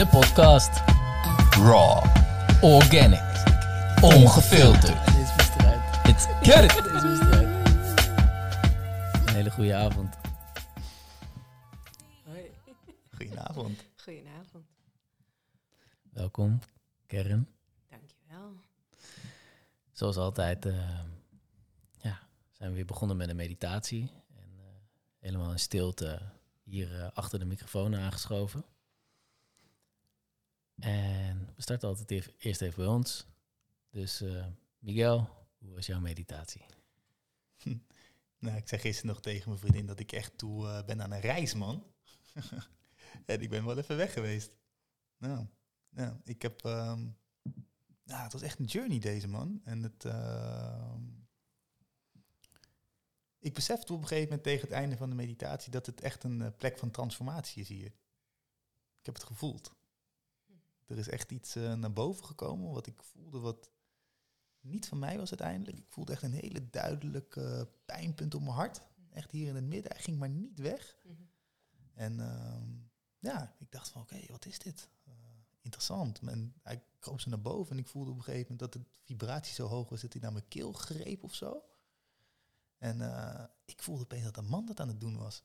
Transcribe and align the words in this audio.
De 0.00 0.06
podcast. 0.06 0.82
Raw. 1.50 2.04
Organic. 2.62 3.20
Ongefilterd. 4.02 5.06
Deze 5.06 5.32
moest 5.36 5.54
eruit. 5.58 6.06
It's 6.06 6.24
get 6.24 6.64
it. 6.64 6.92
Deze 6.92 7.06
moest 7.06 7.22
eruit. 7.22 7.48
Een 9.28 9.34
hele 9.34 9.50
goede 9.50 9.74
avond. 9.74 10.16
Hoi. 12.24 12.50
Goedenavond. 13.16 13.84
Goedenavond. 13.96 14.64
Welkom, 16.10 16.58
Karen. 17.06 17.48
Dankjewel. 17.88 18.52
Zoals 19.92 20.16
altijd 20.16 20.66
eh, 20.66 21.00
ja, 21.98 22.18
zijn 22.50 22.70
we 22.70 22.76
weer 22.76 22.84
begonnen 22.84 23.16
met 23.16 23.28
een 23.28 23.36
meditatie. 23.36 24.10
En 24.36 24.50
eh, 24.58 24.64
helemaal 25.18 25.52
in 25.52 25.58
stilte 25.58 26.20
hier 26.62 27.00
eh, 27.00 27.08
achter 27.14 27.38
de 27.38 27.44
microfoon 27.44 27.96
aangeschoven. 27.96 28.64
En 30.80 31.52
we 31.56 31.62
starten 31.62 31.88
altijd 31.88 32.30
eerst 32.38 32.60
even 32.60 32.76
bij 32.76 32.86
ons. 32.86 33.26
Dus 33.90 34.20
eh, 34.20 34.46
Miguel, 34.78 35.28
hoe 35.58 35.74
was 35.74 35.86
jouw 35.86 36.00
meditatie? 36.00 36.64
Nou, 38.38 38.56
ik 38.56 38.68
zei 38.68 38.80
gisteren 38.80 39.10
nog 39.10 39.20
tegen 39.20 39.48
mijn 39.48 39.60
vriendin 39.60 39.86
dat 39.86 39.98
ik 39.98 40.12
echt 40.12 40.38
toe 40.38 40.68
eh, 40.68 40.84
ben 40.84 41.02
aan 41.02 41.12
een 41.12 41.20
reis, 41.20 41.54
man. 41.54 41.84
en 43.26 43.40
ik 43.40 43.50
ben 43.50 43.64
wel 43.64 43.78
even 43.78 43.96
weg 43.96 44.12
geweest. 44.12 44.56
Nou, 45.16 45.46
nou 45.88 46.16
ik 46.24 46.42
heb... 46.42 46.64
ehm, 46.64 47.06
nou, 48.04 48.22
het 48.22 48.32
was 48.32 48.42
echt 48.42 48.58
een 48.58 48.64
journey 48.64 48.98
deze, 48.98 49.28
man. 49.28 49.60
En 49.64 49.82
het... 49.82 50.04
ehm, 50.04 51.02
ik 53.38 53.54
besefte 53.54 53.92
op 53.92 54.00
een 54.00 54.06
gegeven 54.06 54.28
moment 54.28 54.42
tegen 54.42 54.68
het 54.68 54.76
einde 54.76 54.96
van 54.96 55.08
de 55.08 55.16
meditatie 55.16 55.70
dat 55.70 55.86
het 55.86 56.00
echt 56.00 56.24
een 56.24 56.42
eh, 56.42 56.50
plek 56.56 56.78
van 56.78 56.90
transformatie 56.90 57.62
is 57.62 57.68
hier. 57.68 57.92
Ik 58.98 59.06
heb 59.06 59.14
het 59.14 59.24
gevoeld. 59.24 59.74
Er 60.90 60.98
is 60.98 61.08
echt 61.08 61.32
iets 61.32 61.56
eh, 61.56 61.74
naar 61.74 61.92
boven 61.92 62.24
gekomen 62.24 62.72
wat 62.72 62.86
ik 62.86 63.02
voelde 63.02 63.38
wat 63.38 63.70
niet 64.60 64.88
van 64.88 64.98
mij 64.98 65.18
was 65.18 65.30
uiteindelijk. 65.30 65.78
Ik 65.78 65.88
voelde 65.88 66.12
echt 66.12 66.22
een 66.22 66.32
hele 66.32 66.70
duidelijke 66.70 67.68
pijnpunt 67.84 68.34
op 68.34 68.40
mijn 68.40 68.54
hart. 68.54 68.80
Echt 69.10 69.30
hier 69.30 69.48
in 69.48 69.54
het 69.54 69.64
midden. 69.64 69.92
Hij 69.92 70.00
ging 70.00 70.18
maar 70.18 70.28
niet 70.28 70.58
weg. 70.58 70.96
Mhm. 71.02 71.22
En 71.94 72.20
ehm, 72.20 72.68
ja, 73.18 73.54
ik 73.58 73.72
dacht 73.72 73.88
van 73.88 74.02
oké, 74.02 74.20
wat 74.28 74.46
is 74.46 74.58
dit? 74.58 74.88
Eh, 75.04 75.12
interessant. 75.60 76.18
En 76.18 76.54
hij 76.62 76.82
kroop 76.98 77.20
ze 77.20 77.28
naar 77.28 77.40
boven 77.40 77.72
en 77.72 77.78
ik 77.78 77.88
voelde 77.88 78.10
op 78.10 78.16
een 78.16 78.22
gegeven 78.22 78.52
moment 78.52 78.72
dat 78.72 78.82
de 78.82 78.88
vibratie 79.04 79.54
zo 79.54 79.66
hoog 79.66 79.88
was 79.88 80.00
dat 80.00 80.12
hij 80.12 80.22
naar 80.22 80.32
mijn 80.32 80.48
keel 80.48 80.72
greep 80.72 81.22
of 81.22 81.34
zo. 81.34 81.62
En 82.78 83.00
eh, 83.00 83.44
ik 83.64 83.82
voelde 83.82 84.02
opeens 84.02 84.24
dat 84.24 84.36
een 84.36 84.48
man 84.48 84.66
dat 84.66 84.80
aan 84.80 84.88
het 84.88 85.00
doen 85.00 85.16
was. 85.16 85.44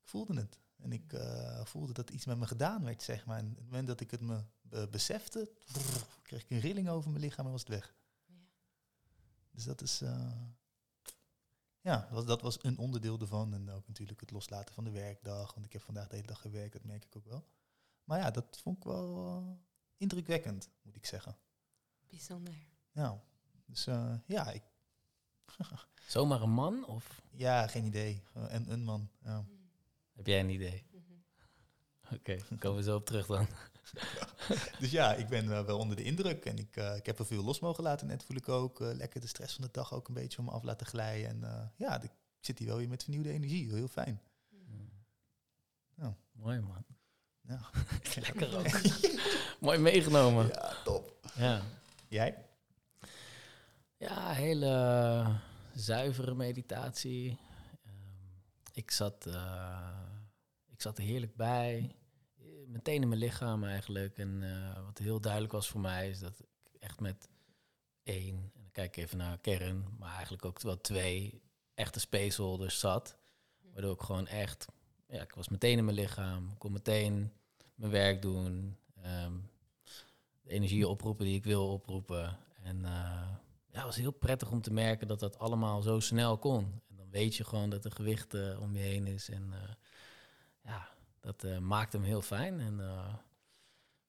Ik 0.00 0.08
voelde 0.08 0.34
het. 0.34 0.58
En 0.78 0.92
ik 0.92 1.12
eh, 1.12 1.64
voelde 1.64 1.92
dat 1.92 2.10
iets 2.10 2.26
met 2.26 2.38
me 2.38 2.46
gedaan 2.46 2.84
werd, 2.84 3.02
zeg 3.02 3.26
maar. 3.26 3.38
En 3.38 3.50
op 3.50 3.56
het 3.56 3.64
moment 3.64 3.86
dat 3.86 4.00
ik 4.00 4.10
het 4.10 4.20
me 4.20 4.42
eh, 4.70 4.86
besefte, 4.86 5.52
brrr, 5.72 6.06
kreeg 6.22 6.42
ik 6.42 6.50
een 6.50 6.60
rilling 6.60 6.88
over 6.88 7.10
mijn 7.10 7.22
lichaam 7.22 7.46
en 7.46 7.52
was 7.52 7.60
het 7.60 7.70
weg. 7.70 7.94
Ja. 8.26 8.34
Dus 9.50 9.64
dat 9.64 9.82
is... 9.82 10.00
eh, 10.00 10.42
ja, 11.80 12.08
dat, 12.12 12.26
dat 12.26 12.40
was 12.40 12.64
een 12.64 12.78
onderdeel 12.78 13.20
ervan. 13.20 13.54
En 13.54 13.70
ook 13.70 13.86
natuurlijk 13.88 14.20
het 14.20 14.30
loslaten 14.30 14.74
van 14.74 14.84
de 14.84 14.90
werkdag. 14.90 15.54
Want 15.54 15.66
ik 15.66 15.72
heb 15.72 15.82
vandaag 15.82 16.08
de 16.08 16.14
hele 16.14 16.26
dag 16.28 16.40
gewerkt, 16.40 16.72
dat 16.72 16.84
merk 16.84 17.04
ik 17.04 17.16
ook 17.16 17.24
wel. 17.24 17.46
Maar 18.04 18.18
ja, 18.18 18.30
dat 18.30 18.58
vond 18.62 18.76
ik 18.76 18.84
wel 18.84 19.58
indrukwekkend, 19.96 20.70
moet 20.82 20.96
ik 20.96 21.06
zeggen. 21.06 21.36
Bijzonder. 22.08 22.54
Ja, 22.92 23.22
dus 23.66 23.84
ja, 24.26 24.50
ik, 24.50 24.62
Zomaar 26.08 26.42
een 26.42 26.50
man 26.50 26.86
of 26.86 27.22
ja, 27.30 27.66
geen 27.66 27.84
idee. 27.84 28.22
En 28.32 28.72
een 28.72 28.84
man, 28.84 29.10
ja. 29.22 29.44
Heb 30.18 30.26
jij 30.26 30.40
een 30.40 30.50
idee? 30.50 30.84
Mhm. 30.90 32.14
Oké, 32.14 32.36
dan 32.48 32.58
komen 32.58 32.78
we 32.78 32.84
zo 32.84 32.96
op 32.96 33.06
terug 33.06 33.26
dan. 33.26 33.46
Dus 34.80 34.90
ja, 34.90 35.14
ik 35.14 35.28
ben 35.28 35.52
eh, 35.52 35.64
wel 35.64 35.78
onder 35.78 35.96
de 35.96 36.02
indruk. 36.02 36.44
En 36.44 36.58
ik, 36.58 36.76
eh, 36.76 36.96
ik 36.96 37.06
heb 37.06 37.18
er 37.18 37.26
veel 37.26 37.44
los 37.44 37.60
mogen 37.60 37.82
laten. 37.84 38.06
Net 38.06 38.24
voel 38.24 38.36
ik 38.36 38.48
ook 38.48 38.80
eh, 38.80 38.94
lekker 38.94 39.20
de 39.20 39.26
stress 39.26 39.54
van 39.54 39.64
de 39.64 39.70
dag 39.72 39.94
ook 39.94 40.08
een 40.08 40.14
beetje 40.14 40.36
van 40.36 40.44
me 40.44 40.50
af 40.50 40.62
laten 40.62 40.86
glijden. 40.86 41.28
En 41.28 41.72
ja, 41.76 42.02
ik 42.02 42.10
zit 42.40 42.58
hier 42.58 42.68
wel 42.68 42.76
weer 42.76 42.88
met 42.88 43.02
vernieuwde 43.02 43.30
energie. 43.30 43.74
Heel 43.74 43.88
fijn. 43.88 44.20
Mooi 46.32 46.60
man. 46.60 46.84
Ja, 47.40 47.60
Lekker 48.26 48.58
ook. 48.58 48.66
Mooi 49.66 49.78
meegenomen. 49.78 50.46
ja 50.46 50.72
top. 50.84 51.30
Ja. 51.34 51.62
Jij? 52.08 52.44
Ja, 53.96 54.32
hele 54.32 55.24
zuivere 55.74 56.34
meditatie. 56.34 57.38
Ik, 58.78 58.90
zat, 58.90 59.26
eh, 59.26 60.00
ik 60.66 60.80
zat 60.80 60.98
er 60.98 61.04
heerlijk 61.04 61.36
bij. 61.36 61.96
Meteen 62.66 63.02
in 63.02 63.08
mijn 63.08 63.20
lichaam 63.20 63.64
eigenlijk. 63.64 64.18
En 64.18 64.42
eh, 64.42 64.84
wat 64.84 64.98
heel 64.98 65.20
duidelijk 65.20 65.52
was 65.52 65.68
voor 65.68 65.80
mij 65.80 66.08
is 66.08 66.18
dat 66.18 66.40
ik 66.40 66.80
echt 66.80 67.00
met 67.00 67.28
één, 68.02 68.34
en 68.34 68.60
dan 68.60 68.70
kijk 68.72 68.96
ik 68.96 69.04
even 69.04 69.18
naar 69.18 69.38
kern, 69.38 69.84
maar 69.98 70.12
eigenlijk 70.12 70.44
ook 70.44 70.60
wel 70.60 70.80
twee 70.80 71.42
echte 71.74 72.00
spaceholders 72.00 72.78
zat. 72.78 73.16
Waardoor 73.72 73.92
ik 73.92 74.00
gewoon 74.00 74.26
echt, 74.26 74.66
ja, 75.08 75.22
ik 75.22 75.34
was 75.34 75.48
meteen 75.48 75.78
in 75.78 75.84
mijn 75.84 75.96
lichaam, 75.96 76.58
kon 76.58 76.72
meteen 76.72 77.32
mijn 77.74 77.92
werk 77.92 78.22
doen. 78.22 78.76
ehm, 79.02 79.32
de 80.42 80.50
energie 80.50 80.88
oproepen 80.88 81.24
die 81.24 81.36
ik 81.36 81.44
wil 81.44 81.72
oproepen. 81.72 82.38
En 82.62 82.84
eh, 82.84 82.90
ja, 83.70 83.76
het 83.76 83.84
was 83.84 83.96
heel 83.96 84.10
prettig 84.10 84.50
om 84.50 84.60
te 84.60 84.72
merken 84.72 85.08
dat 85.08 85.20
dat 85.20 85.38
allemaal 85.38 85.82
zo 85.82 86.00
snel 86.00 86.38
kon. 86.38 86.80
Weet 87.18 87.36
je 87.36 87.44
gewoon 87.44 87.70
dat 87.70 87.84
er 87.84 87.92
gewicht 87.92 88.34
eh, 88.34 88.60
om 88.60 88.76
je 88.76 88.82
heen 88.82 89.06
is. 89.06 89.28
En 89.28 89.52
eh, 89.52 89.74
ja, 90.62 90.88
dat 91.20 91.44
eh, 91.44 91.58
maakt 91.58 91.92
hem 91.92 92.02
heel 92.02 92.22
fijn. 92.22 92.60
En 92.60 92.80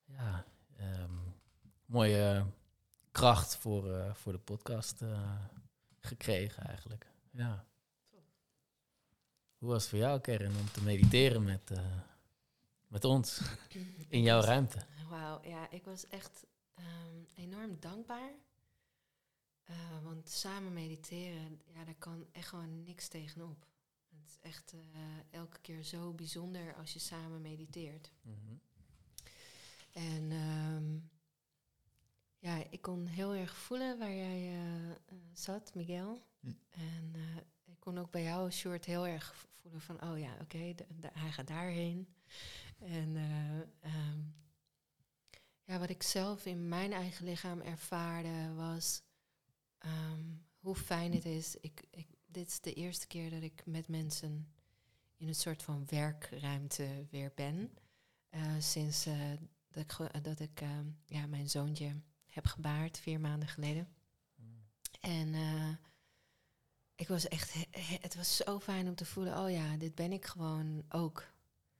ja, 0.04 0.44
ehm, 0.76 1.12
mooie 1.86 2.46
kracht 3.10 3.56
voor, 3.56 4.14
voor 4.16 4.32
de 4.32 4.38
podcast 4.38 5.02
gekregen 6.00 6.62
eigenlijk. 6.62 7.06
Ja. 7.30 7.64
Hoe 9.58 9.68
was 9.68 9.82
het 9.82 9.90
voor 9.90 9.98
jou, 9.98 10.20
Karen, 10.20 10.56
om 10.56 10.70
te 10.70 10.82
mediteren 10.82 11.44
met, 11.44 11.70
met 12.88 13.04
ons 13.04 13.40
in 14.08 14.22
jouw 14.22 14.40
ruimte? 14.40 14.78
Wauw, 15.08 15.40
ja, 15.42 15.70
ik 15.70 15.84
was 15.84 16.06
echt 16.06 16.46
ehm, 16.74 17.24
enorm 17.34 17.76
dankbaar. 17.80 18.32
Eh, 19.64 20.02
want 20.02 20.28
samen 20.28 20.72
mediteren, 20.72 21.60
ja, 21.66 21.84
daar 21.84 21.94
kan 21.98 22.26
echt 22.32 22.48
gewoon 22.48 22.82
niks 22.82 23.08
tegenop. 23.08 23.66
Het 24.08 24.28
is 24.28 24.38
echt 24.40 24.72
eh, 24.72 25.00
elke 25.30 25.60
keer 25.60 25.82
zo 25.84 26.12
bijzonder 26.12 26.74
als 26.74 26.92
je 26.92 26.98
samen 26.98 27.40
mediteert. 27.40 28.12
Mhm. 28.22 28.54
En 29.92 30.32
ehm, 30.32 30.98
ja, 32.38 32.64
ik 32.70 32.82
kon 32.82 33.06
heel 33.06 33.34
erg 33.34 33.56
voelen 33.56 33.98
waar 33.98 34.14
jij 34.14 34.52
eh, 34.52 35.16
zat, 35.32 35.74
Miguel. 35.74 36.22
Hm. 36.40 36.52
En 36.70 37.14
ik 37.64 37.80
kon 37.80 37.98
ook 37.98 38.10
bij 38.10 38.22
jou, 38.22 38.50
Short, 38.50 38.84
heel 38.84 39.06
erg 39.06 39.34
voelen 39.60 39.80
van, 39.80 40.02
oh 40.02 40.18
ja, 40.18 40.36
oké, 40.40 40.74
hij 41.12 41.32
gaat 41.32 41.46
daarheen. 41.46 42.08
En 42.78 43.16
eh, 43.16 43.60
ehm, 43.80 44.20
ja, 45.64 45.78
wat 45.78 45.90
ik 45.90 46.02
zelf 46.02 46.46
in 46.46 46.68
mijn 46.68 46.92
eigen 46.92 47.24
lichaam 47.24 47.60
ervaarde 47.60 48.54
was 48.54 49.02
ehm, 49.80 50.22
hoe 50.58 50.74
fijn 50.76 51.12
het 51.12 51.24
is. 51.24 51.56
Ik, 51.56 51.82
ik, 51.90 52.06
dit 52.26 52.48
is 52.48 52.60
de 52.60 52.74
eerste 52.74 53.06
keer 53.06 53.30
dat 53.30 53.42
ik 53.42 53.62
met 53.66 53.88
mensen 53.88 54.52
in 55.16 55.28
een 55.28 55.34
soort 55.34 55.62
van 55.62 55.86
werkruimte 55.86 57.06
weer 57.10 57.32
ben. 57.34 57.70
Eh, 58.28 58.54
sinds 58.58 59.06
eh, 59.06 59.30
dat 59.70 59.82
ik, 59.82 59.92
ge- 59.92 60.20
dat 60.22 60.40
ik 60.40 60.60
ehm, 60.60 60.86
ja, 61.06 61.26
mijn 61.26 61.50
zoontje 61.50 62.00
heb 62.26 62.46
gebaard, 62.46 62.98
vier 62.98 63.20
maanden 63.20 63.48
geleden. 63.48 63.88
En 65.00 65.34
eh, 65.34 65.68
ik 66.94 67.08
was 67.08 67.28
echt, 67.28 67.52
he- 67.52 67.80
he- 67.80 67.98
het 68.00 68.14
was 68.14 68.36
zo 68.36 68.60
fijn 68.60 68.88
om 68.88 68.94
te 68.94 69.04
voelen, 69.04 69.38
oh 69.38 69.50
ja, 69.50 69.76
dit 69.76 69.94
ben 69.94 70.12
ik 70.12 70.24
gewoon 70.24 70.84
ook. 70.88 71.32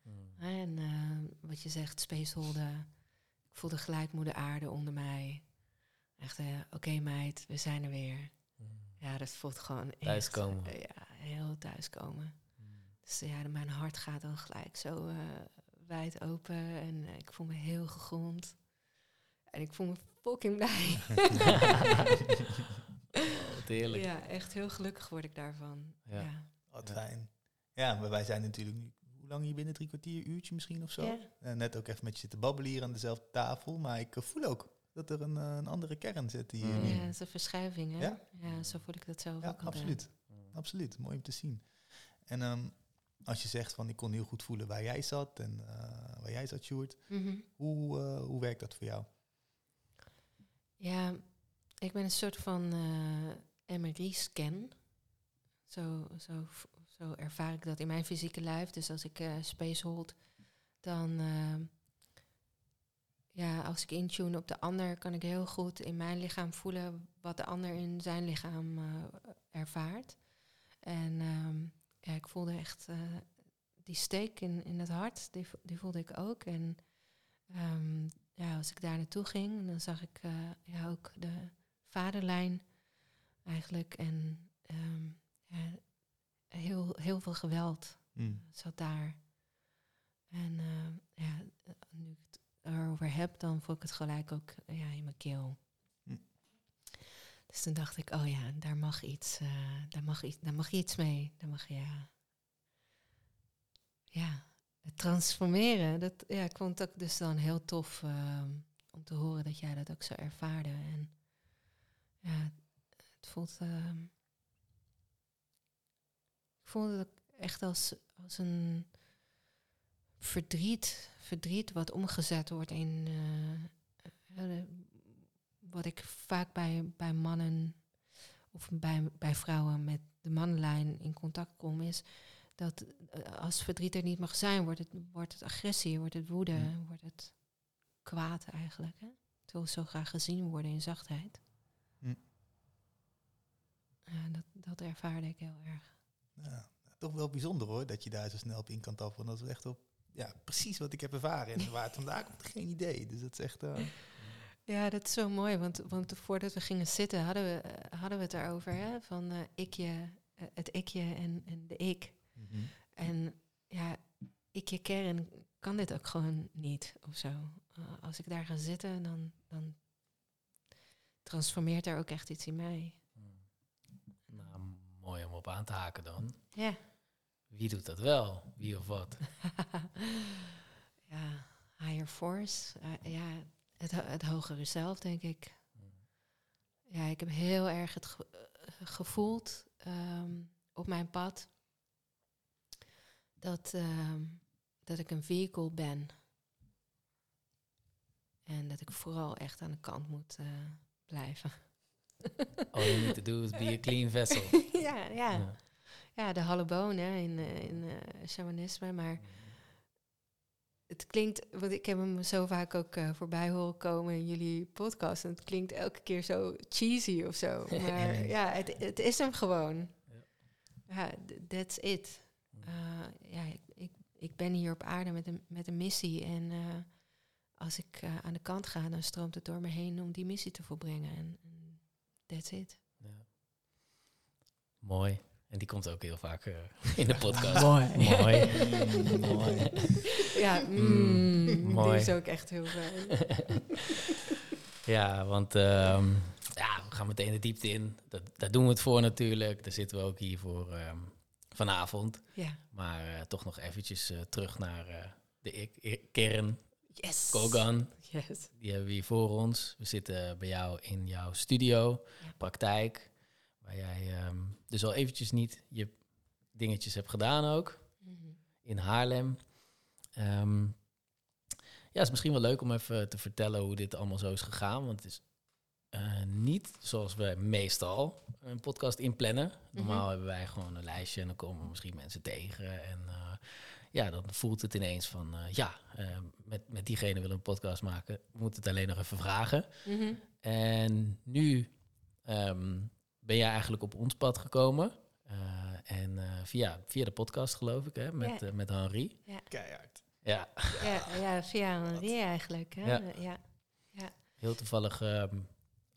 Mm. 0.03 0.31
En 0.39 0.79
eh, 0.79 1.49
wat 1.49 1.63
je 1.63 1.69
zegt, 1.69 2.01
spaceholden. 2.01 2.79
Ik 3.53 3.57
voelde 3.57 3.79
gelijk 3.79 4.13
moeder 4.13 4.35
aarde 4.35 4.71
onder 4.71 4.93
mij. 4.93 5.43
Echt, 6.21 6.39
eh, 6.39 6.47
oké 6.71 6.99
meid, 7.01 7.45
we 7.49 7.57
zijn 7.57 7.85
er 7.85 7.91
weer. 7.91 8.31
Ja, 8.99 9.19
dat 9.19 9.31
voelt 9.31 9.59
gewoon 9.59 9.91
echt, 9.91 10.01
Thuiskomen. 10.01 10.67
eh, 10.67 10.81
ja, 10.81 11.07
heel 11.07 11.59
thuiskomen. 11.59 12.35
Dus 13.03 13.19
ja, 13.19 13.49
mijn 13.49 13.69
hart 13.69 13.97
gaat 13.97 14.21
dan 14.23 14.37
gelijk 14.39 14.77
zo 14.77 15.09
eh, 15.09 15.17
wijd 15.87 16.21
open. 16.21 16.57
En 16.81 17.05
ik 17.19 17.33
voel 17.33 17.47
me 17.47 17.55
heel 17.55 17.87
gegrond. 17.87 18.55
En 19.51 19.61
ik 19.61 19.73
voel 19.73 19.87
me 19.87 19.95
fucking 20.23 20.57
blij. 20.57 20.99
Oh, 21.11 21.17
wat 23.55 23.69
heerlijk. 23.69 24.05
ja, 24.05 24.27
echt 24.27 24.53
heel 24.53 24.69
gelukkig 24.71 25.09
word 25.09 25.25
ik 25.25 25.35
daarvan. 25.35 25.93
Ja. 26.03 26.21
Ja. 26.21 26.45
Wat 26.71 26.91
fijn. 26.91 27.31
Ja, 27.73 27.95
maar 27.95 28.11
wij 28.11 28.25
zijn 28.25 28.43
natuurlijk 28.43 28.77
nu, 28.77 28.93
hoe 29.21 29.29
lang 29.29 29.45
hier 29.45 29.55
binnen? 29.55 29.75
Drie 29.75 29.89
kwartier, 29.89 30.27
uurtje 30.27 30.55
misschien 30.55 30.83
of 30.83 30.91
zo? 30.91 31.19
Ja. 31.41 31.55
Net 31.55 31.77
ook 31.77 31.89
even 31.89 32.05
met 32.05 32.13
je 32.13 32.19
zitten 32.21 32.41
babbelen 32.41 32.71
hier 32.71 32.83
aan 32.83 32.93
dezelfde 32.93 33.31
tafel. 33.33 33.79
Maar 33.79 34.01
ik 34.01 34.17
voel 34.19 34.45
ook 34.45 34.69
dat 34.93 35.11
er 35.11 35.23
een, 35.23 35.37
eh, 35.37 35.57
een 35.57 35.67
andere 35.67 35.97
kern 35.97 36.31
zit 36.31 36.51
hier. 36.51 36.67
Mm. 36.67 36.85
Ja, 36.87 37.01
dat 37.01 37.09
is 37.09 37.21
een 37.21 37.27
verschuiving, 37.27 37.93
hè? 37.93 37.99
Ja. 37.99 38.21
Ja, 38.41 38.63
zo 38.63 38.79
voel 38.85 38.95
ik 38.95 39.07
dat 39.07 39.21
zelf 39.21 39.43
Ja, 39.43 39.49
ook 39.49 39.55
altijd. 39.63 39.75
absoluut. 39.75 40.09
Absoluut. 40.53 40.99
Mooi 40.99 41.17
om 41.17 41.23
te 41.23 41.33
zien. 41.33 41.63
En 42.25 42.43
ehm, 42.43 42.69
als 43.25 43.43
je 43.43 43.49
zegt 43.49 43.75
van 43.75 43.89
ik 43.89 43.97
kon 43.97 44.13
heel 44.13 44.25
goed 44.25 44.43
voelen 44.43 44.67
waar 44.67 44.83
jij 44.83 45.03
zat 45.03 45.39
en 45.39 45.61
eh, 45.67 46.21
waar 46.21 46.31
jij 46.31 46.47
zat, 46.47 46.65
Sjoerd. 46.65 46.97
Mhm. 47.09 47.35
Hoe, 47.57 48.01
eh, 48.01 48.23
hoe 48.23 48.41
werkt 48.41 48.61
dat 48.61 48.75
voor 48.75 48.87
jou? 48.87 49.05
Ja, 50.77 51.15
ik 51.79 51.93
ben 51.93 52.03
een 52.03 52.11
soort 52.11 52.37
van 52.37 52.73
eh, 53.67 53.79
MRI-scan. 53.79 54.71
Zo, 55.67 56.07
zo, 56.19 56.47
zo 56.87 57.15
ervaar 57.15 57.53
ik 57.53 57.65
dat 57.65 57.81
in 57.81 57.87
mijn 57.87 58.05
fysieke 58.05 58.41
lijf. 58.41 58.71
Dus 58.71 58.91
als 58.91 59.05
ik 59.05 59.19
eh 59.19 59.33
space 59.41 59.89
hold, 59.89 60.15
dan... 60.81 61.21
ja, 63.33 63.63
als 63.63 63.83
ik 63.83 63.91
intune 63.91 64.37
op 64.39 64.49
de 64.49 64.61
ander, 64.61 64.99
kan 64.99 65.15
ik 65.15 65.23
heel 65.23 65.47
goed 65.47 65.81
in 65.81 65.97
mijn 65.97 66.19
lichaam 66.19 66.55
voelen 66.55 67.09
wat 67.21 67.37
de 67.37 67.45
ander 67.45 67.75
in 67.75 68.01
zijn 68.01 68.25
lichaam 68.25 68.79
eh, 68.79 68.85
ervaart. 69.51 70.17
En 70.81 71.21
ehm, 71.21 71.63
ja, 72.01 72.13
ik 72.13 72.29
voelde 72.29 72.53
echt 72.53 72.89
eh, 72.89 72.97
die 73.83 73.95
steek 73.95 74.41
in, 74.41 74.65
in 74.65 74.79
het 74.79 74.89
hart, 74.89 75.33
die, 75.33 75.47
die 75.63 75.79
voelde 75.79 75.99
ik 75.99 76.19
ook. 76.19 76.45
En 76.45 76.77
ehm, 77.55 78.05
ja, 78.35 78.57
als 78.57 78.71
ik 78.71 78.81
daar 78.81 78.97
naartoe 78.97 79.25
ging, 79.25 79.67
dan 79.67 79.81
zag 79.81 80.03
ik 80.03 80.19
eh, 80.23 80.51
ja, 80.65 80.89
ook 80.89 81.11
de 81.15 81.49
vaderlijn 81.85 82.63
eigenlijk. 83.45 83.95
En 83.95 84.49
ehm, 84.63 85.05
ja, 85.47 85.79
heel, 86.49 86.97
heel 87.01 87.21
veel 87.21 87.35
geweld 87.35 87.99
Mm. 88.13 88.41
zat 88.51 88.77
daar. 88.77 89.15
En 90.29 90.61
ja, 91.15 91.43
nu 91.91 92.17
erover 92.63 93.15
heb, 93.15 93.39
dan 93.39 93.63
voel 93.63 93.77
ik 93.77 93.83
het 93.83 93.93
gelijk 93.93 94.33
ook 94.33 94.55
eh, 94.67 94.79
ja, 94.79 94.87
in 94.87 95.05
mijn 95.05 95.17
keel. 95.17 95.59
Hm. 96.03 96.17
Dus 97.47 97.63
toen 97.63 97.75
dacht 97.75 97.97
ik, 97.97 98.15
oh 98.15 98.29
ja, 98.29 98.51
daar 98.55 98.77
mag 98.77 99.03
iets, 99.03 99.41
eh, 99.41 99.83
daar 99.89 100.05
mag 100.05 100.23
iets, 100.23 100.39
daar 100.41 100.55
mag 100.55 100.71
je 100.71 100.77
iets 100.77 100.97
mee. 100.97 101.33
Daar 101.39 101.49
mag 101.49 101.69
je, 101.69 101.75
ja, 101.75 102.09
ja 104.05 104.45
het 104.81 104.97
transformeren. 104.97 106.01
Dat, 106.01 106.25
ja, 106.29 106.43
ik 106.43 106.57
vond 106.57 106.79
het 106.79 106.89
ook 106.89 106.99
dus 106.99 107.19
dan 107.19 107.37
heel 107.37 107.65
tof 107.65 108.03
ehm, 108.03 108.51
om 108.91 109.05
te 109.05 109.15
horen 109.15 109.45
dat 109.45 109.59
jij 109.59 109.75
dat 109.75 109.91
ook 109.91 110.03
zo 110.03 110.15
ervaarde. 110.15 110.69
En 110.69 111.11
ja, 112.19 112.51
het 113.21 113.29
voelt, 113.29 113.57
ehm, 113.61 114.03
ik 116.63 116.69
voelde 116.69 116.99
het 116.99 117.07
ook 117.09 117.41
echt 117.41 117.63
als, 117.63 117.95
als 118.23 118.39
een 118.39 118.87
verdriet, 120.21 121.11
verdriet 121.19 121.73
wat 121.73 121.91
omgezet 121.91 122.51
wordt 122.51 122.71
in 122.71 123.07
eh, 124.35 124.59
eh, 124.59 124.65
wat 125.59 125.85
ik 125.85 126.05
vaak 126.05 126.53
bij, 126.53 126.93
bij 126.97 127.15
mannen 127.15 127.75
of 128.51 128.69
bij, 128.73 129.11
bij 129.19 129.35
vrouwen 129.35 129.85
met 129.85 130.01
de 130.21 130.31
mannenlijn 130.31 131.01
in 131.01 131.13
contact 131.13 131.51
kom, 131.57 131.81
is 131.81 132.03
dat 132.55 132.85
eh, 133.11 133.37
als 133.37 133.63
verdriet 133.63 133.95
er 133.95 134.03
niet 134.03 134.19
mag 134.19 134.37
zijn, 134.37 134.65
wordt 134.65 134.79
het, 134.79 134.89
wordt 135.13 135.33
het 135.33 135.43
agressie, 135.43 135.99
wordt 135.99 136.15
het 136.15 136.29
woede, 136.29 136.85
wordt 136.87 137.03
het 137.03 137.33
kwaad 138.03 138.45
eigenlijk. 138.45 138.97
Hè? 139.01 139.09
Het 139.43 139.53
wil 139.53 139.67
zo 139.67 139.85
graag 139.85 140.11
gezien 140.11 140.49
worden 140.49 140.71
in 140.71 140.83
zachtheid. 140.83 141.41
Ja, 144.05 144.29
dat, 144.29 144.45
dat 144.53 144.81
ervaarde 144.81 145.27
ik 145.27 145.39
heel 145.39 145.61
erg. 145.65 145.97
Ja, 146.35 146.69
toch 146.99 147.13
wel 147.13 147.29
bijzonder 147.29 147.67
hoor, 147.69 147.87
dat 147.87 148.05
je 148.05 148.11
daar 148.11 148.31
zo 148.31 148.37
snel 148.37 148.59
op 148.59 148.69
in 148.69 148.81
kan 148.81 148.95
tappen. 148.95 149.25
Want 149.25 149.39
dat 149.39 149.49
is 149.49 149.55
echt 149.55 149.67
op, 149.67 149.81
ja, 150.21 150.33
precies 150.45 150.79
wat 150.79 150.93
ik 150.93 151.01
heb 151.01 151.13
ervaren. 151.13 151.55
En 151.55 151.71
waar 151.71 151.85
het 151.85 151.95
vandaan 151.95 152.25
komt, 152.25 152.43
geen 152.43 152.69
idee. 152.69 153.07
Dus 153.07 153.21
dat 153.21 153.33
is 153.33 153.45
echt... 153.45 153.63
eh, 153.63 153.87
Ja, 154.65 154.91
dat 154.91 155.05
is 155.07 155.13
zo 155.13 155.29
mooi, 155.29 155.57
want, 155.57 155.81
want 155.89 156.13
voordat 156.19 156.53
we 156.53 156.61
gingen 156.61 156.87
zitten 156.87 157.25
hadden 157.25 157.43
we, 157.45 157.61
eh, 157.61 158.01
hadden 158.01 158.19
we 158.19 158.25
het 158.25 158.35
erover, 158.35 158.73
hè? 158.75 159.01
van 159.01 159.31
eh, 159.31 159.39
ikje, 159.55 160.11
het 160.55 160.69
ikje 160.73 161.15
en, 161.15 161.43
en 161.47 161.67
de 161.67 161.77
ik. 161.77 162.13
mhm. 162.33 162.63
En 162.95 163.41
ja, 163.69 163.97
ikje 164.51 164.79
kern 164.79 165.29
kan 165.59 165.77
dit 165.77 165.93
ook 165.93 166.07
gewoon 166.07 166.49
niet 166.53 166.95
of 167.09 167.17
zo. 167.17 167.29
Eh, 167.73 167.83
als 168.01 168.19
ik 168.19 168.29
daar 168.29 168.47
ga 168.47 168.57
zitten, 168.57 169.03
dan, 169.03 169.33
dan 169.47 169.75
transformeert 171.23 171.87
er 171.87 171.99
ook 171.99 172.11
echt 172.11 172.31
iets 172.31 172.47
in 172.47 172.57
mij. 172.57 172.95
Nou, 174.27 174.61
mooi 175.01 175.25
om 175.25 175.33
op 175.33 175.49
aan 175.49 175.65
te 175.65 175.73
haken 175.73 176.05
dan. 176.05 176.35
Ja. 176.53 176.75
Wie 177.51 177.69
doet 177.69 177.87
dat 177.87 177.99
wel? 177.99 178.53
Wie 178.57 178.79
of 178.79 178.87
wat? 178.87 179.17
ja, 181.15 181.47
higher 181.79 182.07
force. 182.07 182.79
eh, 182.79 183.13
ja, 183.13 183.43
het, 183.77 183.91
het 183.91 184.23
hogere 184.23 184.65
zelf, 184.65 184.99
denk 185.01 185.23
ik. 185.23 185.59
Ja, 186.93 187.05
ik 187.05 187.21
heb 187.21 187.29
heel 187.29 187.69
erg 187.69 187.95
het 187.95 188.07
ge- 188.07 188.27
eh, 188.31 188.87
gevoeld 188.87 189.65
ehm, 189.77 190.31
op 190.73 190.87
mijn 190.87 191.11
pad 191.11 191.49
dat, 193.35 193.71
ehm, 193.75 194.23
dat 194.85 194.99
ik 194.99 195.11
een 195.11 195.23
vehicle 195.23 195.71
ben. 195.71 196.07
En 198.45 198.69
dat 198.69 198.81
ik 198.81 198.91
vooral 198.91 199.37
echt 199.37 199.61
aan 199.63 199.71
de 199.71 199.81
kant 199.81 200.09
moet 200.09 200.37
eh, 200.39 200.47
blijven. 201.07 201.53
All 202.71 202.85
you 202.91 203.01
need 203.01 203.15
to 203.15 203.23
do 203.23 203.43
is 203.43 203.51
be 203.51 203.77
a 203.79 203.81
clean 203.81 204.11
vessel. 204.11 204.43
ja, 204.83 205.05
ja. 205.07 205.31
Ja. 205.33 205.57
Ja, 206.21 206.33
de 206.33 206.41
hallebaon 206.41 206.97
hè, 206.97 207.17
in, 207.17 207.39
eh, 207.39 207.63
in 207.63 207.85
eh, 207.85 208.29
shamanisme. 208.29 208.93
Maar 208.93 209.21
het 210.87 211.07
klinkt, 211.07 211.47
want 211.53 211.73
ik 211.73 211.87
heb 211.87 211.99
hem 211.99 212.23
zo 212.23 212.47
vaak 212.47 212.75
ook 212.75 212.97
eh, 212.97 213.15
voorbij 213.15 213.51
horen 213.51 213.77
komen 213.77 214.15
in 214.15 214.27
jullie 214.27 214.65
podcast. 214.67 215.25
En 215.25 215.31
het 215.31 215.45
klinkt 215.45 215.73
elke 215.73 216.01
keer 216.01 216.23
zo 216.23 216.55
cheesy 216.69 217.23
of 217.23 217.35
zo. 217.35 217.67
Maar 217.83 218.27
ja, 218.27 218.49
het, 218.51 218.75
het 218.79 218.99
is 218.99 219.19
hem 219.19 219.33
gewoon. 219.33 219.89
Ja. 220.05 220.25
Ja, 220.95 221.11
th- 221.27 221.49
that's 221.49 221.77
it. 221.77 222.23
Eh, 222.65 223.31
ja, 223.31 223.43
ik, 223.45 223.61
ik, 223.75 223.93
ik 224.13 224.37
ben 224.37 224.53
hier 224.53 224.73
op 224.73 224.83
aarde 224.83 225.11
met 225.11 225.27
een, 225.27 225.45
met 225.47 225.69
een 225.69 225.77
missie. 225.77 226.25
En 226.25 226.53
als 227.55 227.79
ik 227.79 228.01
aan 228.23 228.33
de 228.33 228.39
kant 228.43 228.67
ga, 228.67 228.89
dan 228.89 229.03
stroomt 229.03 229.35
het 229.35 229.45
door 229.45 229.61
me 229.61 229.69
heen 229.69 230.01
om 230.03 230.13
die 230.13 230.27
missie 230.27 230.51
te 230.53 230.63
volbrengen. 230.63 231.17
En, 231.17 231.39
en 231.43 231.81
that's 232.27 232.51
it. 232.51 232.79
Ja. 232.97 233.27
Mooi. 234.79 235.21
En 235.51 235.59
die 235.59 235.67
komt 235.69 235.89
ook 235.89 236.03
heel 236.03 236.17
vaak 236.17 236.45
eh, 236.47 236.55
in 236.97 237.07
de 237.07 237.15
podcast. 237.27 237.63
Mooi. 237.63 237.87
Mooi. 237.97 238.49
Mooi. 239.19 239.71
Ja, 240.37 240.61
Mm, 240.69 241.45
mm, 241.45 241.73
mooi. 241.73 241.91
die 241.91 242.01
is 242.01 242.09
ook 242.09 242.27
echt 242.27 242.51
heel 242.51 242.65
fijn. 242.67 243.19
Ja, 244.85 245.25
want 245.25 245.55
ehm, 245.55 246.09
ja, 246.55 246.81
we 246.89 246.95
gaan 246.95 247.07
meteen 247.07 247.31
de 247.33 247.39
diepte 247.39 247.69
in. 247.69 247.99
Dat, 248.09 248.23
daar 248.37 248.51
doen 248.51 248.63
we 248.65 248.69
het 248.71 248.81
voor 248.81 249.01
natuurlijk. 249.01 249.63
Daar 249.65 249.73
zitten 249.73 249.99
we 249.99 250.05
ook 250.05 250.19
hier 250.19 250.39
voor 250.39 250.73
ehm, 250.73 250.97
vanavond. 251.49 252.21
Ja. 252.35 252.57
Maar 252.71 253.05
eh, 253.15 253.21
toch 253.21 253.45
nog 253.45 253.59
eventjes 253.59 254.11
eh, 254.11 254.19
terug 254.29 254.59
naar 254.59 254.87
eh, 254.89 254.95
de 255.43 255.51
ik- 255.51 256.01
kern. 256.13 256.59
Yes. 256.95 257.29
Kogan, 257.31 257.89
Yes. 258.01 258.49
die 258.61 258.71
hebben 258.71 258.89
we 258.89 258.93
hier 258.95 259.05
voor 259.05 259.29
ons. 259.29 259.75
We 259.79 259.85
zitten 259.85 260.39
bij 260.39 260.49
jou 260.49 260.79
in 260.83 261.07
jouw 261.07 261.33
studio, 261.33 262.03
Ja. 262.25 262.33
praktijk. 262.37 263.10
Waar 263.71 263.79
jij 263.79 264.17
ehm, 264.17 264.37
dus 264.67 264.85
al 264.85 264.95
eventjes 264.95 265.31
niet 265.31 265.63
je 265.69 265.89
dingetjes 266.53 266.95
hebt 266.95 267.11
gedaan 267.11 267.45
ook. 267.45 267.79
Mhm. 267.99 268.29
in 268.63 268.79
Haarlem. 268.79 269.37
Ehm, 270.13 270.63
ja, 271.93 271.99
het 271.99 272.03
is 272.03 272.11
misschien 272.11 272.33
wel 272.33 272.41
leuk 272.41 272.61
om 272.61 272.73
even 272.73 273.09
te 273.09 273.19
vertellen 273.19 273.61
hoe 273.61 273.77
dit 273.77 273.95
allemaal 273.95 274.19
zo 274.19 274.33
is 274.33 274.41
gegaan. 274.41 274.87
Want 274.87 275.03
het 275.03 275.11
is 275.11 275.23
eh, 275.89 276.23
niet 276.27 276.71
zoals 276.79 277.15
we 277.15 277.35
meestal 277.39 278.25
een 278.41 278.61
podcast 278.61 278.99
inplannen. 278.99 279.53
Normaal 279.71 280.09
hebben 280.09 280.27
wij 280.27 280.47
gewoon 280.47 280.77
een 280.77 280.85
lijstje 280.85 281.21
en 281.21 281.27
dan 281.27 281.37
komen 281.37 281.69
misschien 281.69 281.95
mensen 281.95 282.23
tegen. 282.23 282.85
En 282.85 283.01
eh, 283.09 283.33
ja, 283.91 284.11
dan 284.11 284.25
voelt 284.27 284.63
het 284.63 284.75
ineens 284.75 285.07
van, 285.07 285.35
eh, 285.35 285.53
ja, 285.53 285.81
met, 286.45 286.69
met 286.69 286.87
diegene 286.87 287.13
willen 287.13 287.29
we 287.29 287.35
een 287.35 287.43
podcast 287.43 287.83
maken. 287.83 288.21
We 288.33 288.39
moeten 288.39 288.63
het 288.63 288.71
alleen 288.71 288.89
nog 288.89 288.99
even 288.99 289.19
vragen. 289.19 289.65
Mhm. 289.85 290.15
En 290.41 291.21
nu 291.23 291.73
ehm, 292.25 292.79
ben 293.31 293.39
jij 293.39 293.51
eigenlijk 293.51 293.83
op 293.83 293.95
ons 293.95 294.15
pad 294.15 294.39
gekomen. 294.39 294.93
Eh, 295.27 295.37
en 295.85 296.19
eh, 296.19 296.25
via, 296.45 296.81
via 296.87 297.05
de 297.05 297.11
podcast, 297.11 297.55
geloof 297.55 297.87
ik, 297.87 297.97
hè, 297.97 298.13
met, 298.13 298.41
Ja. 298.41 298.47
eh, 298.47 298.53
met 298.53 298.69
Henri. 298.69 299.19
Keihard. 299.49 300.03
Ja, 300.23 300.49
Ja, 300.83 301.07
ja, 301.21 301.43
via 301.43 301.69
Henri 301.83 302.21
eigenlijk. 302.21 302.75
Hè? 302.75 302.97
Ja. 302.97 303.39
Ja. 303.91 304.11
heel 304.39 304.55
toevallig 304.55 305.01
ehm, 305.03 305.37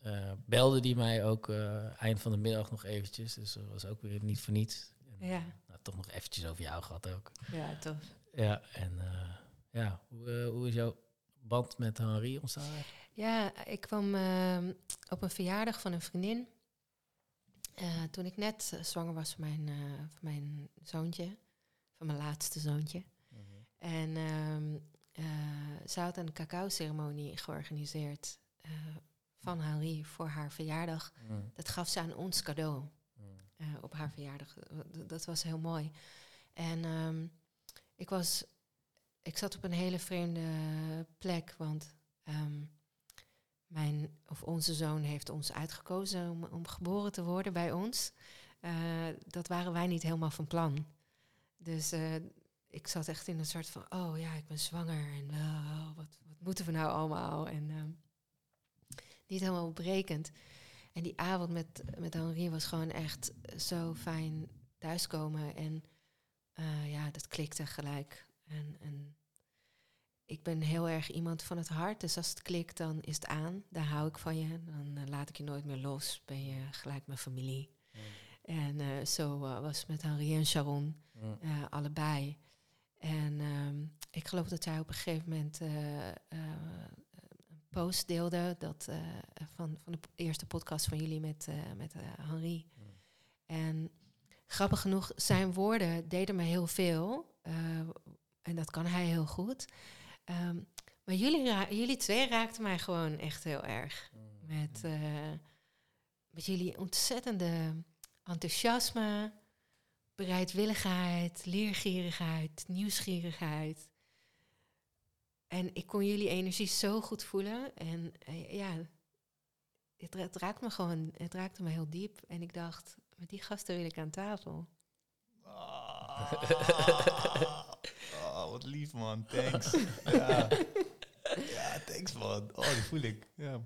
eh, 0.00 0.32
belde 0.46 0.80
die 0.80 0.96
mij 0.96 1.24
ook 1.24 1.48
eh, 1.48 2.02
eind 2.02 2.20
van 2.20 2.32
de 2.32 2.38
middag 2.38 2.70
nog 2.70 2.84
eventjes. 2.84 3.34
Dus 3.34 3.52
dat 3.52 3.68
was 3.72 3.86
ook 3.86 4.02
weer 4.02 4.22
niet 4.22 4.40
voor 4.40 4.52
niets. 4.52 4.92
En, 5.20 5.26
Ja. 5.28 5.42
nou, 5.68 5.78
toch 5.82 5.96
nog 5.96 6.06
eventjes 6.10 6.46
over 6.46 6.62
jou 6.62 6.82
gehad 6.82 7.08
ook. 7.14 7.32
ja, 7.52 7.76
tof. 7.80 7.96
Ja, 8.32 8.60
en 8.72 8.92
eh, 9.00 9.28
ja, 9.70 10.00
hoe, 10.08 10.44
hoe 10.52 10.68
is 10.68 10.74
jouw 10.74 10.96
band 11.40 11.78
met 11.78 11.98
Henri 11.98 12.38
ontstaan? 12.38 12.70
Ja, 13.12 13.64
ik 13.64 13.80
kwam 13.80 14.14
ehm, 14.14 14.72
op 15.08 15.22
een 15.22 15.30
verjaardag 15.30 15.80
van 15.80 15.92
een 15.92 16.00
vriendin. 16.00 16.48
Eh, 17.74 18.02
toen 18.10 18.24
ik 18.26 18.36
net 18.36 18.70
eh, 18.74 18.82
zwanger 18.82 19.14
was 19.14 19.34
van 19.34 19.40
mijn, 19.48 19.68
eh, 19.68 19.98
van 19.98 20.18
mijn 20.20 20.68
zoontje. 20.82 21.36
Van 21.96 22.06
mijn 22.06 22.18
laatste 22.18 22.60
zoontje. 22.60 23.04
En 23.78 24.16
ehm 24.16 24.74
eh, 25.12 25.86
ze 25.88 26.00
had 26.00 26.16
een 26.16 26.32
cacao-ceremonie 26.32 27.36
georganiseerd 27.36 28.38
van 29.38 29.60
Henri 29.60 30.04
voor 30.04 30.26
haar 30.28 30.52
verjaardag. 30.52 31.12
Mm, 31.28 31.50
Dat 31.54 31.68
gaf 31.68 31.88
ze 31.88 32.00
aan 32.00 32.14
ons 32.14 32.42
cadeau. 32.42 32.80
mm, 33.14 33.36
eh, 33.56 33.66
op 33.80 33.92
haar 33.92 34.10
verjaardag. 34.10 34.54
Dat- 34.54 35.08
Dat 35.08 35.24
was 35.24 35.42
heel 35.42 35.58
mooi. 35.58 35.90
En 36.52 36.84
ehm, 36.84 37.26
ik 37.94 38.08
was, 38.08 38.44
ik 39.22 39.36
zat 39.38 39.56
op 39.56 39.64
een 39.64 39.72
hele 39.72 39.98
vreemde 39.98 40.42
plek, 41.18 41.54
want 41.58 41.94
ehm, 42.22 42.62
mijn 43.74 44.08
of 44.26 44.42
onze 44.42 44.74
zoon 44.74 45.02
heeft 45.02 45.28
ons 45.28 45.52
uitgekozen 45.52 46.48
om, 46.50 46.66
geboren 46.66 47.12
te 47.12 47.24
worden 47.24 47.52
bij 47.52 47.72
ons. 47.72 48.12
Eh, 48.60 48.72
dat 49.26 49.48
waren 49.48 49.72
wij 49.72 49.86
niet 49.86 50.02
helemaal 50.02 50.30
van 50.30 50.46
plan. 50.46 50.86
Dus 51.56 51.92
eh, 51.92 52.14
ik 52.68 52.86
zat 52.86 53.08
echt 53.08 53.28
in 53.28 53.38
een 53.38 53.46
soort 53.46 53.68
van, 53.68 53.84
oh 53.88 54.18
ja, 54.18 54.32
ik 54.34 54.46
ben 54.46 54.58
zwanger 54.58 55.12
en 55.12 55.28
uh, 55.32 55.86
wat, 55.96 56.18
wat 56.28 56.36
moeten 56.38 56.64
we 56.64 56.72
nou 56.72 56.92
allemaal? 56.92 57.48
En 57.48 57.70
ehm, 57.70 57.90
niet 59.26 59.40
helemaal 59.40 59.72
brekend. 59.72 60.30
En 60.92 61.02
die 61.02 61.20
avond 61.20 61.50
met, 61.50 61.82
met 61.98 62.14
Henri 62.14 62.50
was 62.50 62.64
gewoon 62.64 62.90
echt 62.90 63.32
zo 63.56 63.94
fijn 63.94 64.48
thuiskomen. 64.78 65.56
En 65.56 65.84
ja, 66.86 67.10
dat 67.10 67.28
klikte 67.28 67.66
gelijk. 67.66 68.26
En, 68.44 68.76
en 68.80 69.16
ik 70.26 70.42
ben 70.42 70.60
heel 70.60 70.88
erg 70.88 71.10
iemand 71.10 71.42
van 71.42 71.56
het 71.56 71.68
hart. 71.68 72.00
Dus 72.00 72.16
als 72.16 72.28
het 72.28 72.42
klikt, 72.42 72.76
dan 72.76 73.00
is 73.00 73.14
het 73.14 73.26
aan. 73.26 73.64
Dan 73.68 73.82
hou 73.82 74.08
ik 74.08 74.18
van 74.18 74.38
je. 74.38 74.64
Dan 74.64 74.98
uh, 74.98 75.06
laat 75.06 75.28
ik 75.28 75.36
je 75.36 75.42
nooit 75.42 75.64
meer 75.64 75.76
los. 75.76 76.22
Ben 76.24 76.44
je 76.44 76.60
gelijk 76.70 77.06
mijn 77.06 77.18
familie. 77.18 77.70
Mm. 77.92 78.00
En 78.56 78.78
uh, 78.78 79.04
zo 79.04 79.38
was 79.38 79.78
het 79.78 79.88
met 79.88 80.02
Henri 80.02 80.34
en 80.34 80.46
Sharon. 80.46 81.02
Mm. 81.12 81.38
allebei. 81.70 82.38
En 82.98 83.40
um, 83.40 83.92
ik 84.10 84.28
geloof 84.28 84.48
dat 84.48 84.62
zij 84.62 84.78
op 84.78 84.88
een 84.88 84.94
gegeven 84.94 85.28
moment 85.28 85.60
een 85.60 86.90
post 87.70 88.08
deelde 88.08 88.56
dat, 88.58 88.88
van, 89.54 89.78
van 89.82 89.92
de 89.92 89.98
eerste 90.14 90.46
podcast 90.46 90.86
van 90.86 90.98
jullie 90.98 91.20
met, 91.20 91.48
met 91.76 91.94
Henri. 92.20 92.66
Mm. 92.74 92.84
En 93.46 93.90
grappig 94.46 94.80
genoeg, 94.80 95.12
zijn 95.16 95.52
woorden 95.52 96.08
deden 96.08 96.36
me 96.36 96.42
heel 96.42 96.66
veel. 96.66 97.34
En 98.42 98.56
dat 98.56 98.70
kan 98.70 98.86
hij 98.86 99.04
heel 99.04 99.26
goed. 99.26 99.66
Um, 100.24 100.68
maar 101.04 101.14
jullie, 101.14 101.74
jullie 101.76 101.96
twee 101.96 102.28
raakten 102.28 102.62
mij 102.62 102.78
gewoon 102.78 103.18
echt 103.18 103.44
heel 103.44 103.64
erg. 103.64 104.10
Mm. 104.12 104.58
Met, 104.58 104.82
uh, 104.84 105.32
met 106.30 106.46
jullie 106.46 106.78
ontzettende 106.78 107.82
enthousiasme, 108.22 109.32
bereidwilligheid, 110.14 111.46
leergierigheid, 111.46 112.64
nieuwsgierigheid. 112.68 113.88
En 115.46 115.74
ik 115.74 115.86
kon 115.86 116.06
jullie 116.06 116.28
energie 116.28 116.66
zo 116.66 117.00
goed 117.00 117.24
voelen. 117.24 117.76
En 117.76 118.12
uh, 118.28 118.52
ja, 118.52 118.86
het, 119.96 120.14
het 120.14 120.36
raakte 120.36 120.64
me 120.64 120.70
gewoon, 120.70 121.12
het 121.16 121.34
raakte 121.34 121.62
me 121.62 121.70
heel 121.70 121.90
diep. 121.90 122.20
En 122.28 122.42
ik 122.42 122.54
dacht, 122.54 122.96
met 123.16 123.28
die 123.28 123.42
gasten 123.42 123.76
wil 123.76 123.84
ik 123.84 123.98
aan 123.98 124.10
tafel. 124.10 124.66
Oh, 125.44 126.32
oh 128.44 128.50
wat 128.50 128.64
lief 128.64 128.92
man, 128.92 129.26
thanks. 129.26 129.76
ja. 130.04 130.48
ja, 131.46 131.80
thanks 131.86 132.12
man. 132.12 132.50
Oh, 132.54 132.68
die 132.68 132.82
voel 132.82 133.00
ik. 133.00 133.28
Ja, 133.34 133.60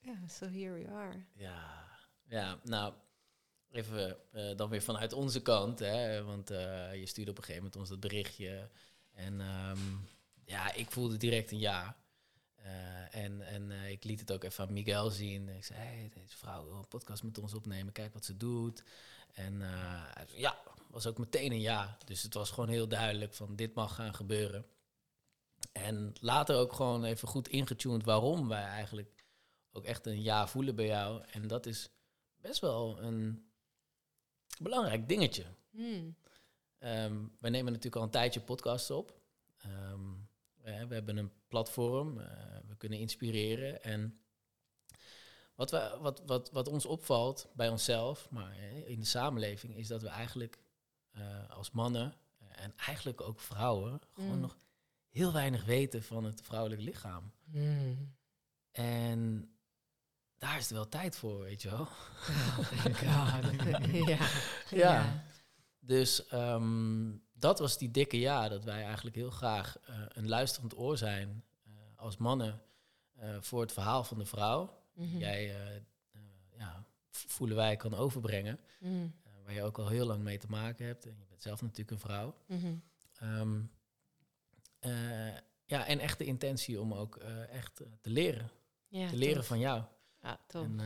yeah, 0.00 0.28
so 0.28 0.48
here 0.48 0.72
we 0.72 0.88
are. 0.88 1.24
Ja, 1.34 1.88
ja 2.28 2.58
nou, 2.64 2.94
even 3.70 4.16
uh, 4.32 4.56
dan 4.56 4.68
weer 4.68 4.82
vanuit 4.82 5.12
onze 5.12 5.42
kant. 5.42 5.78
Hè, 5.78 6.24
want 6.24 6.50
uh, 6.50 6.94
je 6.94 7.06
stuurde 7.06 7.30
op 7.30 7.36
een 7.36 7.44
gegeven 7.44 7.62
moment 7.62 7.80
ons 7.80 7.88
dat 7.88 8.00
berichtje. 8.00 8.68
En 9.12 9.40
um, 9.40 10.08
ja, 10.44 10.74
ik 10.74 10.90
voelde 10.90 11.16
direct 11.16 11.50
een 11.50 11.58
ja. 11.58 11.96
Uh, 12.64 13.14
en 13.14 13.42
en 13.42 13.70
uh, 13.70 13.90
ik 13.90 14.04
liet 14.04 14.20
het 14.20 14.32
ook 14.32 14.44
even 14.44 14.66
aan 14.66 14.72
Miguel 14.72 15.10
zien. 15.10 15.48
Ik 15.48 15.64
zei, 15.64 15.78
hey, 15.78 16.10
deze 16.14 16.36
vrouw 16.36 16.64
wil 16.64 16.76
een 16.76 16.88
podcast 16.88 17.22
met 17.22 17.38
ons 17.38 17.54
opnemen. 17.54 17.92
Kijk 17.92 18.12
wat 18.12 18.24
ze 18.24 18.36
doet. 18.36 18.82
En 19.32 19.60
uh, 19.60 20.02
ja, 20.26 20.58
was 20.92 21.06
ook 21.06 21.18
meteen 21.18 21.52
een 21.52 21.60
ja. 21.60 21.98
Dus 22.04 22.22
het 22.22 22.34
was 22.34 22.50
gewoon 22.50 22.68
heel 22.68 22.88
duidelijk 22.88 23.34
van 23.34 23.56
dit 23.56 23.74
mag 23.74 23.94
gaan 23.94 24.14
gebeuren. 24.14 24.66
En 25.72 26.12
later 26.20 26.56
ook 26.56 26.72
gewoon 26.72 27.04
even 27.04 27.28
goed 27.28 27.48
ingetuned 27.48 28.04
waarom 28.04 28.48
wij 28.48 28.64
eigenlijk 28.64 29.24
ook 29.72 29.84
echt 29.84 30.06
een 30.06 30.22
ja 30.22 30.46
voelen 30.46 30.74
bij 30.74 30.86
jou. 30.86 31.24
En 31.30 31.46
dat 31.48 31.66
is 31.66 31.90
best 32.36 32.60
wel 32.60 33.00
een 33.00 33.50
belangrijk 34.60 35.08
dingetje. 35.08 35.44
Hmm. 35.70 36.16
Um, 36.78 37.36
wij 37.40 37.50
nemen 37.50 37.72
natuurlijk 37.72 37.96
al 37.96 38.02
een 38.02 38.10
tijdje 38.10 38.40
podcasts 38.40 38.90
op. 38.90 39.20
Um, 39.66 40.28
we, 40.54 40.86
we 40.86 40.94
hebben 40.94 41.16
een 41.16 41.32
platform, 41.48 42.18
uh, 42.18 42.26
we 42.68 42.76
kunnen 42.76 42.98
inspireren. 42.98 43.82
En 43.82 44.20
wat, 45.54 45.70
we, 45.70 45.98
wat, 46.00 46.22
wat, 46.26 46.50
wat 46.50 46.68
ons 46.68 46.86
opvalt 46.86 47.48
bij 47.54 47.68
onszelf, 47.68 48.30
maar 48.30 48.56
in 48.86 49.00
de 49.00 49.06
samenleving, 49.06 49.76
is 49.76 49.88
dat 49.88 50.02
we 50.02 50.08
eigenlijk 50.08 50.58
uh, 51.16 51.50
als 51.50 51.70
mannen 51.70 52.14
en 52.48 52.72
eigenlijk 52.76 53.20
ook 53.20 53.40
vrouwen 53.40 54.00
gewoon 54.12 54.40
nog 54.40 54.56
heel 55.08 55.32
weinig 55.32 55.64
weten 55.64 56.02
van 56.02 56.24
het 56.24 56.40
vrouwelijk 56.42 56.80
lichaam. 56.80 57.32
Mm. 57.44 58.14
En 58.70 59.50
daar 60.38 60.58
is 60.58 60.68
er 60.68 60.74
wel 60.74 60.88
tijd 60.88 61.16
voor, 61.16 61.40
weet 61.40 61.62
je 61.62 61.70
wel. 61.70 61.80
Oh, 61.80 62.58
ja. 63.02 63.40
ja. 64.06 64.26
ja. 64.70 65.24
Dus 65.78 66.32
um, 66.32 67.22
dat 67.32 67.58
was 67.58 67.78
die 67.78 67.90
dikke 67.90 68.18
ja, 68.18 68.48
dat 68.48 68.64
wij 68.64 68.84
eigenlijk 68.84 69.16
heel 69.16 69.30
graag 69.30 69.78
uh, 69.90 69.96
een 70.08 70.28
luisterend 70.28 70.78
oor 70.78 70.98
zijn 70.98 71.44
uh, 71.66 71.72
als 71.96 72.16
mannen 72.16 72.62
uh, 73.20 73.36
voor 73.40 73.60
het 73.60 73.72
verhaal 73.72 74.04
van 74.04 74.18
de 74.18 74.24
vrouw. 74.24 74.82
Mm 74.94 75.10
-hmm. 75.10 75.18
Jij, 75.18 75.54
ja, 76.56 76.84
voelen 77.10 77.56
wij, 77.56 77.76
kan 77.76 77.94
overbrengen. 77.94 78.60
Mm. 78.78 79.14
Waar 79.52 79.60
je 79.62 79.66
ook 79.68 79.78
al 79.78 79.88
heel 79.88 80.06
lang 80.06 80.22
mee 80.22 80.38
te 80.38 80.46
maken 80.48 80.86
hebt. 80.86 81.06
En 81.06 81.16
je 81.18 81.26
bent 81.28 81.42
zelf 81.42 81.62
natuurlijk 81.62 81.90
een 81.90 81.98
vrouw. 81.98 82.34
Mm 82.46 82.58
-hmm. 82.60 82.82
um, 83.22 83.70
ja, 85.64 85.86
en 85.86 85.98
echt 85.98 86.18
de 86.18 86.24
intentie 86.24 86.80
om 86.80 86.94
ook 86.94 87.16
echt 87.50 87.82
te 88.00 88.10
leren. 88.10 88.50
Ja, 88.88 89.08
te 89.08 89.16
leren 89.16 89.36
tof. 89.36 89.46
van 89.46 89.58
jou. 89.58 89.82
Ja, 90.22 90.40
tof. 90.46 90.64
En, 90.64 90.80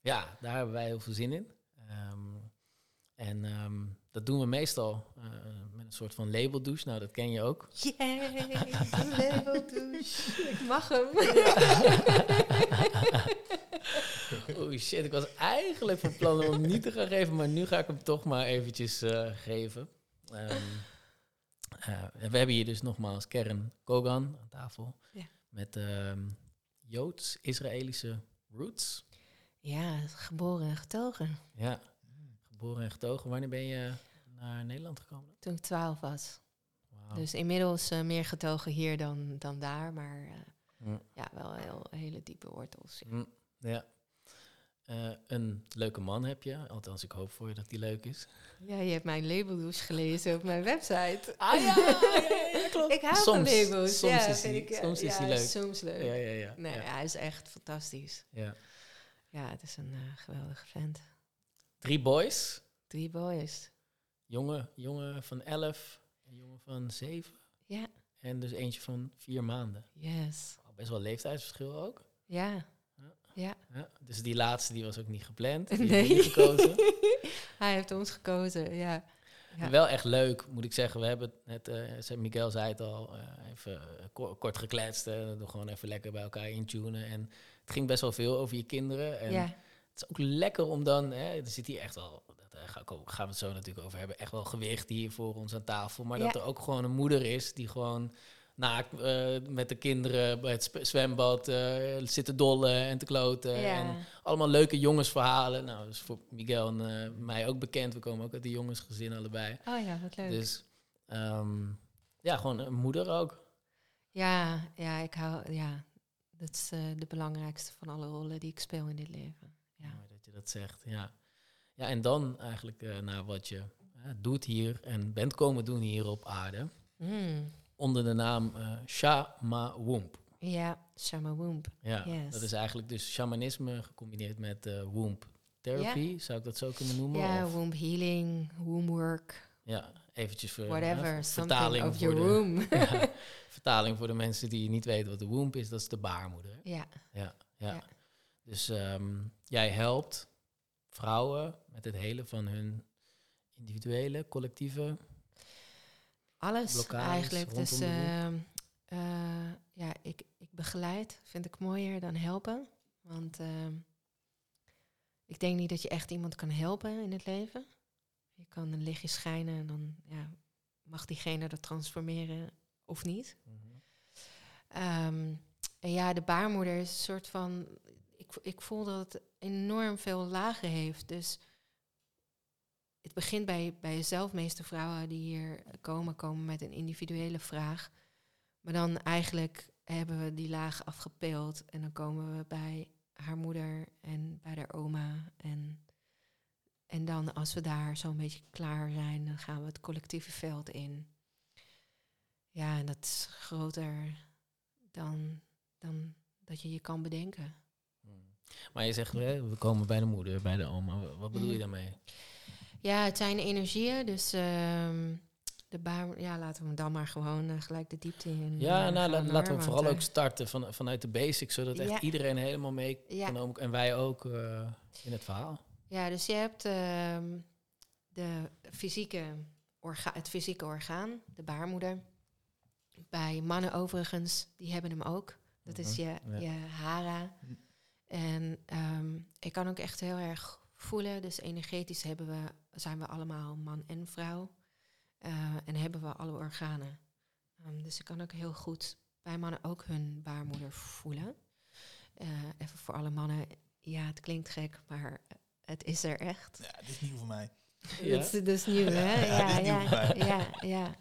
ja, 0.00 0.38
daar 0.40 0.56
hebben 0.56 0.74
wij 0.74 0.86
heel 0.86 1.00
veel 1.00 1.12
zin 1.12 1.32
in. 1.32 1.46
Um, 2.12 2.52
en 3.14 3.44
um, 3.44 3.98
dat 4.10 4.26
doen 4.26 4.40
we 4.40 4.46
meestal 4.46 5.06
uh, 5.18 5.24
met 5.72 5.86
een 5.86 5.92
soort 5.92 6.14
van 6.14 6.30
labeldouche. 6.30 6.88
Nou, 6.88 7.00
dat 7.00 7.10
ken 7.10 7.30
je 7.30 7.42
ook. 7.42 7.68
Yay, 7.72 8.46
een 8.90 9.08
labeldouche. 9.08 10.42
ik 10.42 10.60
mag 10.60 10.88
hem. 10.88 11.06
Oeh 14.58 14.78
shit, 14.78 15.04
ik 15.04 15.12
was 15.12 15.34
eigenlijk 15.34 15.98
van 15.98 16.16
plan 16.16 16.44
om 16.44 16.52
hem 16.52 16.60
niet 16.60 16.82
te 16.82 16.92
gaan 16.92 17.08
geven, 17.08 17.36
maar 17.36 17.48
nu 17.48 17.66
ga 17.66 17.78
ik 17.78 17.86
hem 17.86 18.02
toch 18.02 18.24
maar 18.24 18.46
eventjes 18.46 19.02
uh, 19.02 19.36
geven. 19.36 19.88
Um, 20.32 20.48
uh, 21.88 22.04
we 22.12 22.36
hebben 22.36 22.54
hier 22.54 22.64
dus 22.64 22.82
nogmaals 22.82 23.28
Karen 23.28 23.72
Kogan 23.84 24.36
aan 24.40 24.48
tafel. 24.48 24.96
Ja. 25.12 25.26
Met 25.48 25.76
um, 25.76 26.36
Joods-Israëlische 26.80 28.20
roots. 28.50 29.04
Ja, 29.60 30.06
geboren 30.06 30.68
en 30.68 30.76
getogen. 30.76 31.38
Ja, 31.54 31.80
geboren 32.60 32.84
en 32.84 32.90
getogen. 32.90 33.30
Wanneer 33.30 33.48
ben 33.48 33.66
je 33.66 33.92
naar 34.38 34.64
Nederland 34.64 35.00
gekomen? 35.00 35.34
Toen 35.38 35.52
ik 35.52 35.60
twaalf 35.60 36.00
was. 36.00 36.40
Wow. 36.88 37.16
Dus 37.16 37.34
inmiddels 37.34 37.92
uh, 37.92 38.00
meer 38.00 38.24
getogen 38.24 38.72
hier 38.72 38.96
dan, 38.96 39.38
dan 39.38 39.58
daar, 39.58 39.92
maar 39.92 40.22
uh, 40.22 40.32
mm. 40.76 41.02
ja, 41.14 41.30
wel 41.34 41.54
heel, 41.54 41.86
hele 41.90 42.22
diepe 42.22 42.48
wortels. 42.48 42.98
Ja. 42.98 43.14
Mm, 43.14 43.26
ja. 43.58 43.84
Uh, 44.86 45.10
een 45.26 45.64
leuke 45.76 46.00
man 46.00 46.24
heb 46.24 46.42
je, 46.42 46.68
althans 46.68 47.04
ik 47.04 47.12
hoop 47.12 47.30
voor 47.30 47.48
je 47.48 47.54
dat 47.54 47.68
die 47.68 47.78
leuk 47.78 48.06
is. 48.06 48.26
Ja, 48.60 48.76
je 48.76 48.92
hebt 48.92 49.04
mijn 49.04 49.26
labeldoes 49.26 49.80
gelezen 49.80 50.34
op 50.34 50.42
mijn 50.42 50.62
website. 50.62 51.20
Ah 51.36 51.60
ja, 51.60 51.76
ja, 51.76 52.58
ja 52.58 52.68
klopt. 52.68 52.92
ik 52.92 53.00
hou 53.00 53.14
soms, 53.14 53.50
van 53.50 53.58
labels. 53.58 53.98
Soms 53.98 54.12
ja, 54.12 54.26
is 54.26 54.42
hij, 54.42 54.66
soms 54.70 55.02
is 55.02 55.16
hij 55.16 55.28
leuk. 55.28 55.38
Soms 55.38 55.80
leuk. 55.80 56.02
Ja, 56.02 56.14
ja, 56.14 56.30
ja. 56.30 56.54
Nee, 56.56 56.72
hij 56.72 57.04
is 57.04 57.14
echt 57.14 57.48
fantastisch. 57.48 58.24
Ja, 58.30 58.54
ja 59.28 59.48
het 59.48 59.62
is 59.62 59.76
een 59.76 59.94
geweldige 60.16 60.66
vent. 60.66 61.00
Drie 61.80 62.00
boys. 62.00 62.62
Drie 62.86 63.10
boys. 63.10 63.70
Jongen, 64.26 64.68
jongen 64.74 65.22
van 65.22 65.42
elf, 65.42 66.00
een 66.28 66.36
jongen 66.36 66.60
van 66.60 66.90
zeven. 66.90 67.34
Ja. 67.66 67.86
En 68.18 68.40
dus 68.40 68.52
eentje 68.52 68.80
van 68.80 69.10
vier 69.16 69.44
maanden. 69.44 69.84
Yes. 69.92 70.56
Oh, 70.58 70.74
best 70.76 70.88
wel 70.88 71.00
leeftijdsverschil 71.00 71.82
ook. 71.82 72.04
Ja. 72.24 72.66
Ja. 72.96 73.12
ja. 73.32 73.54
ja. 73.74 73.90
Dus 74.00 74.22
die 74.22 74.34
laatste 74.34 74.72
die 74.72 74.84
was 74.84 74.98
ook 74.98 75.08
niet 75.08 75.24
gepland. 75.24 75.68
Die 75.68 75.78
nee. 75.78 76.22
Gekozen. 76.22 76.74
Hij 77.58 77.74
heeft 77.74 77.90
ons 77.90 78.10
gekozen, 78.10 78.74
ja. 78.74 79.04
ja. 79.58 79.70
Wel 79.70 79.88
echt 79.88 80.04
leuk, 80.04 80.46
moet 80.48 80.64
ik 80.64 80.72
zeggen. 80.72 81.00
We 81.00 81.06
hebben 81.06 81.32
het, 81.44 81.68
uh, 81.68 82.18
Miguel 82.18 82.50
zei 82.50 82.68
het 82.68 82.80
al, 82.80 83.16
uh, 83.16 83.50
even 83.50 83.80
kort, 84.12 84.38
kort 84.38 84.58
gekletst. 84.58 85.06
Uh, 85.06 85.30
gewoon 85.44 85.68
even 85.68 85.88
lekker 85.88 86.12
bij 86.12 86.22
elkaar 86.22 86.50
intunen. 86.50 87.04
En 87.04 87.20
het 87.60 87.72
ging 87.72 87.86
best 87.86 88.00
wel 88.00 88.12
veel 88.12 88.38
over 88.38 88.56
je 88.56 88.64
kinderen. 88.64 89.20
En 89.20 89.32
ja. 89.32 89.56
Is 90.02 90.08
ook 90.10 90.18
lekker 90.18 90.66
om 90.66 90.84
dan, 90.84 91.10
hè, 91.10 91.36
er 91.36 91.46
zit 91.46 91.66
hier 91.66 91.80
echt 91.80 91.94
wel 91.94 92.22
daar 92.50 92.84
gaan 93.04 93.24
we 93.24 93.30
het 93.30 93.38
zo 93.38 93.52
natuurlijk 93.52 93.86
over 93.86 93.98
hebben, 93.98 94.18
echt 94.18 94.32
wel 94.32 94.44
gewicht 94.44 94.88
hier 94.88 95.10
voor 95.10 95.34
ons 95.34 95.54
aan 95.54 95.64
tafel. 95.64 96.04
Maar 96.04 96.18
Ja. 96.18 96.24
dat 96.24 96.34
er 96.34 96.42
ook 96.42 96.58
gewoon 96.58 96.84
een 96.84 96.90
moeder 96.94 97.22
is 97.22 97.54
die 97.54 97.68
gewoon 97.68 98.14
naakt 98.54 99.00
eh, 99.00 99.36
met 99.48 99.68
de 99.68 99.74
kinderen 99.74 100.40
bij 100.40 100.52
het 100.52 100.70
zwembad 100.82 101.48
eh, 101.48 101.96
zitten 102.04 102.36
dollen 102.36 102.74
en 102.74 102.98
te 102.98 103.04
kloten. 103.04 103.54
En 103.54 103.96
allemaal 104.22 104.48
leuke 104.48 104.78
jongensverhalen. 104.78 105.64
Nou, 105.64 105.84
dat 105.84 105.94
is 105.94 106.00
voor 106.00 106.18
Miguel 106.28 106.68
en 106.68 107.04
eh, 107.04 107.10
mij 107.16 107.48
ook 107.48 107.58
bekend. 107.58 107.94
We 107.94 108.00
komen 108.00 108.24
ook 108.24 108.32
uit 108.32 108.42
de 108.42 108.50
jongensgezin 108.50 109.12
allebei. 109.12 109.58
Oh 109.64 109.84
ja, 109.84 109.98
wat 110.02 110.16
leuk. 110.16 110.30
Dus 110.30 110.64
ehm, 111.06 111.66
ja, 112.20 112.36
gewoon 112.36 112.58
een 112.58 112.74
moeder 112.74 113.10
ook. 113.10 113.44
Ja, 114.10 114.60
ja, 114.74 114.98
ik 114.98 115.14
hou, 115.14 115.52
ja, 115.52 115.84
dat 116.30 116.50
is 116.54 116.70
eh, 116.72 116.80
de 116.96 117.06
belangrijkste 117.06 117.72
van 117.78 117.88
alle 117.88 118.06
rollen 118.06 118.40
die 118.40 118.50
ik 118.50 118.60
speel 118.60 118.86
in 118.86 118.96
dit 118.96 119.08
leven. 119.08 119.54
Zegt, 120.48 120.82
ja. 120.86 121.10
Ja, 121.74 121.88
en 121.88 122.00
dan 122.00 122.38
eigenlijk 122.38 122.82
eh, 122.82 122.98
naar 122.98 123.24
wat 123.24 123.48
je 123.48 123.56
eh, 123.94 124.10
doet 124.16 124.44
hier 124.44 124.80
en 124.82 125.12
bent 125.12 125.34
komen 125.34 125.64
doen 125.64 125.80
hier 125.80 126.06
op 126.06 126.24
aarde. 126.26 126.68
Mm. 126.96 127.50
Onder 127.76 128.04
de 128.04 128.12
naam 128.12 128.52
eh 128.56 128.76
Shama 128.86 129.76
Womb. 129.78 130.18
Ja, 130.38 130.78
Shama 130.98 131.34
Womb. 131.34 131.66
Ja, 131.80 132.04
Yes. 132.06 132.32
dat 132.32 132.42
is 132.42 132.52
eigenlijk 132.52 132.88
dus 132.88 133.12
shamanisme 133.12 133.82
gecombineerd 133.82 134.38
met 134.38 134.66
eh 134.66 134.82
womb 134.82 135.26
therapy. 135.60 136.18
Zou 136.18 136.38
ik 136.38 136.44
dat 136.44 136.56
zo 136.58 136.70
kunnen 136.70 136.96
noemen? 136.96 137.20
Ja, 137.20 137.46
womb 137.46 137.72
healing, 137.72 138.52
womb 138.56 138.88
work, 138.88 139.48
ja 139.62 139.92
eventjes 140.12 140.52
voor 140.52 140.66
whatever. 140.66 141.24
vertaling 141.24 141.84
of 141.88 141.98
voor 141.98 142.12
your 142.12 142.14
de, 142.16 142.32
womb. 142.32 142.72
ja, 142.72 143.08
vertaling 143.48 143.96
voor 143.98 144.06
de 144.06 144.14
mensen 144.14 144.48
die 144.48 144.68
niet 144.70 144.84
weten 144.84 145.10
wat 145.10 145.18
de 145.18 145.26
womb 145.26 145.56
is. 145.56 145.68
Dat 145.68 145.80
is 145.80 145.88
de 145.88 145.96
baarmoeder. 145.96 146.60
ja, 146.64 146.86
Ja, 147.12 147.34
ja. 147.56 147.72
Ja. 147.74 147.82
Dus 148.42 148.68
ehm, 148.68 149.16
jij 149.44 149.68
helpt 149.68 150.28
vrouwen 150.90 151.54
met 151.72 151.84
het 151.84 151.94
hele 151.94 152.24
van 152.24 152.46
hun 152.46 152.84
individuele, 153.54 154.28
collectieve. 154.28 154.96
alles 156.36 156.86
eigenlijk. 156.86 157.54
Dus 157.54 157.80
ehm, 157.80 158.38
eh, 158.84 159.52
ja, 159.72 159.92
ik, 160.02 160.22
ik 160.36 160.52
begeleid, 160.52 161.20
vind 161.22 161.44
ik 161.44 161.58
mooier 161.58 162.00
dan 162.00 162.14
helpen. 162.14 162.68
Want 163.00 163.38
ehm, 163.38 163.74
ik 165.26 165.40
denk 165.40 165.58
niet 165.58 165.68
dat 165.68 165.82
je 165.82 165.88
echt 165.88 166.10
iemand 166.10 166.34
kan 166.34 166.50
helpen 166.50 167.02
in 167.02 167.12
het 167.12 167.26
leven. 167.26 167.66
Je 168.34 168.44
kan 168.48 168.72
een 168.72 168.82
lichtje 168.82 169.08
schijnen 169.08 169.58
en 169.58 169.66
dan 169.66 169.96
ja, 170.04 170.30
mag 170.82 171.04
diegene 171.04 171.48
dat 171.48 171.62
transformeren 171.62 172.50
of 172.84 173.04
niet. 173.04 173.36
Ehm, 174.68 175.34
en 175.78 175.92
ja, 175.92 176.12
de 176.12 176.22
baarmoeder 176.22 176.76
is 176.76 176.90
een 176.90 177.04
soort 177.04 177.28
van. 177.28 177.66
Ik, 178.42 178.60
voel 178.60 178.84
dat 178.84 179.12
het 179.12 179.22
enorm 179.38 179.98
veel 179.98 180.24
lagen 180.24 180.68
heeft. 180.68 181.08
Dus 181.08 181.38
het 183.00 183.14
begint 183.14 183.46
bij, 183.46 183.76
bij 183.80 183.94
jezelf. 183.94 184.32
meeste 184.32 184.64
vrouwen 184.64 185.08
die 185.08 185.20
hier 185.20 185.62
komen, 185.80 186.16
komen 186.16 186.44
met 186.44 186.62
een 186.62 186.72
individuele 186.72 187.38
vraag. 187.38 187.90
Maar 188.60 188.72
dan 188.72 188.98
eigenlijk 188.98 189.68
hebben 189.84 190.24
we 190.24 190.34
die 190.34 190.48
laag 190.48 190.84
afgepeeld. 190.84 191.64
En 191.64 191.80
dan 191.80 191.92
komen 191.92 192.36
we 192.36 192.44
bij 192.44 192.88
haar 193.12 193.36
moeder 193.36 193.88
en 194.00 194.40
bij 194.42 194.54
haar 194.54 194.72
oma. 194.72 195.32
En, 195.36 195.84
en 196.86 197.04
dan, 197.04 197.34
als 197.34 197.54
we 197.54 197.60
daar 197.60 197.96
zo'n 197.96 198.16
beetje 198.16 198.42
klaar 198.50 198.90
zijn, 198.90 199.24
dan 199.24 199.38
gaan 199.38 199.60
we 199.60 199.66
het 199.66 199.80
collectieve 199.80 200.30
veld 200.30 200.68
in. 200.68 201.06
Ja, 202.50 202.78
en 202.78 202.86
dat 202.86 203.04
is 203.04 203.26
groter 203.30 204.26
dan, 204.90 205.40
dan 205.78 206.14
dat 206.44 206.60
je 206.60 206.70
je 206.70 206.80
kan 206.80 207.02
bedenken. 207.02 207.54
Maar 208.72 208.86
je 208.86 208.92
zegt, 208.92 209.12
we 209.12 209.54
komen 209.58 209.86
bij 209.86 209.98
de 209.98 210.04
moeder, 210.04 210.42
bij 210.42 210.56
de 210.56 210.64
oma. 210.66 210.98
Wat 211.18 211.32
bedoel 211.32 211.48
je 211.48 211.58
Mhm. 211.58 211.60
daarmee? 211.60 211.88
Ja, 212.80 213.04
het 213.04 213.16
zijn 213.16 213.38
energieën, 213.38 214.06
dus 214.06 214.32
ehm, 214.32 215.14
de 215.68 215.78
baar, 215.78 216.20
ja, 216.20 216.38
laten 216.38 216.68
we 216.68 216.74
dan 216.74 216.92
maar 216.92 217.06
gewoon 217.06 217.48
eh, 217.50 217.60
gelijk 217.60 217.90
de 217.90 217.98
diepte 217.98 218.28
in. 218.30 218.60
Ja, 218.60 218.86
eh, 218.86 218.92
nou, 218.92 219.10
la- 219.10 219.16
gaan, 219.18 219.30
laten 219.30 219.56
we 219.56 219.62
vooral 219.62 219.82
want, 219.82 219.94
ook 219.94 220.00
eh, 220.00 220.06
starten 220.08 220.48
van, 220.48 220.74
vanuit 220.74 221.00
de 221.02 221.08
basics, 221.08 221.54
zodat 221.54 221.78
echt 221.78 221.90
Ja. 221.90 222.00
iedereen 222.00 222.36
helemaal 222.36 222.72
mee 222.72 222.98
Ja. 223.08 223.26
kan 223.26 223.36
ook, 223.36 223.58
en 223.58 223.70
wij 223.70 223.94
ook 223.96 224.24
eh, 224.24 224.66
in 225.04 225.12
het 225.12 225.22
verhaal. 225.24 225.60
Ja, 225.88 226.08
dus 226.08 226.26
je 226.26 226.32
hebt 226.32 226.64
ehm, 226.64 227.38
de 228.08 228.50
fysieke 228.70 229.24
orga 229.78 230.10
het 230.14 230.28
fysieke 230.28 230.64
orgaan, 230.64 231.20
de 231.34 231.42
baarmoeder. 231.42 231.98
Bij 233.10 233.40
mannen 233.40 233.72
overigens, 233.72 234.46
die 234.56 234.72
hebben 234.72 234.90
hem 234.90 235.02
ook. 235.02 235.38
Dat 235.64 235.78
is 235.78 235.96
je, 235.96 236.14
Mhm, 236.24 236.34
ja. 236.34 236.40
je 236.52 236.58
hara. 236.66 237.36
En 238.10 238.58
ehm, 238.66 239.16
ik 239.38 239.52
kan 239.52 239.68
ook 239.68 239.78
echt 239.78 240.00
heel 240.00 240.16
erg 240.18 240.60
voelen. 240.74 241.22
Dus 241.22 241.40
energetisch 241.40 242.02
hebben 242.02 242.26
we, 242.26 242.44
zijn 242.80 242.98
we 242.98 243.06
allemaal 243.06 243.56
man 243.56 243.84
en 243.86 244.06
vrouw. 244.06 244.50
Eh, 245.18 245.54
en 245.64 245.74
hebben 245.76 246.00
we 246.00 246.12
alle 246.12 246.32
organen. 246.32 246.98
Ehm, 247.64 247.82
dus 247.82 247.98
ik 247.98 248.04
kan 248.04 248.20
ook 248.20 248.32
heel 248.32 248.52
goed 248.52 248.96
bij 249.22 249.38
mannen 249.38 249.64
ook 249.64 249.84
hun 249.84 250.22
baarmoeder 250.22 250.72
voelen. 250.72 251.34
Eh, 252.14 252.28
even 252.58 252.78
voor 252.78 252.94
alle 252.94 253.10
mannen. 253.10 253.46
Ja, 253.80 254.02
het 254.02 254.20
klinkt 254.20 254.48
gek, 254.48 254.80
maar 254.88 255.20
het 255.64 255.84
is 255.84 256.04
er 256.04 256.20
echt. 256.20 256.58
Ja, 256.62 256.80
dit 256.80 256.88
is 256.88 257.00
nieuw 257.00 257.16
voor 257.16 257.26
mij. 257.26 257.50
Ja? 258.02 258.16
Dat, 258.16 258.32
is, 258.46 258.66
nieuw, 258.66 258.86
hè? 258.86 259.24
Ja, 259.26 259.48
Ja, 259.58 259.60
dit 259.60 259.66
is 259.66 259.66
nieuw 259.66 259.86
voor 259.88 260.16
ja, 260.26 260.36
mij. 260.36 260.56
ja, 260.60 260.66
ja. 260.66 260.94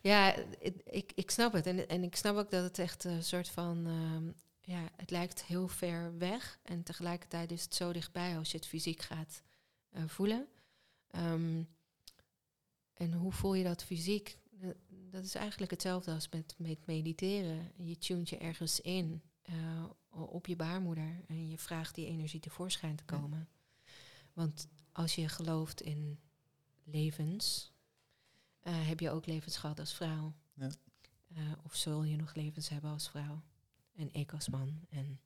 Ja, 0.00 0.34
het- 0.58 0.82
ik, 0.84 1.12
ik 1.14 1.30
snap 1.30 1.52
het. 1.52 1.66
En, 1.66 1.88
en 1.88 2.02
ik 2.02 2.16
snap 2.16 2.36
ook 2.36 2.50
dat 2.50 2.62
het 2.64 2.78
echt 2.78 3.04
een 3.04 3.22
soort 3.24 3.48
van... 3.48 3.86
ehm, 3.86 4.30
ja, 4.68 4.88
het 4.96 5.10
lijkt 5.10 5.44
heel 5.44 5.68
ver 5.68 6.18
weg. 6.18 6.58
En 6.62 6.82
tegelijkertijd 6.82 7.52
is 7.52 7.62
het 7.62 7.74
zo 7.74 7.92
dichtbij 7.92 8.36
als 8.36 8.50
je 8.50 8.56
het 8.56 8.66
fysiek 8.66 9.02
gaat 9.02 9.42
eh, 9.90 10.02
voelen. 10.06 10.46
Ehm, 11.10 11.62
en 12.94 13.12
hoe 13.12 13.32
voel 13.32 13.54
je 13.54 13.64
dat 13.64 13.84
fysiek? 13.84 14.38
Dat, 14.88 15.24
is 15.24 15.34
eigenlijk 15.34 15.70
hetzelfde 15.70 16.12
als 16.12 16.28
met, 16.28 16.54
met 16.58 16.86
mediteren. 16.86 17.72
Je 17.76 17.98
tunt 17.98 18.28
je 18.28 18.38
ergens 18.38 18.80
in 18.80 19.22
eh, 19.42 19.84
op 20.08 20.46
je 20.46 20.56
baarmoeder. 20.56 21.20
En 21.26 21.48
je 21.48 21.58
vraagt 21.58 21.94
die 21.94 22.06
energie 22.06 22.40
tevoorschijn 22.40 22.96
te 22.96 23.04
komen. 23.04 23.48
Want 24.32 24.68
als 24.92 25.14
je 25.14 25.28
gelooft 25.28 25.80
in 25.80 26.20
levens, 26.84 27.72
eh, 28.60 28.86
heb 28.86 29.00
je 29.00 29.10
ook 29.10 29.26
levens 29.26 29.56
gehad 29.56 29.78
als 29.78 29.94
vrouw. 29.94 30.34
Ja. 30.54 30.70
Of 31.62 31.74
zul 31.74 32.04
je 32.04 32.16
nog 32.16 32.34
levens 32.34 32.68
hebben 32.68 32.90
als 32.90 33.10
vrouw. 33.10 33.42
En 33.98 34.12
ik 34.12 34.32
als 34.32 34.48
man. 34.48 34.80
En 34.88 35.20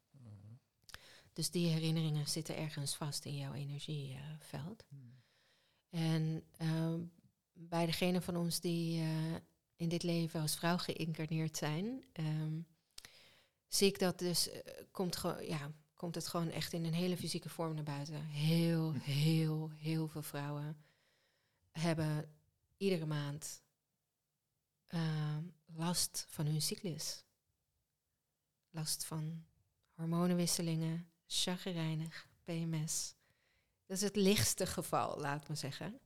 dus 1.33 1.51
die 1.51 1.69
herinneringen 1.69 2.29
zitten 2.29 2.57
ergens 2.57 2.95
vast 2.95 3.25
in 3.25 3.37
jouw 3.37 3.53
energieveld. 3.53 4.85
En 5.91 6.45
ehm, 6.57 7.01
bij 7.53 7.87
degene 7.87 8.21
van 8.21 8.37
ons 8.37 8.61
die 8.61 9.01
eh, 9.01 9.35
in 9.77 9.89
dit 9.89 10.03
leven 10.03 10.41
als 10.41 10.57
vrouw 10.57 10.77
geïncarneerd 10.77 11.57
zijn, 11.57 12.05
ehm, 12.13 12.61
zie 13.69 13.89
ik 13.89 13.99
dat 13.99 14.19
dus, 14.19 14.51
eh, 14.51 14.73
komt, 14.91 15.23
ja, 15.41 15.73
komt 15.95 16.15
het 16.15 16.29
gewoon 16.29 16.51
echt 16.51 16.73
in 16.73 16.85
een 16.85 16.95
hele 16.95 17.17
fysieke 17.17 17.49
vorm 17.49 17.75
naar 17.75 17.85
buiten. 17.85 18.25
Heel, 18.25 18.93
heel, 18.93 19.71
heel 19.71 20.09
veel 20.09 20.23
vrouwen 20.23 20.77
hebben 21.71 22.35
iedere 22.77 23.07
maand 23.07 23.63
ehm, 24.87 25.43
last 25.67 26.27
van 26.29 26.47
hun 26.47 26.63
cyclus. 26.63 27.25
Last 28.75 29.05
van 29.05 29.45
hormonenwisselingen, 29.95 31.11
chagrijnig, 31.27 32.29
PMS. 32.45 33.15
Dat 33.87 33.97
is 33.97 34.03
het 34.03 34.17
lichtste 34.17 34.67
geval, 34.67 35.21
laat 35.21 35.49
me 35.49 35.55
zeggen. 35.55 36.01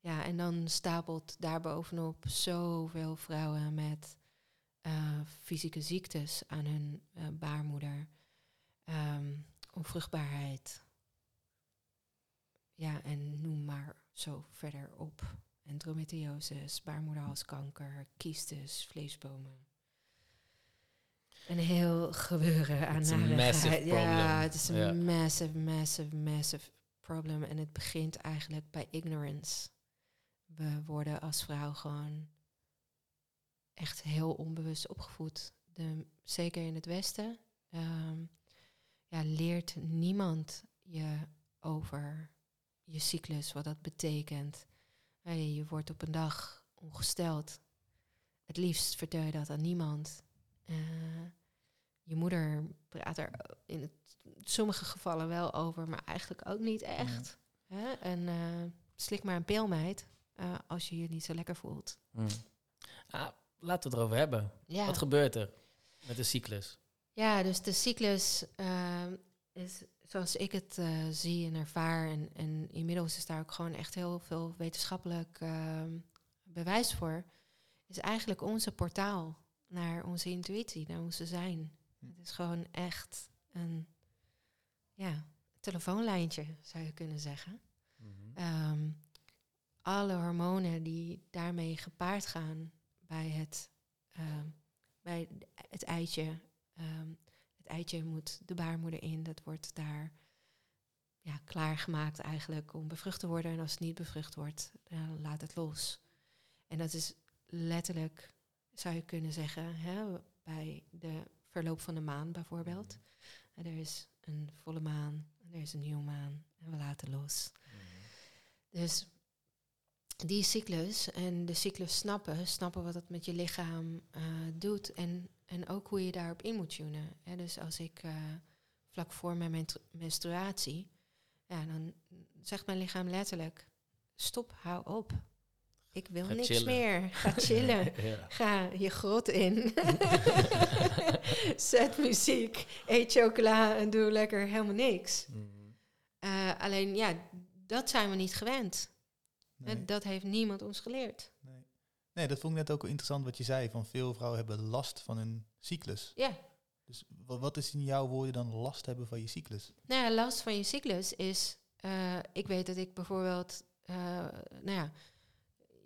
Ja, 0.00 0.24
en 0.24 0.36
dan 0.36 0.68
stapelt 0.68 1.36
daarbovenop 1.38 2.24
zoveel 2.28 3.16
vrouwen 3.16 3.74
met 3.74 4.16
eh, 4.80 5.20
fysieke 5.42 5.80
ziektes 5.80 6.42
aan 6.46 6.64
hun 6.64 7.02
eh, 7.12 7.28
baarmoeder. 7.32 8.08
Ehm, 8.84 9.34
onvruchtbaarheid. 9.72 10.84
Ja, 12.74 13.02
en 13.02 13.40
noem 13.40 13.64
maar 13.64 13.96
zo 14.12 14.46
verder 14.50 14.96
op. 14.96 15.36
Endometriosis, 15.62 16.82
baarmoederhalskanker, 16.82 18.06
kiestes, 18.16 18.86
vleesbomen. 18.86 19.66
Een 21.48 21.58
heel 21.58 22.12
gebeuren 22.12 22.88
aan 22.88 23.08
narigheid. 23.08 23.84
Ja, 23.84 24.40
het 24.40 24.54
is 24.54 24.68
een 24.68 25.04
massive, 25.04 25.58
massive, 25.58 26.16
massive 26.16 26.70
problem. 27.00 27.42
En 27.42 27.56
het 27.56 27.72
begint 27.72 28.16
eigenlijk 28.16 28.70
bij 28.70 28.86
ignorance. 28.90 29.68
We 30.46 30.82
worden 30.84 31.20
als 31.20 31.44
vrouw 31.44 31.72
gewoon 31.72 32.28
echt 33.74 34.02
heel 34.02 34.32
onbewust 34.32 34.88
opgevoed. 34.88 35.52
De, 35.64 36.06
zeker 36.24 36.66
in 36.66 36.74
het 36.74 36.86
Westen 36.86 37.38
ehm, 37.70 38.24
ja, 39.06 39.22
leert 39.24 39.76
niemand 39.76 40.64
je 40.82 41.18
over 41.60 42.30
je 42.84 42.98
cyclus, 42.98 43.52
wat 43.52 43.64
dat 43.64 43.82
betekent. 43.82 44.66
Hey, 45.20 45.52
je 45.52 45.64
wordt 45.64 45.90
op 45.90 46.02
een 46.02 46.12
dag 46.12 46.64
ongesteld. 46.74 47.60
Het 48.44 48.56
liefst 48.56 48.96
vertel 48.96 49.22
je 49.22 49.30
dat 49.30 49.50
aan 49.50 49.60
niemand. 49.60 50.22
Eh, 50.72 51.30
je 52.02 52.16
moeder 52.16 52.64
praat 52.88 53.18
er 53.18 53.30
in 53.66 53.80
het, 53.80 53.92
sommige 54.40 54.84
gevallen 54.84 55.28
wel 55.28 55.54
over, 55.54 55.88
maar 55.88 56.02
eigenlijk 56.04 56.48
ook 56.48 56.60
niet 56.60 56.82
echt. 56.82 57.38
Hè? 57.66 57.92
En 57.92 58.28
eh, 58.28 58.34
slik 58.96 59.22
maar 59.22 59.36
een 59.36 59.44
pil, 59.44 59.66
meid, 59.66 60.06
eh, 60.34 60.54
als 60.66 60.88
je 60.88 60.98
je 60.98 61.08
niet 61.08 61.24
zo 61.24 61.34
lekker 61.34 61.56
voelt. 61.56 61.98
Hmm. 62.10 62.26
Ah, 63.10 63.28
laten 63.58 63.90
we 63.90 63.96
het 63.96 63.98
erover 63.98 64.16
hebben. 64.16 64.52
Ja. 64.66 64.86
Wat 64.86 64.98
gebeurt 64.98 65.34
er 65.34 65.50
met 66.06 66.16
de 66.16 66.22
cyclus? 66.22 66.78
Ja, 67.12 67.42
dus 67.42 67.62
de 67.62 67.72
cyclus 67.72 68.44
ehm, 68.56 69.14
is 69.52 69.82
zoals 70.02 70.36
ik 70.36 70.52
het 70.52 70.78
zie 71.10 71.46
en 71.46 71.54
ervaar. 71.54 72.08
En, 72.08 72.30
en 72.34 72.68
inmiddels 72.70 73.16
is 73.16 73.26
daar 73.26 73.40
ook 73.40 73.52
gewoon 73.52 73.74
echt 73.74 73.94
heel 73.94 74.18
veel 74.18 74.54
wetenschappelijk 74.58 75.38
ehm, 75.40 75.90
bewijs 76.42 76.94
voor. 76.94 77.24
Is 77.86 77.98
eigenlijk 77.98 78.42
onze 78.42 78.72
portaal 78.72 79.41
naar 79.72 80.04
onze 80.04 80.30
intuïtie, 80.30 80.88
naar 80.88 81.00
onze 81.00 81.26
zijn. 81.26 81.76
Hm. 81.98 82.06
Het 82.06 82.18
is 82.26 82.30
gewoon 82.30 82.66
echt 82.70 83.30
een 83.50 83.86
ja, 84.94 85.26
telefoonlijntje, 85.60 86.56
zou 86.60 86.84
je 86.84 86.92
kunnen 86.92 87.18
zeggen. 87.20 87.60
Ehm, 88.34 88.90
alle 89.80 90.14
hormonen 90.14 90.82
die 90.82 91.26
daarmee 91.30 91.76
gepaard 91.76 92.26
gaan 92.26 92.72
bij 93.00 93.28
het, 93.28 93.70
ehm, 94.10 94.48
bij 95.00 95.28
het 95.68 95.82
eitje. 95.82 96.38
ehm, 96.72 97.12
het 97.56 97.66
eitje 97.66 98.04
moet 98.04 98.40
de 98.44 98.54
baarmoeder 98.54 99.02
in, 99.02 99.22
dat 99.22 99.42
wordt 99.42 99.74
daar 99.74 100.12
ja, 101.20 101.38
klaargemaakt 101.44 102.18
eigenlijk 102.18 102.74
om 102.74 102.88
bevrucht 102.88 103.20
te 103.20 103.26
worden. 103.26 103.52
En 103.52 103.60
als 103.60 103.70
het 103.70 103.80
niet 103.80 103.94
bevrucht 103.94 104.34
wordt, 104.34 104.72
dan 104.82 105.20
laat 105.20 105.40
het 105.40 105.54
los. 105.54 106.00
En 106.66 106.78
dat 106.78 106.92
is 106.92 107.14
letterlijk, 107.46 108.32
zou 108.74 108.94
je 108.94 109.02
kunnen 109.02 109.32
zeggen, 109.32 109.76
hè, 109.76 110.18
bij 110.42 110.82
de 110.90 111.22
verloop 111.48 111.80
van 111.80 111.94
de 111.94 112.00
maan 112.00 112.32
bijvoorbeeld. 112.32 112.98
En 113.54 113.66
er 113.66 113.78
is 113.78 114.08
een 114.20 114.50
volle 114.62 114.80
maan, 114.80 115.30
en 115.38 115.52
er 115.52 115.60
is 115.60 115.72
een 115.72 115.80
nieuwe 115.80 116.02
maan 116.02 116.44
en 116.58 116.70
we 116.70 116.76
laten 116.76 117.10
los. 117.10 117.52
Dus 118.70 119.06
die 120.16 120.42
cyclus 120.42 121.10
en 121.10 121.46
de 121.46 121.54
cyclus 121.54 121.96
snappen, 121.98 122.46
snappen 122.46 122.82
wat 122.82 122.94
het 122.94 123.08
met 123.08 123.24
je 123.24 123.32
lichaam 123.34 124.00
eh, 124.10 124.22
doet 124.54 124.92
en, 124.92 125.28
en 125.44 125.68
ook 125.68 125.88
hoe 125.88 126.04
je 126.04 126.12
daarop 126.12 126.42
in 126.42 126.54
moet 126.54 126.76
tunen. 126.76 127.16
Hè, 127.22 127.36
dus 127.36 127.58
als 127.58 127.80
ik 127.80 128.02
eh, 128.02 128.14
vlak 128.90 129.12
voor 129.12 129.36
mijn 129.36 129.50
menstru- 129.50 129.82
menstruatie, 129.90 130.90
ja, 131.46 131.64
dan 131.64 131.94
zegt 132.42 132.66
mijn 132.66 132.78
lichaam 132.78 133.08
letterlijk, 133.08 133.66
stop, 134.14 134.52
hou 134.52 134.86
op. 134.86 135.12
Ik 135.92 136.08
wil 136.10 136.24
Ga 136.24 136.32
niks 136.32 136.46
chillen. 136.46 136.64
meer. 136.66 137.08
Ga 137.12 137.30
chillen. 137.46 137.92
ja. 138.02 138.26
Ga 138.28 138.68
je 138.78 138.88
grot 138.88 139.28
in. 139.28 139.74
Zet 141.56 141.98
muziek, 141.98 142.66
eet 142.86 143.12
chocola 143.12 143.76
en 143.76 143.90
doe 143.90 144.10
lekker 144.10 144.46
helemaal 144.46 144.74
niks. 144.74 145.26
Mhm. 145.28 145.40
Eh, 146.18 146.50
alleen 146.58 146.94
ja, 146.96 147.14
dat 147.66 147.90
zijn 147.90 148.10
we 148.10 148.16
niet 148.16 148.34
gewend. 148.34 148.90
Nee, 149.56 149.74
En 149.76 149.86
Dat 149.86 150.02
heeft 150.04 150.24
niemand 150.24 150.62
ons 150.62 150.80
geleerd. 150.80 151.32
nee. 151.40 151.66
nee, 152.12 152.28
dat 152.28 152.38
vond 152.38 152.52
ik 152.52 152.58
net 152.58 152.70
ook 152.70 152.80
wel 152.82 152.90
interessant 152.90 153.24
wat 153.24 153.36
je 153.36 153.44
zei. 153.44 153.68
Van 153.70 153.86
veel 153.86 154.14
vrouwen 154.14 154.38
hebben 154.38 154.60
last 154.62 155.00
van 155.00 155.16
hun 155.18 155.46
cyclus. 155.60 156.12
Ja, 156.14 156.36
Dus 156.84 157.04
wa- 157.26 157.38
wat 157.38 157.56
is 157.56 157.74
in 157.74 157.82
jouw 157.84 158.06
woorden 158.06 158.32
dan 158.32 158.52
last 158.54 158.86
hebben 158.86 159.06
van 159.08 159.20
je 159.20 159.26
cyclus? 159.26 159.72
nou 159.86 160.02
ja, 160.02 160.10
last 160.14 160.40
van 160.40 160.56
je 160.56 160.62
cyclus 160.62 161.12
is... 161.12 161.56
eh, 161.76 162.18
ik 162.32 162.46
weet 162.46 162.66
dat 162.66 162.76
ik 162.76 162.94
bijvoorbeeld... 162.94 163.62
eh, 163.82 163.96
nou 164.50 164.70
ja, 164.70 164.92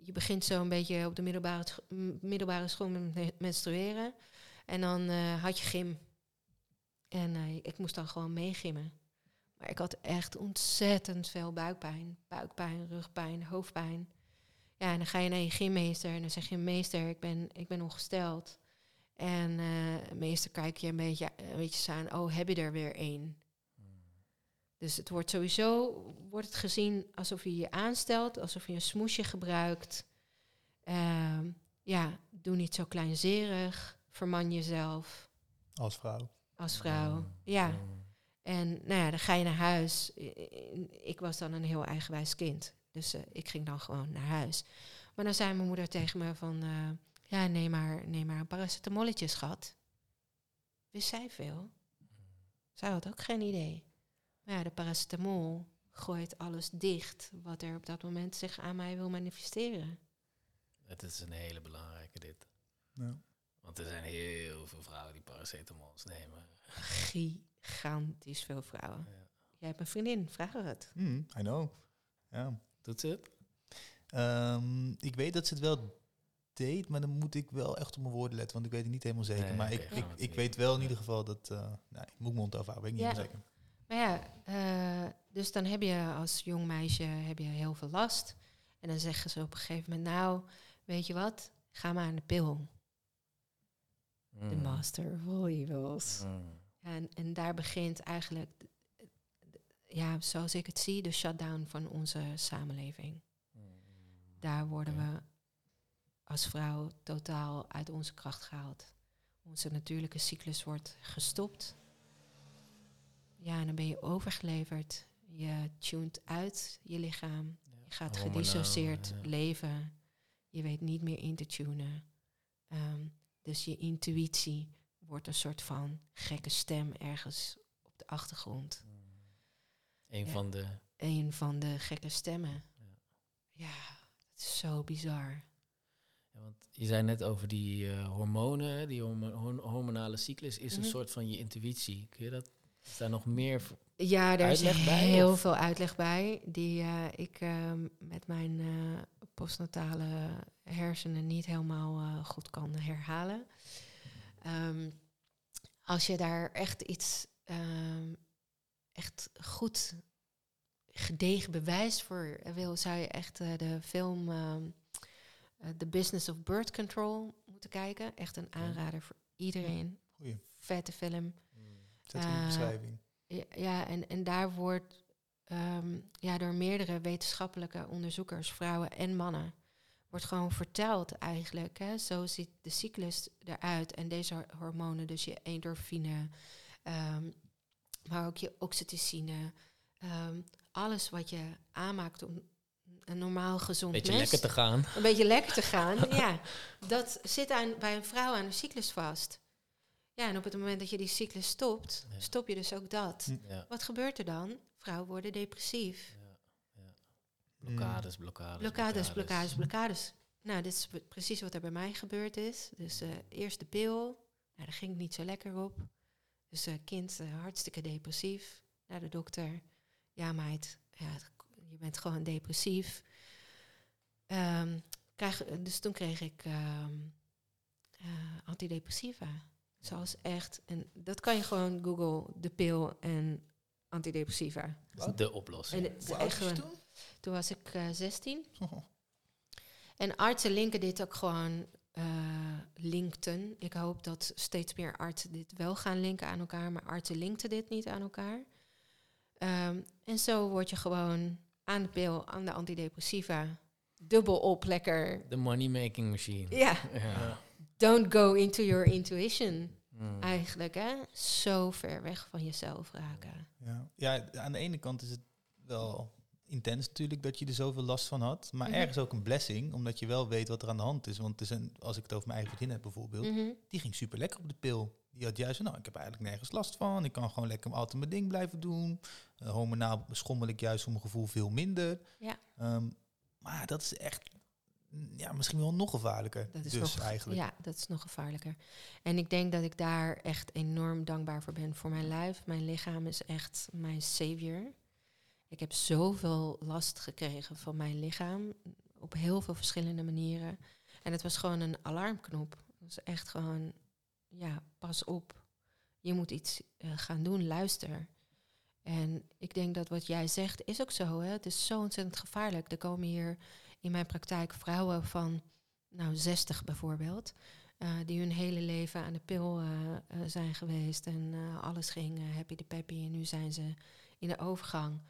je 0.07 0.13
begint 0.13 0.43
zo 0.43 0.61
een 0.61 0.69
beetje 0.69 1.05
op 1.05 1.15
de 1.15 1.21
middelbare, 1.21 1.63
middelbare 2.21 2.67
school 2.67 2.89
met 2.89 3.13
me- 3.13 3.33
menstrueren. 3.37 4.13
En 4.65 4.81
dan 4.81 5.09
eh, 5.09 5.43
had 5.43 5.59
je 5.59 5.65
gym. 5.65 5.99
En 7.07 7.35
eh, 7.35 7.55
ik 7.55 7.77
moest 7.77 7.95
dan 7.95 8.07
gewoon 8.07 8.33
meegimmen. 8.33 8.91
Maar 9.57 9.69
ik 9.69 9.77
had 9.77 9.93
echt 10.01 10.37
ontzettend 10.37 11.27
veel 11.27 11.53
buikpijn. 11.53 12.17
Buikpijn, 12.27 12.87
rugpijn, 12.87 13.43
hoofdpijn. 13.43 14.09
Ja, 14.77 14.91
en 14.91 14.97
dan 14.97 15.07
ga 15.07 15.19
je 15.19 15.29
naar 15.29 15.39
je 15.39 15.51
gymmeester 15.51 16.11
en 16.11 16.21
dan 16.21 16.31
zeg 16.31 16.49
je... 16.49 16.57
meester, 16.57 17.09
ik 17.09 17.19
ben, 17.19 17.49
ik 17.51 17.67
ben 17.67 17.81
ongesteld. 17.81 18.59
En 19.15 19.59
eh 19.59 20.11
meester 20.17 20.51
kijkt 20.51 20.81
je 20.81 20.87
een 20.87 20.95
beetje, 20.95 21.29
een 21.35 21.57
beetje 21.57 21.91
aan... 21.91 22.13
oh, 22.13 22.35
heb 22.35 22.47
je 22.47 22.55
er 22.55 22.71
weer 22.71 22.95
één? 22.95 23.37
Dus 24.77 24.97
het 24.97 25.09
wordt 25.09 25.29
sowieso 25.29 25.93
wordt 26.29 26.45
het 26.47 26.55
gezien 26.55 27.05
alsof 27.15 27.43
je 27.43 27.55
je 27.55 27.71
aanstelt, 27.71 28.37
alsof 28.39 28.67
je 28.67 28.73
een 28.73 28.81
smoesje 28.81 29.23
gebruikt. 29.23 30.05
Ehm, 30.83 31.49
ja, 31.81 32.19
doe 32.29 32.55
niet 32.55 32.75
zo 32.75 32.85
kleinzerig. 32.85 33.99
Verman 34.09 34.51
jezelf 34.51 35.29
Als 35.73 35.97
vrouw. 35.97 36.29
als 36.55 36.77
vrouw. 36.77 37.11
Mm. 37.15 37.33
Ja, 37.43 37.67
Mm. 37.67 38.05
en 38.41 38.69
nou 38.69 39.01
ja, 39.01 39.09
dan 39.09 39.19
ga 39.19 39.33
je 39.33 39.43
naar 39.43 39.53
huis. 39.55 40.11
Ik 41.03 41.19
was 41.19 41.37
dan 41.37 41.53
een 41.53 41.63
heel 41.63 41.85
eigenwijs 41.85 42.35
kind. 42.35 42.73
Dus 42.91 43.13
eh, 43.13 43.21
ik 43.31 43.47
ging 43.49 43.65
dan 43.65 43.79
gewoon 43.79 44.11
naar 44.11 44.25
huis. 44.27 44.63
Maar 45.15 45.25
dan 45.25 45.33
zei 45.33 45.53
mijn 45.53 45.67
moeder 45.67 45.87
tegen 45.87 46.19
me 46.19 46.35
van... 46.35 46.61
eh, 46.63 46.89
ja, 47.23 47.47
neem 47.47 47.71
maar, 47.71 48.07
neem 48.07 48.25
maar 48.27 48.39
een 48.39 48.47
paracetamolletje, 48.47 49.27
schat. 49.27 49.75
Wist 50.89 51.07
zij 51.07 51.29
veel? 51.29 51.69
Zij 52.73 52.89
had 52.89 53.07
ook 53.07 53.19
geen 53.21 53.41
idee. 53.41 53.83
Maar 54.47 54.55
ja, 54.55 54.63
de 54.63 54.69
paracetamol 54.69 55.65
gooit 55.91 56.37
alles 56.37 56.69
dicht... 56.69 57.29
wat 57.43 57.61
er 57.61 57.75
op 57.75 57.85
dat 57.85 58.03
moment 58.03 58.35
zich 58.35 58.59
aan 58.59 58.75
mij 58.75 58.95
wil 58.95 59.09
manifesteren. 59.09 59.99
Het 60.85 61.03
is 61.03 61.19
een 61.19 61.31
hele 61.31 61.61
belangrijke 61.61 62.19
dit. 62.19 62.47
Ja. 62.93 63.17
Want 63.61 63.79
er 63.79 63.85
zijn 63.85 64.03
heel 64.03 64.67
veel 64.67 64.81
vrouwen 64.81 65.13
die 65.13 65.21
paracetamols 65.21 66.03
nemen. 66.03 66.45
Gigantisch 66.61 68.43
veel 68.43 68.61
vrouwen. 68.61 69.05
Ja. 69.09 69.27
Jij 69.57 69.67
hebt 69.67 69.79
een 69.79 69.87
vriendin, 69.87 70.29
vraag 70.29 70.53
haar 70.53 70.65
het. 70.65 70.91
Mm, 70.93 71.25
I 71.37 71.39
know. 71.41 71.69
Ja. 72.29 72.59
Doet 72.81 72.99
ze 72.99 73.07
het? 73.07 73.29
Ehm, 74.07 74.89
ik 74.91 75.15
weet 75.15 75.33
dat 75.33 75.47
ze 75.47 75.53
het 75.53 75.63
wel 75.63 76.01
deed, 76.53 76.87
maar 76.87 77.01
dan 77.01 77.09
moet 77.09 77.35
ik 77.35 77.51
wel 77.51 77.77
echt 77.77 77.95
op 77.95 78.01
mijn 78.01 78.13
woorden 78.13 78.37
letten, 78.37 78.53
want 78.53 78.65
ik 78.65 78.71
weet 78.71 78.83
het 78.83 78.91
niet 78.91 79.03
helemaal 79.03 79.23
zeker. 79.23 79.43
Nee, 79.45 79.55
maar 79.55 79.71
ik, 79.71 79.89
we 79.89 79.95
ik, 79.95 80.05
ik 80.15 80.33
weet 80.33 80.55
wel 80.55 80.75
in 80.75 80.81
ieder 80.81 80.97
geval 80.97 81.23
dat... 81.23 81.49
eh 81.51 81.57
nou, 81.89 82.05
ik 82.05 82.13
moet 82.17 82.31
ik 82.31 82.37
mond 82.37 82.55
afhouden, 82.55 82.83
weet 82.83 82.93
ik 82.93 82.97
niet 82.99 83.07
Ja. 83.07 83.21
helemaal 83.21 83.31
zeker. 83.35 83.55
Maar 83.87 83.97
ja, 83.97 84.21
eh, 84.43 85.11
dus 85.27 85.51
dan 85.51 85.65
heb 85.65 85.81
je 85.81 86.13
als 86.17 86.39
jong 86.39 86.65
meisje 86.65 87.03
heb 87.03 87.39
je 87.39 87.45
heel 87.45 87.73
veel 87.73 87.89
last. 87.89 88.35
En 88.79 88.89
dan 88.89 88.99
zeggen 88.99 89.29
ze 89.29 89.41
op 89.41 89.51
een 89.51 89.57
gegeven 89.57 89.89
moment, 89.93 90.09
nou, 90.15 90.43
weet 90.85 91.07
je 91.07 91.13
wat? 91.13 91.51
Ga 91.71 91.93
maar 91.93 92.05
aan 92.05 92.15
de 92.15 92.21
pil. 92.21 92.67
De 94.29 94.55
Mm. 94.55 94.61
master 94.61 95.11
of 95.11 95.27
all 95.27 95.45
evils. 95.45 96.21
Mm. 96.25 96.59
Ja, 96.79 96.89
en, 96.89 97.09
en 97.13 97.33
daar 97.33 97.53
begint 97.53 97.99
eigenlijk, 97.99 98.49
ja, 99.87 100.21
zoals 100.21 100.55
ik 100.55 100.65
het 100.65 100.79
zie, 100.79 101.01
de 101.01 101.11
shutdown 101.11 101.63
van 101.67 101.87
onze 101.87 102.23
samenleving. 102.35 103.21
Mm. 103.51 103.61
Daar 104.39 104.67
worden 104.67 104.95
we 104.95 105.21
als 106.23 106.47
vrouw 106.47 106.89
totaal 107.03 107.69
uit 107.71 107.89
onze 107.89 108.13
kracht 108.13 108.43
gehaald. 108.43 108.93
Onze 109.43 109.71
natuurlijke 109.71 110.17
cyclus 110.17 110.63
wordt 110.63 110.97
gestopt. 111.01 111.75
Ja, 113.47 113.59
en 113.59 113.65
dan 113.65 113.75
ben 113.75 113.87
je 113.87 114.01
overgeleverd. 114.01 115.07
Je 115.25 115.69
tuned 115.77 116.21
uit 116.25 116.79
je 116.83 116.99
lichaam. 116.99 117.57
Je 117.63 117.91
gaat 117.95 118.17
gedissocieerd 118.17 119.07
ja. 119.07 119.29
leven. 119.29 119.93
Je 120.49 120.61
weet 120.61 120.81
niet 120.81 121.01
meer 121.01 121.19
in 121.19 121.35
te 121.35 121.45
tunen. 121.45 122.03
Ehm, 122.67 123.05
dus 123.41 123.65
je 123.65 123.77
intuïtie 123.77 124.67
wordt 124.99 125.27
een 125.27 125.33
soort 125.33 125.61
van 125.61 125.99
gekke 126.13 126.49
stem 126.49 126.91
ergens 126.93 127.57
op 127.83 127.91
de 127.97 128.07
achtergrond. 128.07 128.85
Een 130.07 130.25
Ja. 130.25 130.31
van 130.31 130.49
de... 130.49 130.67
Een 130.97 131.33
van 131.33 131.59
de 131.59 131.79
gekke 131.79 132.09
stemmen. 132.09 132.63
Ja. 132.75 132.85
Ja, 133.51 133.97
het 134.31 134.39
is 134.41 134.57
zo 134.57 134.83
bizar. 134.83 135.43
Ja, 136.31 136.39
want 136.41 136.67
je 136.71 136.85
zei 136.85 137.03
net 137.03 137.23
over 137.23 137.47
die 137.47 137.89
eh, 137.91 138.07
hormonen, 138.15 138.87
die 138.87 139.01
hormo- 139.01 139.31
hor- 139.31 139.61
hormonale 139.61 140.17
cyclus 140.17 140.57
is 140.57 140.71
Mhm. 140.75 140.81
een 140.83 140.89
soort 140.89 141.11
van 141.11 141.29
je 141.29 141.37
intuïtie. 141.37 142.07
Kun 142.09 142.25
je 142.25 142.31
dat? 142.31 142.51
Is 142.87 142.97
daar 142.97 143.09
nog 143.09 143.25
meer? 143.25 143.61
voor- 143.61 143.77
Ja, 143.95 144.37
er 144.37 144.49
is 144.49 144.61
heel 144.61 145.31
of? 145.31 145.39
veel 145.39 145.55
uitleg 145.55 145.95
bij 145.95 146.41
die 146.45 146.81
eh, 146.81 147.05
ik 147.15 147.37
ehm, 147.39 147.87
met 147.99 148.27
mijn 148.27 148.59
eh, 148.59 149.01
postnatale 149.33 150.29
hersenen 150.63 151.27
niet 151.27 151.45
helemaal 151.45 151.99
eh, 151.99 152.25
goed 152.25 152.49
kan 152.49 152.75
herhalen. 152.75 153.45
Ehm, 154.41 154.89
als 155.83 156.07
je 156.07 156.17
daar 156.17 156.51
echt 156.51 156.81
iets 156.81 157.27
ehm, 157.43 158.13
echt 158.91 159.29
goed 159.41 159.95
gedegen 160.91 161.51
bewijs 161.51 162.01
voor 162.01 162.39
wil, 162.53 162.77
zou 162.77 162.97
je 162.97 163.07
echt 163.07 163.39
eh, 163.39 163.57
de 163.57 163.79
film 163.81 164.29
ehm, 164.29 164.63
eh, 165.57 165.69
The 165.77 165.87
Business 165.87 166.29
of 166.29 166.37
Birth 166.43 166.71
Control 166.71 167.41
moeten 167.45 167.69
kijken. 167.69 168.15
Echt 168.15 168.37
een 168.37 168.47
aanrader 168.49 169.01
voor 169.01 169.15
iedereen. 169.35 169.99
Goeie. 170.17 170.37
Vette 170.57 170.91
film. 170.91 171.33
Zet 172.07 172.23
in 172.23 172.29
de 172.29 172.35
Eh, 172.37 172.45
beschrijving. 172.45 172.97
Ja, 173.27 173.43
ja 173.55 173.87
en, 173.87 174.09
en 174.09 174.23
daar 174.23 174.53
wordt 174.53 175.03
ehm, 175.43 175.99
ja, 176.19 176.37
door 176.37 176.53
meerdere 176.53 176.99
wetenschappelijke 176.99 177.87
onderzoekers, 177.87 178.51
vrouwen 178.51 178.89
en 178.91 179.15
mannen, 179.15 179.53
wordt 180.09 180.25
gewoon 180.25 180.51
verteld 180.51 181.11
eigenlijk. 181.11 181.77
Hè, 181.77 181.97
zo 181.97 182.25
ziet 182.25 182.49
de 182.61 182.69
cyclus 182.69 183.29
eruit. 183.43 183.93
En 183.93 184.07
deze 184.07 184.33
hor- 184.33 184.45
hormonen, 184.59 185.07
dus 185.07 185.25
je 185.25 185.37
endorfine, 185.43 186.29
ehm, 186.83 187.23
maar 188.09 188.25
ook 188.27 188.37
je 188.37 188.55
oxytocine, 188.59 189.53
ehm, 189.99 190.41
alles 190.71 191.09
wat 191.09 191.29
je 191.29 191.43
aanmaakt 191.71 192.23
om 192.23 192.41
een 193.05 193.17
normaal 193.17 193.59
gezond 193.59 193.91
Beetje 193.91 194.11
mens, 194.13 194.31
lekker 194.31 194.47
te 194.49 194.53
gaan. 194.53 194.85
een 194.95 195.01
beetje 195.01 195.25
lekker 195.25 195.53
te 195.53 195.61
gaan, 195.61 195.97
ja, 196.21 196.39
dat 196.87 197.19
zit 197.23 197.51
aan, 197.51 197.73
bij 197.79 197.95
een 197.95 198.05
vrouw 198.05 198.33
aan 198.35 198.45
de 198.45 198.51
cyclus 198.51 198.91
vast. 198.91 199.39
Ja, 200.17 200.27
en 200.29 200.37
op 200.37 200.43
het 200.43 200.53
moment 200.53 200.79
dat 200.79 200.89
je 200.89 200.97
die 200.97 201.07
cyclus 201.07 201.47
stopt, 201.47 202.05
Ja. 202.09 202.19
stop 202.19 202.47
je 202.47 202.55
dus 202.55 202.73
ook 202.73 202.89
dat. 202.89 203.23
Hm. 203.25 203.47
Ja. 203.47 203.65
Wat 203.69 203.83
gebeurt 203.83 204.17
er 204.19 204.25
dan? 204.25 204.57
Vrouwen 204.77 205.07
worden 205.07 205.31
depressief. 205.31 206.17
Blokkades, 207.57 208.15
blokkades. 208.15 208.57
Blokkades, 208.57 209.11
blokkades, 209.11 209.55
blokkades. 209.55 210.13
Nou, 210.41 210.61
dit 210.61 210.73
is 210.73 210.89
precies 211.07 211.41
wat 211.41 211.53
er 211.53 211.61
bij 211.61 211.71
mij 211.71 211.93
gebeurd 211.93 212.37
is. 212.37 212.69
Dus 212.77 213.01
eh, 213.01 213.09
eerst 213.29 213.59
de 213.59 213.65
pil. 213.65 214.03
Nou, 214.55 214.69
daar 214.69 214.73
ging 214.77 214.91
ik 214.91 214.97
niet 214.97 215.13
zo 215.13 215.23
lekker 215.23 215.55
op. 215.57 215.77
Dus 216.49 216.65
eh, 216.65 216.73
kind 216.83 217.19
eh, 217.19 217.41
hartstikke 217.41 217.81
depressief. 217.81 218.61
Naar 218.85 218.99
de 218.99 219.09
dokter. 219.09 219.61
Ja, 220.13 220.33
meid, 220.33 220.77
ja, 220.91 221.17
je 221.69 221.77
bent 221.77 221.97
gewoon 221.97 222.23
depressief. 222.23 223.01
Ehm, 224.25 224.79
krijg, 225.15 225.43
dus 225.45 225.79
toen 225.79 225.91
kreeg 225.93 226.21
ik 226.21 226.41
ehm, 226.45 226.99
eh, 227.91 228.07
antidepressiva. 228.45 229.27
Zoals 229.87 230.15
echt, 230.21 230.61
en 230.65 230.89
dat 230.93 231.19
kan 231.19 231.35
je 231.35 231.43
gewoon 231.43 231.83
Google, 231.83 232.33
de 232.35 232.49
pil 232.49 232.97
en 232.99 233.43
antidepressiva. 233.89 234.77
Dat 234.91 235.07
is 235.07 235.15
de 235.15 235.31
oplossing. 235.31 235.85
En 235.85 235.93
het 235.93 236.11
echt 236.11 236.37
gewoon, 236.37 236.63
toen 237.19 237.33
was 237.33 237.51
ik 237.51 237.69
eh 237.73 237.87
16. 237.91 238.45
toen? 238.59 238.83
En 239.97 240.15
artsen 240.15 240.51
linken 240.51 240.79
dit 240.79 241.01
ook 241.01 241.13
gewoon 241.13 241.65
eh 241.91 242.03
linkten. 242.75 243.55
Ik 243.59 243.73
hoop 243.73 244.03
dat 244.03 244.31
steeds 244.35 244.73
meer 244.75 244.95
artsen 244.97 245.31
dit 245.31 245.53
wel 245.55 245.75
gaan 245.75 245.99
linken 246.01 246.27
aan 246.27 246.39
elkaar, 246.39 246.71
maar 246.71 246.83
artsen 246.85 247.15
linkten 247.17 247.49
dit 247.49 247.69
niet 247.69 247.87
aan 247.87 248.01
elkaar. 248.01 248.43
Ehm, 249.37 249.77
en 250.03 250.19
zo 250.19 250.47
word 250.49 250.69
je 250.69 250.75
gewoon 250.75 251.37
aan 251.63 251.81
de 251.81 251.87
pil, 251.89 252.27
aan 252.27 252.45
de 252.45 252.51
antidepressiva, 252.53 253.57
dubbel 254.01 254.39
op 254.39 254.63
lekker. 254.63 255.29
De 255.29 255.35
money-making 255.35 256.09
machine. 256.09 256.55
Ja, 256.55 256.77
Ja. 256.93 257.39
don't 257.77 258.13
go 258.13 258.33
into 258.33 258.63
your 258.63 258.85
intuition. 258.85 259.71
Mm. 259.97 260.21
Eigenlijk, 260.21 260.73
hè? 260.73 260.95
Zo 261.13 261.71
ver 261.71 262.01
weg 262.01 262.27
van 262.31 262.43
jezelf 262.43 262.91
raken. 262.91 263.47
Ja. 263.57 263.89
ja, 263.95 264.31
aan 264.33 264.51
de 264.51 264.57
ene 264.57 264.77
kant 264.77 265.01
is 265.01 265.09
het 265.09 265.19
wel 265.65 266.15
intens 266.45 266.87
natuurlijk 266.87 267.23
dat 267.23 267.39
je 267.39 267.45
er 267.45 267.53
zoveel 267.53 267.83
last 267.83 268.07
van 268.07 268.21
had. 268.21 268.49
Maar 268.53 268.67
Mhm. 268.69 268.77
ergens 268.77 268.97
ook 268.97 269.13
een 269.13 269.21
blessing, 269.21 269.73
omdat 269.73 269.99
je 269.99 270.05
wel 270.07 270.27
weet 270.27 270.47
wat 270.47 270.61
er 270.61 270.69
aan 270.69 270.77
de 270.77 270.83
hand 270.83 271.07
is. 271.07 271.17
Want 271.17 271.39
er 271.39 271.45
zijn, 271.45 271.71
als 271.79 271.97
ik 271.97 272.03
het 272.03 272.13
over 272.13 272.27
mijn 272.27 272.39
eigen 272.39 272.55
vriendin 272.57 272.75
heb 272.77 272.83
bijvoorbeeld, 272.85 273.25
Mhm. 273.25 273.49
die 273.69 273.79
ging 273.79 273.95
super 273.95 274.17
lekker 274.17 274.39
op 274.39 274.47
de 274.47 274.53
pil. 274.59 275.05
Die 275.11 275.25
had 275.25 275.37
juist, 275.37 275.61
nou, 275.61 275.77
ik 275.77 275.85
heb 275.85 275.95
eigenlijk 275.95 276.29
nergens 276.29 276.51
last 276.51 276.75
van. 276.75 277.05
Ik 277.05 277.11
kan 277.11 277.29
gewoon 277.29 277.47
lekker 277.49 277.73
altijd 277.73 277.97
mijn 277.97 278.09
ding 278.09 278.27
blijven 278.27 278.59
doen. 278.59 279.01
Uh, 279.43 279.49
hormonaal 279.49 280.05
schommel 280.11 280.47
ik 280.47 280.59
juist 280.59 280.83
voor 280.83 280.91
mijn 280.91 281.03
gevoel 281.03 281.25
veel 281.25 281.49
minder. 281.49 281.99
Ja. 282.19 282.39
Ehm, 282.57 282.89
maar 283.37 283.65
dat 283.65 283.81
is 283.81 283.97
echt, 283.97 284.29
ja, 285.15 285.33
misschien 285.33 285.59
wel 285.59 285.73
nog 285.73 285.89
gevaarlijker. 285.89 286.49
Dat 286.51 286.65
is 286.65 286.71
dus 286.71 286.95
nog, 286.95 286.99
eigenlijk. 286.99 287.39
Ja, 287.39 287.53
dat 287.61 287.75
is 287.75 287.87
nog 287.87 288.01
gevaarlijker. 288.01 288.55
En 289.03 289.17
ik 289.17 289.29
denk 289.29 289.51
dat 289.51 289.63
ik 289.63 289.77
daar 289.77 290.15
echt 290.15 290.55
enorm 290.55 291.05
dankbaar 291.05 291.43
voor 291.43 291.53
ben. 291.53 291.75
Voor 291.75 291.89
mijn 291.89 292.07
lijf. 292.07 292.41
Mijn 292.45 292.65
lichaam 292.65 293.07
is 293.07 293.25
echt 293.25 293.67
mijn 293.71 294.01
savior. 294.01 294.73
Ik 295.47 295.59
heb 295.59 295.73
zoveel 295.73 296.57
last 296.59 296.99
gekregen 296.99 297.55
van 297.55 297.75
mijn 297.75 297.99
lichaam. 297.99 298.53
Op 298.99 299.13
heel 299.13 299.41
veel 299.41 299.55
verschillende 299.55 300.03
manieren. 300.03 300.57
En 301.03 301.11
het 301.11 301.21
was 301.21 301.37
gewoon 301.37 301.59
een 301.59 301.77
alarmknop. 301.81 302.51
Het 302.51 302.95
was 302.95 303.03
echt 303.03 303.29
gewoon, 303.29 303.73
ja, 304.27 304.63
pas 304.77 305.03
op. 305.03 305.41
Je 305.99 306.13
moet 306.13 306.31
iets 306.31 306.61
eh, 306.77 306.91
gaan 306.95 307.23
doen, 307.23 307.47
luister. 307.47 308.07
En 308.87 309.29
ik 309.37 309.53
denk 309.53 309.75
dat 309.75 309.87
wat 309.87 310.07
jij 310.07 310.27
zegt 310.27 310.61
is 310.65 310.81
ook 310.81 310.91
zo. 310.91 311.19
Hè? 311.19 311.29
Het 311.29 311.45
is 311.45 311.65
zo 311.65 311.79
ontzettend 311.79 312.17
gevaarlijk. 312.17 312.71
Er 312.71 312.77
komen 312.77 313.07
hier 313.07 313.37
in 313.87 313.93
mijn 313.93 314.05
praktijk 314.05 314.53
vrouwen 314.53 315.03
van 315.03 315.41
nou 315.89 316.15
60 316.15 316.63
bijvoorbeeld, 316.63 317.33
eh, 317.77 317.97
die 318.05 318.19
hun 318.19 318.31
hele 318.31 318.61
leven 318.61 319.01
aan 319.03 319.13
de 319.13 319.19
pil 319.19 319.59
eh, 319.59 319.95
eh, 319.95 320.01
zijn 320.25 320.55
geweest 320.55 321.07
en 321.07 321.33
alles 321.61 321.89
ging 321.89 322.33
happy 322.33 322.55
de 322.55 322.63
peppy 322.63 322.93
en 322.93 323.11
nu 323.11 323.25
zijn 323.25 323.53
ze 323.53 323.73
in 324.17 324.27
de 324.27 324.37
overgang 324.37 325.01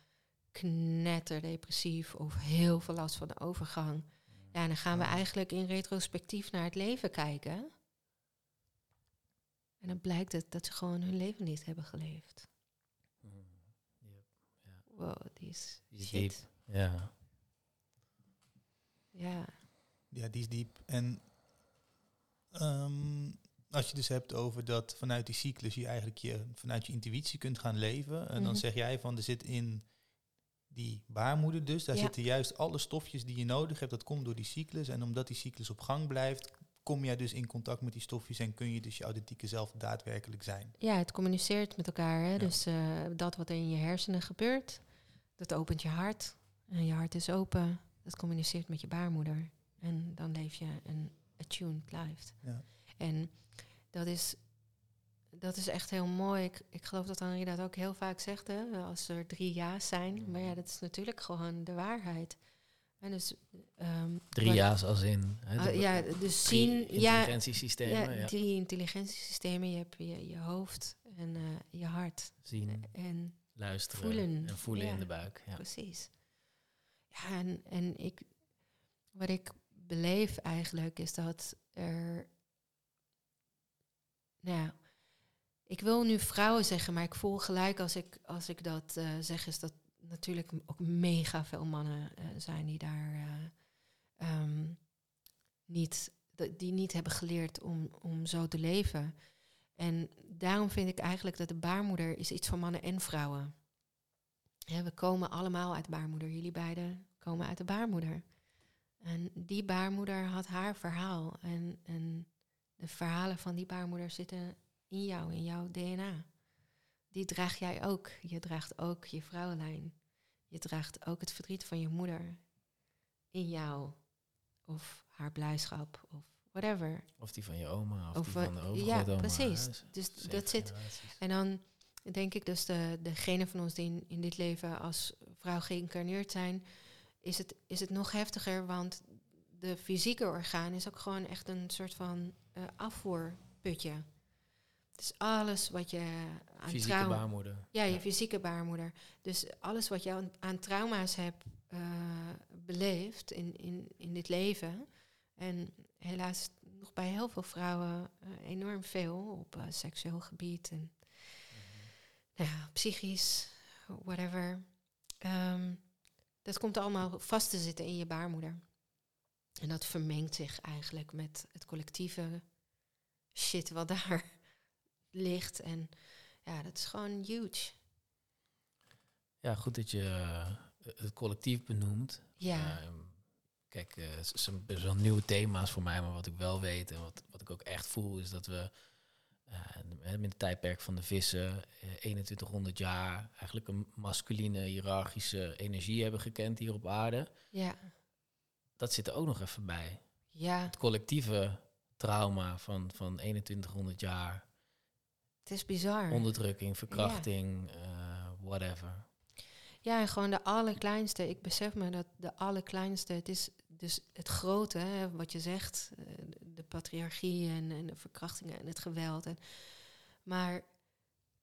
knetterdepressief 0.51 2.15
of 2.15 2.35
heel 2.35 2.79
veel 2.79 2.93
last 2.95 3.15
van 3.15 3.27
de 3.27 3.39
overgang. 3.39 4.03
Ja, 4.51 4.61
en 4.61 4.67
dan 4.67 4.77
gaan 4.77 4.97
we 4.97 5.03
eigenlijk 5.03 5.51
in 5.51 5.65
retrospectief 5.65 6.51
naar 6.51 6.63
het 6.63 6.75
leven 6.75 7.11
kijken. 7.11 7.71
En 9.79 9.87
dan 9.87 10.01
blijkt 10.01 10.31
het 10.31 10.45
dat 10.51 10.65
ze 10.65 10.71
gewoon 10.71 11.01
hun 11.01 11.17
leven 11.17 11.43
niet 11.43 11.65
hebben 11.65 11.83
geleefd. 11.83 12.47
Mm. 13.19 13.47
Yep. 13.97 14.25
Wow, 14.87 15.15
die 15.33 15.49
is, 15.49 15.81
Die 15.89 15.99
is 15.99 16.07
shit. 16.07 16.19
diep. 16.19 16.75
Ja. 16.75 17.16
Ja. 19.17 19.45
Ja, 20.09 20.27
die 20.27 20.41
is 20.41 20.49
diep. 20.49 20.79
En 20.85 21.21
ehm, 22.51 23.29
als 23.71 23.89
je 23.89 23.95
dus 23.95 24.07
hebt 24.07 24.33
over 24.33 24.65
dat 24.65 24.95
vanuit 24.97 25.25
die 25.25 25.35
cyclus 25.35 25.75
je 25.75 25.87
eigenlijk 25.87 26.17
je, 26.17 26.45
vanuit 26.53 26.85
je 26.85 26.93
intuïtie 26.93 27.39
kunt 27.39 27.59
gaan 27.59 27.77
leven. 27.77 28.29
En 28.29 28.43
dan 28.43 28.51
Mhm. 28.51 28.59
zeg 28.61 28.73
jij 28.73 28.99
van 28.99 29.17
er 29.17 29.23
zit 29.23 29.43
in 29.43 29.83
die 30.67 31.03
baarmoeder 31.07 31.65
dus, 31.65 31.85
daar 31.85 31.95
Ja. 31.95 32.01
zitten 32.01 32.21
juist 32.23 32.57
alle 32.57 32.77
stofjes 32.77 33.25
die 33.25 33.35
je 33.37 33.45
nodig 33.45 33.79
hebt. 33.79 33.91
Dat 33.91 34.03
komt 34.03 34.25
door 34.25 34.35
die 34.35 34.45
cyclus. 34.45 34.87
En 34.87 35.03
omdat 35.03 35.27
die 35.27 35.35
cyclus 35.35 35.69
op 35.69 35.79
gang 35.79 36.07
blijft, 36.07 36.51
kom 36.83 37.05
jij 37.05 37.15
dus 37.15 37.33
in 37.33 37.47
contact 37.47 37.81
met 37.81 37.93
die 37.93 38.01
stofjes 38.01 38.39
en 38.39 38.53
kun 38.53 38.71
je 38.71 38.81
dus 38.81 38.97
je 38.97 39.03
authentieke 39.03 39.47
zelf 39.47 39.71
daadwerkelijk 39.71 40.43
zijn. 40.43 40.73
Ja, 40.79 40.97
het 40.97 41.11
communiceert 41.11 41.77
met 41.77 41.87
elkaar. 41.87 42.21
Hè? 42.23 42.31
Ja. 42.31 42.37
Dus 42.37 42.65
eh, 42.65 43.05
dat 43.15 43.35
wat 43.35 43.49
in 43.49 43.69
je 43.69 43.77
hersenen 43.77 44.21
gebeurt, 44.21 44.81
dat 45.35 45.53
opent 45.53 45.81
je 45.81 45.87
hart. 45.89 46.35
En 46.69 46.85
je 46.85 46.93
hart 46.93 47.15
is 47.15 47.29
open. 47.29 47.79
Dat 48.07 48.15
communiceert 48.15 48.67
met 48.67 48.81
je 48.81 48.87
baarmoeder. 48.87 49.49
En 49.79 50.11
dan 50.15 50.31
leef 50.31 50.53
je 50.53 50.65
een 50.83 51.11
attuned 51.37 51.91
life. 51.91 52.31
Ja. 52.41 52.63
En 52.97 53.29
dat 53.89 54.07
is, 54.07 54.35
dat 55.29 55.57
is 55.57 55.67
echt 55.67 55.89
heel 55.89 56.05
mooi. 56.05 56.43
Ik, 56.43 56.61
ik 56.69 56.83
geloof 56.83 57.05
dat 57.07 57.19
Henri 57.19 57.45
dat 57.45 57.61
ook 57.61 57.75
heel 57.75 57.93
vaak 57.93 58.19
zegt, 58.19 58.47
hè? 58.47 58.63
als 58.83 59.09
er 59.09 59.25
drie 59.27 59.53
ja's 59.53 59.87
zijn. 59.87 60.31
Maar 60.31 60.41
ja, 60.41 60.53
dat 60.53 60.67
is 60.67 60.79
natuurlijk 60.79 61.21
gewoon 61.21 61.63
de 61.63 61.73
waarheid. 61.73 62.37
En 62.99 63.11
dus, 63.11 63.33
ehm, 63.75 64.17
Drie 64.29 64.47
wat- 64.47 64.55
ja's 64.55 64.83
als 64.83 65.01
in. 65.01 65.37
Hè, 65.45 65.57
Ah, 65.59 65.75
ja, 65.79 66.01
dus 66.19 66.47
zien, 66.47 66.69
ja, 66.79 66.85
intelligentiesystemen. 66.85 67.93
ja, 68.01 68.11
Ja, 68.11 68.25
drie 68.27 68.55
intelligentiesystemen. 68.55 69.71
Je 69.71 69.77
hebt 69.77 69.95
je, 69.97 70.27
je 70.27 70.37
hoofd 70.37 70.95
en 71.15 71.35
eh, 71.35 71.41
je 71.79 71.85
hart. 71.85 72.31
Zien, 72.41 72.83
En 72.91 73.33
luisteren 73.53 74.05
voelen. 74.05 74.47
en 74.47 74.57
voelen 74.57 74.85
Ja. 74.85 74.93
in 74.93 74.99
de 74.99 75.05
buik. 75.05 75.43
Ja. 75.47 75.55
precies. 75.55 76.09
Ja, 77.17 77.37
en, 77.37 77.63
en 77.63 77.97
ik, 77.97 78.21
wat 79.11 79.29
ik 79.29 79.51
beleef 79.69 80.37
eigenlijk 80.37 80.99
is 80.99 81.13
dat 81.13 81.55
er. 81.73 82.27
Nou, 84.39 84.71
ik 85.63 85.81
wil 85.81 86.03
nu 86.03 86.19
vrouwen 86.19 86.65
zeggen, 86.65 86.93
maar 86.93 87.03
ik 87.03 87.15
voel 87.15 87.37
gelijk 87.37 87.79
als 87.79 87.95
ik, 87.95 88.19
als 88.25 88.49
ik 88.49 88.63
dat 88.63 88.97
eh, 88.97 89.09
zeg, 89.19 89.47
is 89.47 89.59
dat 89.59 89.73
natuurlijk 89.99 90.53
ook 90.65 90.79
mega 90.79 91.45
veel 91.45 91.65
mannen 91.65 92.15
eh, 92.15 92.25
zijn 92.37 92.65
die 92.65 92.77
daar 92.77 93.13
eh, 93.13 94.27
ehm, 94.27 94.65
niet, 95.65 96.11
die 96.57 96.71
niet 96.71 96.93
hebben 96.93 97.11
geleerd 97.11 97.61
om, 97.61 97.89
om 98.01 98.25
zo 98.25 98.47
te 98.47 98.59
leven. 98.59 99.15
En 99.75 100.09
daarom 100.23 100.69
vind 100.69 100.89
ik 100.89 100.99
eigenlijk 100.99 101.37
dat 101.37 101.47
de 101.47 101.55
baarmoeder 101.55 102.17
is 102.17 102.31
iets 102.31 102.47
voor 102.47 102.59
mannen 102.59 102.81
en 102.81 102.99
vrouwen. 102.99 103.55
We 104.65 104.91
komen 104.93 105.29
allemaal 105.29 105.75
uit 105.75 105.85
de 105.85 105.91
baarmoeder. 105.91 106.29
Jullie 106.29 106.51
beiden 106.51 107.06
komen 107.27 107.47
uit 107.47 107.57
de 107.57 107.63
baarmoeder. 107.63 108.23
En 108.97 109.31
die 109.33 109.63
baarmoeder 109.63 110.25
had 110.25 110.45
haar 110.47 110.75
verhaal. 110.75 111.37
En, 111.41 111.79
en 111.83 112.27
de 112.75 112.87
verhalen 112.87 113.37
van 113.37 113.55
die 113.55 113.65
baarmoeder 113.65 114.09
zitten 114.09 114.55
in 114.87 115.05
jou, 115.05 115.33
in 115.33 115.43
jouw 115.43 115.67
DNA. 115.71 116.25
Die 117.09 117.25
draag 117.25 117.55
jij 117.55 117.85
ook. 117.85 118.09
Je 118.21 118.39
draagt 118.39 118.77
ook 118.77 119.05
je 119.05 119.21
vrouwenlijn. 119.21 119.93
Je 120.47 120.59
draagt 120.59 121.05
ook 121.05 121.19
het 121.19 121.31
verdriet 121.31 121.65
van 121.65 121.79
je 121.79 121.89
moeder 121.89 122.37
in 123.29 123.49
jou. 123.49 123.91
Of 124.65 125.05
haar 125.07 125.31
blijdschap, 125.31 126.07
of 126.11 126.23
whatever. 126.51 127.03
Of 127.19 127.31
die 127.31 127.43
van 127.43 127.57
je 127.57 127.67
oma, 127.67 128.09
of, 128.09 128.17
Of, 128.17 128.23
die 128.23 128.33
van 128.33 128.55
de 128.55 128.61
overgrootoma. 128.61 129.11
ja, 129.11 129.17
precies. 129.17 129.83
dus 129.91 130.13
dat 130.13 130.49
zit. 130.49 130.73
En 131.19 131.29
dan 131.29 131.59
denk 132.11 132.33
ik 132.33 132.45
dus 132.45 132.65
de, 132.65 132.99
degene 133.01 133.47
van 133.47 133.59
ons 133.59 133.73
die 133.73 133.85
in, 133.85 134.03
in 134.07 134.21
dit 134.21 134.37
leven 134.37 134.79
als 134.79 135.13
vrouw 135.33 135.59
geïncarneerd 135.59 136.31
zijn, 136.31 136.65
is 137.27 137.37
het, 137.37 137.55
is 137.67 137.79
het 137.79 137.89
nog 137.89 138.11
heftiger, 138.11 138.65
want 138.65 139.01
de 139.59 139.77
fysieke 139.77 140.25
orgaan 140.25 140.73
is 140.73 140.87
ook 140.87 140.99
gewoon 140.99 141.25
echt 141.25 141.47
een 141.47 141.69
soort 141.69 141.93
van 141.93 142.33
eh, 142.53 142.63
afvoerputje. 142.75 144.03
Dus 144.91 145.13
alles 145.17 145.69
wat 145.69 145.91
je 145.91 146.27
aan 146.59 146.69
Fysieke 146.69 146.87
trauma... 146.87 147.15
baarmoeder. 147.15 147.67
Ja, 147.71 147.83
je 147.83 147.99
fysieke 147.99 148.39
baarmoeder. 148.39 148.93
Dus 149.21 149.45
alles 149.59 149.87
wat 149.87 150.03
je 150.03 150.11
aan, 150.11 150.31
aan 150.39 150.59
trauma's 150.59 151.15
hebt 151.15 151.43
eh, 151.67 151.79
beleefd 152.49 153.31
in, 153.31 153.55
in, 153.55 153.87
in 153.97 154.13
dit 154.13 154.29
leven. 154.29 154.87
En 155.35 155.73
helaas 155.97 156.49
nog 156.79 156.93
bij 156.93 157.07
heel 157.07 157.29
veel 157.29 157.43
vrouwen 157.43 158.09
eh, 158.19 158.49
enorm 158.49 158.83
veel 158.83 159.17
op 159.17 159.57
seksueel 159.69 160.19
gebied 160.19 160.69
en 160.71 160.91
nou 162.35 162.49
ja, 162.49 162.69
psychisch, 162.73 163.47
whatever. 164.03 164.63
Ehm, 165.17 165.73
dat 166.47 166.59
komt 166.59 166.77
allemaal 166.77 167.19
vast 167.19 167.49
te 167.49 167.57
zitten 167.57 167.85
in 167.85 167.97
je 167.97 168.05
baarmoeder. 168.05 168.59
En 169.61 169.69
dat 169.69 169.85
vermengt 169.85 170.35
zich 170.35 170.59
eigenlijk 170.61 171.13
met 171.13 171.45
het 171.51 171.65
collectieve 171.65 172.41
shit 173.33 173.69
wat 173.69 173.87
daar 173.97 174.31
ligt. 175.09 175.59
En 175.59 175.89
ja, 176.43 176.63
dat 176.63 176.77
is 176.77 176.85
gewoon 176.85 177.23
huge. 177.23 177.71
Ja, 179.39 179.55
goed 179.55 179.75
dat 179.75 179.91
je 179.91 180.03
eh, 180.03 180.55
het 180.95 181.13
collectief 181.13 181.63
benoemt. 181.63 182.21
Ja, 182.35 182.79
Ehm, 182.81 182.93
kijk, 183.69 183.95
het 183.95 184.31
zijn 184.33 184.65
best 184.65 184.83
wel 184.83 184.95
nieuwe 184.95 185.25
thema's 185.25 185.71
voor 185.71 185.83
mij, 185.83 186.01
maar 186.01 186.13
wat 186.13 186.25
ik 186.25 186.37
wel 186.37 186.61
weet 186.61 186.91
en 186.91 186.99
wat, 186.99 187.23
wat 187.31 187.41
ik 187.41 187.49
ook 187.49 187.61
echt 187.61 187.87
voel, 187.87 188.17
is 188.17 188.29
dat 188.29 188.45
we 188.45 188.71
in 190.03 190.23
het 190.23 190.39
tijdperk 190.39 190.81
van 190.81 190.95
de 190.95 191.03
vissen, 191.03 191.63
eh, 191.81 191.89
2100 191.99 192.77
jaar, 192.77 193.29
eigenlijk 193.35 193.67
een 193.67 193.87
masculine, 193.95 194.59
hiërarchische 194.59 195.55
energie 195.55 196.01
hebben 196.01 196.19
gekend 196.21 196.59
hier 196.59 196.73
op 196.73 196.87
aarde. 196.87 197.27
ja, 197.49 197.75
Dat 198.75 198.93
zit 198.93 199.07
er 199.07 199.13
ook 199.13 199.25
nog 199.25 199.41
even 199.41 199.65
bij. 199.65 199.99
ja. 200.31 200.59
Het 200.61 200.77
collectieve 200.77 201.59
trauma 201.97 202.57
van, 202.57 202.91
van 202.95 203.15
2100 203.17 203.99
jaar, 203.99 204.45
Het 205.41 205.51
is 205.51 205.65
bizar. 205.65 206.11
onderdrukking, 206.11 206.77
verkrachting, 206.77 207.69
eh, 207.71 208.27
whatever. 208.41 209.05
Ja, 209.81 209.99
en 210.01 210.07
gewoon 210.07 210.29
de 210.29 210.43
allerkleinste. 210.43 211.29
Ik 211.29 211.41
besef 211.41 211.73
me 211.73 211.89
dat 211.89 212.05
de 212.15 212.35
allerkleinste, 212.35 213.13
het 213.13 213.29
is 213.29 213.49
dus 213.79 213.99
het 214.13 214.27
grote, 214.27 214.77
hè, 214.77 215.11
wat 215.11 215.31
je 215.31 215.39
zegt, 215.39 215.91
eh, 215.97 216.05
de 216.39 216.63
patriarchie 216.63 217.49
en, 217.49 217.71
en 217.71 217.85
de 217.85 217.95
verkrachtingen 217.95 218.59
en 218.59 218.67
het 218.67 218.79
geweld. 218.79 219.25
En, 219.25 219.37
maar 220.23 220.65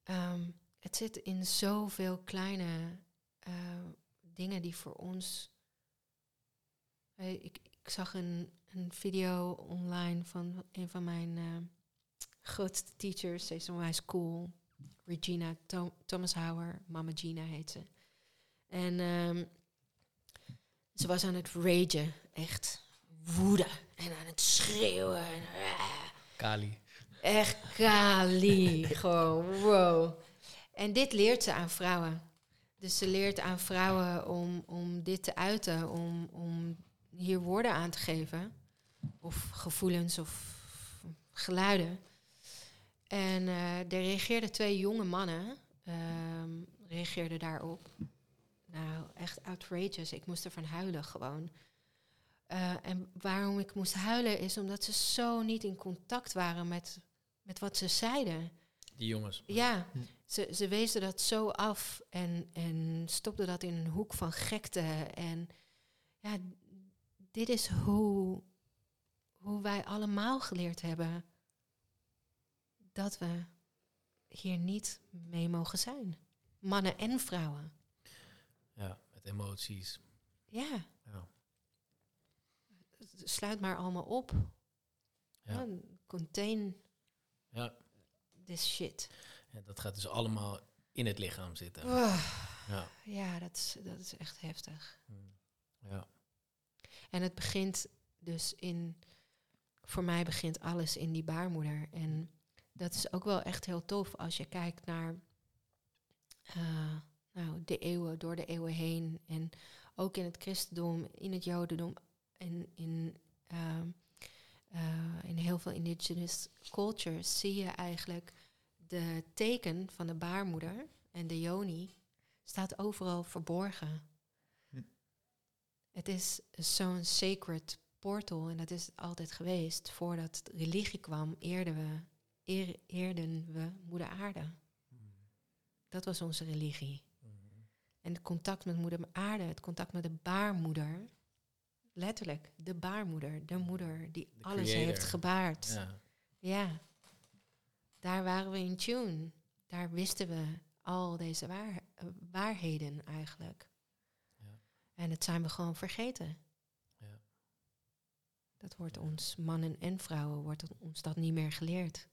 ehm, 0.02 0.50
het 0.78 0.96
zit 0.96 1.16
in 1.16 1.46
zoveel 1.46 2.18
kleine 2.18 2.98
eh, 3.38 3.84
dingen 4.20 4.62
die 4.62 4.76
voor 4.76 4.94
ons. 4.94 5.52
Ik, 7.16 7.58
ik 7.62 7.88
zag 7.88 8.14
een, 8.14 8.50
een 8.66 8.92
video 8.92 9.50
online 9.52 10.24
van 10.24 10.64
een 10.72 10.88
van 10.88 11.04
mijn 11.04 11.38
eh, 11.38 11.56
grootste 12.40 12.96
teachers, 12.96 13.46
ze 13.46 13.54
is 13.54 13.68
onwijs 13.68 14.04
cool. 14.04 14.52
Regina 15.04 15.56
Tho- 15.66 15.96
Thomas 16.06 16.34
Hauer, 16.34 16.82
Mama 16.86 17.10
Gina 17.14 17.42
heet 17.42 17.70
ze. 17.70 17.86
En 18.66 19.00
ehm, 19.00 19.44
ze 20.94 21.06
was 21.06 21.24
aan 21.24 21.34
het 21.34 21.52
ragen, 21.52 22.14
echt 22.32 22.82
woede. 23.24 23.66
En 23.94 24.06
aan 24.18 24.26
het 24.26 24.40
schreeuwen. 24.40 25.16
En, 25.16 25.42
ah, 25.78 26.02
Kali. 26.36 26.78
echt 27.22 27.56
kali, 27.76 28.84
gewoon 28.94 29.60
wow. 29.60 30.18
En 30.72 30.92
dit 30.92 31.12
leert 31.12 31.42
ze 31.42 31.52
aan 31.52 31.70
vrouwen. 31.70 32.22
Dus 32.78 32.98
ze 32.98 33.08
leert 33.08 33.40
aan 33.40 33.58
vrouwen 33.58 34.28
om, 34.28 34.62
om 34.66 35.02
dit 35.02 35.22
te 35.22 35.34
uiten, 35.34 35.90
om, 35.90 36.28
om 36.32 36.76
hier 37.10 37.38
woorden 37.38 37.72
aan 37.72 37.90
te 37.90 37.98
geven. 37.98 38.52
Of 39.20 39.48
gevoelens 39.50 40.18
of 40.18 40.54
geluiden. 41.32 41.98
En 43.06 43.48
eh 43.48 43.78
er 43.78 43.86
reageerden 43.88 44.52
twee 44.52 44.78
jonge 44.78 45.04
mannen, 45.04 45.56
ehm, 45.84 46.50
reageerden 46.88 47.38
daarop. 47.38 47.90
Nou, 48.74 49.06
echt 49.14 49.42
outrageous. 49.42 50.12
Ik 50.12 50.26
moest 50.26 50.44
ervan 50.44 50.64
huilen 50.64 51.04
gewoon. 51.04 51.50
Eh, 52.46 52.86
en 52.86 53.10
waarom 53.20 53.58
ik 53.58 53.74
moest 53.74 53.94
huilen 53.94 54.38
is 54.38 54.58
omdat 54.58 54.84
ze 54.84 54.92
zo 54.92 55.42
niet 55.42 55.64
in 55.64 55.76
contact 55.76 56.32
waren 56.32 56.68
met, 56.68 57.00
met 57.42 57.58
wat 57.58 57.76
ze 57.76 57.88
zeiden. 57.88 58.50
Die 58.96 59.08
jongens. 59.08 59.42
Ja, 59.46 59.86
Hm. 59.92 59.98
ze, 60.24 60.48
ze 60.54 60.68
wezen 60.68 61.00
dat 61.00 61.20
zo 61.20 61.48
af 61.48 62.00
en, 62.10 62.48
en 62.52 63.04
stopten 63.08 63.46
dat 63.46 63.62
in 63.62 63.74
een 63.74 63.86
hoek 63.90 64.14
van 64.14 64.32
gekte. 64.32 64.80
En 65.14 65.48
ja, 66.20 66.36
dit 67.30 67.48
is 67.48 67.68
hoe, 67.68 68.42
hoe 69.36 69.62
wij 69.62 69.84
allemaal 69.84 70.40
geleerd 70.40 70.80
hebben 70.80 71.24
dat 72.92 73.18
we 73.18 73.44
hier 74.28 74.58
niet 74.58 75.00
mee 75.10 75.48
mogen 75.48 75.78
zijn. 75.78 76.16
Mannen 76.58 76.98
en 76.98 77.20
vrouwen. 77.20 77.72
Met 79.24 79.32
emoties. 79.32 80.00
Ja, 80.48 80.86
Ja. 81.04 81.28
sluit 83.24 83.60
maar 83.60 83.76
allemaal 83.76 84.02
op. 84.04 84.32
Ja. 85.42 85.66
Contain 86.06 86.76
Ja. 87.48 87.74
this 88.44 88.74
shit. 88.74 89.08
ja, 89.50 89.60
dat 89.60 89.80
gaat 89.80 89.94
dus 89.94 90.06
allemaal 90.08 90.60
in 90.92 91.06
het 91.06 91.18
lichaam 91.18 91.56
zitten. 91.56 91.86
Ja. 91.88 92.88
Ja, 93.04 93.38
dat 93.38 93.56
is, 93.56 93.76
dat 93.82 93.98
is 93.98 94.16
echt 94.16 94.40
heftig. 94.40 95.00
Mm. 95.06 95.34
Ja. 95.78 96.06
En 97.10 97.22
het 97.22 97.34
begint 97.34 97.86
dus 98.18 98.54
in, 98.54 98.96
voor 99.82 100.04
mij 100.04 100.24
begint 100.24 100.60
alles 100.60 100.96
in 100.96 101.12
die 101.12 101.24
baarmoeder. 101.24 101.88
En 101.92 102.30
dat 102.72 102.94
is 102.94 103.12
ook 103.12 103.24
wel 103.24 103.42
echt 103.42 103.64
heel 103.64 103.84
tof 103.84 104.14
als 104.16 104.36
je 104.36 104.44
kijkt 104.44 104.86
naar 104.86 105.14
eh, 106.42 106.96
nou, 107.34 107.62
de 107.64 107.78
eeuwen, 107.78 108.18
door 108.18 108.36
de 108.36 108.44
eeuwen 108.44 108.72
heen. 108.72 109.20
En 109.26 109.50
ook 109.94 110.16
in 110.16 110.24
het 110.24 110.36
christendom, 110.36 111.08
in 111.14 111.32
het 111.32 111.44
jodendom 111.44 111.94
en 112.36 112.66
in, 112.74 113.16
ehm, 113.46 113.88
eh, 114.68 115.24
in 115.24 115.36
heel 115.36 115.58
veel 115.58 115.72
indigenous 115.72 116.48
cultures 116.70 117.38
zie 117.38 117.54
je 117.54 117.68
eigenlijk 117.68 118.32
de 118.76 119.24
teken 119.34 119.90
van 119.90 120.06
de 120.06 120.14
baarmoeder 120.14 120.86
en 121.10 121.26
de 121.26 121.40
yoni 121.40 121.94
staat 122.44 122.78
overal 122.78 123.22
verborgen. 123.22 124.02
Hm. 124.68 124.82
Het 125.90 126.08
is 126.08 126.40
zo'n 126.50 127.04
sacred 127.04 127.78
portal 127.98 128.48
en 128.48 128.56
dat 128.56 128.70
is 128.70 128.86
het 128.86 128.96
altijd 128.96 129.32
geweest. 129.32 129.90
Voordat 129.90 130.42
religie 130.54 131.00
kwam, 131.00 131.36
eerden 131.38 131.74
we, 131.74 132.00
eer- 132.44 132.76
eerden 132.86 133.52
we 133.52 133.70
moeder 133.84 134.08
aarde. 134.08 134.50
Dat 135.88 136.04
was 136.04 136.22
onze 136.22 136.44
religie. 136.44 137.03
En 138.04 138.12
het 138.12 138.22
contact 138.22 138.64
met 138.64 138.76
moeder 138.76 138.98
aarde, 139.12 139.42
het 139.42 139.60
contact 139.60 139.92
met 139.92 140.02
de 140.02 140.10
baarmoeder. 140.10 141.08
Letterlijk, 141.92 142.52
de 142.56 142.74
baarmoeder, 142.74 143.46
de 143.46 143.56
moeder 143.56 144.12
die 144.12 144.28
De 144.36 144.42
alles 144.44 144.68
creator. 144.70 144.86
heeft 144.86 145.04
gebaard. 145.04 145.66
Ja. 145.66 146.00
Ja, 146.38 146.80
daar 147.98 148.24
waren 148.24 148.50
we 148.50 148.58
in 148.58 148.76
tune. 148.76 149.30
Daar 149.66 149.90
wisten 149.90 150.28
we 150.28 150.58
al 150.82 151.16
deze 151.16 151.46
waar, 151.46 151.80
waarheden 152.30 153.06
eigenlijk. 153.06 153.68
Ja. 154.36 154.58
En 154.94 155.10
het 155.10 155.24
zijn 155.24 155.42
we 155.42 155.48
gewoon 155.48 155.76
vergeten. 155.76 156.38
Ja. 156.96 157.20
Dat 158.56 158.76
wordt 158.76 158.98
ons, 158.98 159.36
mannen 159.36 159.80
en 159.80 159.98
vrouwen, 159.98 160.42
wordt 160.42 160.64
ons 160.78 161.02
dat 161.02 161.16
niet 161.16 161.32
meer 161.32 161.52
geleerd. 161.52 162.08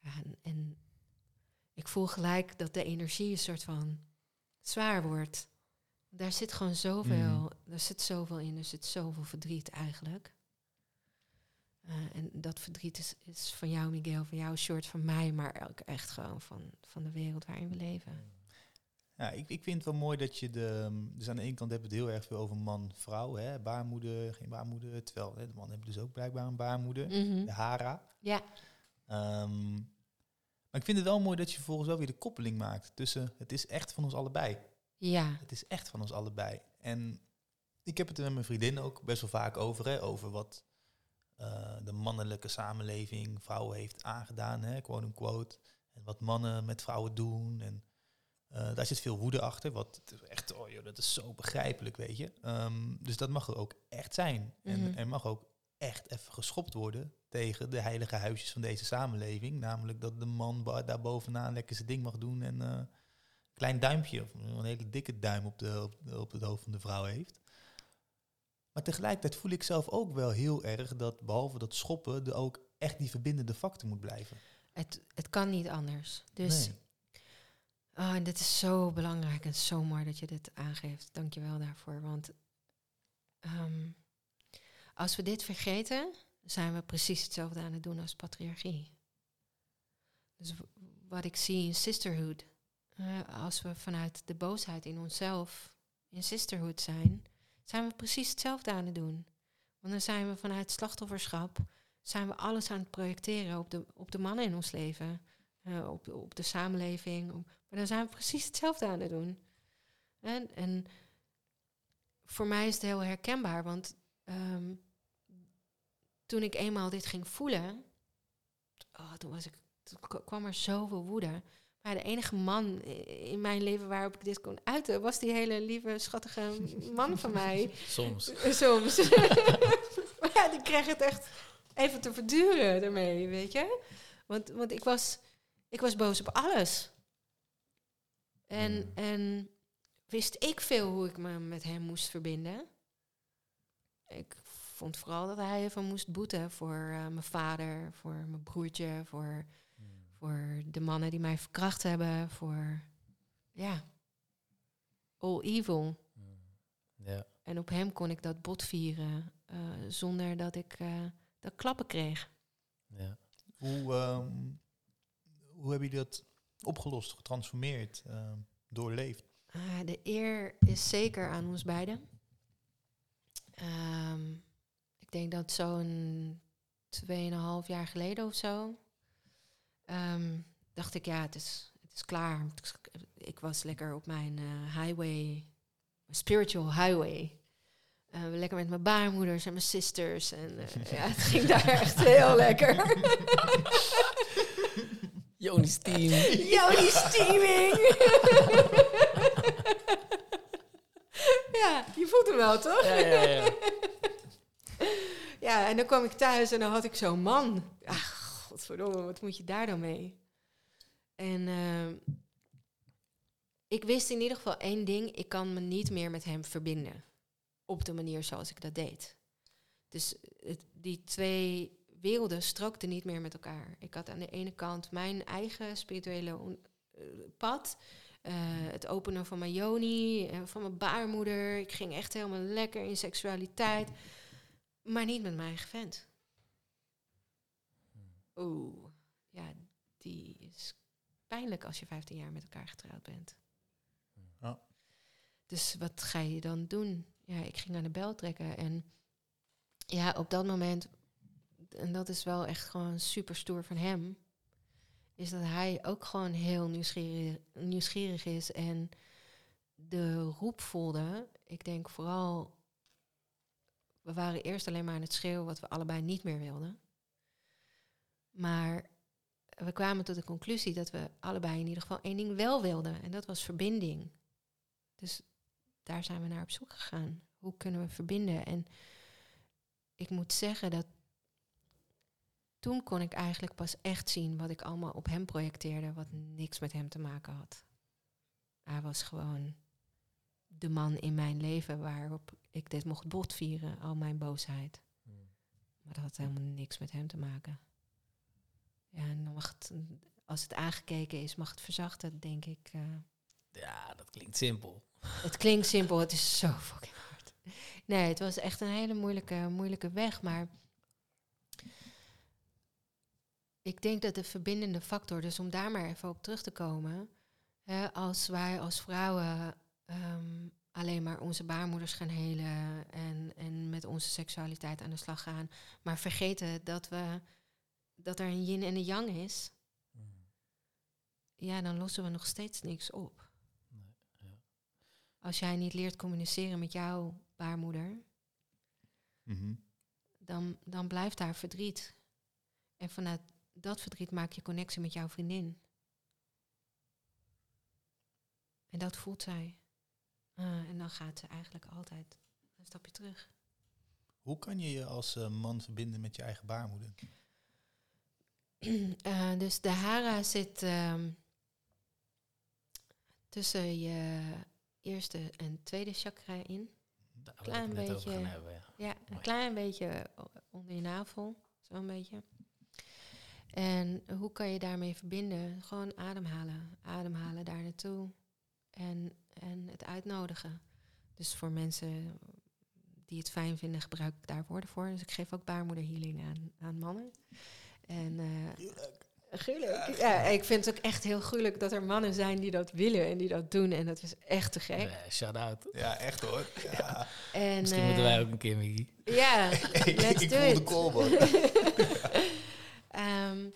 Ja, 0.00 0.12
en, 0.22 0.36
en 0.42 0.76
ik 1.82 1.88
voel 1.88 2.06
gelijk 2.06 2.58
dat 2.58 2.74
de 2.74 2.84
energie 2.84 3.30
een 3.30 3.38
soort 3.38 3.62
van 3.62 3.98
zwaar 4.60 5.02
wordt. 5.02 5.48
Daar 6.08 6.32
zit 6.32 6.52
gewoon 6.52 6.74
zoveel, 6.74 7.16
Mhm. 7.40 7.72
er 7.72 7.80
zit 7.80 8.00
zoveel 8.00 8.38
in, 8.38 8.56
er 8.56 8.64
zit 8.64 8.84
zoveel 8.84 9.24
verdriet 9.24 9.68
eigenlijk. 9.68 10.34
Eh, 11.86 11.94
en 12.14 12.30
dat 12.32 12.60
verdriet 12.60 12.98
is, 12.98 13.14
is 13.24 13.52
van 13.54 13.70
jou, 13.70 13.90
Miguel, 13.90 14.24
van 14.24 14.38
jou, 14.38 14.56
short 14.56 14.86
van 14.86 15.04
mij, 15.04 15.32
maar 15.32 15.66
ook 15.70 15.80
echt 15.80 16.10
gewoon 16.10 16.40
van, 16.40 16.70
van 16.86 17.02
de 17.02 17.10
wereld 17.10 17.44
waarin 17.44 17.68
we 17.68 17.76
leven. 17.76 18.32
Ja, 19.16 19.30
ik, 19.30 19.48
ik 19.48 19.62
vind 19.62 19.76
het 19.76 19.84
wel 19.84 19.94
mooi 19.94 20.16
dat 20.16 20.38
je 20.38 20.50
de... 20.50 20.88
Dus 21.14 21.28
aan 21.28 21.36
de 21.36 21.42
ene 21.42 21.54
kant 21.54 21.70
hebben 21.70 21.88
we 21.90 21.96
het 21.96 22.04
heel 22.04 22.14
erg 22.14 22.24
veel 22.26 22.36
over 22.38 22.56
man-vrouw, 22.56 23.34
hè, 23.34 23.58
baarmoeder, 23.58 24.34
geen 24.34 24.48
baarmoeder. 24.48 25.02
Terwijl 25.04 25.34
hè, 25.36 25.46
de 25.46 25.52
mannen 25.54 25.70
hebben 25.76 25.94
dus 25.94 26.02
ook 26.02 26.12
blijkbaar 26.12 26.46
een 26.46 26.56
baarmoeder, 26.56 27.06
Mhm. 27.08 27.44
de 27.44 27.52
hara. 27.52 28.02
Ja, 28.20 28.42
Ehm, 29.06 29.80
maar 30.72 30.80
ik 30.80 30.86
vind 30.86 30.96
het 30.98 31.06
wel 31.06 31.20
mooi 31.20 31.36
dat 31.36 31.48
je 31.50 31.56
vervolgens 31.56 31.88
wel 31.88 31.98
weer 31.98 32.06
de 32.06 32.12
koppeling 32.18 32.58
maakt 32.58 32.90
tussen 32.94 33.32
het 33.38 33.52
is 33.52 33.66
echt 33.66 33.92
van 33.92 34.04
ons 34.04 34.14
allebei. 34.14 34.58
ja, 34.96 35.36
Het 35.40 35.52
is 35.52 35.66
echt 35.66 35.88
van 35.88 36.00
ons 36.00 36.12
allebei. 36.12 36.60
En 36.80 37.20
ik 37.82 37.98
heb 37.98 38.08
het 38.08 38.18
er 38.18 38.24
met 38.24 38.32
mijn 38.32 38.44
vriendin 38.44 38.78
ook 38.78 39.02
best 39.02 39.20
wel 39.20 39.30
vaak 39.30 39.56
over, 39.56 39.84
hè, 39.88 40.02
over 40.02 40.30
wat 40.30 40.64
eh, 41.36 41.76
de 41.84 41.92
mannelijke 41.92 42.48
samenleving 42.48 43.42
vrouwen 43.42 43.76
heeft 43.76 44.02
aangedaan, 44.02 44.62
hè, 44.62 44.80
quote 44.80 45.06
unquote. 45.06 45.58
En 45.92 46.02
wat 46.04 46.20
mannen 46.20 46.64
met 46.64 46.82
vrouwen 46.82 47.14
doen. 47.14 47.60
En 47.60 47.84
eh, 48.48 48.74
daar 48.74 48.86
zit 48.86 49.00
veel 49.00 49.18
woede 49.18 49.40
achter, 49.40 49.72
wat 49.72 50.02
echt, 50.28 50.52
oh 50.52 50.68
joh, 50.70 50.84
dat 50.84 50.98
is 50.98 51.12
zo 51.14 51.34
begrijpelijk, 51.34 51.96
weet 51.96 52.16
je. 52.16 52.32
Ehm, 52.42 52.96
dus 53.00 53.16
dat 53.16 53.28
mag 53.28 53.48
er 53.48 53.56
ook 53.56 53.74
echt 53.88 54.14
zijn. 54.14 54.54
En 54.62 54.80
Mhm. 54.88 54.98
er 54.98 55.08
mag 55.08 55.26
ook 55.26 55.44
echt 55.82 56.10
even 56.10 56.32
geschopt 56.32 56.74
worden 56.74 57.14
tegen 57.28 57.70
de 57.70 57.80
heilige 57.80 58.16
huisjes 58.16 58.52
van 58.52 58.62
deze 58.62 58.84
samenleving. 58.84 59.60
Namelijk 59.60 60.00
dat 60.00 60.18
de 60.18 60.24
man 60.26 60.64
daar 60.86 61.00
bovenaan 61.00 61.52
lekker 61.52 61.74
zijn 61.76 61.88
ding 61.88 62.02
mag 62.02 62.18
doen 62.18 62.42
en 62.42 62.62
eh, 62.62 62.80
klein 63.54 63.80
duimpje, 63.80 64.22
of 64.22 64.34
een 64.34 64.64
hele 64.64 64.90
dikke 64.90 65.18
duim 65.18 65.46
op, 65.46 65.58
de, 65.58 65.82
op, 65.82 65.96
de- 66.04 66.20
op 66.20 66.32
het 66.32 66.42
hoofd 66.42 66.62
van 66.62 66.72
de 66.72 66.78
vrouw 66.80 67.04
heeft. 67.04 67.40
Maar 68.72 68.82
tegelijkertijd 68.82 69.36
voel 69.36 69.50
ik 69.50 69.62
zelf 69.62 69.88
ook 69.88 70.14
wel 70.14 70.30
heel 70.30 70.64
erg 70.64 70.96
dat 70.96 71.20
behalve 71.20 71.58
dat 71.58 71.74
schoppen 71.74 72.26
er 72.26 72.34
ook 72.34 72.60
echt 72.78 72.98
die 72.98 73.10
verbindende 73.10 73.54
factor 73.54 73.88
moet 73.88 74.00
blijven. 74.00 74.36
het, 74.72 75.00
het 75.14 75.30
kan 75.30 75.50
niet 75.50 75.68
anders. 75.68 76.24
Dus 76.32 76.66
Nee. 76.66 76.80
Oh, 77.96 78.14
en 78.14 78.22
dit 78.22 78.40
is 78.40 78.58
zo 78.58 78.90
belangrijk 78.92 79.44
en 79.44 79.54
zo 79.54 79.84
mooi 79.84 80.04
dat 80.04 80.18
je 80.18 80.26
dit 80.26 80.50
aangeeft. 80.54 81.08
Dank 81.14 81.34
je 81.34 81.40
wel 81.40 81.58
daarvoor. 81.58 82.00
Want 82.00 82.30
ehm, 83.40 83.88
als 85.02 85.16
we 85.16 85.22
dit 85.22 85.42
vergeten, 85.42 86.14
zijn 86.44 86.74
we 86.74 86.82
precies 86.82 87.22
hetzelfde 87.22 87.60
aan 87.60 87.72
het 87.72 87.82
doen 87.82 87.98
als 87.98 88.14
patriarchie. 88.14 88.90
Dus 90.36 90.54
wat 91.08 91.24
ik 91.24 91.36
zie 91.36 91.66
in 91.66 91.74
sisterhood, 91.74 92.44
eh, 92.96 93.20
als 93.44 93.62
we 93.62 93.74
vanuit 93.74 94.22
de 94.24 94.34
boosheid 94.34 94.86
in 94.86 94.98
onszelf 94.98 95.72
in 96.08 96.22
sisterhood 96.22 96.80
zijn, 96.80 97.24
zijn 97.64 97.88
we 97.88 97.94
precies 97.94 98.30
hetzelfde 98.30 98.72
aan 98.72 98.86
het 98.86 98.94
doen. 98.94 99.26
Want 99.80 99.92
dan 99.92 100.00
zijn 100.00 100.28
we 100.28 100.36
vanuit 100.36 100.70
slachtofferschap, 100.70 101.58
zijn 102.02 102.26
we 102.26 102.36
alles 102.36 102.70
aan 102.70 102.78
het 102.78 102.90
projecteren 102.90 103.58
op 103.58 103.70
de, 103.70 103.86
op 103.94 104.10
de 104.10 104.18
mannen 104.18 104.44
in 104.44 104.54
ons 104.54 104.70
leven, 104.70 105.22
eh, 105.62 105.90
op, 105.90 106.08
op 106.08 106.34
de 106.34 106.42
samenleving. 106.42 107.32
maar 107.32 107.78
dan 107.78 107.86
zijn 107.86 108.04
we 108.04 108.10
precies 108.10 108.44
hetzelfde 108.44 108.86
aan 108.86 109.00
het 109.00 109.10
doen. 109.10 109.38
En, 110.20 110.54
en 110.54 110.86
voor 112.24 112.46
mij 112.46 112.66
is 112.66 112.74
het 112.74 112.82
heel 112.82 113.00
herkenbaar, 113.00 113.62
want 113.62 113.96
ehm, 114.24 114.74
toen 116.32 116.42
ik 116.42 116.54
eenmaal 116.54 116.90
dit 116.90 117.06
ging 117.06 117.28
voelen, 117.28 117.84
oh, 118.98 119.12
toen, 119.12 119.30
was 119.30 119.46
ik, 119.46 119.52
toen 119.82 119.98
kwam 120.24 120.46
er 120.46 120.54
zoveel 120.54 121.04
woede. 121.04 121.42
Maar 121.82 121.94
de 121.94 122.02
enige 122.02 122.34
man 122.34 122.80
in 122.82 123.40
mijn 123.40 123.62
leven 123.62 123.88
waarop 123.88 124.14
ik 124.14 124.24
dit 124.24 124.40
kon 124.40 124.58
uiten, 124.64 125.00
was 125.00 125.18
die 125.18 125.32
hele 125.32 125.60
lieve, 125.60 125.98
schattige 125.98 126.56
man 126.94 127.18
van 127.18 127.32
mij. 127.32 127.70
Soms. 127.86 128.32
Soms. 128.50 128.96
maar 130.20 130.30
ja, 130.34 130.48
die 130.48 130.62
kreeg 130.62 130.86
het 130.86 131.00
echt 131.00 131.28
even 131.74 132.00
te 132.00 132.12
verduren 132.12 132.82
ermee, 132.82 133.28
weet 133.28 133.52
je. 133.52 133.80
Want, 134.26 134.48
want 134.48 134.72
ik, 134.72 134.84
was, 134.84 135.18
ik 135.68 135.80
was 135.80 135.96
boos 135.96 136.20
op 136.20 136.28
alles. 136.28 136.90
En, 138.46 138.72
Mm. 138.72 138.92
en 138.94 139.50
wist 140.06 140.36
ik 140.38 140.60
veel 140.60 140.88
hoe 140.90 141.06
ik 141.08 141.16
me 141.16 141.38
met 141.38 141.62
hem 141.62 141.82
moest 141.82 142.08
verbinden. 142.08 142.66
Ik 144.06 144.36
vond 144.82 144.96
vooral 144.96 145.26
dat 145.26 145.36
hij 145.36 145.64
even 145.64 145.84
moest 145.84 146.08
boeten 146.08 146.50
voor 146.50 146.74
eh, 146.92 147.06
mijn 147.06 147.22
vader, 147.22 147.92
voor 147.92 148.14
mijn 148.14 148.42
broertje, 148.42 149.02
voor, 149.04 149.44
voor 150.18 150.62
de 150.66 150.80
mannen 150.80 151.10
die 151.10 151.20
mij 151.20 151.38
verkracht 151.38 151.82
hebben, 151.82 152.30
voor, 152.30 152.82
ja, 153.52 153.84
all 155.18 155.40
evil. 155.40 155.96
Ja. 156.96 157.26
En 157.42 157.58
op 157.58 157.68
hem 157.68 157.92
kon 157.92 158.10
ik 158.10 158.22
dat 158.22 158.42
bot 158.42 158.62
vieren 158.62 159.32
eh, 159.44 159.58
zonder 159.88 160.36
dat 160.36 160.54
ik 160.54 160.72
eh, 160.72 161.04
dat 161.40 161.54
klappen 161.54 161.86
kreeg. 161.86 162.30
Ja. 162.86 163.18
Hoe, 163.56 163.94
ehm, 163.94 164.30
hoe 165.54 165.70
hebben 165.70 165.88
jullie 165.88 166.04
dat 166.04 166.24
opgelost, 166.62 167.12
getransformeerd, 167.12 168.02
ehm, 168.06 168.38
doorleefd? 168.68 169.30
Ah, 169.52 169.80
de 169.84 170.00
eer 170.02 170.54
is 170.60 170.88
zeker 170.88 171.28
aan 171.28 171.46
ons 171.46 171.64
beiden. 171.64 172.08
Ehm, 173.50 174.34
denk 175.12 175.30
dat 175.32 175.52
zo'n 175.52 176.40
2,5 177.06 177.66
jaar 177.66 177.86
geleden 177.86 178.26
of 178.26 178.34
zo. 178.34 178.74
ehm, 179.84 180.38
dacht 180.74 180.94
ik, 180.94 181.04
ja, 181.06 181.22
het 181.22 181.34
is, 181.34 181.72
het 181.82 181.92
is 181.94 182.04
klaar. 182.04 182.46
Ik 183.14 183.40
was 183.40 183.62
lekker 183.62 183.94
op 183.94 184.06
mijn 184.06 184.38
eh, 184.38 184.76
highway, 184.82 185.44
mijn 186.04 186.16
spiritual 186.18 186.74
highway. 186.74 187.36
Eh, 188.10 188.20
lekker 188.30 188.58
met 188.58 188.68
mijn 188.68 188.82
baarmoeders 188.82 189.46
en 189.46 189.52
mijn 189.52 189.64
sisters. 189.64 190.32
En 190.32 190.58
eh, 190.58 190.92
ja, 190.98 191.08
het 191.08 191.18
ging 191.18 191.44
daar 191.46 191.68
echt 191.68 192.00
heel 192.00 192.36
lekker. 192.36 192.76
Joni's 195.36 195.78
team. 195.78 196.10
Joni 196.54 196.90
steaming! 196.90 197.96
ja, 201.52 201.84
je 201.96 202.06
voelt 202.06 202.28
hem 202.28 202.36
wel, 202.36 202.58
toch? 202.58 202.84
Ja, 202.84 202.94
ja, 202.94 203.22
ja. 203.22 203.44
Ja, 205.42 205.68
en 205.68 205.76
dan 205.76 205.86
kwam 205.86 206.04
ik 206.04 206.12
thuis 206.12 206.52
en 206.52 206.60
dan 206.60 206.72
had 206.72 206.84
ik 206.84 206.94
zo'n 206.94 207.22
man. 207.22 207.64
Ach, 207.84 208.44
godverdomme, 208.46 209.02
wat 209.02 209.20
moet 209.20 209.36
je 209.36 209.44
daar 209.44 209.66
dan 209.66 209.80
mee? 209.80 210.18
En 211.14 211.48
ehm, 211.48 211.94
ik 213.68 213.84
wist 213.84 214.10
in 214.10 214.20
ieder 214.20 214.36
geval 214.36 214.56
één 214.56 214.84
ding. 214.84 215.10
Ik 215.10 215.28
kan 215.28 215.52
me 215.52 215.60
niet 215.60 215.90
meer 215.90 216.10
met 216.10 216.24
hem 216.24 216.44
verbinden. 216.44 217.04
Op 217.64 217.84
de 217.84 217.92
manier 217.92 218.22
zoals 218.22 218.50
ik 218.50 218.60
dat 218.60 218.74
deed. 218.74 219.16
Dus 219.88 220.14
het, 220.44 220.60
die 220.72 221.04
twee 221.04 221.78
werelden 222.00 222.42
strookten 222.42 222.88
niet 222.88 223.04
meer 223.04 223.20
met 223.20 223.32
elkaar. 223.32 223.74
Ik 223.78 223.94
had 223.94 224.08
aan 224.10 224.18
de 224.18 224.30
ene 224.30 224.50
kant 224.52 224.90
mijn 224.90 225.24
eigen 225.24 225.76
spirituele 225.76 226.58
eh, 226.92 227.02
pad. 227.36 227.76
eh, 228.22 228.32
het 228.72 228.86
openen 228.86 229.26
van 229.26 229.38
mijn 229.38 229.52
yoni, 229.52 230.26
eh, 230.26 230.40
van 230.44 230.60
mijn 230.62 230.78
baarmoeder. 230.78 231.58
Ik 231.58 231.72
ging 231.72 231.94
echt 231.94 232.12
helemaal 232.12 232.40
lekker 232.40 232.84
in 232.84 232.96
seksualiteit. 232.96 233.90
Maar 234.82 235.04
niet 235.04 235.22
met 235.22 235.34
mijn 235.34 235.48
eigen 235.48 235.68
vent. 235.68 236.06
Oeh, 238.36 238.88
ja, 239.30 239.52
die 239.96 240.36
is 240.38 240.74
pijnlijk 241.26 241.64
als 241.64 241.80
je 241.80 241.86
15 241.86 242.16
jaar 242.16 242.32
met 242.32 242.42
elkaar 242.42 242.68
getrouwd 242.68 243.02
bent. 243.02 243.36
Ja. 244.40 244.62
Dus 245.46 245.74
wat 245.74 246.02
ga 246.02 246.18
je 246.18 246.40
dan 246.40 246.66
doen? 246.66 247.06
Ja, 247.24 247.42
ik 247.42 247.56
ging 247.56 247.76
aan 247.76 247.82
de 247.82 247.90
bel 247.90 248.14
trekken 248.14 248.56
en 248.56 248.92
ja, 249.86 250.12
op 250.16 250.30
dat 250.30 250.46
moment, 250.46 250.88
en 251.68 251.92
dat 251.92 252.08
is 252.08 252.24
wel 252.24 252.46
echt 252.46 252.68
gewoon 252.68 253.00
super 253.00 253.36
stoer 253.36 253.64
van 253.64 253.76
hem, 253.76 254.16
is 255.14 255.30
dat 255.30 255.42
hij 255.42 255.78
ook 255.82 256.04
gewoon 256.04 256.32
heel 256.32 256.68
nieuwsgierig, 256.68 257.38
nieuwsgierig 257.52 258.24
is 258.24 258.52
en 258.52 258.90
de 259.74 260.22
roep 260.22 260.60
voelde. 260.60 261.28
Ik 261.44 261.64
denk 261.64 261.88
vooral, 261.88 262.54
we 264.02 264.12
waren 264.12 264.42
eerst 264.42 264.68
alleen 264.68 264.84
maar 264.84 264.94
aan 264.94 265.00
het 265.00 265.12
schreeuwen 265.12 265.44
wat 265.44 265.60
we 265.60 265.68
allebei 265.68 266.02
niet 266.02 266.22
meer 266.22 266.38
wilden. 266.38 266.80
Maar 268.30 268.90
we 269.48 269.72
kwamen 269.72 270.04
tot 270.04 270.14
de 270.14 270.24
conclusie 270.24 270.74
dat 270.74 270.90
we 270.90 271.10
allebei 271.20 271.60
in 271.60 271.66
ieder 271.66 271.82
geval 271.82 272.00
één 272.00 272.16
ding 272.16 272.36
wel 272.36 272.62
wilden. 272.62 273.02
En 273.02 273.10
dat 273.10 273.26
was 273.26 273.44
verbinding. 273.44 274.10
Dus 274.94 275.22
daar 275.82 276.04
zijn 276.04 276.22
we 276.22 276.28
naar 276.28 276.42
op 276.42 276.50
zoek 276.50 276.72
gegaan. 276.72 277.22
Hoe 277.38 277.56
kunnen 277.56 277.80
we 277.80 277.88
verbinden? 277.88 278.44
En 278.44 278.66
ik 279.94 280.10
moet 280.10 280.32
zeggen 280.32 280.70
dat 280.70 280.86
toen 282.58 282.82
kon 282.82 283.00
ik 283.00 283.12
eigenlijk 283.12 283.54
pas 283.54 283.80
echt 283.80 284.10
zien 284.10 284.36
wat 284.36 284.50
ik 284.50 284.62
allemaal 284.62 284.90
op 284.90 285.06
hem 285.06 285.24
projecteerde, 285.24 285.92
wat 285.92 286.12
niks 286.12 286.58
met 286.58 286.72
hem 286.72 286.88
te 286.88 286.98
maken 286.98 287.32
had. 287.32 287.64
Hij 288.62 288.80
was 288.80 289.02
gewoon 289.02 289.54
de 290.62 290.70
man 290.70 290.96
in 290.96 291.14
mijn 291.14 291.40
leven 291.40 291.78
waarop 291.80 292.32
ik 292.50 292.70
dit 292.70 292.84
mocht 292.84 293.06
botvieren, 293.08 293.80
al 293.80 293.94
mijn 293.94 294.18
boosheid. 294.18 294.80
Maar 295.82 295.94
dat 295.94 296.02
had 296.02 296.16
helemaal 296.16 296.42
niks 296.42 296.78
met 296.78 296.92
hem 296.92 297.06
te 297.06 297.16
maken. 297.16 297.60
Ja, 298.88 299.02
en 299.02 299.24
dan 299.24 299.34
mag 299.34 299.48
het, 299.48 299.72
als 300.24 300.42
het 300.42 300.54
aangekeken 300.54 301.22
is, 301.22 301.34
mag 301.36 301.50
het 301.50 301.60
verzachten, 301.60 302.18
denk 302.20 302.44
ik. 302.44 302.68
eh. 302.72 302.80
Ja, 303.52 303.94
dat 303.94 304.10
klinkt 304.10 304.36
simpel. 304.36 304.82
het 305.00 305.36
klinkt 305.36 305.66
simpel, 305.66 305.98
het 305.98 306.12
is 306.12 306.38
zo 306.38 306.48
fucking 306.48 306.94
hard. 306.94 307.32
Nee, 307.84 308.08
het 308.08 308.18
was 308.18 308.36
echt 308.36 308.60
een 308.60 308.68
hele 308.68 308.94
moeilijke, 308.94 309.48
moeilijke 309.50 309.90
weg, 309.90 310.22
maar 310.22 310.48
ik 313.62 313.82
denk 313.82 314.02
dat 314.02 314.14
de 314.14 314.24
verbindende 314.24 314.80
factor, 314.80 315.20
dus 315.20 315.38
om 315.38 315.50
daar 315.50 315.70
maar 315.70 315.84
even 315.86 316.08
op 316.08 316.22
terug 316.22 316.42
te 316.42 316.50
komen, 316.50 317.08
hè, 317.62 317.92
als 317.92 318.26
wij 318.26 318.60
als 318.60 318.80
vrouwen 318.80 319.54
alleen 320.82 321.02
maar 321.02 321.20
onze 321.20 321.44
baarmoeders 321.44 321.92
gaan 321.92 322.08
helen 322.08 322.90
en, 322.90 323.32
en 323.36 323.68
met 323.68 323.84
onze 323.84 324.08
seksualiteit 324.08 324.80
aan 324.80 324.90
de 324.90 324.96
slag 324.96 325.22
gaan, 325.22 325.50
maar 325.82 325.98
vergeten 325.98 326.64
dat, 326.64 326.88
we, 326.88 327.20
dat 327.94 328.20
er 328.20 328.26
een 328.26 328.44
yin 328.44 328.62
en 328.62 328.74
een 328.74 328.82
yang 328.82 329.08
is, 329.08 329.50
ja, 331.36 331.60
dan 331.62 331.76
lossen 331.78 332.04
we 332.04 332.10
nog 332.10 332.26
steeds 332.26 332.60
niks 332.60 332.90
op. 332.90 333.30
Nee, 333.68 333.94
ja. 334.18 334.40
Als 335.20 335.38
jij 335.38 335.56
niet 335.56 335.74
leert 335.74 335.96
communiceren 335.96 336.58
met 336.58 336.72
jouw 336.72 337.20
baarmoeder, 337.36 338.02
Mhm. 339.22 339.54
dan, 340.18 340.58
dan 340.64 340.86
blijft 340.86 341.18
daar 341.18 341.34
verdriet. 341.34 341.94
En 342.76 342.88
vanuit 342.90 343.20
dat 343.52 343.80
verdriet 343.80 344.10
maak 344.10 344.32
je 344.32 344.42
connectie 344.42 344.80
met 344.80 344.92
jouw 344.92 345.08
vriendin. 345.08 345.60
En 348.68 348.78
dat 348.78 348.96
voelt 348.96 349.22
zij. 349.22 349.56
Ah, 350.34 350.68
en 350.68 350.78
dan 350.78 350.90
gaat 350.90 351.18
ze 351.18 351.26
eigenlijk 351.26 351.64
altijd 351.76 352.18
een 352.58 352.66
stapje 352.66 352.90
terug. 352.90 353.30
Hoe 354.22 354.38
kan 354.38 354.60
je 354.60 354.70
je 354.72 354.84
als 354.84 355.16
eh, 355.16 355.28
man 355.28 355.60
verbinden 355.60 356.00
met 356.00 356.16
je 356.16 356.22
eigen 356.22 356.46
baarmoeder? 356.46 356.94
Eh, 359.02 359.38
dus 359.38 359.60
de 359.60 359.68
hara 359.68 360.22
zit 360.22 360.62
ehm, 360.62 361.10
tussen 363.28 363.80
je 363.80 364.30
eerste 364.82 365.30
en 365.36 365.62
tweede 365.62 365.92
chakra 365.92 366.34
in. 366.34 366.70
Daar 367.12 367.34
Klein 367.34 367.74
beetje. 367.74 368.10
gaan 368.10 368.24
hebben, 368.24 368.52
ja. 368.52 368.62
Ja, 368.76 368.94
een 369.08 369.20
klein 369.20 369.54
beetje 369.54 370.06
onder 370.50 370.74
je 370.74 370.80
navel. 370.80 371.42
Zo'n 371.60 371.86
beetje. 371.86 372.22
En 373.50 374.02
hoe 374.18 374.32
kan 374.32 374.48
je 374.48 374.58
daarmee 374.58 374.96
verbinden? 374.96 375.62
Gewoon 375.62 375.96
ademhalen. 375.96 376.78
Ademhalen 376.82 377.44
daar 377.44 377.62
naartoe. 377.62 378.10
En, 378.70 379.12
en 379.40 379.68
het 379.70 379.84
uitnodigen. 379.84 380.60
Dus 381.14 381.34
voor 381.34 381.50
mensen 381.50 382.18
die 383.06 383.18
het 383.18 383.30
fijn 383.30 383.58
vinden, 383.58 383.80
gebruik 383.80 384.14
ik 384.20 384.26
daar 384.26 384.44
woorden 384.48 384.68
voor. 384.68 384.90
Dus 384.90 385.02
ik 385.02 385.10
geef 385.10 385.32
ook 385.32 385.44
baarmoederhealing 385.44 386.20
aan, 386.20 386.50
aan 386.60 386.78
mannen. 386.78 387.10
En, 387.86 388.18
uh, 388.18 388.68
gruwelijk. 389.32 389.96
Ja, 389.98 390.22
ik 390.22 390.44
vind 390.44 390.64
het 390.64 390.76
ook 390.76 390.84
echt 390.84 391.04
heel 391.04 391.20
gruwelijk 391.20 391.60
dat 391.60 391.72
er 391.72 391.82
mannen 391.82 392.14
zijn 392.14 392.40
die 392.40 392.50
dat 392.50 392.72
willen 392.72 393.06
en 393.06 393.18
die 393.18 393.28
dat 393.28 393.50
doen. 393.50 393.72
En 393.72 393.86
dat 393.86 394.02
is 394.02 394.14
echt 394.26 394.52
te 394.52 394.60
gek. 394.60 394.76
Nee, 394.76 395.10
shout 395.10 395.36
out. 395.36 395.68
Ja, 395.72 395.98
echt 395.98 396.20
hoor. 396.20 396.46
Ja. 396.72 397.06
En, 397.32 397.60
Misschien 397.60 397.84
moeten 397.84 398.02
wij 398.02 398.20
ook 398.20 398.30
een 398.30 398.38
keer, 398.38 398.56
Miggy. 398.56 398.86
Ja, 399.04 399.48
let's 399.84 400.22
ik 400.22 400.30
do 400.30 400.36
voel 400.36 400.48
it. 400.48 400.56
de 400.56 400.62
call, 400.64 400.90
um, 403.30 403.52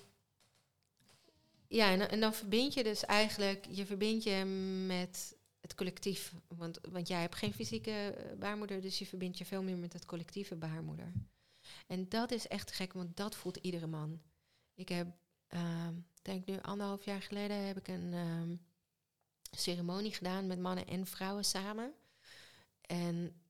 ja, 1.79 1.91
en, 1.91 2.11
en, 2.11 2.21
dan 2.21 2.35
verbind 2.35 2.75
je 2.75 2.83
dus 2.83 3.05
eigenlijk, 3.05 3.67
je 3.71 3.87
verbind 3.87 4.23
je 4.23 4.45
met 4.87 5.36
het 5.67 5.75
collectief. 5.75 6.35
Want, 6.49 6.79
want 6.91 7.09
jij 7.09 7.21
hebt 7.21 7.35
geen 7.35 7.53
fysieke 7.53 8.15
baarmoeder, 8.39 8.81
dus 8.81 8.99
je 8.99 9.07
verbindt 9.07 9.39
je 9.39 9.45
veel 9.45 9.63
meer 9.63 9.77
met 9.77 9.93
het 9.93 10.07
collectieve 10.07 10.57
baarmoeder. 10.57 11.13
En 11.87 12.09
dat 12.09 12.31
is 12.31 12.49
echt 12.49 12.73
gek, 12.73 12.93
want 12.93 13.17
dat 13.17 13.35
voelt 13.35 13.57
iedere 13.57 13.87
man. 13.87 14.21
Ik 14.75 14.89
heb, 14.89 15.07
uh, 15.55 15.89
denk 16.23 16.47
nu 16.47 16.59
anderhalf 16.61 17.05
jaar 17.05 17.23
geleden, 17.23 17.67
heb 17.67 17.77
ik 17.77 17.89
een 17.89 18.13
um, 18.13 18.67
ceremonie 19.51 20.13
gedaan 20.13 20.47
met 20.47 20.59
mannen 20.59 20.87
en 20.87 21.07
vrouwen 21.07 21.45
samen. 21.45 21.93
En 22.81 23.43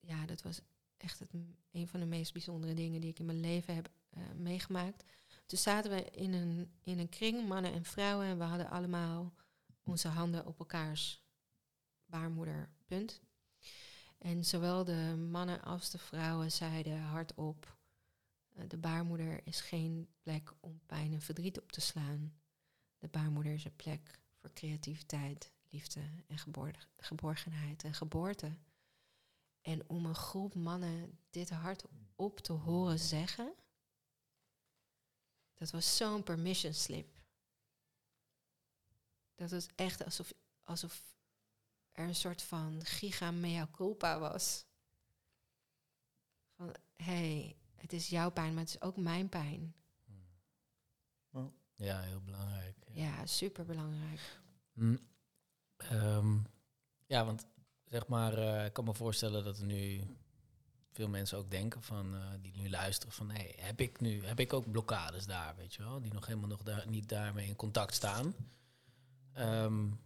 ja, 0.00 0.26
dat 0.26 0.42
was 0.42 0.60
echt 0.96 1.18
het, 1.18 1.30
een 1.70 1.88
van 1.88 2.00
de 2.00 2.06
meest 2.06 2.32
bijzondere 2.32 2.74
dingen 2.74 3.00
die 3.00 3.10
ik 3.10 3.18
in 3.18 3.26
mijn 3.26 3.40
leven 3.40 3.74
heb 3.74 3.90
uh, 4.16 4.22
meegemaakt. 4.34 5.04
Toen 5.46 5.58
zaten 5.58 5.90
we 5.90 6.10
in 6.10 6.32
een, 6.32 6.72
in 6.82 6.98
een 6.98 7.08
kring, 7.08 7.48
mannen 7.48 7.72
en 7.72 7.84
vrouwen, 7.84 8.26
en 8.26 8.38
we 8.38 8.44
hadden 8.44 8.70
allemaal 8.70 9.34
onze 9.82 10.08
handen 10.08 10.46
op 10.46 10.58
elkaars 10.58 11.21
baarmoeder, 12.12 12.68
punt. 12.84 13.20
En 14.18 14.44
zowel 14.44 14.84
de 14.84 15.26
mannen 15.30 15.62
als 15.62 15.90
de 15.90 15.98
vrouwen 15.98 16.52
zeiden 16.52 17.00
hardop: 17.00 17.76
uh, 18.56 18.64
de 18.68 18.76
baarmoeder 18.76 19.46
is 19.46 19.60
geen 19.60 20.08
plek 20.20 20.52
om 20.60 20.80
pijn 20.86 21.12
en 21.12 21.20
verdriet 21.20 21.60
op 21.60 21.72
te 21.72 21.80
slaan. 21.80 22.40
De 22.98 23.08
baarmoeder 23.08 23.52
is 23.52 23.64
een 23.64 23.76
plek 23.76 24.20
voor 24.40 24.52
creativiteit, 24.52 25.52
liefde 25.70 26.00
en 26.26 26.38
geborgenheid 26.96 27.84
en 27.84 27.94
geboorte. 27.94 28.58
En 29.60 29.88
om 29.88 30.06
een 30.06 30.14
groep 30.14 30.54
mannen 30.54 31.18
dit 31.30 31.50
hardop 31.50 32.40
te 32.40 32.52
horen 32.52 32.98
zeggen, 32.98 33.54
dat 35.54 35.70
was 35.70 35.96
zo'n 35.96 36.22
permission 36.22 36.74
slip. 36.74 37.20
Dat 39.34 39.50
was 39.50 39.66
echt 39.74 40.04
alsof, 40.04 40.32
alsof 40.64 41.12
er 41.92 42.08
een 42.08 42.14
soort 42.14 42.42
van 42.42 42.84
giga 42.84 43.30
mea 43.30 43.68
culpa 43.72 44.18
was. 44.18 44.64
Van, 46.56 46.74
hé, 46.96 47.04
hey, 47.04 47.56
het 47.74 47.92
is 47.92 48.08
jouw 48.08 48.30
pijn, 48.30 48.54
maar 48.54 48.62
het 48.62 48.74
is 48.74 48.82
ook 48.82 48.96
mijn 48.96 49.28
pijn. 49.28 49.74
Ja, 51.82 52.00
heel 52.00 52.20
belangrijk. 52.20 52.76
Ja, 52.86 53.04
ja 53.04 53.26
super 53.26 53.64
belangrijk. 53.64 54.40
Mm. 54.72 54.98
Um, 55.92 56.46
ja, 57.06 57.24
want 57.24 57.46
zeg 57.84 58.06
maar, 58.06 58.38
uh, 58.38 58.64
ik 58.64 58.72
kan 58.72 58.84
me 58.84 58.94
voorstellen 58.94 59.44
dat 59.44 59.58
er 59.58 59.66
nu 59.66 60.02
veel 60.90 61.08
mensen 61.08 61.38
ook 61.38 61.50
denken 61.50 61.82
van, 61.82 62.14
uh, 62.14 62.30
die 62.40 62.56
nu 62.56 62.70
luisteren 62.70 63.14
van, 63.14 63.30
hey, 63.30 63.54
heb 63.56 63.80
ik 63.80 64.00
nu, 64.00 64.24
heb 64.24 64.40
ik 64.40 64.52
ook 64.52 64.70
blokkades 64.70 65.26
daar, 65.26 65.56
weet 65.56 65.74
je 65.74 65.82
wel, 65.82 66.00
die 66.00 66.12
nog 66.12 66.26
helemaal 66.26 66.48
nog 66.48 66.62
daar, 66.62 66.88
niet 66.88 67.08
daarmee 67.08 67.46
in 67.46 67.56
contact 67.56 67.94
staan. 67.94 68.34
Um, 69.38 70.00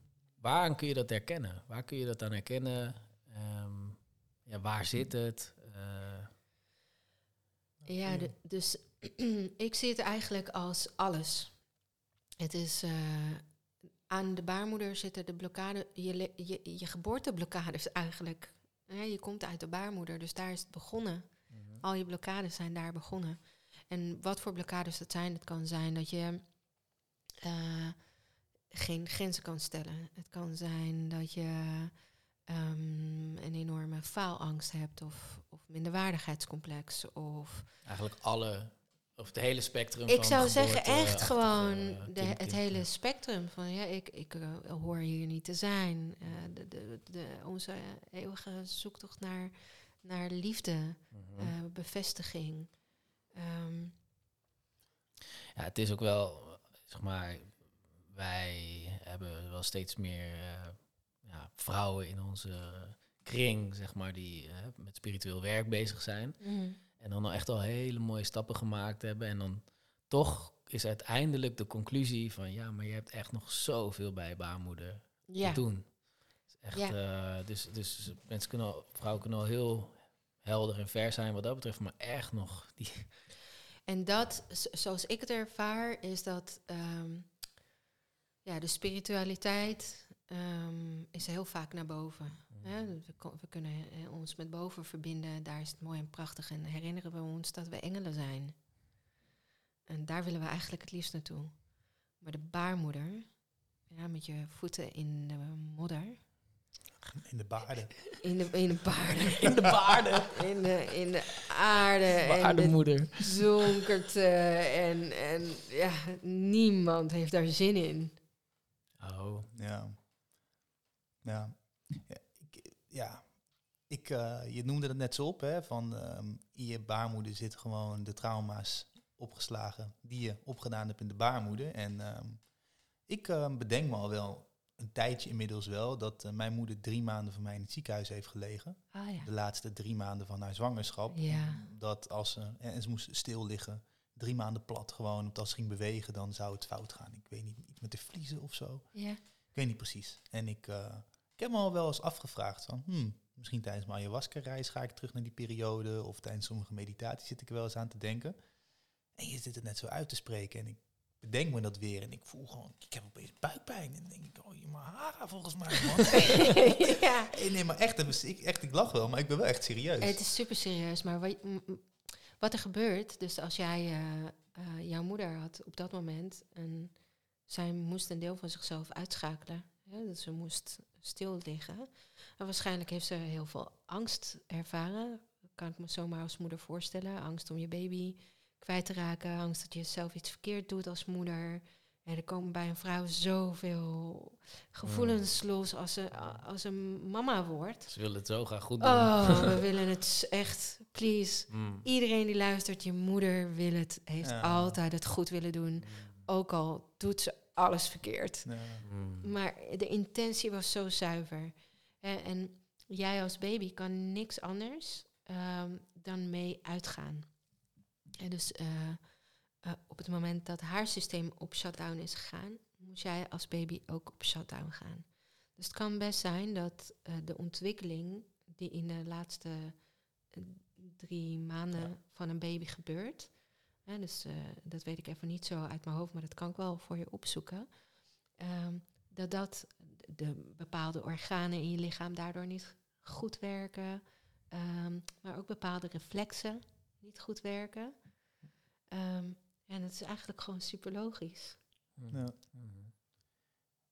waar 0.47 0.75
kun 0.75 0.89
je 0.89 0.95
dat 0.95 1.11
herkennen? 1.11 1.63
Waar 1.67 1.83
kun 1.83 1.97
je 1.97 2.07
dat 2.07 2.19
dan 2.19 2.33
herkennen? 2.33 2.95
Um, 3.37 3.99
ja, 4.43 4.61
waar 4.61 4.85
zit 4.85 5.13
het? 5.13 5.55
Uh, 5.75 6.27
ja, 7.85 8.17
de, 8.17 8.31
dus 8.43 8.77
ik 9.67 9.75
zie 9.75 9.89
het 9.89 9.99
eigenlijk 9.99 10.49
als 10.49 10.97
alles. 10.97 11.53
Het 12.37 12.55
is 12.55 12.85
uh, 12.85 12.91
aan 14.07 14.35
de 14.35 14.43
baarmoeder 14.43 14.97
zitten 14.97 15.27
de 15.27 15.35
blokkade, 15.35 15.87
je, 15.93 16.33
je, 16.37 16.61
je 16.79 16.87
geboorteblokkades 16.87 17.93
eigenlijk. 17.93 18.53
Ja, 18.87 19.03
je 19.03 19.19
komt 19.19 19.45
uit 19.45 19.61
de 19.61 19.67
baarmoeder, 19.67 20.19
dus 20.19 20.35
daar 20.35 20.53
is 20.53 20.61
het 20.61 20.71
begonnen. 20.71 21.25
Mm 21.47 21.59
-hmm. 21.69 21.79
Al 21.81 21.95
je 21.95 22.05
blokkades 22.05 22.55
zijn 22.55 22.75
daar 22.75 22.93
begonnen. 22.93 23.41
En 23.89 24.19
wat 24.23 24.41
voor 24.41 24.53
blokkades 24.53 24.99
dat 24.99 25.13
zijn, 25.13 25.33
het 25.33 25.45
kan 25.45 25.67
zijn 25.67 25.95
dat 25.95 26.11
je 26.11 26.41
uh, 27.45 27.89
geen 28.77 29.09
grenzen 29.09 29.43
kan 29.43 29.61
stellen. 29.61 30.09
Het 30.15 30.27
kan 30.31 30.57
zijn 30.57 31.09
dat 31.09 31.33
je 31.33 31.89
um, 32.45 33.37
een 33.39 33.55
enorme 33.55 34.03
faalangst 34.03 34.73
hebt 34.73 35.03
of, 35.03 35.41
of 35.49 35.61
minderwaardigheidscomplex. 35.67 37.13
Of 37.13 37.65
Eigenlijk 37.85 38.17
alle, 38.21 38.69
of 39.17 39.27
het 39.27 39.37
hele 39.37 39.61
spectrum. 39.61 40.09
Ik 40.09 40.15
van 40.17 40.25
zou 40.25 40.49
zeggen 40.49 40.85
echt 40.85 41.23
gewoon 41.23 41.79
uh, 41.79 41.99
de, 42.13 42.25
het 42.25 42.53
hele 42.53 42.85
spectrum 42.85 43.49
van 43.49 43.71
ja, 43.73 43.85
ik, 43.85 44.09
ik 44.09 44.35
uh, 44.35 44.49
hoor 44.83 44.97
hier 44.97 45.27
niet 45.27 45.45
te 45.45 45.55
zijn. 45.55 46.15
Uh, 46.19 46.29
de, 46.55 46.69
de, 46.69 47.01
de, 47.11 47.27
onze 47.45 47.75
eeuwige 48.11 48.61
zoektocht 48.65 49.21
naar, 49.21 49.51
naar 50.01 50.31
liefde, 50.31 50.95
Mhm. 51.09 51.73
bevestiging. 51.73 52.67
Um, 53.37 53.95
Ja, 55.55 55.63
het 55.63 55.79
is 55.79 55.91
ook 55.93 56.01
wel, 56.01 56.59
zeg 56.85 57.01
maar, 57.01 57.37
wij 58.17 58.83
hebben 59.03 59.51
wel 59.51 59.63
steeds 59.63 59.97
meer 59.97 60.35
uh, 60.35 60.69
ja, 61.21 61.51
vrouwen 61.55 62.09
in 62.09 62.23
onze 62.23 62.73
kring, 63.23 63.75
zeg 63.75 63.95
maar, 63.95 64.13
die 64.13 64.47
uh, 64.49 64.53
met 64.77 64.97
spiritueel 64.97 65.43
werk 65.43 65.69
bezig 65.69 66.03
zijn. 66.03 66.35
mm. 66.39 66.77
En 66.99 67.11
dan 67.11 67.25
al 67.25 67.33
echt 67.33 67.49
al 67.49 67.61
hele 67.61 67.99
mooie 67.99 68.25
stappen 68.25 68.57
gemaakt 68.57 69.03
hebben. 69.03 69.29
En 69.29 69.39
dan 69.39 69.63
toch 70.09 70.55
is 70.67 70.85
uiteindelijk 70.85 71.57
de 71.57 71.67
conclusie 71.67 72.33
van 72.33 72.53
ja, 72.53 72.71
maar 72.71 72.85
je 72.85 72.93
hebt 72.93 73.11
echt 73.11 73.33
nog 73.33 73.53
zoveel 73.53 74.13
bij 74.13 74.37
baarmoeder 74.37 75.01
Ja, 75.25 75.53
te 75.53 75.61
doen. 75.61 75.87
Is 76.47 76.57
Echt, 76.61 76.77
Ja. 76.79 77.39
eh, 77.39 77.47
dus, 77.47 77.69
dus 77.73 78.11
mensen 78.29 78.49
kunnen 78.49 78.67
al, 78.67 78.87
vrouwen 78.93 79.21
kunnen 79.23 79.39
al 79.39 79.45
heel 79.45 79.95
helder 80.41 80.79
en 80.79 80.89
ver 80.89 81.13
zijn 81.13 81.35
wat 81.35 81.43
dat 81.43 81.55
betreft, 81.55 81.81
maar 81.81 81.95
echt 81.97 82.33
nog 82.33 82.71
die. 82.75 82.93
En 83.85 84.05
dat, 84.05 84.45
zoals 84.73 85.07
ik 85.07 85.21
het 85.21 85.31
ervaar, 85.31 86.03
is 86.03 86.23
dat 86.23 86.61
ehm, 86.67 87.17
ja, 88.47 88.59
de 88.59 88.67
spiritualiteit 88.67 90.07
ehm, 90.27 91.03
is 91.11 91.27
heel 91.27 91.45
vaak 91.45 91.73
naar 91.73 91.87
boven. 91.87 92.33
Hè? 92.63 92.87
We, 92.87 93.13
ko- 93.19 93.39
we 93.41 93.47
kunnen 93.47 93.73
eh, 93.73 94.13
ons 94.13 94.35
met 94.37 94.51
boven 94.51 94.85
verbinden, 94.85 95.43
daar 95.43 95.61
is 95.61 95.71
het 95.71 95.81
mooi 95.81 95.99
en 95.99 96.11
prachtig. 96.11 96.51
En 96.51 96.65
herinneren 96.65 97.13
we 97.13 97.21
ons 97.21 97.53
dat 97.53 97.69
we 97.69 97.81
engelen 97.81 98.13
zijn. 98.13 98.55
En 99.85 100.05
daar 100.05 100.25
willen 100.25 100.41
we 100.41 100.47
eigenlijk 100.47 100.83
het 100.83 100.93
liefst 100.93 101.13
naartoe. 101.13 101.45
Maar 102.19 102.33
de 102.33 102.39
baarmoeder, 102.51 103.23
ja, 103.89 104.09
met 104.09 104.27
je 104.27 104.45
voeten 104.49 104.93
in 104.93 105.29
de 105.29 105.35
modder, 105.75 106.03
In 107.31 107.39
de 107.39 107.45
baarden. 107.45 107.89
in 108.23 108.39
de, 108.39 108.49
in 108.53 108.69
de 108.69 108.79
baarden, 108.83 109.41
In 109.49 109.55
de 109.55 109.61
baarden. 109.61 110.23
in 110.47 110.63
de, 110.63 110.85
in 110.95 111.13
de 111.13 111.45
aarde 111.49 112.05
en 112.07 112.57
de 112.57 112.63
en, 114.75 115.13
en 115.13 115.53
ja, 115.69 115.93
niemand 116.23 117.11
heeft 117.11 117.31
daar 117.33 117.47
zin 117.47 117.77
in. 117.77 118.13
Oh, 119.13 119.45
Ja. 119.57 119.91
Ja. 121.21 121.57
Ja. 121.89 122.19
Ik, 122.51 122.73
ja. 122.87 123.25
Ik, 123.87 124.11
eh, 124.11 124.55
je 124.55 124.65
noemde 124.65 124.87
het 124.87 124.97
net 124.97 125.15
zo 125.15 125.27
op, 125.27 125.41
hè, 125.41 125.63
van 125.63 125.97
ehm, 125.97 126.29
in 126.53 126.67
je 126.67 126.81
baarmoeder 126.81 127.35
zitten 127.35 127.59
gewoon 127.59 128.05
de 128.05 128.13
trauma's 128.13 128.87
opgeslagen 129.17 129.95
die 130.01 130.21
je 130.21 130.37
opgedaan 130.45 130.89
hebt 130.89 131.01
in 131.01 131.09
de 131.09 131.15
baarmoeder. 131.15 131.75
En 131.75 132.01
ehm, 132.01 132.27
ik 133.07 133.29
ehm, 133.29 133.57
bedenk 133.57 133.89
me 133.91 133.97
al 133.97 134.09
wel 134.09 134.51
een 134.77 134.93
tijdje 134.93 135.31
inmiddels 135.31 135.67
wel 135.67 135.99
dat 135.99 136.25
eh, 136.25 136.33
mijn 136.33 136.53
moeder 136.53 136.81
drie 136.81 137.03
maanden 137.03 137.33
van 137.33 137.43
mij 137.43 137.55
in 137.55 137.61
het 137.61 137.73
ziekenhuis 137.73 138.09
heeft 138.09 138.27
gelegen. 138.27 138.77
Ah 138.91 139.15
ja. 139.15 139.25
De 139.25 139.31
laatste 139.31 139.73
drie 139.73 139.95
maanden 139.95 140.27
van 140.27 140.43
haar 140.43 140.55
zwangerschap. 140.55 141.17
Ja. 141.17 141.67
Dat 141.71 142.09
als 142.09 142.31
ze, 142.33 142.41
en 142.41 142.73
en 142.73 142.83
ze 142.83 142.89
moest 142.89 143.17
stil 143.17 143.47
liggen, 143.47 143.83
drie 144.17 144.35
maanden 144.35 144.65
plat 144.65 144.93
gewoon. 144.93 145.23
Want 145.23 145.39
als 145.39 145.53
ging 145.53 145.69
bewegen, 145.69 146.13
dan 146.13 146.33
zou 146.33 146.55
het 146.55 146.67
fout 146.67 146.93
gaan. 146.93 147.13
Ik 147.17 147.29
weet 147.29 147.45
niet, 147.45 147.59
iets 147.67 147.81
met 147.81 147.91
de 147.91 147.99
vliezen 147.99 148.41
of 148.41 148.55
zo. 148.55 148.83
Ja. 148.93 149.11
Ik 149.11 149.53
weet 149.53 149.67
niet 149.67 149.77
precies. 149.77 150.21
En 150.31 150.49
ik, 150.49 150.67
eh, 150.67 150.97
ik 151.33 151.41
heb 151.41 151.51
me 151.51 151.57
al 151.57 151.73
wel 151.73 151.87
eens 151.87 152.01
afgevraagd 152.01 152.65
van, 152.65 152.83
hmm, 152.87 153.21
misschien 153.35 153.61
tijdens 153.61 153.87
mijn 153.87 153.99
ayahuasca-reis 153.99 154.69
ga 154.69 154.83
ik 154.83 154.91
terug 154.91 155.13
naar 155.13 155.23
die 155.23 155.33
periode. 155.33 156.03
Of 156.03 156.21
tijdens 156.21 156.47
sommige 156.47 156.75
meditaties 156.75 157.29
zit 157.29 157.41
ik 157.41 157.49
er 157.49 157.55
wel 157.55 157.65
eens 157.65 157.77
aan 157.77 157.89
te 157.89 157.99
denken. 157.99 158.37
En 159.15 159.29
je 159.29 159.39
zit 159.39 159.55
het 159.55 159.65
net 159.65 159.79
zo 159.79 159.87
uit 159.87 160.09
te 160.09 160.15
spreken. 160.15 160.61
En 160.61 160.67
ik 160.67 160.79
bedenk 161.21 161.53
me 161.53 161.61
dat 161.61 161.79
weer. 161.79 162.03
En 162.03 162.13
ik 162.13 162.25
voel 162.25 162.47
gewoon, 162.47 162.75
ik 162.79 162.93
heb 162.93 163.05
opeens 163.07 163.33
buikpijn. 163.39 163.95
En 163.95 164.01
dan 164.01 164.09
denk 164.09 164.25
ik, 164.25 164.47
oh, 164.47 164.55
je 164.55 164.69
haren 164.73 165.29
volgens 165.29 165.57
mij, 165.57 165.81
man. 165.85 165.97
ja. 167.09 167.29
Nee, 167.51 167.65
maar 167.65 167.77
echt, 167.77 168.25
ik, 168.25 168.39
echt, 168.39 168.63
ik 168.63 168.73
lach 168.73 168.93
wel, 168.93 169.09
maar 169.09 169.19
ik 169.19 169.29
ben 169.29 169.39
wel 169.39 169.47
echt 169.47 169.65
serieus. 169.65 170.05
Het 170.05 170.21
is 170.21 170.35
super 170.35 170.57
serieus, 170.57 171.03
maar 171.03 171.21
wat, 171.21 171.37
wat 172.39 172.53
er 172.53 172.59
gebeurt, 172.59 173.21
dus 173.21 173.39
als 173.39 173.57
jij 173.57 173.87
eh, 173.87 174.25
eh, 174.53 174.89
jouw 174.89 175.03
moeder 175.03 175.35
had 175.35 175.63
op 175.65 175.77
dat 175.77 175.93
moment 175.93 176.43
een, 176.53 176.93
zij 177.45 177.73
moest 177.73 178.11
een 178.11 178.19
deel 178.19 178.37
van 178.37 178.51
zichzelf 178.51 178.91
uitschakelen. 178.91 179.65
Hè, 179.89 180.15
ze 180.15 180.31
moest 180.31 180.79
stil 181.01 181.39
liggen. 181.43 181.89
En 182.37 182.45
waarschijnlijk 182.45 182.91
heeft 182.91 183.07
ze 183.07 183.15
heel 183.15 183.47
veel 183.47 183.71
angst 183.85 184.39
ervaren. 184.47 185.21
Kan 185.55 185.69
ik 185.69 185.79
me 185.79 185.89
zomaar 185.89 186.23
als 186.23 186.39
moeder 186.39 186.59
voorstellen. 186.59 187.21
Angst 187.21 187.51
om 187.51 187.59
je 187.59 187.69
baby 187.69 188.17
kwijt 188.59 188.85
te 188.85 188.93
raken. 188.93 189.39
Angst 189.39 189.63
dat 189.63 189.75
je 189.75 189.83
zelf 189.83 190.15
iets 190.15 190.31
verkeerd 190.31 190.69
doet 190.69 190.87
als 190.87 191.05
moeder. 191.05 191.63
En 192.07 192.17
er 192.17 192.23
komen 192.23 192.53
bij 192.53 192.69
een 192.69 192.77
vrouw 192.77 193.07
zoveel 193.07 194.33
gevoelens 194.71 195.43
los 195.43 195.75
als 195.75 195.93
ze 195.93 196.11
als 196.45 196.65
een 196.65 197.11
mama 197.11 197.45
wordt. 197.45 197.85
Ze 197.91 198.01
willen 198.01 198.17
het 198.17 198.27
zo 198.27 198.45
graag 198.45 198.63
goed 198.63 198.81
doen. 198.81 198.89
Oh, 198.91 199.41
we 199.55 199.61
willen 199.61 199.89
het 199.89 200.27
echt, 200.31 200.81
please. 200.93 201.47
Mm. 201.51 201.81
Iedereen 201.83 202.27
die 202.27 202.37
luistert, 202.37 202.83
je 202.83 202.93
moeder 202.93 203.55
wil 203.55 203.73
het, 203.73 204.01
heeft 204.05 204.31
Ja. 204.31 204.41
altijd 204.41 204.93
het 204.93 205.07
goed 205.07 205.29
willen 205.29 205.53
doen. 205.53 205.85
Ook 206.27 206.53
al 206.53 206.95
doet 206.97 207.21
ze 207.21 207.35
alles 207.55 207.89
verkeerd. 207.89 208.45
Ja. 208.49 208.57
Mm. 208.91 209.31
Maar 209.31 209.55
de 209.77 209.87
intentie 209.87 210.51
was 210.51 210.71
zo 210.71 210.89
zuiver. 210.89 211.53
Hè, 211.99 212.15
en 212.15 212.61
jij 212.87 213.23
als 213.23 213.39
baby 213.39 213.75
kan 213.75 214.13
niks 214.13 214.41
anders 214.41 215.05
ehm, 215.23 215.71
dan 215.93 216.31
mee 216.31 216.59
uitgaan. 216.63 217.25
En 218.19 218.29
dus 218.31 218.53
eh, 218.53 218.67
eh, 219.67 219.73
op 219.87 219.99
het 219.99 220.09
moment 220.09 220.47
dat 220.47 220.61
haar 220.61 220.87
systeem 220.87 221.33
op 221.39 221.55
shutdown 221.55 221.97
is 221.99 222.15
gegaan, 222.15 222.59
moest 222.77 223.03
jij 223.03 223.29
als 223.29 223.49
baby 223.49 223.81
ook 223.87 224.09
op 224.09 224.25
shutdown 224.25 224.71
gaan. 224.71 225.05
Dus 225.55 225.67
het 225.67 225.75
kan 225.75 225.99
best 225.99 226.19
zijn 226.21 226.55
dat 226.55 226.95
eh, 227.03 227.15
de 227.25 227.37
ontwikkeling 227.37 228.25
die 228.45 228.71
in 228.71 228.87
de 228.87 229.05
laatste 229.05 229.73
eh, 230.31 230.43
drie 230.97 231.39
maanden 231.39 231.81
Ja. 231.81 231.97
van 232.11 232.29
een 232.29 232.39
baby 232.39 232.65
gebeurt. 232.65 233.31
Hè, 233.83 233.99
dus 233.99 234.27
dat 234.63 234.83
weet 234.83 234.99
ik 234.99 235.07
even 235.07 235.29
niet 235.29 235.45
zo 235.45 235.65
uit 235.65 235.85
mijn 235.85 235.97
hoofd, 235.97 236.13
maar 236.13 236.23
dat 236.23 236.35
kan 236.35 236.51
ik 236.51 236.57
wel 236.57 236.79
voor 236.79 236.99
je 236.99 237.11
opzoeken. 237.11 237.69
Ehm, 238.37 238.79
dat 239.09 239.31
dat 239.31 239.67
de 240.17 240.53
bepaalde 240.57 241.03
organen 241.05 241.59
in 241.59 241.71
je 241.71 241.79
lichaam 241.79 242.15
daardoor 242.15 242.47
niet 242.47 242.77
goed 243.03 243.39
werken. 243.39 244.03
ehm, 244.49 244.99
maar 245.21 245.39
ook 245.39 245.47
bepaalde 245.47 245.87
reflexen 245.87 246.63
niet 246.99 247.21
goed 247.21 247.41
werken. 247.41 247.95
Ehm, 248.89 249.31
en 249.67 249.83
het 249.83 249.93
is 249.93 250.03
eigenlijk 250.03 250.41
gewoon 250.41 250.61
super 250.61 250.93
logisch. 250.93 251.57
Mm. 251.95 252.17
Ja. 252.17 252.33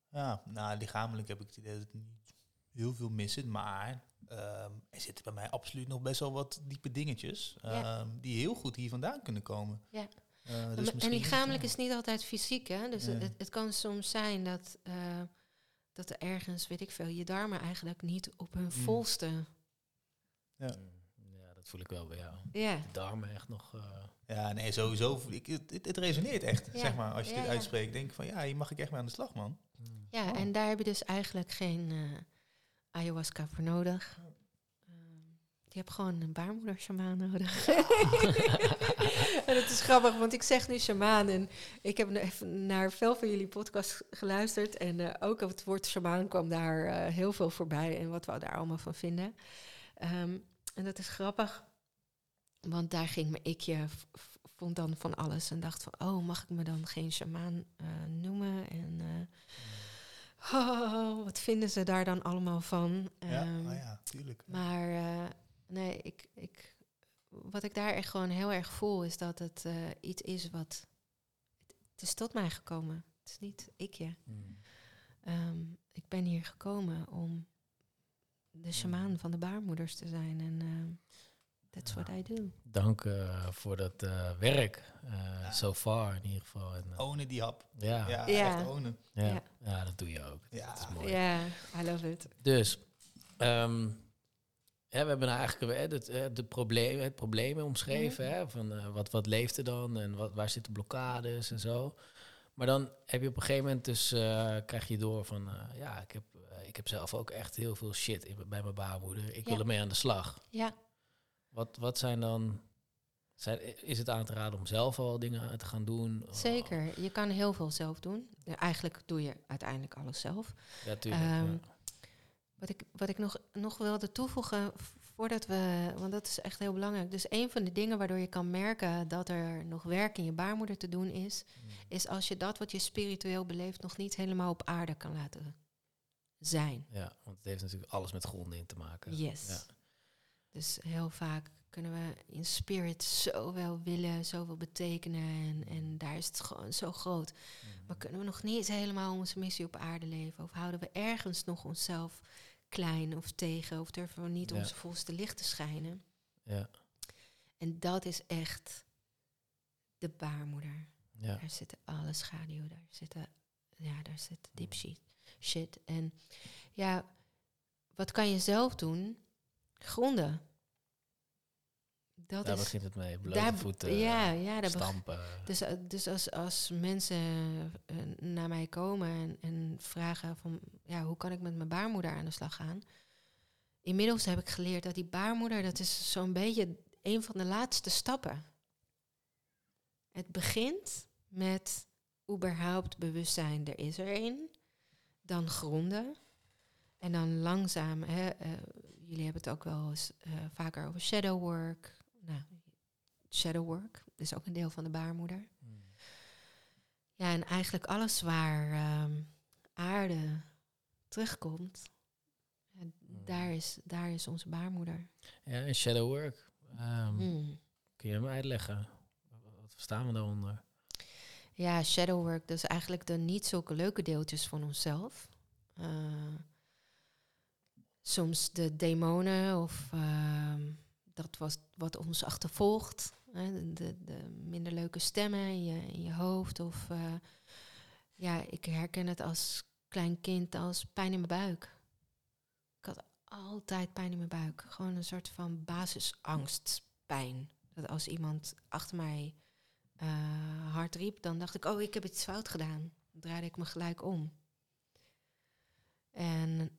Ja, 0.09 0.43
nou, 0.47 0.79
lichamelijk 0.79 1.29
heb 1.29 1.41
ik 1.41 1.47
het 1.47 1.57
idee 1.57 1.73
dat 1.73 1.83
het 1.83 1.95
niet 1.95 2.35
heel 2.71 2.95
veel 2.95 3.09
mis 3.11 3.33
zit. 3.33 3.47
Maar 3.47 4.05
ehm, 4.27 4.73
er 4.91 5.01
zitten 5.01 5.25
bij 5.25 5.33
mij 5.33 5.51
absoluut 5.51 5.89
nog 5.89 6.01
best 6.03 6.21
wel 6.21 6.33
wat 6.33 6.61
diepe 6.65 6.91
dingetjes. 6.93 7.57
Ja. 7.61 7.99
ehm, 8.01 8.09
die 8.21 8.37
heel 8.39 8.55
goed 8.55 8.77
hier 8.77 8.89
vandaan 8.91 9.23
kunnen 9.23 9.43
komen. 9.43 9.83
Ja. 9.91 10.09
Eh, 10.43 10.53
Maar- 10.67 10.77
dus 10.77 10.91
en 10.95 11.11
lichamelijk 11.11 11.63
ja. 11.63 11.69
is 11.69 11.75
niet 11.75 11.93
altijd 11.93 12.25
fysiek, 12.25 12.69
hè? 12.69 12.89
Dus 12.89 13.07
Nee. 13.07 13.17
het, 13.17 13.39
het 13.39 13.49
kan 13.49 13.73
soms 13.73 14.11
zijn 14.11 14.45
dat, 14.45 14.79
eh, 14.83 15.23
dat 15.93 16.11
er 16.11 16.19
ergens, 16.19 16.67
weet 16.67 16.81
ik 16.81 16.91
veel, 16.91 17.07
je 17.07 17.25
darmen 17.25 17.61
eigenlijk 17.61 18.03
niet 18.03 18.31
op 18.37 18.53
hun 18.53 18.63
Mm. 18.65 18.71
volste. 18.71 19.45
Ja. 20.57 20.75
Dat 21.65 21.73
voel 21.73 21.81
ik 21.81 21.89
wel 21.89 22.07
bij 22.07 22.19
jou. 22.19 22.35
Ja, 22.53 22.75
De 22.77 22.83
darmen 22.93 23.31
echt 23.35 23.49
nog... 23.49 23.75
eh, 23.75 24.37
Ja, 24.37 24.53
nee, 24.53 24.73
sowieso. 24.73 25.17
voel 25.19 25.33
Ik, 25.33 25.47
het, 25.47 25.71
het, 25.71 25.87
het 25.87 25.97
resoneert 25.99 26.43
echt, 26.43 26.69
Ja. 26.73 26.79
zeg 26.79 26.95
maar. 26.95 27.13
Als 27.13 27.27
je 27.29 27.33
Ja, 27.33 27.39
dit 27.39 27.47
ja. 27.49 27.53
uitspreekt, 27.55 27.93
denk 27.93 28.09
ik 28.09 28.15
van... 28.15 28.27
Ja, 28.27 28.43
hier 28.43 28.57
mag 28.57 28.71
ik 28.71 28.79
echt 28.79 28.91
mee 28.91 29.01
aan 29.01 29.07
de 29.07 29.13
slag, 29.13 29.35
man. 29.35 29.57
ja 30.11 30.31
Oh. 30.31 30.39
en 30.41 30.53
daar 30.53 30.69
heb 30.69 30.79
je 30.79 30.85
dus 30.85 31.05
eigenlijk 31.05 31.53
geen 31.53 31.91
eh, 31.91 31.99
ayahuasca 32.91 33.47
voor 33.49 33.65
nodig. 33.65 34.19
Ehm, 34.87 34.95
je 35.69 35.79
hebt 35.79 35.91
gewoon 35.91 36.21
een 36.21 36.33
baarmoeder-shamaan 36.33 37.19
nodig. 37.19 37.67
en 39.47 39.57
het 39.57 39.71
is 39.71 39.81
grappig, 39.81 40.19
want 40.19 40.33
ik 40.33 40.43
zeg 40.43 40.69
nu 40.69 40.79
shamaan 40.79 41.29
en 41.29 41.49
ik 41.81 41.97
heb 41.97 42.09
nu 42.09 42.17
even 42.19 42.67
naar 42.67 42.93
veel 42.93 43.17
van 43.17 43.31
jullie 43.31 43.47
podcasts 43.49 44.03
geluisterd 44.11 44.77
en 44.77 45.01
eh, 45.01 45.29
ook 45.29 45.41
het 45.41 45.65
woord 45.65 45.87
shamaan 45.87 46.29
kwam 46.29 46.49
daar 46.49 46.85
eh, 46.87 47.13
heel 47.15 47.33
veel 47.33 47.51
voorbij 47.51 47.99
en 47.99 48.11
wat 48.11 48.25
we 48.27 48.39
daar 48.39 48.57
allemaal 48.57 48.79
van 48.79 48.95
vinden. 48.95 49.37
Ehm, 49.95 50.37
en 50.75 50.85
dat 50.85 50.99
is 50.99 51.09
grappig, 51.09 51.65
want 52.61 52.91
daar 52.91 53.09
ging 53.09 53.31
mijn 53.31 53.45
ikje, 53.45 53.87
vond 54.55 54.77
dan 54.77 54.97
van 54.97 55.15
alles 55.15 55.51
en 55.51 55.61
dacht 55.61 55.83
van, 55.83 55.93
oh, 55.99 56.27
mag 56.27 56.43
ik 56.43 56.49
me 56.49 56.65
dan 56.65 56.87
geen 56.87 57.13
shamaan 57.13 57.65
eh, 57.77 57.87
noemen? 58.09 58.69
En 58.71 59.01
eh, 59.01 60.53
oh, 60.61 61.25
wat 61.25 61.39
vinden 61.39 61.71
ze 61.71 61.83
daar 61.83 62.05
dan 62.05 62.23
allemaal 62.23 62.61
van? 62.61 63.11
ja, 63.19 63.43
Ehm, 63.43 63.67
oh 63.67 63.73
ja, 63.73 64.01
tuurlijk. 64.05 64.43
maar 64.47 64.91
eh, 64.91 65.31
nee, 65.67 65.97
ik, 65.97 66.29
ik, 66.35 66.77
wat 67.29 67.63
ik 67.63 67.75
daar 67.75 67.93
echt 67.93 68.09
gewoon 68.09 68.31
heel 68.31 68.53
erg 68.53 68.73
voel, 68.73 69.05
is 69.05 69.17
dat 69.17 69.39
het 69.39 69.65
iets 70.01 70.23
is 70.23 70.51
wat. 70.51 70.87
Het 71.93 72.03
is 72.03 72.15
tot 72.15 72.33
mij 72.33 72.51
gekomen. 72.51 73.05
Het 73.21 73.31
is 73.31 73.39
niet 73.39 73.73
ikje. 73.77 74.17
Mm. 74.25 74.59
Ehm, 75.21 75.63
ik 75.93 76.09
ben 76.09 76.25
hier 76.25 76.45
gekomen 76.45 77.09
om 77.11 77.47
de 78.63 78.73
shamaan 78.73 79.19
van 79.19 79.31
de 79.31 79.39
baarmoeders 79.39 79.95
te 79.95 80.07
zijn. 80.09 80.41
En 80.41 80.59
ehm 80.61 80.91
that's 81.71 81.95
what 81.95 82.09
I 82.09 82.23
do. 82.35 82.51
Dank 82.63 83.05
eh, 83.05 83.47
voor 83.51 83.77
dat 83.77 84.03
eh, 84.03 84.31
werk. 84.39 84.93
eh 85.05 85.13
Ja. 85.43 85.51
So 85.53 85.73
far 85.75 86.17
in 86.17 86.25
ieder 86.25 86.41
geval. 86.41 86.75
En, 86.75 86.85
eh, 86.93 86.99
Ownen 87.09 87.29
die 87.29 87.43
hap. 87.43 87.65
ja, 87.79 88.09
ja. 88.09 88.09
Ja, 88.09 88.27
Ja. 88.27 88.57
echt 88.59 88.67
ownen. 88.67 88.97
Ja. 89.13 89.43
Ja. 89.65 89.85
dat 89.85 89.99
doe 89.99 90.11
je 90.11 90.23
ook. 90.25 90.41
Ja. 90.51 90.67
Dat 90.67 90.79
is 90.79 90.95
mooi. 90.95 91.09
Ja, 91.13 91.45
I 91.81 91.85
love 91.85 92.11
it. 92.11 92.29
Dus, 92.43 92.79
ehm, 93.37 93.89
hè, 94.89 95.03
we 95.03 95.09
hebben 95.09 95.29
nou 95.29 95.39
eigenlijk 95.39 95.73
hè, 95.79 95.87
het, 95.97 96.07
hè, 96.07 96.33
de 96.33 96.45
probleem, 96.45 97.01
het 97.01 97.15
probleem 97.15 97.59
omschreven. 97.59 98.31
Hè, 98.35 98.49
van 98.49 98.73
eh, 98.73 98.87
wat, 98.89 99.11
wat 99.11 99.27
leeft 99.27 99.57
er 99.57 99.65
dan 99.65 99.99
en 99.99 100.15
wat, 100.15 100.35
waar 100.35 100.49
zitten 100.51 100.73
blokkades 100.73 101.51
en 101.51 101.61
zo. 101.61 101.95
Maar 102.55 102.67
dan 102.67 102.91
heb 103.07 103.23
je 103.23 103.29
op 103.29 103.37
een 103.37 103.43
gegeven 103.43 103.65
moment 103.65 103.85
dus, 103.85 104.13
eh, 104.13 104.57
krijg 104.67 104.89
je 104.89 104.99
door 104.99 105.25
van, 105.25 105.49
eh, 105.49 105.79
ja, 105.79 106.01
ik 106.01 106.11
heb, 106.13 106.23
eh, 106.34 106.34
ik 106.67 106.77
heb 106.77 106.89
zelf 106.89 107.15
ook 107.15 107.31
echt 107.31 107.57
heel 107.57 107.77
veel 107.77 107.93
shit 107.93 108.25
in, 108.25 108.37
bij 108.49 108.63
mijn 108.63 108.75
baarmoeder. 108.75 109.35
Ik 109.37 109.45
wil 109.45 109.55
Ja. 109.55 109.61
ermee 109.61 109.81
aan 109.81 109.89
de 109.89 109.95
slag. 109.95 110.41
Ja, 110.51 110.75
Wat, 111.49 111.77
wat 111.77 111.99
zijn 111.99 112.21
dan, 112.21 112.61
zijn, 113.35 113.83
is 113.87 113.99
het 113.99 114.11
aan 114.11 114.25
te 114.25 114.33
raden 114.33 114.59
om 114.59 114.67
zelf 114.67 114.99
al 114.99 115.19
dingen 115.19 115.59
te 115.59 115.65
gaan 115.65 115.85
doen? 115.85 116.27
zeker. 116.31 117.01
Je 117.01 117.11
kan 117.11 117.31
heel 117.31 117.53
veel 117.53 117.71
zelf 117.71 118.01
doen. 118.01 118.29
Eigenlijk 118.59 119.03
doe 119.07 119.23
je 119.23 119.35
uiteindelijk 119.47 119.95
alles 119.95 120.21
zelf. 120.21 120.55
Ja, 120.85 120.97
tuurlijk. 120.97 121.23
Ehm, 121.25 121.51
ja. 121.53 121.59
Wat 122.55 122.69
ik, 122.69 122.83
wat 122.93 123.09
ik 123.09 123.19
nog, 123.19 123.37
nog 123.53 123.79
wilde 123.79 124.13
toevoegen, 124.13 124.73
voordat 125.15 125.47
we, 125.47 125.93
want 125.97 126.13
dat 126.13 126.27
is 126.27 126.41
echt 126.41 126.59
heel 126.59 126.73
belangrijk. 126.73 127.11
Dus 127.11 127.27
een 127.29 127.51
van 127.51 127.65
de 127.65 127.73
dingen 127.73 127.99
waardoor 127.99 128.19
je 128.19 128.27
kan 128.27 128.51
merken 128.51 129.09
dat 129.09 129.29
er 129.29 129.65
nog 129.65 129.83
werk 129.83 130.19
in 130.19 130.25
je 130.25 130.33
baarmoeder 130.33 130.77
te 130.77 130.89
doen 130.89 131.11
is, 131.11 131.45
Mm. 131.63 131.69
is 131.89 132.09
als 132.09 132.29
je 132.29 132.37
dat 132.37 132.59
wat 132.59 132.71
je 132.71 132.79
spiritueel 132.79 133.45
beleeft 133.47 133.83
nog 133.83 133.97
niet 133.97 134.15
helemaal 134.17 134.51
op 134.51 134.63
aarde 134.65 134.95
kan 134.95 135.13
laten 135.15 135.55
zijn. 136.47 136.87
Ja, 136.91 137.17
want 137.23 137.37
het 137.37 137.47
heeft 137.47 137.63
natuurlijk 137.63 137.93
alles 137.93 138.13
met 138.13 138.25
gronding 138.25 138.69
te 138.69 138.77
maken. 138.77 139.17
Yes. 139.17 139.47
Ja. 139.47 139.63
Dus 140.51 140.79
heel 140.83 141.11
vaak 141.11 141.51
kunnen 141.71 141.93
we 141.93 142.15
in 142.27 142.45
spirit 142.45 143.03
zoveel 143.03 143.81
willen, 143.83 144.25
zoveel 144.25 144.57
betekenen 144.57 145.23
en, 145.49 145.65
en 145.69 145.99
daar 145.99 146.17
is 146.17 146.27
het 146.27 146.41
gewoon 146.41 146.73
zo 146.73 146.93
groot. 146.93 147.33
Mm. 147.33 147.87
Maar 147.87 147.97
kunnen 147.97 148.19
we 148.21 148.27
nog 148.27 148.43
niet 148.43 148.67
helemaal 148.69 149.17
onze 149.17 149.39
missie 149.39 149.65
op 149.65 149.77
aarde 149.77 150.07
leven? 150.07 150.45
Of 150.45 150.51
houden 150.53 150.81
we 150.81 150.91
ergens 150.91 151.45
nog 151.45 151.65
onszelf 151.65 152.21
klein 152.69 153.17
of 153.17 153.31
tegen? 153.33 153.81
Of 153.81 153.91
durven 153.91 154.23
we 154.23 154.29
niet 154.29 154.51
Ja. 154.51 154.57
onze 154.57 154.75
volste 154.75 155.13
licht 155.13 155.37
te 155.37 155.45
schijnen? 155.45 156.05
Ja, 156.43 156.71
En 157.57 157.79
dat 157.81 158.05
is 158.05 158.27
echt 158.27 158.85
de 159.99 160.09
baarmoeder. 160.09 160.87
ja. 161.13 161.37
Daar 161.37 161.51
zitten 161.51 161.79
alle 161.85 162.13
schaduw, 162.13 162.69
daar 162.69 162.87
zitten, 162.91 163.27
ja, 163.77 164.03
daar 164.03 164.19
zit 164.19 164.49
deep 164.53 164.73
shit. 165.41 165.79
En 165.85 166.13
ja, 166.73 167.05
wat 167.95 168.13
kan 168.13 168.31
je 168.31 168.39
zelf 168.39 168.75
doen? 168.75 169.19
Gronden. 169.73 170.41
Dat 172.27 172.47
Daar 172.47 172.57
is, 172.57 172.63
begint 172.63 172.83
het 172.83 172.95
mee. 172.95 173.19
Blote 173.19 173.39
daar, 173.39 173.55
voeten, 173.55 173.95
ja, 173.95 174.31
ja, 174.31 174.61
daar 174.61 174.71
stampen. 174.71 175.21
dus, 175.45 175.61
eh, 175.61 175.73
dus 175.81 176.09
als, 176.09 176.31
als 176.31 176.71
mensen 176.73 177.17
eh, 177.87 177.97
naar 178.19 178.49
mij 178.49 178.67
komen 178.67 179.09
en, 179.09 179.39
en 179.41 179.77
vragen 179.81 180.37
van 180.37 180.61
ja, 180.83 181.03
hoe 181.03 181.17
kan 181.17 181.33
ik 181.33 181.41
met 181.41 181.57
mijn 181.57 181.69
baarmoeder 181.69 182.11
aan 182.11 182.25
de 182.25 182.31
slag 182.31 182.55
gaan? 182.57 182.83
Inmiddels 183.81 184.25
heb 184.25 184.39
ik 184.39 184.49
geleerd 184.49 184.83
dat 184.83 184.95
die 184.95 185.05
baarmoeder, 185.05 185.63
dat 185.63 185.79
is 185.79 186.13
zo'n 186.13 186.33
beetje 186.33 186.77
een 187.03 187.23
van 187.23 187.35
de 187.39 187.45
laatste 187.45 187.91
stappen. 187.91 188.45
Het 190.11 190.27
begint 190.27 191.07
met 191.29 191.87
überhaupt 192.31 192.99
bewustzijn, 192.99 193.67
er 193.67 193.79
is 193.79 193.99
er 193.99 194.07
één. 194.07 194.51
Dan 195.25 195.49
gronden. 195.49 196.17
En 196.99 197.13
dan 197.13 197.39
langzaam, 197.39 198.03
hè, 198.03 198.29
eh, 198.29 198.51
jullie 199.07 199.25
hebben 199.25 199.43
het 199.43 199.51
ook 199.51 199.65
wel 199.65 199.89
eens 199.89 200.13
eh, 200.21 200.33
vaker 200.53 200.87
over 200.87 201.01
shadow 201.01 201.41
work. 201.41 201.97
Nou, 202.21 202.41
shadow 203.31 203.65
work 203.65 204.05
is 204.17 204.35
ook 204.35 204.47
een 204.47 204.53
deel 204.53 204.71
van 204.71 204.85
de 204.85 204.91
baarmoeder. 204.91 205.49
Mm. 205.59 205.85
Ja, 207.15 207.33
en 207.33 207.45
eigenlijk 207.45 207.87
alles 207.87 208.21
waar 208.23 208.73
ehm, 208.73 209.23
aarde 209.73 210.41
terugkomt, 211.09 211.83
ja, 212.71 212.85
daar, 213.25 213.53
is, 213.53 213.79
daar 213.85 214.11
is 214.11 214.29
onze 214.29 214.49
baarmoeder. 214.49 215.09
Ja, 215.45 215.53
en 215.65 215.75
shadow 215.75 216.09
work. 216.09 216.53
Ehm, 216.77 217.17
Hmm. 217.17 217.61
Kun 217.97 218.09
je 218.09 218.15
hem 218.15 218.27
uitleggen? 218.27 218.89
Wat 219.61 219.73
verstaan 219.73 220.07
we 220.07 220.13
daaronder? 220.13 220.64
Ja, 221.57 221.83
shadow 221.83 222.23
work, 222.23 222.49
dus 222.49 222.65
eigenlijk 222.65 223.07
de 223.07 223.17
niet 223.17 223.47
zulke 223.47 223.75
leuke 223.75 224.03
deeltjes 224.03 224.47
van 224.47 224.65
onszelf. 224.65 225.29
Eh, 225.77 226.35
soms 228.03 228.53
de 228.53 228.77
demonen 228.77 229.63
of 229.63 229.89
ehm, 229.93 230.73
dat 231.13 231.37
was 231.37 231.57
wat 231.75 231.97
ons 231.97 232.25
achtervolgt. 232.25 233.13
De, 233.33 233.73
de, 233.73 234.05
de 234.05 234.29
minder 234.45 234.73
leuke 234.73 234.99
stemmen 234.99 235.41
in 235.41 235.65
je, 235.65 235.93
in 235.93 236.03
je 236.03 236.15
hoofd. 236.15 236.61
Of 236.61 236.91
eh, 236.91 237.15
ja, 238.15 238.45
ik 238.51 238.65
herken 238.65 239.07
het 239.07 239.21
als 239.21 239.65
klein 239.89 240.21
kind 240.21 240.55
als 240.55 240.85
pijn 240.85 241.13
in 241.13 241.21
mijn 241.21 241.41
buik. 241.41 241.77
Ik 242.79 242.85
had 242.85 243.05
altijd 243.25 243.93
pijn 243.93 244.11
in 244.13 244.17
mijn 244.17 244.29
buik. 244.29 244.65
Gewoon 244.69 244.97
een 244.97 245.05
soort 245.05 245.29
van 245.29 245.65
basisangstpijn. 245.65 247.51
Dat 247.73 247.89
als 247.89 248.09
iemand 248.09 248.55
achter 248.69 248.97
mij 248.97 249.35
hard 250.73 250.95
riep, 250.95 251.23
dan 251.23 251.39
dacht 251.39 251.55
ik, 251.55 251.65
oh, 251.65 251.81
ik 251.81 251.95
heb 251.95 252.05
iets 252.05 252.25
fout 252.25 252.49
gedaan. 252.49 252.93
Dan 253.13 253.21
draaide 253.21 253.47
ik 253.47 253.57
me 253.57 253.65
gelijk 253.65 254.03
om. 254.03 254.33
En 256.11 256.79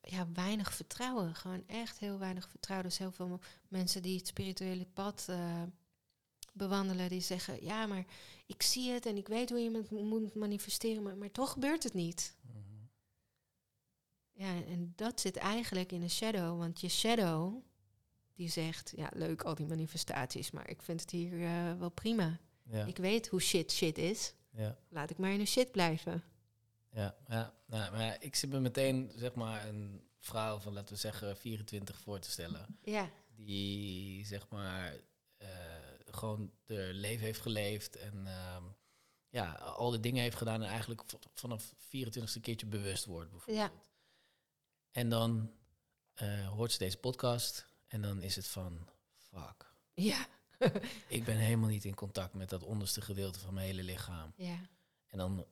ja, 0.00 0.32
weinig 0.32 0.74
vertrouwen. 0.74 1.34
Gewoon 1.34 1.66
echt 1.66 1.98
heel 1.98 2.18
weinig 2.18 2.48
vertrouwen. 2.48 2.88
Dus 2.88 2.98
heel 2.98 3.12
veel 3.12 3.40
mensen 3.68 4.02
die 4.02 4.18
het 4.18 4.26
spirituele 4.26 4.86
pad 4.86 5.26
uh, 5.30 5.62
bewandelen, 6.52 7.08
die 7.08 7.20
zeggen, 7.20 7.64
ja, 7.64 7.86
maar 7.86 8.04
ik 8.46 8.62
zie 8.62 8.90
het 8.90 9.06
en 9.06 9.16
ik 9.16 9.28
weet 9.28 9.50
hoe 9.50 9.58
je 9.58 9.76
het 9.76 9.90
moet 9.90 10.34
manifesteren, 10.34 11.02
maar, 11.02 11.16
maar 11.16 11.30
toch 11.30 11.52
gebeurt 11.52 11.82
het 11.82 11.94
niet. 11.94 12.36
Mhm. 12.40 12.56
Ja, 14.32 14.64
en 14.64 14.92
dat 14.96 15.20
zit 15.20 15.36
eigenlijk 15.36 15.92
in 15.92 16.02
een 16.02 16.10
shadow, 16.10 16.58
want 16.58 16.80
je 16.80 16.88
shadow, 16.88 17.62
die 18.36 18.50
zegt, 18.50 18.92
ja, 18.96 19.10
leuk 19.14 19.42
al 19.42 19.54
die 19.54 19.66
manifestaties, 19.66 20.50
maar 20.50 20.70
ik 20.70 20.82
vind 20.82 21.00
het 21.00 21.10
hier 21.10 21.32
uh, 21.32 21.78
wel 21.78 21.90
prima. 21.90 22.38
Ja. 22.62 22.84
Ik 22.84 22.96
weet 22.96 23.28
hoe 23.28 23.40
shit 23.40 23.72
shit 23.72 23.98
is. 23.98 24.34
Ja. 24.50 24.78
Laat 24.88 25.10
ik 25.10 25.18
maar 25.18 25.32
in 25.32 25.38
de 25.38 25.46
shit 25.46 25.72
blijven. 25.72 26.22
Ja, 26.90 27.16
ja, 27.28 27.54
nou, 27.66 27.92
maar 27.92 28.04
ja, 28.04 28.20
ik 28.20 28.34
zit 28.34 28.50
me 28.50 28.60
meteen, 28.60 29.12
zeg 29.14 29.34
maar, 29.34 29.68
een 29.68 30.02
vrouw 30.18 30.58
van, 30.58 30.72
laten 30.72 30.94
we 30.94 31.00
zeggen, 31.00 31.36
24 31.36 31.98
voor 31.98 32.18
te 32.18 32.30
stellen. 32.30 32.78
Ja. 32.82 33.10
Die, 33.34 34.26
zeg 34.26 34.48
maar, 34.48 34.96
uh, 35.38 35.48
gewoon 36.06 36.52
de 36.64 36.90
leven 36.92 37.24
heeft 37.24 37.40
geleefd 37.40 37.96
en 37.96 38.24
uh, 38.24 38.56
ja, 39.28 39.52
al 39.54 39.90
die 39.90 40.00
dingen 40.00 40.22
heeft 40.22 40.36
gedaan 40.36 40.62
en 40.62 40.68
eigenlijk 40.68 41.02
vanaf 41.34 41.74
24ste 41.74 42.40
keertje 42.40 42.66
bewust 42.66 43.04
wordt, 43.04 43.30
bijvoorbeeld. 43.30 43.70
Ja. 43.72 43.80
En 44.90 45.08
dan 45.08 45.52
uh, 46.22 46.48
hoort 46.48 46.72
ze 46.72 46.78
deze 46.78 46.98
podcast 46.98 47.66
en 47.88 48.02
dan 48.02 48.22
is 48.22 48.36
het 48.36 48.48
van, 48.48 48.78
fuck. 49.30 49.66
Ja. 49.94 50.26
ik 51.08 51.24
ben 51.24 51.36
helemaal 51.36 51.68
niet 51.68 51.84
in 51.84 51.94
contact 51.94 52.34
met 52.34 52.48
dat 52.48 52.62
onderste 52.62 53.00
gedeelte 53.00 53.38
van 53.38 53.54
mijn 53.54 53.66
hele 53.66 53.82
lichaam. 53.82 54.32
Ja. 54.36 54.58
En 55.06 55.18
dan 55.18 55.46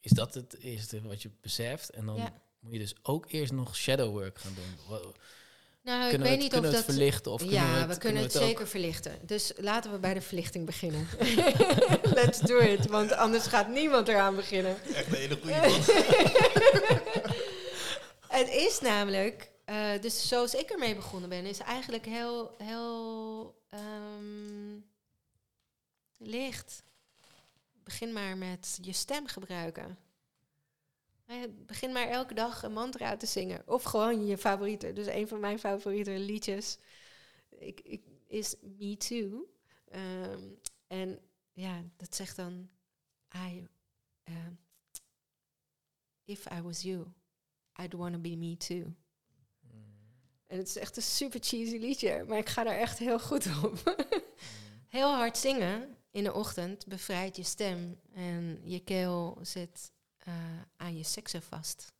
is 0.00 0.10
dat 0.10 0.34
het 0.34 0.58
eerste 0.58 1.02
wat 1.02 1.22
je 1.22 1.30
beseft. 1.40 1.90
En 1.90 2.06
dan 2.06 2.16
Ja. 2.16 2.32
moet 2.58 2.72
je 2.72 2.78
dus 2.78 2.94
ook 3.02 3.24
eerst 3.28 3.52
nog 3.52 3.76
shadow 3.76 4.10
work 4.10 4.38
gaan 4.38 4.54
doen. 4.54 4.76
Nou, 5.82 6.10
kunnen 6.10 6.10
ik 6.10 6.16
we 6.18 6.22
weet 6.22 6.30
het, 6.30 6.40
niet 6.40 6.50
kunnen 6.52 6.70
of 6.70 6.70
we 6.70 6.76
het 6.76 6.86
dat... 6.86 6.94
verlichten? 6.94 7.32
Of 7.32 7.42
ja, 7.42 7.48
kunnen 7.64 7.88
we, 7.88 7.94
we 7.94 8.00
kunnen 8.00 8.22
het, 8.22 8.32
zeker 8.32 8.68
verlichten. 8.68 9.18
Dus 9.26 9.52
laten 9.56 9.92
we 9.92 9.98
bij 9.98 10.14
de 10.14 10.20
verlichting 10.20 10.66
beginnen. 10.66 11.06
Let's 12.18 12.38
do 12.40 12.58
it, 12.58 12.86
want 12.86 13.12
anders 13.12 13.46
gaat 13.46 13.68
niemand 13.68 14.08
eraan 14.08 14.36
beginnen. 14.36 14.76
Echt 14.94 15.06
een 15.06 15.14
hele 15.14 15.38
goede 15.40 15.60
man. 15.60 15.70
Het 18.38 18.48
is 18.48 18.80
namelijk, 18.80 19.50
eh, 19.68 20.00
dus 20.00 20.28
zoals 20.28 20.54
ik 20.54 20.70
ermee 20.70 20.94
begonnen 20.94 21.28
ben, 21.28 21.44
is 21.44 21.58
eigenlijk 21.58 22.06
heel, 22.06 22.54
heel 22.58 23.62
ehm, 23.68 24.78
licht. 26.16 26.82
Begin 27.82 28.12
maar 28.12 28.36
met 28.36 28.78
je 28.82 28.92
stem 28.92 29.26
gebruiken. 29.26 29.98
Eh, 31.26 31.36
Begin 31.66 31.92
maar 31.92 32.08
elke 32.08 32.34
dag 32.34 32.62
een 32.62 32.72
mantra 32.72 33.16
te 33.16 33.26
zingen. 33.26 33.62
Of 33.66 33.82
gewoon 33.82 34.26
je 34.26 34.38
favoriete. 34.38 34.92
Dus 34.92 35.06
een 35.06 35.28
van 35.28 35.40
mijn 35.40 35.58
favoriete 35.58 36.18
liedjes 36.18 36.78
ik, 37.48 37.80
ik, 37.80 38.02
is 38.26 38.54
Me 38.60 38.96
Too. 38.96 39.48
Ehm, 39.88 40.48
en 40.86 41.20
ja, 41.52 41.82
dat 41.96 42.14
zegt 42.14 42.36
dan... 42.36 42.68
I, 43.36 43.66
ehm, 44.22 44.52
if 46.24 46.46
I 46.52 46.62
was 46.62 46.82
you, 46.82 47.06
I'd 47.82 47.94
want 47.94 48.12
to 48.12 48.18
be 48.18 48.36
me 48.36 48.56
too. 48.56 48.94
En 50.48 50.58
het 50.58 50.68
is 50.68 50.76
echt 50.76 50.96
een 50.96 51.02
super 51.02 51.40
cheesy 51.42 51.76
liedje, 51.78 52.24
maar 52.28 52.38
ik 52.38 52.48
ga 52.48 52.64
daar 52.64 52.78
echt 52.78 52.98
heel 52.98 53.18
goed 53.20 53.46
op. 53.64 53.96
heel 54.98 55.14
hard 55.14 55.38
zingen 55.38 55.96
in 56.10 56.24
de 56.24 56.32
ochtend 56.32 56.86
bevrijdt 56.86 57.36
je 57.36 57.42
stem 57.42 58.00
en 58.14 58.60
je 58.64 58.78
keel 58.80 59.38
zit 59.42 59.90
eh, 60.18 60.34
aan 60.76 60.96
je 60.96 61.04
seksen 61.04 61.42
vast. 61.42 61.92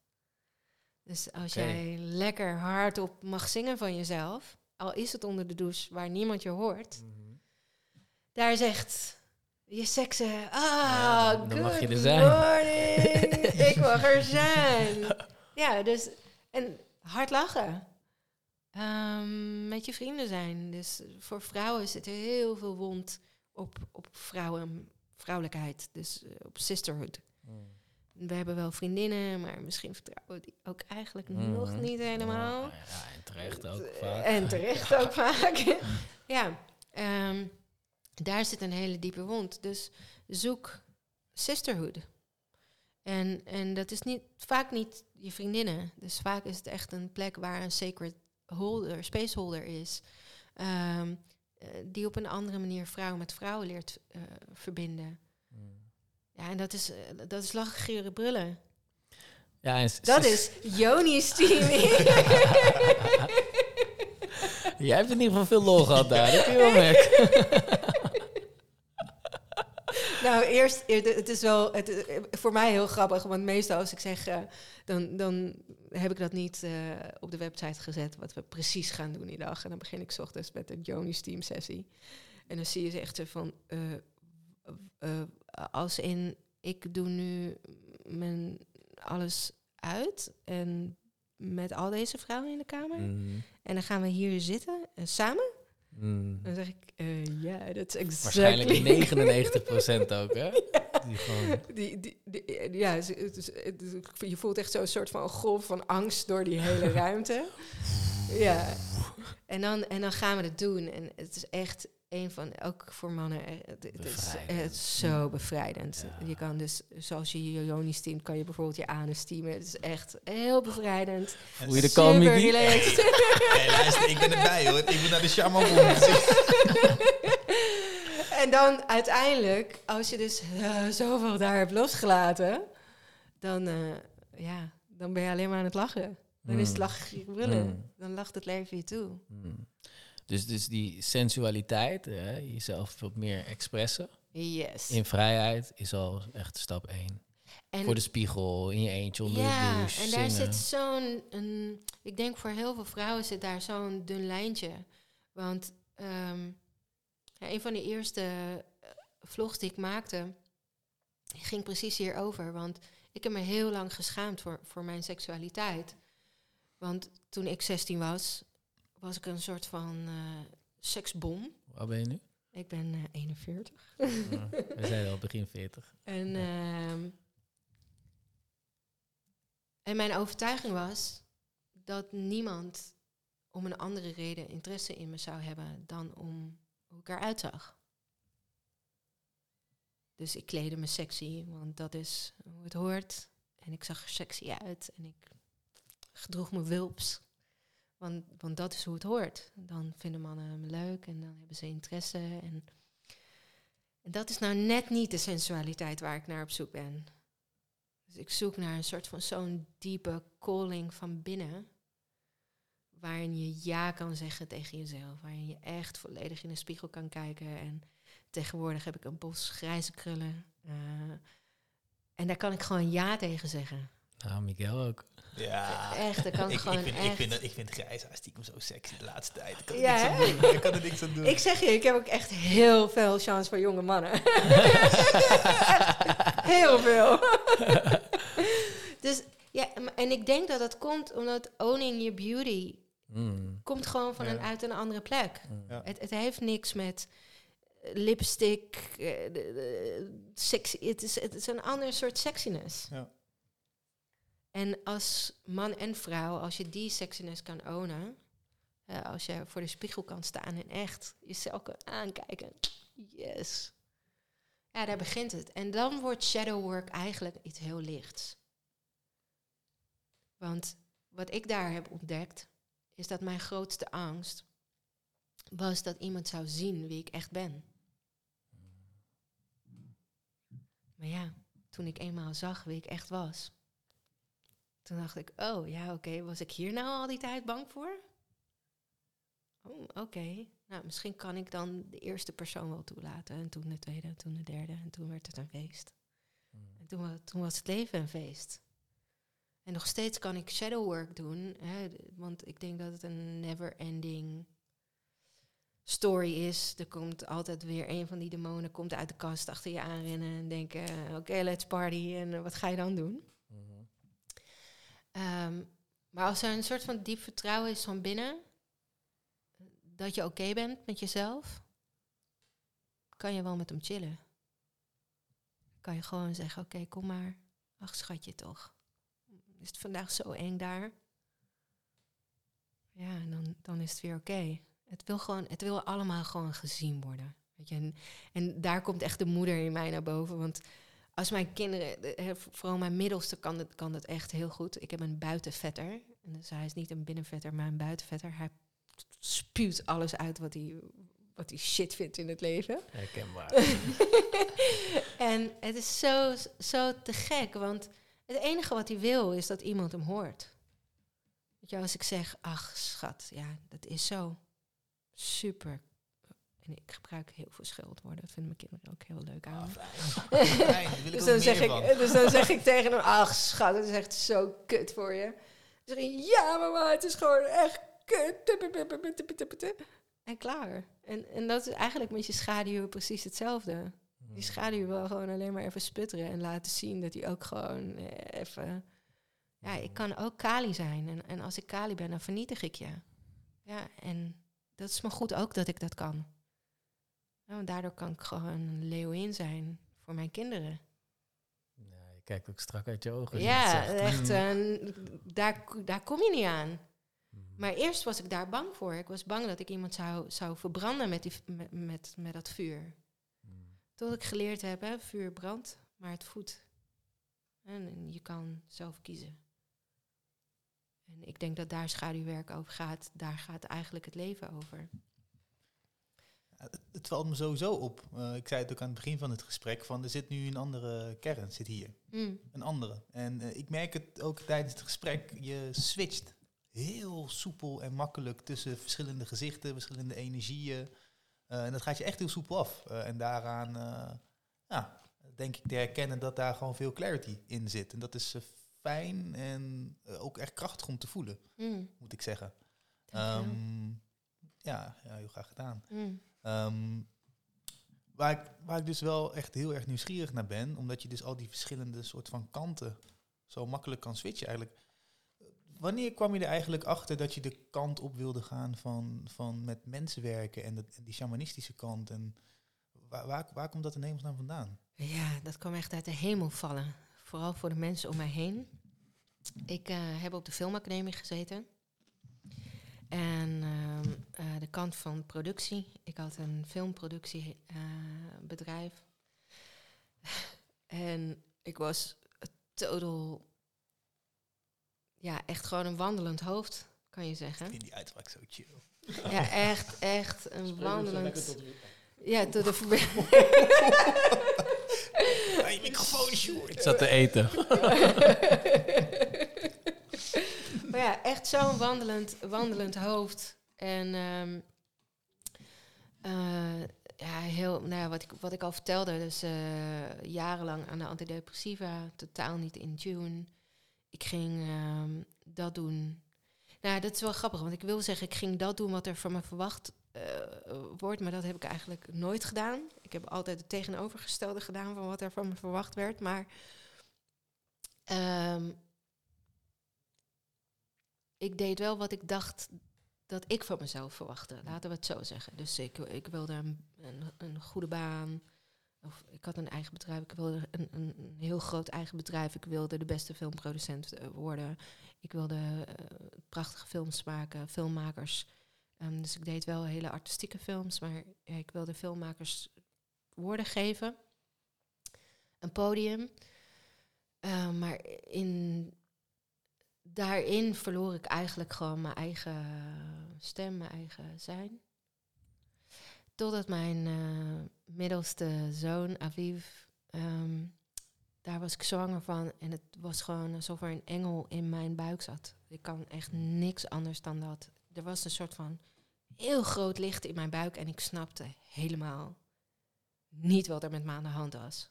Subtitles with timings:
[1.03, 5.94] Dus als jij lekker hardop mag zingen van jezelf, al is het onder de douche
[5.94, 7.34] waar niemand je hoort, Mhm.
[8.32, 9.20] daar zegt
[9.64, 13.32] je seksen, ah, Ja, dan- mag je er zijn." morning,
[13.70, 15.16] ik mag er zijn.
[15.55, 16.09] Ja, dus,
[16.51, 17.86] en hard lachen.
[18.79, 20.70] Ehm, met je vrienden zijn.
[20.70, 23.20] Dus voor vrouwen zit er heel veel wond
[23.53, 25.89] op, op vrouwen, vrouwelijkheid.
[25.93, 27.20] Dus eh, op sisterhood.
[28.12, 31.81] We hebben wel vriendinnen, maar misschien vertrouwen die ook eigenlijk nog Mhm.
[31.81, 32.62] niet helemaal.
[32.62, 34.24] Ja, ja, en terecht ook Eh, vaak.
[34.24, 35.57] En terecht ook vaak.
[36.37, 36.59] ja,
[36.91, 37.47] ehm,
[38.14, 39.62] daar zit een hele diepe wond.
[39.62, 39.91] Dus
[40.26, 40.81] zoek
[41.35, 41.99] sisterhood.
[43.03, 45.93] En, en dat is niet, vaak niet je vriendinnen.
[45.97, 48.14] Dus vaak is het echt een plek waar een sacred
[48.57, 50.01] holder, spaceholder is.
[50.55, 51.14] ehm,
[51.59, 54.20] eh, die op een andere manier vrouwen met vrouwen leert eh,
[54.53, 55.18] verbinden.
[55.49, 55.61] Mm.
[56.32, 56.96] Ja, en dat is, eh,
[57.28, 58.59] dat is lachen, gieren, brullen.
[59.61, 61.82] Ja, en Dat is Joni's teaming.
[64.78, 66.72] Jij hebt in ieder geval veel lol gehad daar, dat kun je wel.
[70.22, 74.01] Nou, eerst, eer- het is wel het, voor mij heel grappig, want meestal als ik
[74.01, 74.24] zeg,
[74.84, 75.55] dan, dan
[75.91, 76.72] heb ik dat niet eh,
[77.20, 79.62] op de website gezet, wat we precies gaan doen die dag.
[79.64, 81.86] En dan begin ik 's ochtends met een Joni's team sessie.
[82.47, 83.93] En dan zie je ze echt zo van, eh,
[84.99, 85.22] eh,
[85.70, 87.57] als in, ik doe nu
[88.03, 88.59] mijn
[88.95, 90.97] alles uit en
[91.36, 92.99] met al deze vrouwen in de kamer.
[92.99, 95.51] Mm, En dan gaan we hier zitten, samen.
[96.01, 96.40] Mm.
[96.42, 98.42] Dan zeg ik, eh, ja, dat is exactly.
[98.42, 99.09] Waarschijnlijk
[100.09, 100.51] 99% ook, hè?
[101.07, 101.61] Die gewoon...
[101.74, 103.92] Die, die, die- ja, het is, het is-
[104.28, 107.44] je voelt echt zo'n soort van golf van angst door die hele ruimte.
[108.38, 108.76] Ja.
[109.46, 110.90] En dan, en dan gaan we het doen.
[110.90, 114.61] En het is echt een van, ook voor mannen, eh, het, het is, Bevrijdend.
[114.63, 116.05] het is zo bevrijdend.
[116.21, 116.27] Ja.
[116.27, 119.53] Je kan dus, zoals je je Joni steamt, kan je bijvoorbeeld je anus steamen.
[119.53, 121.37] Het is echt heel bevrijdend.
[121.53, 122.97] Voel je de kalm, relaxed.
[123.49, 124.79] Hey, luister, ik ben erbij hoor.
[124.79, 125.65] Ik moet naar de Shaman
[128.43, 132.63] En dan uiteindelijk, als je dus eh, zoveel daar hebt losgelaten,
[133.39, 133.75] dan, eh,
[134.37, 136.19] ja, dan ben je alleen maar aan het lachen.
[136.43, 136.83] Dan is het Mm.
[136.83, 137.67] lachen, gieren, brullen.
[137.67, 137.91] Mm.
[137.97, 139.09] Dan lacht het leven je toe.
[139.29, 139.67] Mm.
[140.29, 144.91] Dus, dus die sensualiteit, hè, jezelf wat meer expressen Yes.
[144.91, 147.22] in vrijheid, is al echt stap één.
[147.70, 150.53] en Voor de spiegel, in je eentje, onder de ja, douche, en daar zingen.
[150.53, 154.70] zit zo'n, een- ik denk voor heel veel vrouwen zit daar zo'n dun lijntje.
[155.33, 156.45] Want ehm,
[157.39, 158.89] ja, een van de eerste eh,
[159.22, 160.33] vlogs die ik maakte,
[161.37, 162.53] ging precies hierover.
[162.53, 162.79] Want
[163.12, 165.95] ik heb me heel lang geschaamd voor, voor mijn seksualiteit.
[166.79, 168.43] Want toen ik 16 was,
[169.01, 171.53] was ik een soort van eh, seksbom.
[171.64, 172.20] Waar ben je nu?
[172.51, 173.94] Ik ben eh, 41.
[174.30, 175.96] Ja, we zijn al begin 40.
[176.05, 177.11] En, ehm,
[179.82, 181.22] en mijn overtuiging was
[181.72, 182.94] dat niemand
[183.51, 187.78] om een andere reden interesse in me zou hebben dan om hoe ik eruit zag.
[190.14, 193.28] Dus ik kleedde me sexy, want dat is hoe het hoort.
[193.59, 195.30] En ik zag er sexy uit en ik
[196.12, 197.20] gedroeg me wulps.
[197.99, 199.51] Want, want dat is hoe het hoort.
[199.55, 202.38] Dan vinden mannen me leuk en dan hebben ze interesse.
[202.42, 202.64] En
[204.09, 207.07] en dat is nou net niet de sensualiteit waar ik naar op zoek ben.
[208.05, 211.68] Dus ik zoek naar een soort van zo'n diepe calling van binnen.
[213.01, 215.20] Waarin je ja kan zeggen tegen jezelf.
[215.20, 217.59] Waarin je echt volledig in de spiegel kan kijken.
[217.59, 217.82] En
[218.30, 220.44] tegenwoordig heb ik een bos grijze krullen.
[220.64, 221.11] eh,
[222.14, 223.90] en daar kan ik gewoon ja tegen zeggen.
[224.27, 225.05] Nou, Miguel ook.
[225.37, 225.95] Ja.
[225.97, 227.07] Echt, daar kan ik, ik, gewoon ik, vind, echt...
[227.07, 229.59] ik, vind, ik vind grijs haar stiekem zo sexy de laatste tijd.
[229.59, 230.41] Ik kan er Ja, niks aan hè?
[230.41, 230.55] doen.
[230.55, 231.25] Ik kan er niks aan doen.
[231.27, 234.11] Ik zeg je, ik heb ook echt heel veel chance voor jonge mannen.
[236.55, 237.19] heel veel.
[239.01, 239.66] dus ja,
[239.97, 242.75] en ik denk dat dat komt omdat owning your beauty
[243.12, 243.61] Mm.
[243.62, 244.33] komt gewoon van Ja.
[244.33, 245.41] een, uit een andere plek.
[245.49, 245.64] Mm.
[245.69, 245.81] Ja.
[245.85, 247.09] Het, het heeft niks met
[247.83, 250.87] eh, lipstick, eh, de- de- sexy.
[250.89, 252.87] Het is, het is een ander soort sexiness.
[252.91, 253.09] Ja.
[254.59, 258.19] En als man en vrouw, als je die sexiness kan ownen,
[258.85, 262.53] eh, als je voor de spiegel kan staan en echt jezelf kan aankijken,
[262.95, 263.73] yes.
[264.71, 265.53] Ja, daar begint het.
[265.53, 268.37] En dan wordt shadow work eigenlijk iets heel lichts.
[270.37, 270.77] Want
[271.09, 272.49] wat ik daar heb ontdekt,
[272.95, 274.45] is dat mijn grootste angst
[275.51, 277.65] was dat iemand zou zien wie ik echt ben.
[280.95, 281.35] Maar ja,
[281.71, 283.51] toen ik eenmaal zag wie ik echt was,
[284.89, 288.01] toen dacht ik, oh ja, oké, was ik hier nou al die tijd bang voor?
[289.62, 290.47] Oh, oké.
[290.66, 293.36] Nou, misschien kan ik dan de eerste persoon wel toelaten.
[293.36, 294.72] En toen de tweede, en toen de derde.
[294.72, 295.93] En toen werd het een feest.
[296.78, 298.61] En toen, toen was het leven een feest.
[299.62, 301.57] En nog steeds kan ik shadow work doen.
[301.59, 304.47] Hè, want ik denk dat het een never-ending
[305.82, 306.74] story is.
[306.78, 310.39] Er komt altijd weer een van die demonen komt uit de kast achter je aanrennen
[310.39, 312.14] en denken, oké, let's party.
[312.14, 313.22] En eh, wat ga je dan doen?
[315.19, 315.62] Ehm,
[316.11, 318.41] maar als er een soort van diep vertrouwen is van binnen,
[319.83, 321.62] dat je oké bent met jezelf,
[323.16, 324.19] kan je wel met hem chillen.
[325.81, 327.37] Kan je gewoon zeggen, oké, kom maar.
[327.79, 328.75] Ach, schatje toch.
[329.61, 330.93] Is het vandaag zo eng daar?
[332.93, 334.61] Ja, en dan, dan is het weer oké.
[334.85, 337.37] Het wil gewoon, het wil allemaal gewoon gezien worden.
[337.55, 337.75] Weet je?
[337.75, 337.95] En,
[338.33, 340.39] en daar komt echt de moeder in mij naar boven.
[340.39, 340.61] Want
[341.19, 344.83] als mijn kinderen, vooral mijn middelste, kan het, kan het echt heel goed.
[344.83, 345.91] Ik heb een buitenvetter.
[346.25, 348.37] En dus hij is niet een binnenvetter, maar een buitenvetter.
[348.37, 348.51] Hij
[349.19, 350.81] spuwt alles uit wat hij,
[351.35, 352.81] wat hij shit vindt in het leven.
[352.91, 353.53] Herkenbaar.
[355.33, 357.89] en het is zo, zo te gek, want
[358.27, 360.53] het enige wat hij wil is dat iemand hem hoort.
[361.59, 364.37] Weet je, als ik zeg, ach schat, ja, dat is zo.
[365.14, 365.81] Super.
[366.69, 368.21] En ik gebruik heel veel scheldwoorden.
[368.21, 369.71] Dat vinden mijn kinderen ook heel leuk aan.
[369.77, 369.87] Ah,
[370.29, 370.47] fijn.
[370.75, 371.83] Fijn, ik Dus dan, zeg van.
[371.83, 375.14] ik, dus dan zeg ik tegen hem, ach schat, het is echt zo kut voor
[375.14, 375.33] je.
[375.85, 378.45] Dan zeg ik, ja mama, het is gewoon echt kut.
[380.25, 380.85] En klaar.
[381.05, 383.93] En, en dat is eigenlijk met je schaduw precies hetzelfde.
[384.19, 387.97] Die schaduw wil gewoon alleen maar even sputteren en laten zien dat hij ook gewoon
[387.97, 388.85] eh, even...
[389.59, 391.09] Ja, ik kan ook Kali zijn.
[391.09, 392.89] En, en als ik Kali ben, dan vernietig ik je.
[393.62, 394.43] Ja, en
[394.75, 396.27] dat is maar goed ook dat ik dat kan.
[397.49, 400.80] Want daardoor kan ik gewoon een leeuwin zijn voor mijn kinderen.
[401.74, 403.38] Ja, je kijkt ook strak uit je ogen.
[403.38, 404.30] je Ja, echt, Mm.
[404.30, 404.94] eh,
[405.24, 406.68] daar, daar kom je niet aan.
[406.68, 407.44] Mm.
[407.57, 408.94] Maar eerst was ik daar bang voor.
[408.94, 412.49] Ik was bang dat ik iemand zou, zou verbranden met, die, met, met, met dat
[412.49, 412.94] vuur.
[413.40, 413.78] Mm.
[413.94, 416.64] Tot ik geleerd heb, hè, vuur brandt, maar het voedt.
[417.64, 419.38] En je kan zelf kiezen.
[421.05, 423.11] En ik denk dat daar schaduwwerk over gaat.
[423.12, 424.88] Daar gaat eigenlijk het leven over.
[426.93, 428.05] Het, valt me sowieso op.
[428.15, 430.47] Eh, ik zei het ook aan het begin van het gesprek, van er zit nu
[430.47, 431.95] een andere kern, zit hier.
[432.11, 432.41] Mm.
[432.53, 433.03] Een andere.
[433.13, 436.35] En eh, ik merk het ook tijdens het gesprek, je switcht
[436.71, 440.89] heel soepel en makkelijk tussen verschillende gezichten, verschillende energieën.
[441.47, 442.87] Eh, en dat gaat je echt heel soepel af.
[442.87, 443.73] En daaraan
[444.67, 445.03] ja,
[445.35, 447.93] denk ik te herkennen dat daar gewoon veel clarity in zit.
[447.93, 448.37] En dat is
[448.81, 452.53] fijn en ook echt krachtig om te voelen, Mm, moet ik zeggen.
[453.05, 453.89] Ehm,
[454.57, 455.85] ja, ja, heel graag gedaan.
[455.89, 457.01] Mm, Ehm,
[458.14, 461.49] waar, ik, dus wel echt heel erg nieuwsgierig naar ben, omdat je dus al die
[461.49, 462.96] verschillende soort van kanten
[463.46, 464.78] zo makkelijk kan switchen eigenlijk.
[465.78, 469.64] Wanneer kwam je er eigenlijk achter dat je de kant op wilde gaan van, van
[469.64, 472.11] met mensen werken en, die shamanistische kant?
[472.11, 472.36] En
[473.09, 474.78] waar, waar, waar komt dat in hemelsnaam vandaan?
[474.94, 476.94] Ja, dat kwam echt uit de hemel vallen.
[477.24, 478.68] Vooral voor de mensen om mij heen.
[479.66, 481.66] Ik eh, heb op de filmacademie gezeten.
[483.09, 485.89] En ehm, eh, de kant van productie.
[486.05, 488.93] Ik had een filmproductiebedrijf.
[490.87, 492.15] en ik was
[492.75, 493.47] total...
[495.21, 497.69] Ja, echt gewoon een wandelend hoofd, kan je Ik zeggen.
[497.71, 498.67] vind die uitspraak zo chill.
[499.31, 501.57] Ja, echt, echt een wandelend...
[502.25, 502.97] Ja, tot de verbe-
[505.63, 506.71] Hey, microfoon, Sjoerd.
[506.71, 507.51] Ik zat te eten.
[510.91, 513.57] maar ja, echt zo'n wandelend, wandelend hoofd.
[513.76, 514.61] En ehm,
[516.20, 516.80] eh,
[517.16, 521.07] ja, heel, nou ja, wat, ik, wat ik al vertelde, dus eh, jarenlang aan de
[521.07, 523.45] antidepressiva, totaal niet in tune.
[524.11, 526.22] Ik ging ehm, dat doen.
[526.80, 529.16] Nou, dat is wel grappig, want ik wil zeggen, ik ging dat doen wat er
[529.16, 530.22] van me verwacht eh,
[530.97, 532.80] wordt, maar dat heb ik eigenlijk nooit gedaan.
[533.01, 536.47] Ik heb altijd het tegenovergestelde gedaan van wat er van me verwacht werd, maar
[538.05, 538.70] ehm,
[541.39, 542.68] ik deed wel wat ik dacht
[543.26, 544.61] dat ik van mezelf verwachtte.
[544.64, 545.57] Laten we het zo zeggen.
[545.57, 548.43] Dus ik, ik wilde een, een, een goede baan.
[549.03, 550.22] Of ik had een eigen bedrijf.
[550.22, 552.55] Ik wilde een, een, heel groot eigen bedrijf.
[552.55, 554.78] Ik wilde de beste filmproducent eh, worden.
[555.20, 555.95] Ik wilde eh,
[556.49, 558.47] prachtige films maken, filmmakers.
[558.97, 562.68] Ehm, dus ik deed wel hele artistieke films, maar ik wilde filmmakers
[563.34, 564.16] woorden geven.
[565.59, 566.28] Een podium.
[567.41, 568.93] Eh, maar in,
[570.13, 572.67] daarin verloor ik eigenlijk gewoon mijn eigen
[573.39, 574.81] stem, mijn eigen zijn.
[576.35, 579.67] Totdat mijn eh, middelste zoon, Aviv,
[580.11, 580.65] ehm,
[581.41, 582.53] daar was ik zwanger van.
[582.59, 585.55] En het was gewoon alsof er een engel in mijn buik zat.
[585.69, 587.71] Ik kan echt niks anders dan dat.
[587.93, 588.79] Er was een soort van
[589.37, 592.37] heel groot licht in mijn buik en ik snapte helemaal
[593.29, 594.89] niet wat er met me aan de hand was.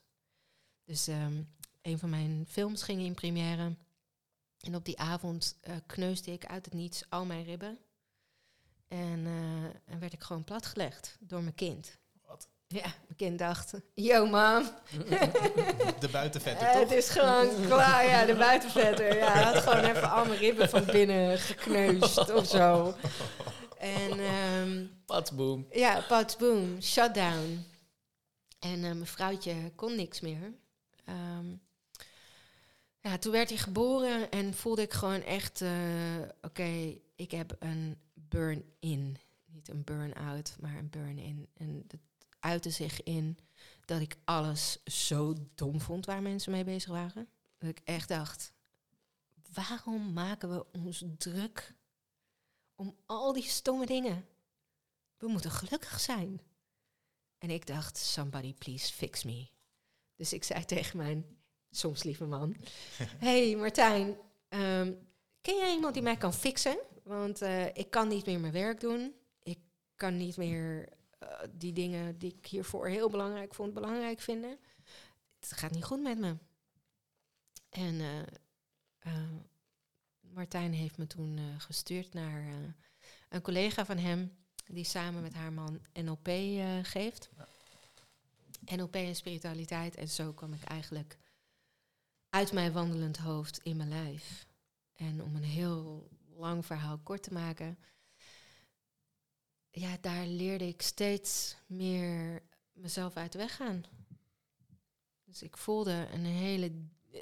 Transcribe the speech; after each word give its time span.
Dus 0.84 1.06
ehm, 1.06 1.42
een 1.82 1.98
van 1.98 2.10
mijn 2.10 2.46
films 2.48 2.82
ging 2.82 3.00
in 3.00 3.14
première. 3.14 3.76
En 4.68 4.74
op 4.74 4.84
die 4.84 4.98
avond 4.98 5.56
eh, 5.60 5.74
kneusde 5.86 6.32
ik 6.32 6.46
uit 6.46 6.64
het 6.64 6.74
niets 6.74 7.02
al 7.08 7.24
mijn 7.24 7.44
ribben. 7.44 7.78
En, 8.88 9.22
eh, 9.26 9.92
en 9.94 10.00
werd 10.00 10.12
ik 10.12 10.22
gewoon 10.22 10.44
platgelegd 10.44 11.16
door 11.20 11.42
mijn 11.42 11.54
kind. 11.54 11.98
Wat? 12.26 12.48
Ja, 12.66 12.80
mijn 12.82 13.16
kind 13.16 13.38
dacht, 13.38 13.72
yo 13.94 14.26
mam, 14.26 14.62
De 16.00 16.08
buitenvetter, 16.12 16.66
eh, 16.66 16.72
toch? 16.72 16.80
het 16.80 16.90
is 16.90 17.08
gewoon 17.08 17.66
klaar. 17.66 18.06
Ja, 18.06 18.24
de 18.24 18.34
buitenvetter. 18.34 19.16
Ja, 19.16 19.32
hij 19.32 19.42
had 19.42 19.56
gewoon 19.56 19.84
even 19.84 20.10
al 20.10 20.24
mijn 20.24 20.38
ribben 20.38 20.68
van 20.68 20.84
binnen 20.84 21.38
gekneusd 21.38 22.30
of 22.32 22.46
zo. 22.46 22.94
En 23.78 24.20
ehm, 24.20 24.86
Patsboom. 25.06 25.66
ja, 25.70 26.04
Pats 26.08 26.36
boom, 26.36 26.82
shutdown. 26.82 27.66
En 28.58 28.80
mijn 28.80 29.06
vrouwtje 29.06 29.72
kon 29.74 29.96
niks 29.96 30.20
meer. 30.20 30.52
Ehm, 31.04 31.46
ja, 33.00 33.18
toen 33.18 33.32
werd 33.32 33.48
hij 33.48 33.58
geboren 33.58 34.30
en 34.30 34.54
voelde 34.54 34.82
ik 34.82 34.92
gewoon 34.92 35.22
echt, 35.22 35.60
eh, 35.60 36.22
oké, 36.40 36.98
ik 37.16 37.30
heb 37.30 37.56
een 37.58 37.98
burn-in. 38.14 39.18
Niet 39.44 39.68
een 39.68 39.84
burn-out, 39.84 40.56
maar 40.60 40.76
een 40.76 40.90
burn-in. 40.90 41.48
En 41.54 41.84
dat 41.86 42.00
uitte 42.38 42.70
zich 42.70 43.02
in 43.02 43.38
dat 43.84 44.00
ik 44.00 44.16
alles 44.24 44.82
zo 44.84 45.34
dom 45.54 45.80
vond 45.80 46.06
waar 46.06 46.22
mensen 46.22 46.52
mee 46.52 46.64
bezig 46.64 46.90
waren. 46.90 47.28
Dat 47.58 47.70
ik 47.70 47.80
echt 47.84 48.08
dacht, 48.08 48.52
waarom 49.52 50.12
maken 50.12 50.50
we 50.50 50.66
ons 50.72 51.04
druk 51.18 51.74
om 52.74 52.96
al 53.06 53.32
die 53.32 53.48
stomme 53.48 53.86
dingen? 53.86 54.28
We 55.16 55.28
moeten 55.28 55.50
gelukkig 55.50 56.00
zijn. 56.00 56.40
En 57.38 57.50
ik 57.50 57.66
dacht, 57.66 57.96
somebody 57.96 58.54
please 58.54 58.92
fix 58.92 59.24
me. 59.24 59.48
Dus 60.14 60.32
ik 60.32 60.44
zei 60.44 60.64
tegen 60.64 60.96
mijn 60.96 61.37
soms 61.70 62.02
lieve 62.02 62.24
man, 62.24 62.56
hey 63.26 63.56
Martijn, 63.56 64.16
ehm, 64.48 64.92
ken 65.40 65.56
jij 65.56 65.74
iemand 65.74 65.94
die 65.94 66.02
mij 66.02 66.16
kan 66.16 66.34
fixen? 66.34 66.78
Want 67.08 67.42
eh, 67.42 67.66
ik 67.66 67.90
kan 67.90 68.08
niet 68.08 68.26
meer 68.26 68.40
mijn 68.40 68.52
werk 68.52 68.80
doen. 68.80 69.14
Ik 69.42 69.58
kan 69.96 70.16
niet 70.16 70.36
meer 70.36 70.88
eh, 71.18 71.28
die 71.50 71.72
dingen 71.72 72.18
die 72.18 72.34
ik 72.38 72.46
hiervoor 72.46 72.88
heel 72.88 73.10
belangrijk 73.10 73.54
vond, 73.54 73.74
belangrijk 73.74 74.20
vinden. 74.20 74.58
Het 75.40 75.52
gaat 75.52 75.70
niet 75.70 75.84
goed 75.84 76.02
met 76.02 76.18
me. 76.18 76.36
En 77.68 78.00
eh, 78.98 79.12
Martijn 80.20 80.72
heeft 80.72 80.98
me 80.98 81.06
toen 81.06 81.38
gestuurd 81.58 82.12
naar 82.12 82.44
een 83.28 83.42
collega 83.42 83.84
van 83.84 83.98
hem, 83.98 84.36
die 84.66 84.84
samen 84.84 85.22
met 85.22 85.34
haar 85.34 85.52
man 85.52 85.80
NLP 85.92 86.28
geeft. 86.82 87.30
NLP 88.64 88.94
en 88.94 89.16
spiritualiteit. 89.16 89.96
En 89.96 90.08
zo 90.08 90.32
kwam 90.32 90.52
ik 90.52 90.62
eigenlijk 90.62 91.18
uit 92.30 92.52
mijn 92.52 92.72
wandelend 92.72 93.16
hoofd 93.16 93.58
in 93.62 93.76
mijn 93.76 93.88
lijf. 93.88 94.46
En 94.94 95.22
om 95.22 95.36
een 95.36 95.44
heel 95.44 96.08
lang 96.36 96.66
verhaal 96.66 96.98
kort 96.98 97.22
te 97.22 97.32
maken. 97.32 97.78
Ja, 99.70 99.96
daar 100.00 100.26
leerde 100.26 100.66
ik 100.66 100.82
steeds 100.82 101.56
meer 101.66 102.42
mezelf 102.72 103.16
uit 103.16 103.32
de 103.32 103.38
weg 103.38 103.56
gaan. 103.56 103.84
Dus 105.24 105.42
ik 105.42 105.56
voelde 105.56 106.08
een 106.12 106.24
hele. 106.24 106.72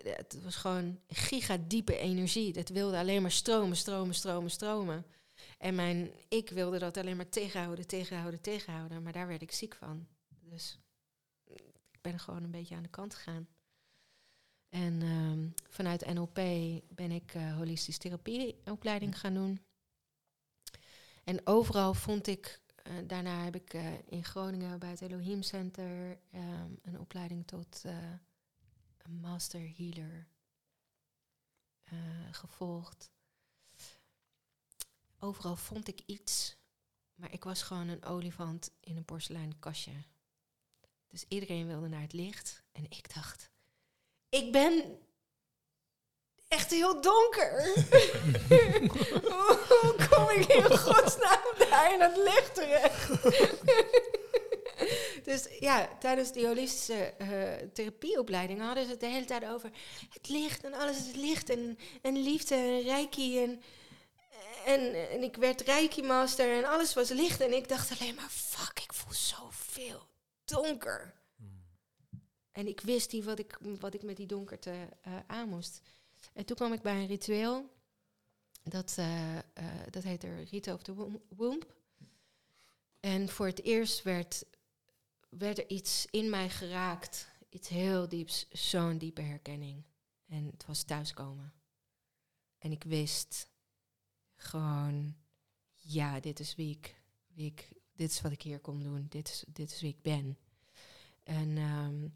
Het 0.02 0.42
was 0.42 0.56
gewoon 0.56 1.00
gigadiepe 1.08 1.96
energie. 1.98 2.52
Het 2.52 2.68
wilde 2.68 2.98
alleen 2.98 3.22
maar 3.22 3.30
stromen, 3.30 3.76
stromen, 3.76 4.14
stromen, 4.14 4.50
stromen. 4.50 5.06
En 5.58 5.74
mijn 5.74 6.10
ik 6.28 6.50
wilde 6.50 6.78
dat 6.78 6.96
alleen 6.96 7.16
maar 7.16 7.28
tegenhouden, 7.28 7.86
tegenhouden, 7.86 8.40
tegenhouden. 8.40 9.02
Maar 9.02 9.12
daar 9.12 9.26
werd 9.26 9.42
ik 9.42 9.52
ziek 9.52 9.74
van. 9.74 10.06
Dus 10.40 10.78
ik 11.90 12.00
ben 12.00 12.18
gewoon 12.18 12.42
een 12.42 12.50
beetje 12.50 12.74
aan 12.74 12.82
de 12.82 12.88
kant 12.88 13.14
gegaan. 13.14 13.48
En 14.76 15.02
ehm, 15.02 15.48
vanuit 15.68 16.06
NLP 16.06 16.34
ben 16.94 17.10
ik 17.10 17.34
eh, 17.34 17.56
holistische 17.56 18.00
therapieopleiding 18.00 19.18
gaan 19.18 19.34
doen. 19.34 19.60
En 21.24 21.46
overal 21.46 21.94
vond 21.94 22.26
ik, 22.26 22.60
eh, 22.76 22.92
daarna 23.06 23.44
heb 23.44 23.54
ik 23.54 23.74
eh, 23.74 23.92
in 24.08 24.24
Groningen 24.24 24.78
bij 24.78 24.90
het 24.90 25.00
Elohim 25.00 25.42
Center 25.42 26.18
ehm, 26.30 26.70
een 26.82 27.00
opleiding 27.00 27.46
tot 27.46 27.84
een 28.96 29.20
master 29.20 29.72
healer 29.76 30.28
gevolgd. 32.30 33.10
overal 35.18 35.56
vond 35.56 35.88
ik 35.88 36.00
iets. 36.06 36.56
Maar 37.14 37.32
ik 37.32 37.44
was 37.44 37.62
gewoon 37.62 37.88
een 37.88 38.04
olifant 38.04 38.70
in 38.80 38.96
een 38.96 39.04
porseleinen 39.04 39.58
kastje. 39.58 39.92
Dus 41.06 41.24
iedereen 41.28 41.66
wilde 41.66 41.88
naar 41.88 42.00
het 42.00 42.12
licht. 42.12 42.64
En 42.72 42.84
ik 42.84 43.14
dacht, 43.14 43.50
ik 44.28 44.52
ben 44.52 44.98
echt 46.48 46.70
heel 46.70 47.00
donker. 47.00 47.64
Hoe 49.22 50.08
kom 50.10 50.30
ik 50.30 50.46
in 50.46 50.78
godsnaam 50.78 51.40
daar 51.70 51.92
in 51.92 52.00
het 52.00 52.16
licht 52.16 52.54
terecht? 52.54 53.08
dus 55.24 55.46
ja, 55.58 55.88
tijdens 55.98 56.32
die 56.32 56.46
holistische 56.46 57.14
eh, 57.18 57.68
therapieopleiding 57.72 58.60
hadden 58.60 58.84
ze 58.84 58.90
het 58.90 59.00
de 59.00 59.06
hele 59.06 59.24
tijd 59.24 59.44
over 59.44 59.70
het 60.10 60.28
licht 60.28 60.64
en 60.64 60.74
alles 60.74 60.96
is 60.96 61.14
licht 61.14 61.50
en, 61.50 61.78
en 62.02 62.22
liefde 62.22 62.54
en 62.54 62.82
reiki 62.82 63.42
en, 63.42 63.62
en, 64.64 65.10
en 65.10 65.22
ik 65.22 65.36
werd 65.36 65.60
reiki 65.60 66.02
master 66.02 66.56
en 66.56 66.64
alles 66.64 66.94
was 66.94 67.08
licht 67.08 67.40
en 67.40 67.52
ik 67.52 67.68
dacht 67.68 67.90
alleen 67.90 68.14
maar 68.14 68.30
fuck, 68.30 68.80
ik 68.80 68.92
voel 68.92 69.14
zoveel 69.14 70.06
donker. 70.44 71.14
En 72.56 72.66
ik 72.66 72.80
wist 72.80 73.12
niet 73.12 73.24
wat 73.24 73.38
ik, 73.38 73.58
wat 73.80 73.94
ik 73.94 74.02
met 74.02 74.16
die 74.16 74.26
donkerte 74.26 74.88
eh, 75.00 75.18
aan 75.26 75.48
moest. 75.48 75.80
En 76.32 76.44
toen 76.44 76.56
kwam 76.56 76.72
ik 76.72 76.82
bij 76.82 77.00
een 77.00 77.06
ritueel. 77.06 77.70
Dat, 78.62 78.94
eh, 78.98 79.38
eh, 79.38 79.42
dat 79.90 80.02
heet 80.02 80.22
er 80.24 80.42
Rite 80.42 80.72
of 80.72 80.82
the 80.82 80.94
Wom- 80.94 81.22
Womb. 81.28 81.74
En 83.00 83.28
voor 83.28 83.46
het 83.46 83.62
eerst 83.62 84.02
werd, 84.02 84.44
werd 85.28 85.58
er 85.58 85.68
iets 85.68 86.06
in 86.10 86.30
mij 86.30 86.50
geraakt. 86.50 87.28
Iets 87.48 87.68
heel 87.68 88.08
dieps, 88.08 88.46
zo'n 88.50 88.98
diepe 88.98 89.22
herkenning. 89.22 89.82
En 90.26 90.46
het 90.46 90.66
was 90.66 90.82
thuiskomen. 90.82 91.52
En 92.58 92.72
ik 92.72 92.82
wist 92.84 93.48
gewoon, 94.36 95.16
ja, 95.74 96.20
dit 96.20 96.40
is 96.40 96.54
wie 96.54 96.70
ik, 96.70 96.94
wie 97.26 97.46
ik 97.46 97.68
dit 97.92 98.10
is 98.10 98.20
wat 98.20 98.32
ik 98.32 98.42
hier 98.42 98.60
kom 98.60 98.82
doen. 98.82 99.06
Dit 99.08 99.28
is, 99.28 99.44
dit 99.48 99.70
is 99.70 99.80
wie 99.80 99.90
ik 99.90 100.02
ben. 100.02 100.38
En 101.22 101.56
ehm, 101.56 102.08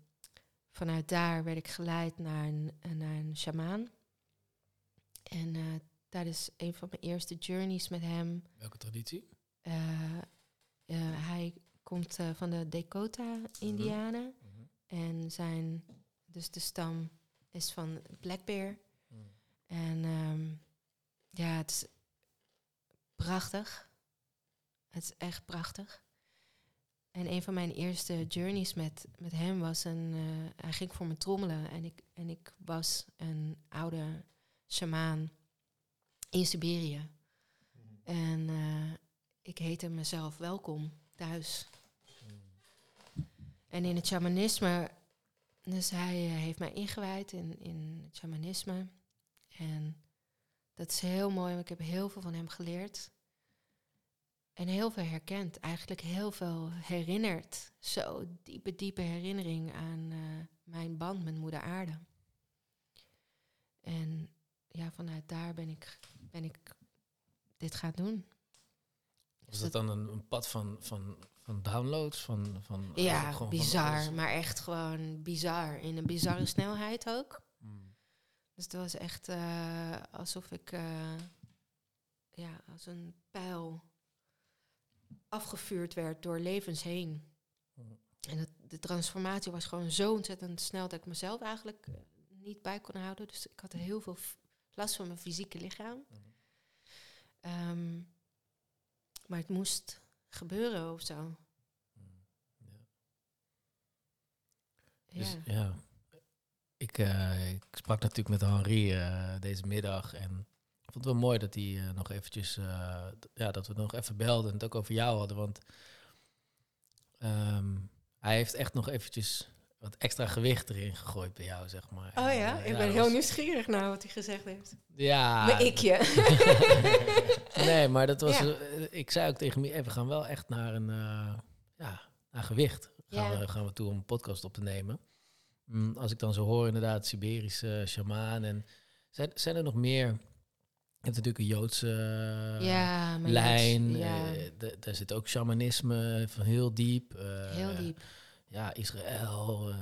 vanuit 0.81 1.09
daar 1.09 1.45
werd 1.45 1.57
ik 1.57 1.68
geleid 1.68 2.18
naar 2.18 2.45
een, 2.47 2.70
naar 2.97 3.14
een 3.16 3.37
shamaan. 3.37 3.91
En 5.22 5.57
eh, 5.57 5.62
tijdens 6.09 6.51
een 6.57 6.74
van 6.74 6.89
mijn 6.91 7.03
eerste 7.03 7.35
journeys 7.35 7.89
met 7.89 8.01
hem, 8.01 8.43
Welke 8.57 8.78
traditie? 8.78 9.28
eh, 9.61 10.18
eh, 10.18 10.22
hij 11.28 11.55
komt 11.83 12.18
eh, 12.18 12.31
van 12.35 12.51
de 12.51 12.68
Dakota-Indianen. 12.68 14.35
En 14.87 15.31
zijn, 15.31 15.85
dus 16.24 16.51
de 16.51 16.61
stam 16.61 17.11
is 17.51 17.72
van 17.72 18.03
Black 18.20 18.45
Bear. 18.45 18.78
En 19.66 20.05
ehm, 20.05 20.55
ja, 21.31 21.57
het 21.57 21.70
is 21.70 21.87
prachtig. 23.14 23.91
Het 24.89 25.03
is 25.03 25.16
echt 25.16 25.45
prachtig. 25.45 26.03
En 27.11 27.32
een 27.32 27.42
van 27.42 27.54
mijn 27.54 27.72
eerste 27.72 28.26
journeys 28.26 28.74
met, 28.74 29.06
met 29.18 29.32
hem 29.32 29.61
was 29.61 29.84
een... 29.84 30.12
eh, 30.14 30.64
hij 30.64 30.72
ging 30.72 30.92
voor 30.92 31.06
me 31.06 31.16
trommelen 31.16 31.70
en 31.70 31.84
ik, 31.84 32.02
en 32.12 32.28
ik 32.30 32.52
was 32.56 33.04
een 33.16 33.56
oude 33.68 34.24
shamaan 34.68 35.30
in 36.30 36.46
Siberië. 36.46 37.08
En 38.04 38.48
eh, 38.48 38.92
ik 39.42 39.58
heette 39.58 39.88
mezelf 39.88 40.36
welkom 40.36 40.92
thuis. 41.14 41.68
En 43.68 43.84
in 43.84 43.96
het 43.96 44.06
shamanisme... 44.06 44.90
Dus 45.62 45.90
hij 45.90 46.26
eh, 46.26 46.32
heeft 46.32 46.58
mij 46.58 46.72
ingewijd 46.72 47.32
in, 47.32 47.58
in 47.61 48.00
het 48.04 48.16
shamanisme. 48.16 48.86
En 49.48 49.96
dat 50.74 50.90
is 50.90 51.00
heel 51.00 51.30
mooi, 51.30 51.50
want 51.54 51.70
ik 51.70 51.78
heb 51.78 51.88
heel 51.88 52.08
veel 52.08 52.22
van 52.22 52.34
hem 52.34 52.48
geleerd. 52.48 53.11
En 54.61 54.68
heel 54.68 54.90
veel 54.90 55.04
herkend, 55.04 55.58
eigenlijk 55.61 56.00
heel 56.00 56.30
veel 56.30 56.70
herinnerd. 56.72 57.72
Zo 57.78 58.24
diepe, 58.42 58.74
diepe 58.74 59.00
herinnering 59.00 59.72
aan 59.72 60.08
eh, 60.11 60.18
mijn 60.64 60.96
band 60.96 61.24
met 61.24 61.38
Moeder 61.38 61.61
Aarde. 61.61 61.98
En 63.80 64.30
ja, 64.68 64.90
vanuit 64.90 65.28
daar 65.28 65.54
ben 65.54 65.68
ik, 65.68 65.98
ben 66.18 66.44
ik 66.44 66.58
dit 67.56 67.74
gaan 67.74 67.92
doen. 67.94 68.26
Was 69.44 69.61
dat 69.61 69.72
dan 69.72 69.88
een, 69.88 70.08
een 70.12 70.28
pad 70.28 70.48
van, 70.48 70.76
van, 70.80 71.16
van 71.38 71.62
downloads? 71.62 72.20
Van, 72.20 72.56
van, 72.61 72.96
eh, 72.96 73.04
Ja, 73.04 73.32
gewoon 73.32 73.50
bizar, 73.50 74.12
maar 74.12 74.30
echt 74.30 74.61
gewoon 74.61 75.22
bizar. 75.22 75.78
In 75.78 75.96
een 75.96 76.06
bizarre 76.06 76.46
snelheid 76.46 77.08
ook. 77.08 77.42
Mm. 77.58 77.94
Dus 78.54 78.64
het 78.64 78.72
was 78.72 78.94
echt 78.94 79.28
eh, 79.28 80.02
alsof 80.11 80.50
ik 80.50 80.70
ja, 82.30 82.61
als 82.72 82.86
een 82.86 83.14
pijl 83.30 83.89
afgevuurd 85.31 85.95
werd 85.95 86.22
door 86.22 86.39
levens 86.39 86.83
heen. 86.83 87.24
Mhm. 87.74 87.93
En 88.28 88.39
het, 88.39 88.51
de 88.68 88.78
transformatie 88.78 89.53
was 89.53 89.66
gewoon 89.66 89.91
zo 89.91 90.12
ontzettend 90.12 90.61
snel 90.61 90.89
dat 90.89 90.99
ik 90.99 91.07
mezelf 91.07 91.41
eigenlijk 91.41 91.87
eh, 91.87 91.95
niet 92.28 92.62
bij 92.62 92.81
kon 92.81 93.01
houden. 93.01 93.26
Dus 93.26 93.47
ik 93.47 93.61
had 93.61 93.72
heel 93.72 94.01
veel 94.01 94.16
last 94.74 94.97
van 94.97 95.07
mijn 95.07 95.18
fysieke 95.18 95.59
lichaam. 95.59 96.05
Mhm. 96.09 96.20
Ehm, 97.41 97.97
maar 99.26 99.39
het 99.39 99.49
moest 99.49 100.01
gebeuren 100.28 100.93
of 100.93 101.01
zo. 101.03 101.37
Ja. 101.93 102.03
Ja. 105.07 105.18
Dus, 105.18 105.37
ja. 105.45 105.74
Ik, 106.76 106.99
eh, 106.99 107.51
ik 107.51 107.64
sprak 107.70 108.01
natuurlijk 108.01 108.28
met 108.28 108.41
Henri 108.41 108.93
eh, 108.93 109.35
deze 109.41 109.66
middag 109.66 110.14
en 110.14 110.47
ik 110.91 110.97
vond 110.97 111.05
het 111.05 111.14
wel 111.14 111.22
mooi 111.28 111.38
dat 111.38 111.55
hij 111.55 111.76
eh, 111.76 111.95
nog 111.95 112.11
eventjes, 112.11 112.57
eh, 112.57 113.07
ja, 113.34 113.51
dat 113.51 113.66
we 113.66 113.74
nog 113.76 113.95
even 113.95 114.16
belden 114.16 114.47
en 114.47 114.53
het 114.55 114.64
ook 114.64 114.74
over 114.74 114.95
jou 114.95 115.18
hadden, 115.18 115.36
want 115.36 115.59
ehm, 117.18 117.76
hij 118.18 118.36
heeft 118.36 118.55
echt 118.55 118.74
nog 118.74 118.88
eventjes 118.88 119.49
wat 119.78 119.97
extra 119.97 120.26
gewicht 120.26 120.70
erin 120.70 120.97
gegooid 120.97 121.34
bij 121.34 121.45
jou, 121.45 121.68
zeg 121.68 121.91
maar. 121.91 122.12
Oh 122.14 122.28
En, 122.30 122.36
ja, 122.36 122.59
eh, 122.61 122.66
ik 122.70 122.76
ben 122.76 122.91
heel 122.91 123.03
was- 123.03 123.12
nieuwsgierig 123.12 123.66
naar 123.66 123.88
wat 123.88 124.03
hij 124.03 124.12
gezegd 124.12 124.45
heeft. 124.45 124.76
Ja. 124.95 125.47
Mijn 125.47 125.66
ikje. 125.66 125.99
nee, 127.66 127.88
maar 127.88 128.07
dat 128.07 128.20
was. 128.20 128.38
Ja. 128.38 128.55
ik 128.91 129.11
zei 129.11 129.28
ook 129.30 129.36
tegen 129.36 129.61
me, 129.61 129.82
we 129.82 129.91
gaan 129.91 130.07
wel 130.09 130.26
echt 130.26 130.49
naar 130.49 130.74
een 130.74 130.86
ja, 131.76 132.01
naar 132.30 132.43
gewicht. 132.45 132.91
Gaan, 133.09 133.32
Ja. 133.32 133.38
we, 133.38 133.49
gaan 133.49 133.64
we 133.64 133.72
toe 133.72 133.88
om 133.88 133.97
een 133.97 134.05
podcast 134.05 134.45
op 134.45 134.53
te 134.55 134.62
nemen. 134.62 135.01
Mm, 135.64 135.97
als 135.97 136.11
ik 136.12 136.18
dan 136.18 136.32
zo 136.34 136.45
hoor, 136.45 136.66
inderdaad, 136.66 137.07
Siberische 137.07 137.84
shamaan. 137.86 138.45
En 138.45 138.66
zijn, 139.11 139.30
zijn 139.34 139.57
er 139.57 139.62
nog 139.62 139.74
meer? 139.74 140.18
Je 141.01 141.07
hebt 141.07 141.16
natuurlijk 141.16 141.38
een 141.38 141.59
Joodse 141.59 142.57
eh, 142.61 142.66
ja, 142.66 143.18
lijn. 143.18 143.96
Ja, 143.96 144.34
eh, 144.34 144.72
daar 144.78 144.94
zit 144.94 145.12
ook 145.12 145.28
shamanisme 145.28 146.24
van 146.28 146.44
heel 146.44 146.74
diep. 146.74 147.14
eh, 147.14 147.51
heel 147.51 147.76
diep. 147.76 148.01
Ja, 148.46 148.74
Israël. 148.74 149.74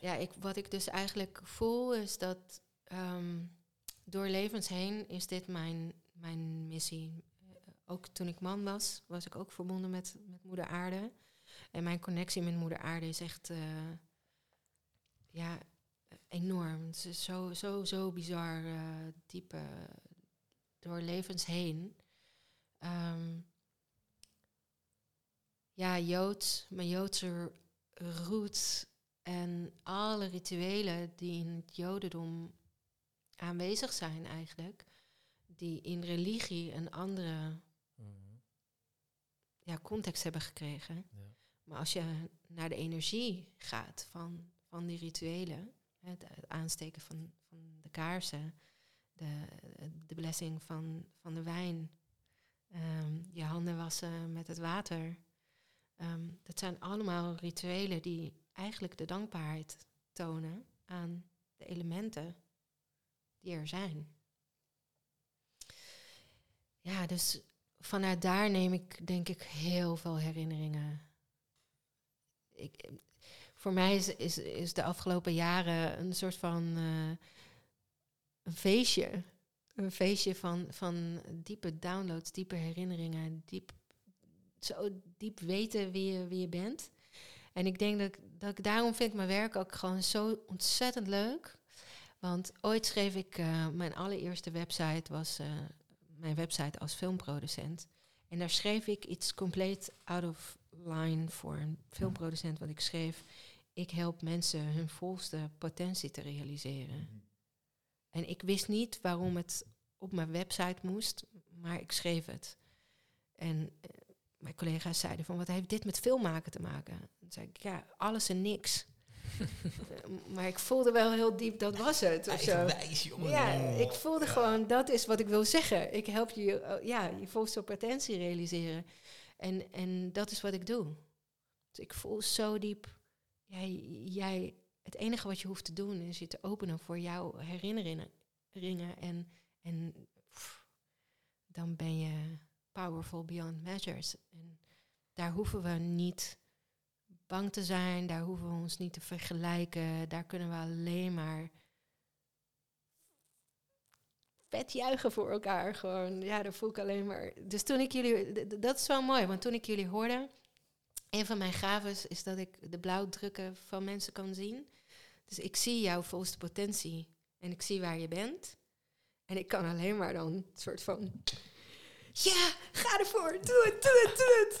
Ja, 0.00 0.14
ik, 0.16 0.30
wat 0.40 0.56
ik 0.56 0.70
dus 0.70 0.88
eigenlijk 0.88 1.40
voel 1.42 1.94
is 1.94 2.18
dat 2.18 2.62
ehm, 2.84 3.38
door 4.04 4.28
levens 4.28 4.68
heen 4.68 5.08
is 5.08 5.26
dit 5.26 5.46
mijn, 5.46 5.92
mijn 6.12 6.66
missie. 6.66 7.24
Ook 7.86 8.06
toen 8.06 8.28
ik 8.28 8.40
man 8.40 8.62
was, 8.62 9.02
was 9.06 9.26
ik 9.26 9.36
ook 9.36 9.52
verbonden 9.52 9.90
met, 9.90 10.16
met 10.26 10.44
Moeder 10.44 10.66
Aarde. 10.66 11.12
En 11.70 11.82
mijn 11.82 12.00
connectie 12.00 12.42
met 12.42 12.54
Moeder 12.54 12.78
Aarde 12.78 13.08
is 13.08 13.20
echt 13.20 13.50
ja, 15.30 15.58
enorm. 16.28 16.86
Het 16.86 17.04
is 17.04 17.24
zo, 17.24 17.52
zo, 17.52 17.84
zo 17.84 18.12
bizar 18.12 18.62
diep 19.26 19.52
eh, 19.52 19.60
door 20.80 21.00
levens 21.00 21.44
heen. 21.44 21.96
Ehm, 22.78 23.40
ja, 25.72 25.98
Joods, 25.98 26.66
mijn 26.68 26.88
Joodse 26.88 27.52
roots 27.94 28.86
en 29.22 29.72
alle 29.82 30.26
rituelen 30.26 31.12
die 31.16 31.44
in 31.44 31.48
het 31.48 31.76
Jodendom 31.76 32.54
aanwezig 33.36 33.92
zijn 33.92 34.26
eigenlijk, 34.26 34.84
die 35.46 35.80
in 35.80 36.02
religie 36.02 36.72
een 36.72 36.90
andere 36.90 37.60
mm, 37.94 38.42
ja, 39.58 39.78
context 39.82 40.22
hebben 40.22 40.40
gekregen. 40.40 41.08
Ja. 41.10 41.34
Maar 41.64 41.78
als 41.78 41.92
je 41.92 42.28
naar 42.46 42.68
de 42.68 42.74
energie 42.74 43.52
gaat 43.56 44.06
van, 44.10 44.52
van 44.62 44.86
die 44.86 44.98
rituelen, 44.98 45.72
het, 45.98 46.24
het 46.28 46.48
aansteken 46.48 47.02
van, 47.02 47.32
van 47.48 47.78
de 47.82 47.88
kaarsen, 47.88 48.54
de, 49.20 49.90
de 50.06 50.14
blessing 50.14 50.62
van, 50.62 51.06
van 51.16 51.34
de 51.34 51.42
wijn, 51.42 51.90
ehm, 52.70 53.22
je 53.32 53.44
handen 53.44 53.76
wassen 53.76 54.32
met 54.32 54.46
het 54.46 54.58
water. 54.58 55.18
ehm, 55.96 56.28
dat 56.42 56.58
zijn 56.58 56.80
allemaal 56.80 57.34
rituelen 57.34 58.02
die 58.02 58.32
eigenlijk 58.52 58.98
de 58.98 59.04
dankbaarheid 59.04 59.76
tonen 60.12 60.64
aan 60.84 61.24
de 61.56 61.64
elementen 61.64 62.36
die 63.40 63.54
er 63.54 63.68
zijn. 63.68 64.08
Ja, 66.80 67.06
dus 67.06 67.40
vanuit 67.80 68.22
daar 68.22 68.50
neem 68.50 68.72
ik 68.72 69.06
denk 69.06 69.28
ik 69.28 69.42
heel 69.42 69.96
veel 69.96 70.18
herinneringen. 70.18 71.00
Ik, 72.52 72.90
voor 73.54 73.72
mij 73.72 73.96
is, 73.96 74.16
is, 74.16 74.38
is 74.38 74.72
de 74.72 74.82
afgelopen 74.82 75.34
jaren 75.34 76.00
een 76.00 76.14
soort 76.14 76.36
van 76.36 76.76
eh, 76.76 77.26
een 78.50 78.56
feestje. 78.56 79.22
een 79.74 79.92
feestje 79.92 80.34
van, 80.34 80.66
van 80.68 81.20
diepe 81.32 81.78
downloads, 81.78 82.32
diepe 82.32 82.54
herinneringen, 82.54 83.42
diep, 83.46 83.72
zo 84.58 84.88
diep 85.18 85.40
weten 85.40 85.90
wie 85.90 86.12
je, 86.12 86.26
wie 86.26 86.40
je 86.40 86.48
bent. 86.48 86.90
En 87.52 87.66
ik 87.66 87.78
denk 87.78 87.98
dat, 87.98 88.08
ik- 88.08 88.18
dat 88.38 88.56
daarom 88.56 88.94
vind 88.94 89.10
ik 89.10 89.16
mijn 89.16 89.28
werk 89.28 89.56
ook 89.56 89.74
gewoon 89.74 90.02
zo 90.02 90.42
ontzettend 90.46 91.06
leuk. 91.06 91.56
Want 92.18 92.52
ooit 92.60 92.86
schreef 92.86 93.14
ik, 93.14 93.38
eh, 93.38 93.68
mijn 93.68 93.94
allereerste 93.94 94.50
website 94.50 95.12
was 95.12 95.38
eh, 95.38 95.46
mijn 96.16 96.34
website 96.34 96.78
als 96.78 96.94
filmproducent. 96.94 97.86
En 98.28 98.38
daar 98.38 98.50
schreef 98.50 98.86
ik 98.86 99.04
iets 99.04 99.34
compleet 99.34 99.92
out 100.04 100.24
of 100.24 100.58
line 100.84 101.28
voor 101.28 101.56
een 101.56 101.78
filmproducent. 101.90 102.58
Want 102.58 102.70
ik 102.70 102.80
schreef, 102.80 103.24
ik 103.72 103.90
help 103.90 104.22
mensen 104.22 104.64
hun 104.72 104.88
volste 104.88 105.50
potentie 105.58 106.10
te 106.10 106.20
realiseren. 106.20 107.22
En 108.10 108.28
ik 108.28 108.42
wist 108.42 108.68
niet 108.68 108.98
waarom 109.02 109.36
het 109.36 109.66
op 109.98 110.12
mijn 110.12 110.32
website 110.32 110.78
moest, 110.82 111.24
maar 111.60 111.80
ik 111.80 111.92
schreef 111.92 112.26
het. 112.26 112.56
En 113.34 113.70
eh, 113.80 113.90
mijn 114.36 114.54
collega's 114.54 115.00
zeiden 115.00 115.24
van, 115.24 115.36
wat 115.36 115.46
heeft 115.46 115.68
dit 115.68 115.84
met 115.84 115.98
filmmaken 115.98 116.52
te 116.52 116.60
maken? 116.60 116.98
Dan 117.18 117.32
zei 117.32 117.46
ik, 117.46 117.56
ja, 117.56 117.84
alles 117.96 118.28
en 118.28 118.42
niks. 118.42 118.86
Eh, 119.90 120.34
maar 120.34 120.46
ik 120.46 120.58
voelde 120.58 120.92
wel 120.92 121.12
heel 121.12 121.36
diep, 121.36 121.58
dat 121.58 121.76
was 121.76 122.00
het. 122.00 122.28
Of 122.28 122.40
zo. 122.40 122.66
Jongen. 123.08 123.30
Ja, 123.30 123.52
ik 123.60 123.92
voelde 123.92 124.26
gewoon, 124.26 124.66
dat 124.66 124.88
is 124.88 125.06
wat 125.06 125.20
ik 125.20 125.28
wil 125.28 125.44
zeggen. 125.44 125.94
Ik 125.94 126.06
help 126.06 126.30
je, 126.30 126.60
eh, 126.60 126.86
ja, 126.86 127.06
je 127.06 127.26
volste 127.26 127.62
potentie 127.62 128.16
realiseren. 128.16 128.86
En, 129.36 129.72
en 129.72 130.12
dat 130.12 130.30
is 130.30 130.40
wat 130.40 130.52
ik 130.52 130.66
doe. 130.66 130.86
Dus 131.70 131.84
ik 131.84 131.94
voel 131.94 132.22
zo 132.22 132.58
diep, 132.58 132.94
jij, 133.44 133.68
jij, 134.04 134.54
het 134.82 134.94
enige 134.94 135.28
wat 135.28 135.40
je 135.40 135.46
hoeft 135.46 135.64
te 135.64 135.72
doen 135.72 136.00
is 136.00 136.18
je 136.18 136.26
te 136.26 136.38
openen 136.42 136.78
voor 136.78 136.98
jouw 136.98 137.36
herinneringen. 137.36 138.10
ringen 138.52 138.96
En, 138.96 139.28
en 139.60 140.08
dan 141.46 141.76
ben 141.76 141.98
je 141.98 142.38
powerful 142.72 143.24
beyond 143.24 143.62
measures. 143.62 144.16
En 144.30 144.58
daar 145.14 145.32
hoeven 145.32 145.62
we 145.62 145.70
niet 145.70 146.38
bang 147.26 147.52
te 147.52 147.64
zijn, 147.64 148.06
daar 148.06 148.22
hoeven 148.22 148.48
we 148.48 148.54
ons 148.54 148.78
niet 148.78 148.92
te 148.92 149.00
vergelijken. 149.00 150.08
Daar 150.08 150.24
kunnen 150.24 150.48
we 150.48 150.54
alleen 150.54 151.14
maar 151.14 151.50
vet 154.48 154.72
juichen 154.72 155.12
voor 155.12 155.30
elkaar. 155.30 155.74
Gewoon, 155.74 156.20
ja, 156.20 156.42
daar 156.42 156.52
voel 156.52 156.68
ik 156.68 156.78
alleen 156.78 157.06
maar. 157.06 157.32
Dus 157.42 157.62
toen 157.62 157.80
ik 157.80 157.92
jullie, 157.92 158.46
dat 158.58 158.78
is 158.78 158.86
wel 158.86 159.02
mooi, 159.02 159.26
want 159.26 159.40
toen 159.40 159.54
ik 159.54 159.64
jullie 159.64 159.88
hoorde, 159.88 160.30
een 161.10 161.26
van 161.26 161.38
mijn 161.38 161.52
gaves 161.52 162.06
is 162.06 162.22
dat 162.22 162.38
ik 162.38 162.70
de 162.70 162.78
blauwdrukken 162.78 163.56
van 163.56 163.84
mensen 163.84 164.12
kan 164.12 164.34
zien. 164.34 164.66
Dus 165.24 165.38
ik 165.38 165.56
zie 165.56 165.80
jouw 165.80 166.02
volste 166.02 166.38
potentie 166.38 167.08
en 167.38 167.50
ik 167.50 167.62
zie 167.62 167.80
waar 167.80 167.98
je 167.98 168.08
bent. 168.08 168.56
En 169.24 169.36
ik 169.36 169.48
kan 169.48 169.64
alleen 169.64 169.96
maar 169.96 170.12
dan 170.12 170.32
een 170.32 170.46
soort 170.54 170.82
van. 170.82 171.12
Ja, 172.12 172.52
ga 172.72 172.98
ervoor, 172.98 173.32
doe 173.32 173.62
het, 173.64 173.82
doe 173.82 174.06
het, 174.06 174.16
doe 174.16 174.46
het. 174.48 174.58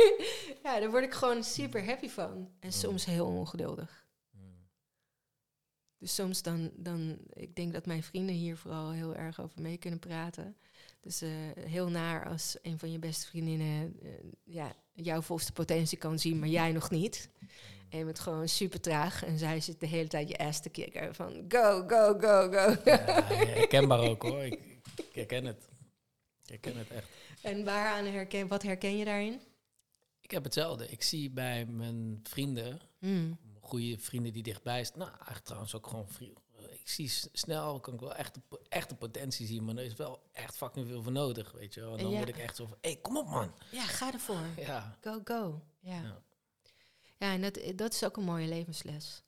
ja, 0.62 0.80
daar 0.80 0.90
word 0.90 1.04
ik 1.04 1.12
gewoon 1.12 1.44
super 1.44 1.84
happy 1.84 2.08
van. 2.08 2.52
En 2.60 2.72
soms 2.72 3.04
heel 3.04 3.26
ongeduldig. 3.26 4.06
Mm. 4.30 4.68
Dus 5.98 6.14
soms 6.14 6.42
dan, 6.42 6.70
dan, 6.74 7.18
ik 7.32 7.54
denk 7.56 7.72
dat 7.72 7.86
mijn 7.86 8.02
vrienden 8.02 8.34
hier 8.34 8.56
vooral 8.56 8.90
heel 8.90 9.14
erg 9.14 9.40
over 9.40 9.60
mee 9.60 9.76
kunnen 9.76 9.98
praten. 9.98 10.56
Dus 11.02 11.22
eh, 11.22 11.30
heel 11.60 11.88
naar 11.88 12.28
als 12.28 12.56
een 12.62 12.78
van 12.78 12.92
je 12.92 12.98
beste 12.98 13.26
vriendinnen 13.26 13.96
eh, 14.02 14.10
ja, 14.44 14.72
jouw 14.92 15.20
volste 15.20 15.52
potentie 15.52 15.98
kan 15.98 16.18
zien, 16.18 16.38
maar 16.38 16.48
jij 16.48 16.72
nog 16.72 16.90
niet. 16.90 17.28
En 17.88 17.98
je 17.98 18.04
bent 18.04 18.18
gewoon 18.18 18.48
super 18.48 18.80
traag 18.80 19.24
en 19.24 19.38
zij 19.38 19.60
zit 19.60 19.80
de 19.80 19.86
hele 19.86 20.08
tijd 20.08 20.28
je 20.28 20.38
ass 20.38 20.60
te 20.60 20.70
kicken 20.70 21.14
van 21.14 21.44
go, 21.48 21.84
go, 21.86 22.18
go, 22.18 22.50
go. 22.50 22.76
Ja, 22.84 23.22
herkenbaar 23.26 24.00
ook 24.00 24.22
hoor. 24.22 24.42
Ik, 24.42 24.60
ik 24.96 25.14
herken 25.14 25.44
het. 25.44 25.68
Ik 26.44 26.48
herken 26.64 26.76
het 26.76 26.90
echt. 26.90 27.06
en 27.42 27.64
waaraan 27.64 28.04
herken, 28.04 28.48
wat 28.48 28.62
herken 28.62 28.96
je 28.96 29.04
daarin? 29.04 29.40
Ik 30.20 30.30
heb 30.30 30.44
hetzelfde. 30.44 30.88
Ik 30.88 31.02
zie 31.02 31.30
bij 31.30 31.66
mijn 31.66 32.20
vrienden, 32.22 32.80
Hmm. 32.98 33.38
goede 33.60 33.98
vrienden 33.98 34.32
die 34.32 34.42
dichtbij 34.42 34.84
staan. 34.84 34.98
Nou, 34.98 35.10
eigenlijk 35.10 35.44
trouwens 35.44 35.74
ook 35.74 35.86
gewoon 35.86 36.08
vrienden. 36.08 36.41
Ik 36.82 36.88
zie 36.88 37.08
snel, 37.32 37.80
kan 37.80 37.94
ik 37.94 38.00
wel 38.00 38.14
echt 38.14 38.38
echt 38.68 38.88
de 38.88 38.94
potentie 38.94 39.46
zien, 39.46 39.64
maar 39.64 39.76
er 39.76 39.84
is 39.84 39.94
wel 39.94 40.22
echt 40.32 40.56
fucking 40.56 40.86
veel 40.86 41.02
voor 41.02 41.12
nodig, 41.12 41.52
weet 41.52 41.74
je 41.74 41.80
wel. 41.80 41.96
En 41.96 42.02
dan 42.02 42.10
Ja. 42.10 42.16
word 42.16 42.28
ik 42.28 42.36
echt 42.38 42.56
zo 42.56 42.66
van, 42.66 42.78
hé, 42.80 42.90
hey, 42.90 43.00
kom 43.00 43.16
op 43.16 43.26
man. 43.26 43.52
Ja, 43.70 43.84
ga 43.84 44.12
ervoor. 44.12 44.40
Ja. 44.66 44.98
Go, 45.00 45.20
go. 45.24 45.62
Ja, 45.80 46.02
Ja. 46.02 46.22
ja. 47.18 47.32
en 47.32 47.40
dat, 47.40 47.58
dat 47.76 47.92
is 47.92 48.04
ook 48.04 48.16
een 48.16 48.24
mooie 48.24 48.48
levensles. 48.48 49.22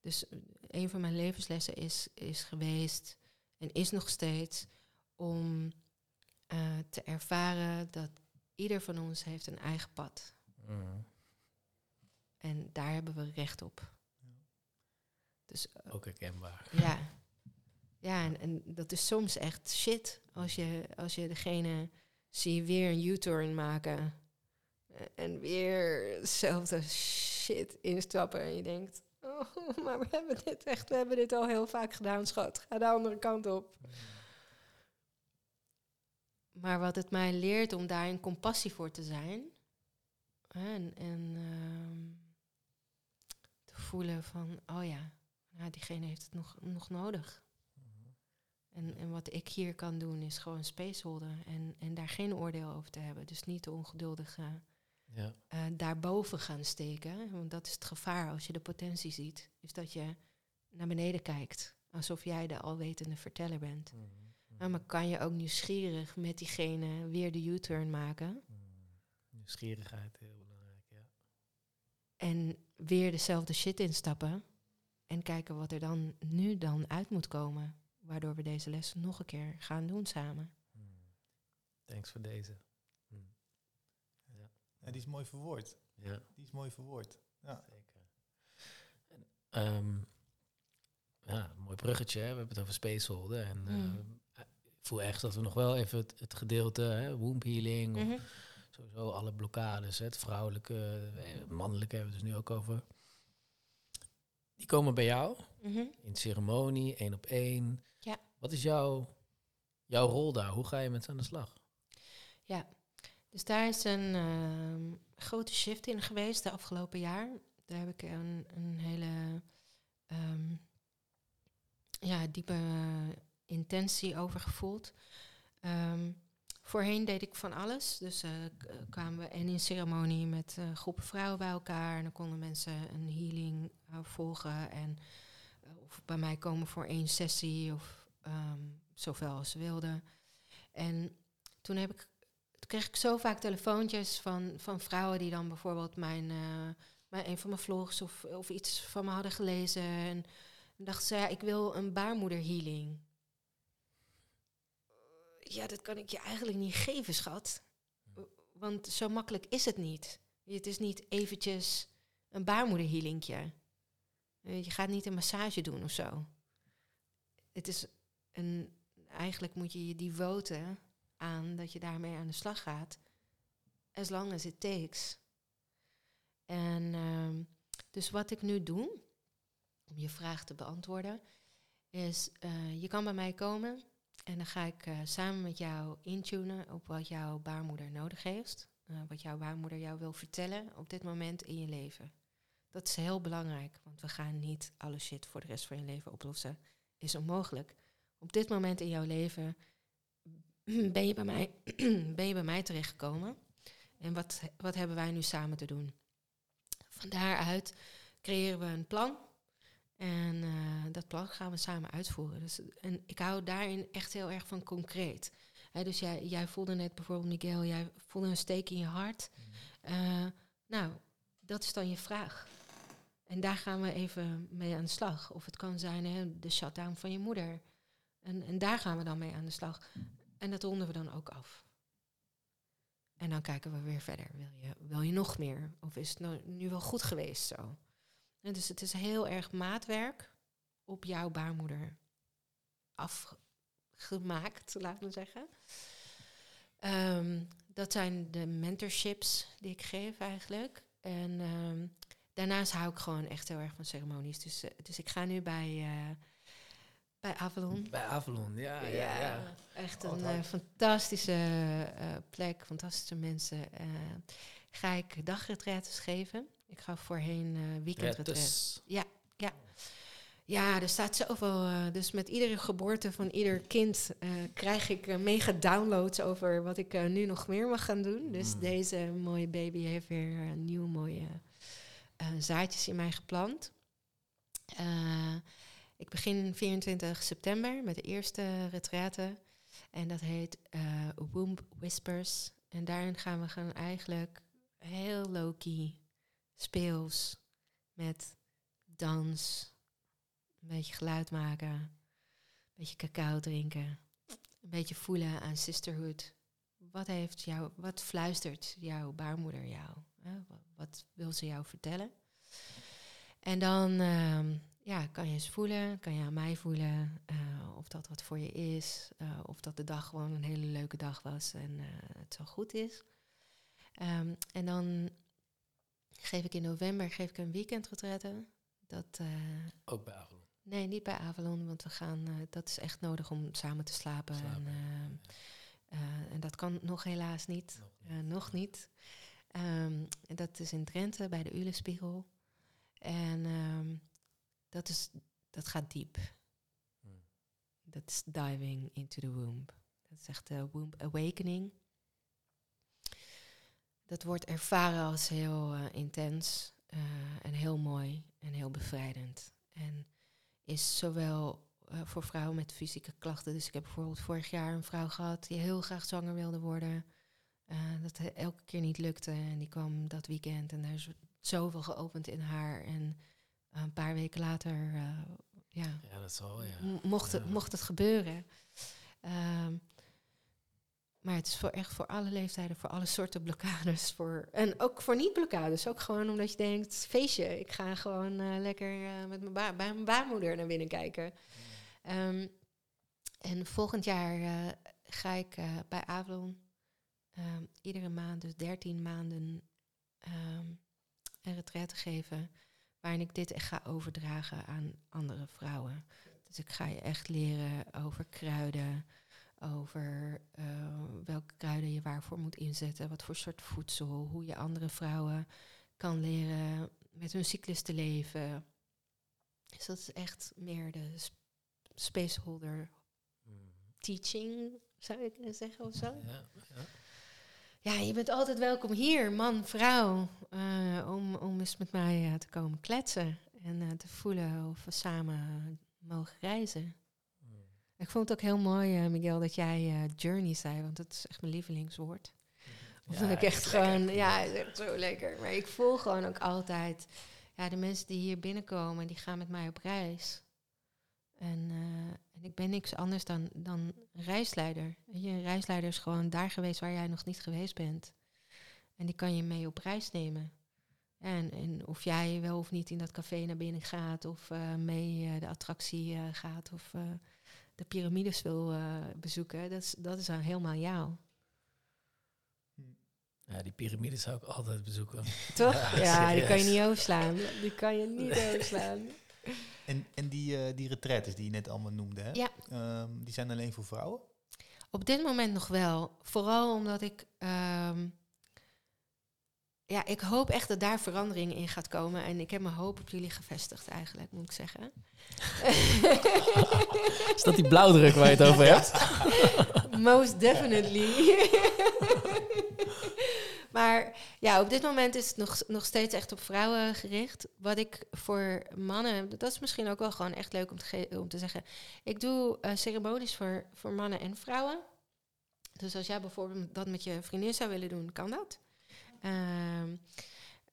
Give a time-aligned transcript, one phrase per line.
[0.00, 3.16] Dus eh, een van mijn levenslessen is, is geweest
[3.58, 4.66] en is nog steeds
[5.16, 5.72] om
[6.46, 8.10] eh, te ervaren dat
[8.54, 10.34] ieder van ons heeft een eigen pad.
[10.66, 11.04] Mm.
[12.38, 13.92] En daar hebben we recht op.
[15.50, 16.68] Dus eh, Ook herkenbaar.
[16.82, 16.98] ja,
[17.98, 21.88] ja en, en dat is soms echt shit als je, als je degene
[22.28, 24.14] zie weer een U-turn maken
[24.86, 30.88] eh, en weer hetzelfde shit instappen en je denkt, oh, maar we hebben dit echt,
[30.88, 33.76] we hebben dit al heel vaak gedaan, schat, ga de andere kant op.
[36.50, 39.50] Maar wat het mij leert om daar in compassie voor te zijn
[40.48, 42.08] en, en ehm,
[43.64, 45.12] te voelen van, oh ja,
[45.70, 47.42] diegene heeft het nog, nog nodig.
[48.70, 52.68] En, en wat ik hier kan doen is gewoon spaceholden en, en daar geen oordeel
[52.70, 53.26] over te hebben.
[53.26, 54.60] Dus niet de ongeduldige
[55.04, 55.34] Ja.
[55.46, 57.30] eh, daarboven gaan steken.
[57.30, 59.50] Want dat is het gevaar als je de potentie ziet.
[59.60, 60.16] Is dat je
[60.68, 61.74] naar beneden kijkt.
[61.90, 63.92] Alsof jij de alwetende verteller bent.
[64.58, 68.42] Nou, maar kan je ook nieuwsgierig met diegene weer de U-turn maken.
[69.30, 71.08] Nieuwsgierigheid, heel belangrijk, ja.
[72.16, 74.44] En weer dezelfde shit instappen.
[75.10, 77.76] En kijken wat er dan nu dan uit moet komen.
[77.98, 80.54] Waardoor we deze les nog een keer gaan doen samen.
[81.84, 82.56] Thanks voor deze.
[84.78, 85.76] Ja, die is mooi verwoord.
[85.94, 87.18] Ja, Die is mooi verwoord.
[87.40, 87.64] Ja.
[87.68, 88.00] zeker.
[89.08, 89.94] En, ehm,
[91.20, 92.20] ja, mooi bruggetje.
[92.20, 92.30] Hè?
[92.30, 93.44] We hebben het over spaceholden.
[93.46, 94.20] En eh, Mm.
[94.64, 98.02] ik voel echt dat we nog wel even het, het gedeelte hè, womb healing, of
[98.02, 98.18] Mhm.
[98.70, 102.82] sowieso alle blokkades, hè, het vrouwelijke, eh, mannelijke hebben we het dus nu ook over.
[104.60, 105.84] Die komen bij jou Mhm.
[106.02, 107.84] in ceremonie, één op één.
[107.98, 108.20] Ja.
[108.38, 109.16] Wat is jouw,
[109.86, 110.48] jouw rol daar?
[110.48, 111.58] Hoe ga je met ze aan de slag?
[113.32, 117.28] Dus daar is een ehm, grote shift in geweest de afgelopen jaar.
[117.66, 119.42] Daar heb ik een, een hele
[120.06, 120.56] ehm,
[122.00, 123.08] ja, diepe eh,
[123.46, 124.92] intentie over gevoeld.
[125.60, 126.12] Ehm,
[126.70, 127.98] voorheen deed ik van alles.
[127.98, 128.30] Dus eh,
[128.90, 131.96] kwamen we en in ceremonie met eh, groepen vrouwen bij elkaar.
[131.96, 133.72] En dan konden mensen een healing
[134.02, 134.70] volgen.
[134.70, 134.98] En
[135.84, 138.58] of bij mij komen voor één sessie of ehm,
[138.94, 140.04] zoveel als ze wilden.
[140.72, 141.16] En
[141.60, 142.08] toen heb ik
[142.66, 146.26] kreeg ik zo vaak telefoontjes van, van vrouwen die dan bijvoorbeeld mijn,
[147.08, 149.82] mijn, een van mijn vlogs of, of iets van me hadden gelezen.
[149.82, 150.24] En
[150.76, 152.98] dachten ze, ja, ik wil een baarmoederhealing.
[155.54, 157.62] Ja, dat kan ik je eigenlijk niet geven, schat.
[158.52, 160.20] Want zo makkelijk is het niet.
[160.44, 161.88] Het is niet eventjes
[162.28, 163.52] een baarmoederhealingje.
[164.42, 166.26] Eh, Je gaat niet een massage doen of zo.
[167.52, 167.86] Het is
[168.32, 168.76] een,
[169.08, 170.78] eigenlijk moet je je devoten
[171.16, 172.98] aan dat je daarmee aan de slag gaat.
[173.92, 175.18] As long as it takes.
[176.46, 177.42] En ehm,
[177.90, 179.00] dus wat ik nu doe,
[179.88, 181.20] om je vraag te beantwoorden,
[181.88, 183.82] is eh, je kan bij mij komen
[184.30, 188.68] en dan ga ik eh, samen met jou intunen op wat jouw baarmoeder nodig heeft.
[188.84, 192.12] eh, wat jouw baarmoeder jou wil vertellen op dit moment in je leven.
[192.70, 195.82] Dat is heel belangrijk, want we gaan niet alle shit voor de rest van je
[195.82, 196.58] leven oplossen.
[196.98, 197.74] Is onmogelijk.
[198.18, 199.56] Op dit moment in jouw leven
[200.92, 201.50] ben je bij mij,
[202.16, 203.36] ben je bij mij terechtgekomen.
[203.98, 205.94] En wat, wat hebben wij nu samen te doen?
[206.88, 207.74] Van daaruit
[208.22, 209.16] creëren we een plan.
[210.00, 212.40] En eh, dat plan gaan we samen uitvoeren.
[212.40, 215.32] Dus, en ik hou daarin echt heel erg van concreet.
[215.72, 219.30] Dus jij, jij voelde net bijvoorbeeld, Miguel, jij voelde een steek in je hart.
[219.80, 220.26] Eh,
[220.66, 220.92] nou,
[221.40, 222.46] dat is dan je vraag.
[223.26, 225.32] En daar gaan we even mee aan de slag.
[225.32, 227.60] Of het kan zijn hè, de shutdown van je moeder.
[228.20, 229.90] En, en daar gaan we dan mee aan de slag.
[230.38, 231.64] En dat ronden we dan ook af.
[233.16, 234.26] En dan kijken we weer verder.
[234.32, 235.70] Wil je, wil je nog meer?
[235.80, 237.76] Of is het nou, nu wel goed geweest zo?
[238.40, 240.30] En dus het is heel erg maatwerk
[240.84, 241.96] op jouw baarmoeder
[242.94, 245.48] afgemaakt, laat me zeggen.
[246.78, 250.82] Ehm, dat zijn de mentorships die ik geef eigenlijk.
[251.00, 251.86] En ehm,
[252.32, 254.38] daarnaast hou ik gewoon echt heel erg van ceremonies.
[254.38, 256.16] Dus, eh, dus ik ga nu bij, eh,
[257.20, 257.86] bij Avalon.
[257.90, 258.80] Bij Avalon, ja.
[258.82, 259.54] ja, ja.
[259.74, 261.92] echt een eh, fantastische
[262.30, 263.64] plek, fantastische mensen.
[264.70, 266.48] Ga ik dagretretes geven.
[266.70, 268.80] Ik ga voorheen eh weekendretretes.
[268.86, 269.04] Rettes.
[270.44, 271.64] Ja, er staat zoveel.
[271.64, 276.76] eh, dus met iedere geboorte van ieder kind eh, krijg ik mega downloads over wat
[276.76, 278.32] ik nu nog meer mag gaan doen.
[278.32, 278.60] Dus Mm.
[278.60, 281.26] deze mooie baby heeft weer eh, nieuwe mooie
[282.38, 283.72] zaadjes in mij geplant.
[285.96, 289.36] Ik begin 24 september met de eerste retraite.
[289.90, 290.58] En dat heet
[291.32, 292.50] Womb Whispers.
[292.68, 294.42] En daarin gaan we gaan eigenlijk
[294.78, 295.94] heel low-key,
[296.62, 297.36] speels,
[297.92, 298.36] met
[298.84, 299.72] dans,
[300.60, 303.98] een beetje geluid maken, een beetje cacao drinken,
[304.60, 306.34] een beetje voelen aan sisterhood.
[306.76, 309.96] Wat, heeft jou, wat fluistert jouw baarmoeder jou?
[310.76, 312.10] Wat wil ze jou vertellen?
[313.40, 317.88] En dan ehm, ja, kan je eens voelen, kan je aan mij voelen eh, of
[317.88, 321.22] dat wat voor je is, eh, of dat de dag gewoon een hele leuke dag
[321.22, 321.86] was en eh,
[322.18, 323.04] het zo goed is.
[323.94, 325.10] Ehm, en dan
[326.20, 328.44] geef ik in november geef ik een weekendretraite.
[328.86, 329.26] Dat, eh,
[329.84, 330.40] Ook bij Avalon.
[330.62, 333.92] Nee, niet bij Avalon, want we gaan, eh, dat is echt nodig om samen te
[333.92, 334.34] slapen.
[334.34, 335.20] Slapen, En,
[335.88, 337.80] eh, eh, en dat kan nog helaas niet.
[337.80, 338.10] Nog niet.
[338.10, 338.88] Eh, nog niet.
[339.46, 342.26] Ehm, dat is in Drenthe bij de Ulespiegel.
[342.98, 343.96] En ehm,
[344.68, 345.10] dat, is,
[345.50, 346.18] dat gaat diep.
[347.00, 347.20] Hmm.
[347.82, 349.72] Dat is diving into the womb.
[350.08, 351.72] Dat is echt de womb awakening.
[354.10, 356.98] Dat wordt ervaren als heel eh, intens eh,
[357.42, 359.52] en heel mooi en heel bevrijdend.
[359.72, 360.06] En
[360.64, 363.52] is zowel eh, voor vrouwen met fysieke klachten.
[363.52, 367.04] Dus ik heb bijvoorbeeld vorig jaar een vrouw gehad die heel graag zwanger wilde worden.
[368.02, 369.30] dat elke keer niet lukte.
[369.30, 371.08] En die kwam dat weekend en er is
[371.40, 372.84] zoveel geopend in haar.
[372.84, 373.16] En
[373.70, 374.92] een paar weken later
[375.68, 376.42] ja, Ja, dat
[376.80, 377.00] ja.
[377.02, 378.46] Mocht, het, mocht het gebeuren.
[379.20, 379.74] Ehm,
[381.20, 384.12] maar het is voor echt voor alle leeftijden, voor alle soorten blokkades.
[384.12, 385.86] Voor, en ook voor niet-blokkades.
[385.86, 389.74] Ook gewoon omdat je denkt, feestje, ik ga gewoon eh, lekker eh, met mijn bij
[389.76, 391.32] mijn baarmoeder naar binnen kijken.
[392.02, 392.46] Ehm,
[393.40, 394.72] en volgend jaar eh,
[395.04, 395.56] ga ik
[395.88, 396.60] bij Avalon
[397.34, 399.62] ehm, iedere maand, dus 13 maanden,
[400.18, 400.66] ehm,
[401.42, 402.50] een retraite geven.
[403.00, 406.04] Waarin ik dit echt ga overdragen aan andere vrouwen.
[406.46, 409.06] Dus ik ga je echt leren over kruiden,
[409.60, 410.64] over eh,
[411.24, 415.46] welke kruiden je waarvoor moet inzetten, wat voor soort voedsel, hoe je andere vrouwen
[415.96, 418.64] kan leren met hun cyclus te leven.
[419.66, 421.34] Dus dat is echt meer de sp-
[421.94, 422.88] spaceholder
[423.42, 423.70] Hmm.
[423.98, 426.06] teaching, zou ik kunnen zeggen of zo.
[426.06, 426.84] Ja, ja.
[427.82, 432.34] Ja, je bent altijd welkom hier, man, vrouw, eh, om, om eens met mij eh,
[432.34, 436.94] te komen kletsen en eh, te voelen of we samen mogen reizen.
[438.00, 441.10] Ik vond het ook heel mooi, eh, Miguel, dat jij eh, journey zei, want dat
[441.12, 442.32] is echt mijn lievelingswoord.
[443.04, 443.90] Dat Ja, vond ik echt lekker.
[443.90, 445.36] gewoon, ja, het is echt zo lekker.
[445.40, 447.06] Maar ik voel gewoon ook altijd,
[447.54, 450.42] ja, de mensen die hier binnenkomen, die gaan met mij op reis.
[451.38, 454.94] En, eh, en ik ben niks anders dan, dan reisleider.
[455.12, 458.12] Je, een reisleider is gewoon daar geweest waar jij nog niet geweest bent.
[458.96, 460.52] En die kan je mee op reis nemen.
[461.18, 465.38] En, en of jij wel of niet in dat café naar binnen gaat, of mee
[465.38, 466.92] de attractie gaat, of
[467.80, 471.10] de piramides wil eh, bezoeken, dat is, dat is dan helemaal jou.
[473.44, 475.24] Ja, die piramide zou ik altijd bezoeken.
[475.54, 475.72] Toch?
[475.74, 477.36] Ja, Ja, die kan je niet overslaan.
[477.60, 479.06] Die kan je niet overslaan.
[479.86, 482.30] En, en die, eh die retretes die je net allemaal noemde, hè?
[482.32, 482.48] Ja.
[482.70, 484.20] Ehm, die zijn alleen voor vrouwen?
[484.90, 486.16] Op dit moment nog wel.
[486.22, 487.26] Vooral omdat ik.
[487.38, 488.08] ehm,
[489.90, 492.24] ja, ik hoop echt dat daar verandering in gaat komen.
[492.24, 494.92] En ik heb mijn hoop op jullie gevestigd, eigenlijk, moet ik zeggen.
[497.36, 498.92] Is dat die blauwdruk waar je het over hebt?
[500.10, 501.48] Most definitely.
[503.76, 507.46] maar ja, op dit moment is het nog, nog steeds echt op vrouwen gericht.
[507.56, 511.28] Wat ik voor mannen, dat is misschien ook wel gewoon echt leuk om te, om
[511.28, 511.64] te zeggen.
[512.02, 514.78] Ik doe eh, ceremonies voor, voor mannen en vrouwen.
[515.72, 518.58] Dus als jij bijvoorbeeld dat met je vriendin zou willen doen, kan dat.
[519.20, 519.96] Ehm,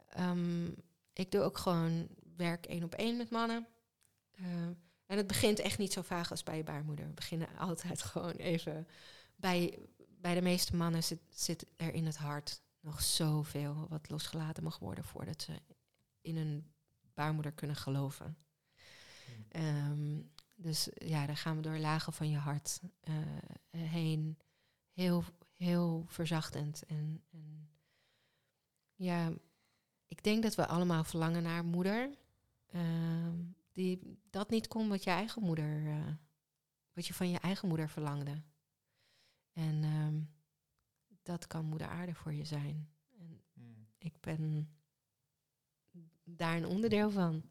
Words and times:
ehm, 0.09 0.65
ik 1.13 1.31
doe 1.31 1.41
ook 1.41 1.57
gewoon 1.57 2.07
werk 2.35 2.65
één 2.65 2.83
op 2.83 2.93
één 2.93 3.17
met 3.17 3.29
mannen. 3.29 3.67
Ehm, 4.31 4.73
en 5.05 5.17
het 5.17 5.27
begint 5.27 5.59
echt 5.59 5.77
niet 5.77 5.93
zo 5.93 6.01
vaag 6.01 6.31
als 6.31 6.43
bij 6.43 6.57
je 6.57 6.63
baarmoeder. 6.63 7.07
We 7.07 7.13
beginnen 7.13 7.57
altijd 7.57 8.01
gewoon 8.11 8.35
even. 8.35 8.87
Bij, 9.35 9.79
bij 10.07 10.33
de 10.33 10.41
meeste 10.41 10.75
mannen 10.75 11.03
zit, 11.03 11.19
zit 11.29 11.65
er 11.75 11.93
in 11.93 12.05
het 12.05 12.17
hart 12.17 12.61
nog 12.79 13.01
zoveel 13.01 13.87
wat 13.89 14.09
losgelaten 14.09 14.63
mag 14.63 14.79
worden 14.79 15.03
voordat 15.03 15.41
ze 15.41 15.61
in 16.21 16.37
een 16.37 16.71
baarmoeder 17.13 17.51
kunnen 17.51 17.75
geloven. 17.75 18.37
Ehm, 19.49 20.21
dus 20.55 20.89
ja, 20.93 21.25
dan 21.25 21.37
gaan 21.37 21.55
we 21.55 21.61
door 21.61 21.77
lagen 21.77 22.13
van 22.13 22.29
je 22.29 22.37
hart 22.37 22.79
eh, 22.99 23.15
heen. 23.71 24.37
Heel, 24.91 25.23
heel 25.53 26.05
verzachtend. 26.07 26.85
En, 26.85 27.23
en 27.29 27.69
ja, 28.97 29.31
ik 30.07 30.23
denk 30.23 30.43
dat 30.43 30.55
we 30.55 30.67
allemaal 30.67 31.03
verlangen 31.03 31.43
naar 31.43 31.65
moeder. 31.65 32.15
ehm, 32.67 33.35
die 33.71 34.19
dat 34.29 34.49
niet 34.49 34.67
kon 34.67 34.89
wat 34.89 35.03
je 35.03 35.09
eigen 35.09 35.41
moeder, 35.41 35.87
eh, 35.87 36.13
wat 36.93 37.07
je 37.07 37.13
van 37.13 37.29
je 37.29 37.39
eigen 37.39 37.67
moeder 37.67 37.89
verlangde. 37.89 38.41
En 39.53 39.83
ehm, 39.83 40.21
dat 41.23 41.47
kan 41.47 41.65
moeder 41.65 41.87
aarde 41.87 42.13
voor 42.13 42.33
je 42.33 42.45
zijn. 42.45 42.89
En 43.19 43.87
ik 43.97 44.19
ben 44.19 44.69
daar 46.23 46.57
een 46.57 46.65
onderdeel 46.65 47.11
van. 47.11 47.43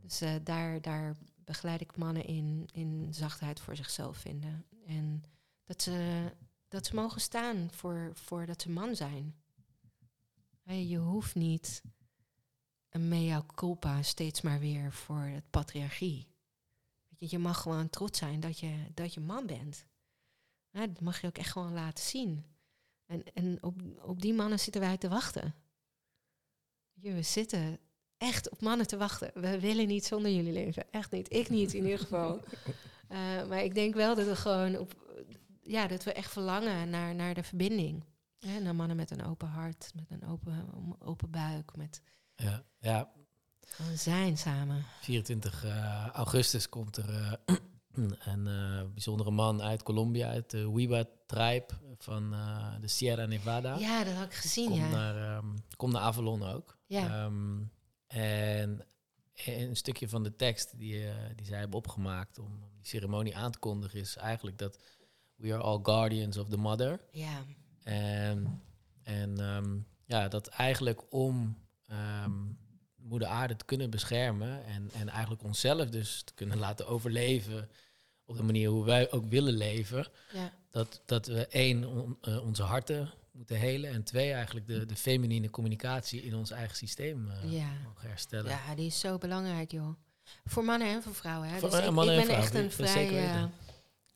Dus 0.00 0.20
eh, 0.20 0.34
daar, 0.42 0.80
daar 0.80 1.16
begeleid 1.44 1.80
ik 1.80 1.96
mannen 1.96 2.24
in, 2.24 2.68
in 2.72 3.14
zachtheid 3.14 3.60
voor 3.60 3.76
zichzelf 3.76 4.16
vinden. 4.16 4.64
En 4.86 5.24
dat 5.64 5.82
ze, 5.82 6.26
dat 6.68 6.86
ze 6.86 6.94
mogen 6.94 7.20
staan 7.20 7.70
voor, 7.70 8.10
voor 8.14 8.46
dat 8.46 8.62
ze 8.62 8.70
man 8.70 8.96
zijn. 8.96 9.34
Je 10.76 10.96
hoeft 10.96 11.34
niet 11.34 11.82
een 12.88 13.08
mea 13.08 13.44
culpa 13.54 14.02
steeds 14.02 14.40
maar 14.40 14.60
weer 14.60 14.92
voor 14.92 15.20
het 15.20 15.50
patriarchie. 15.50 16.28
Je, 17.18 17.38
mag 17.38 17.60
gewoon 17.60 17.90
trots 17.90 18.18
zijn 18.18 18.40
dat 18.40 18.58
je, 18.58 18.74
dat 18.94 19.14
je 19.14 19.20
man 19.20 19.46
bent. 19.46 19.86
Ja, 20.70 20.86
dat 20.86 21.00
mag 21.00 21.20
je 21.20 21.26
ook 21.26 21.38
echt 21.38 21.52
gewoon 21.52 21.72
laten 21.72 22.04
zien. 22.04 22.44
En, 23.06 23.22
en 23.34 23.62
op, 23.62 23.80
op 24.02 24.20
die 24.20 24.34
mannen 24.34 24.58
zitten 24.58 24.80
wij 24.80 24.96
te 24.96 25.08
wachten. 25.08 25.54
We 26.92 27.22
zitten 27.22 27.78
echt 28.16 28.50
op 28.50 28.60
mannen 28.60 28.86
te 28.86 28.96
wachten. 28.96 29.30
We 29.40 29.60
willen 29.60 29.86
niet 29.86 30.04
zonder 30.04 30.30
jullie 30.30 30.52
leven. 30.52 30.92
Echt 30.92 31.10
niet. 31.10 31.32
Ik 31.32 31.48
niet 31.48 31.74
in 31.74 31.84
ieder 31.84 31.98
geval. 31.98 32.40
Eh, 33.08 33.46
maar 33.48 33.64
ik 33.64 33.74
denk 33.74 33.94
wel 33.94 34.14
dat 34.14 34.26
we 34.26 34.36
gewoon 34.36 34.78
op, 34.78 34.94
ja, 35.62 35.86
dat 35.86 36.04
we 36.04 36.12
echt 36.12 36.32
verlangen 36.32 36.90
naar, 36.90 37.14
naar 37.14 37.34
de 37.34 37.42
verbinding. 37.42 38.04
Hè, 38.38 38.60
naar 38.60 38.74
mannen 38.74 38.96
met 38.96 39.10
een 39.10 39.24
open 39.24 39.48
hart, 39.48 39.92
met 39.94 40.10
een 40.10 40.28
open, 40.28 40.66
open 40.98 41.30
buik, 41.30 41.76
met 41.76 42.02
Ja, 42.36 42.64
ja, 42.78 43.12
gewoon 43.68 43.96
zijn 43.96 44.38
samen. 44.38 44.84
24 45.00 45.64
eh, 45.64 46.06
augustus 46.06 46.68
komt 46.68 46.96
er 46.96 47.14
eh, 47.14 47.56
een 48.32 48.46
eh, 48.46 48.82
bijzondere 48.92 49.30
man 49.30 49.62
uit 49.62 49.82
Colombia, 49.82 50.28
uit 50.28 50.50
de 50.50 50.70
Wiba-tribe 50.72 51.74
van 51.98 52.30
de 52.80 52.88
Sierra 52.88 53.26
Nevada. 53.26 53.76
Ja, 53.76 54.04
dat 54.04 54.14
had 54.14 54.24
ik 54.24 54.34
gezien, 54.34 54.68
komt, 54.68 54.80
ja. 54.80 54.88
naar, 54.88 55.36
ehm, 55.36 55.56
komt 55.76 55.92
naar 55.92 56.02
Avalon 56.02 56.42
ook. 56.42 56.78
Ja. 56.86 57.24
Ehm, 57.24 57.62
en 58.06 58.86
een 59.46 59.76
stukje 59.76 60.08
van 60.08 60.22
de 60.22 60.36
tekst 60.36 60.78
die, 60.78 61.04
die 61.36 61.46
zij 61.46 61.58
hebben 61.58 61.78
opgemaakt 61.78 62.38
om 62.38 62.60
die 62.76 62.86
ceremonie 62.86 63.36
aan 63.36 63.50
te 63.50 63.58
kondigen 63.58 64.00
is 64.00 64.16
eigenlijk 64.16 64.58
dat 64.58 64.78
we 65.34 65.52
are 65.52 65.62
all 65.62 65.78
guardians 65.82 66.36
of 66.36 66.48
the 66.48 66.56
mother. 66.56 67.00
Ja, 67.10 67.44
En, 67.88 68.62
en 69.02 69.40
ehm, 69.40 69.76
ja, 70.04 70.28
dat 70.28 70.46
eigenlijk 70.48 71.02
om 71.10 71.58
ehm, 71.86 72.32
moeder 72.96 73.28
aarde 73.28 73.56
te 73.56 73.64
kunnen 73.64 73.90
beschermen 73.90 74.64
en, 74.64 74.90
en 74.92 75.08
eigenlijk 75.08 75.42
onszelf 75.42 75.88
dus 75.90 76.22
te 76.22 76.34
kunnen 76.34 76.58
laten 76.58 76.86
overleven 76.86 77.68
op 78.24 78.36
de 78.36 78.42
manier 78.42 78.68
hoe 78.68 78.84
wij 78.84 79.10
ook 79.12 79.26
willen 79.28 79.52
leven, 79.56 80.06
ja, 80.32 80.52
dat, 80.70 81.02
dat 81.04 81.26
we 81.26 81.46
één, 81.46 81.84
on- 81.84 82.18
eh, 82.20 82.44
onze 82.46 82.62
harten 82.62 83.10
moeten 83.32 83.56
helen 83.56 83.90
en 83.90 84.02
twee, 84.04 84.32
eigenlijk 84.32 84.66
de, 84.66 84.86
de 84.86 84.96
feminine 84.96 85.50
communicatie 85.50 86.22
in 86.22 86.34
ons 86.34 86.50
eigen 86.50 86.76
systeem 86.76 87.30
eh, 87.30 87.52
ja. 87.52 87.68
mogen 87.84 88.08
herstellen. 88.08 88.50
Ja, 88.50 88.74
die 88.74 88.86
is 88.86 89.00
zo 89.00 89.18
belangrijk, 89.18 89.70
joh. 89.70 89.94
Voor 90.44 90.64
mannen 90.64 90.88
en 90.88 91.02
voor 91.02 91.14
vrouwen. 91.14 91.48
Hè. 91.48 91.58
Voor, 91.58 91.70
dus 91.70 91.78
ik, 91.84 91.90
mannen 91.90 92.14
ik 92.14 92.20
en 92.20 92.26
ben 92.26 92.36
echt 92.36 92.54
een 92.54 92.70
vrij... 92.70 93.50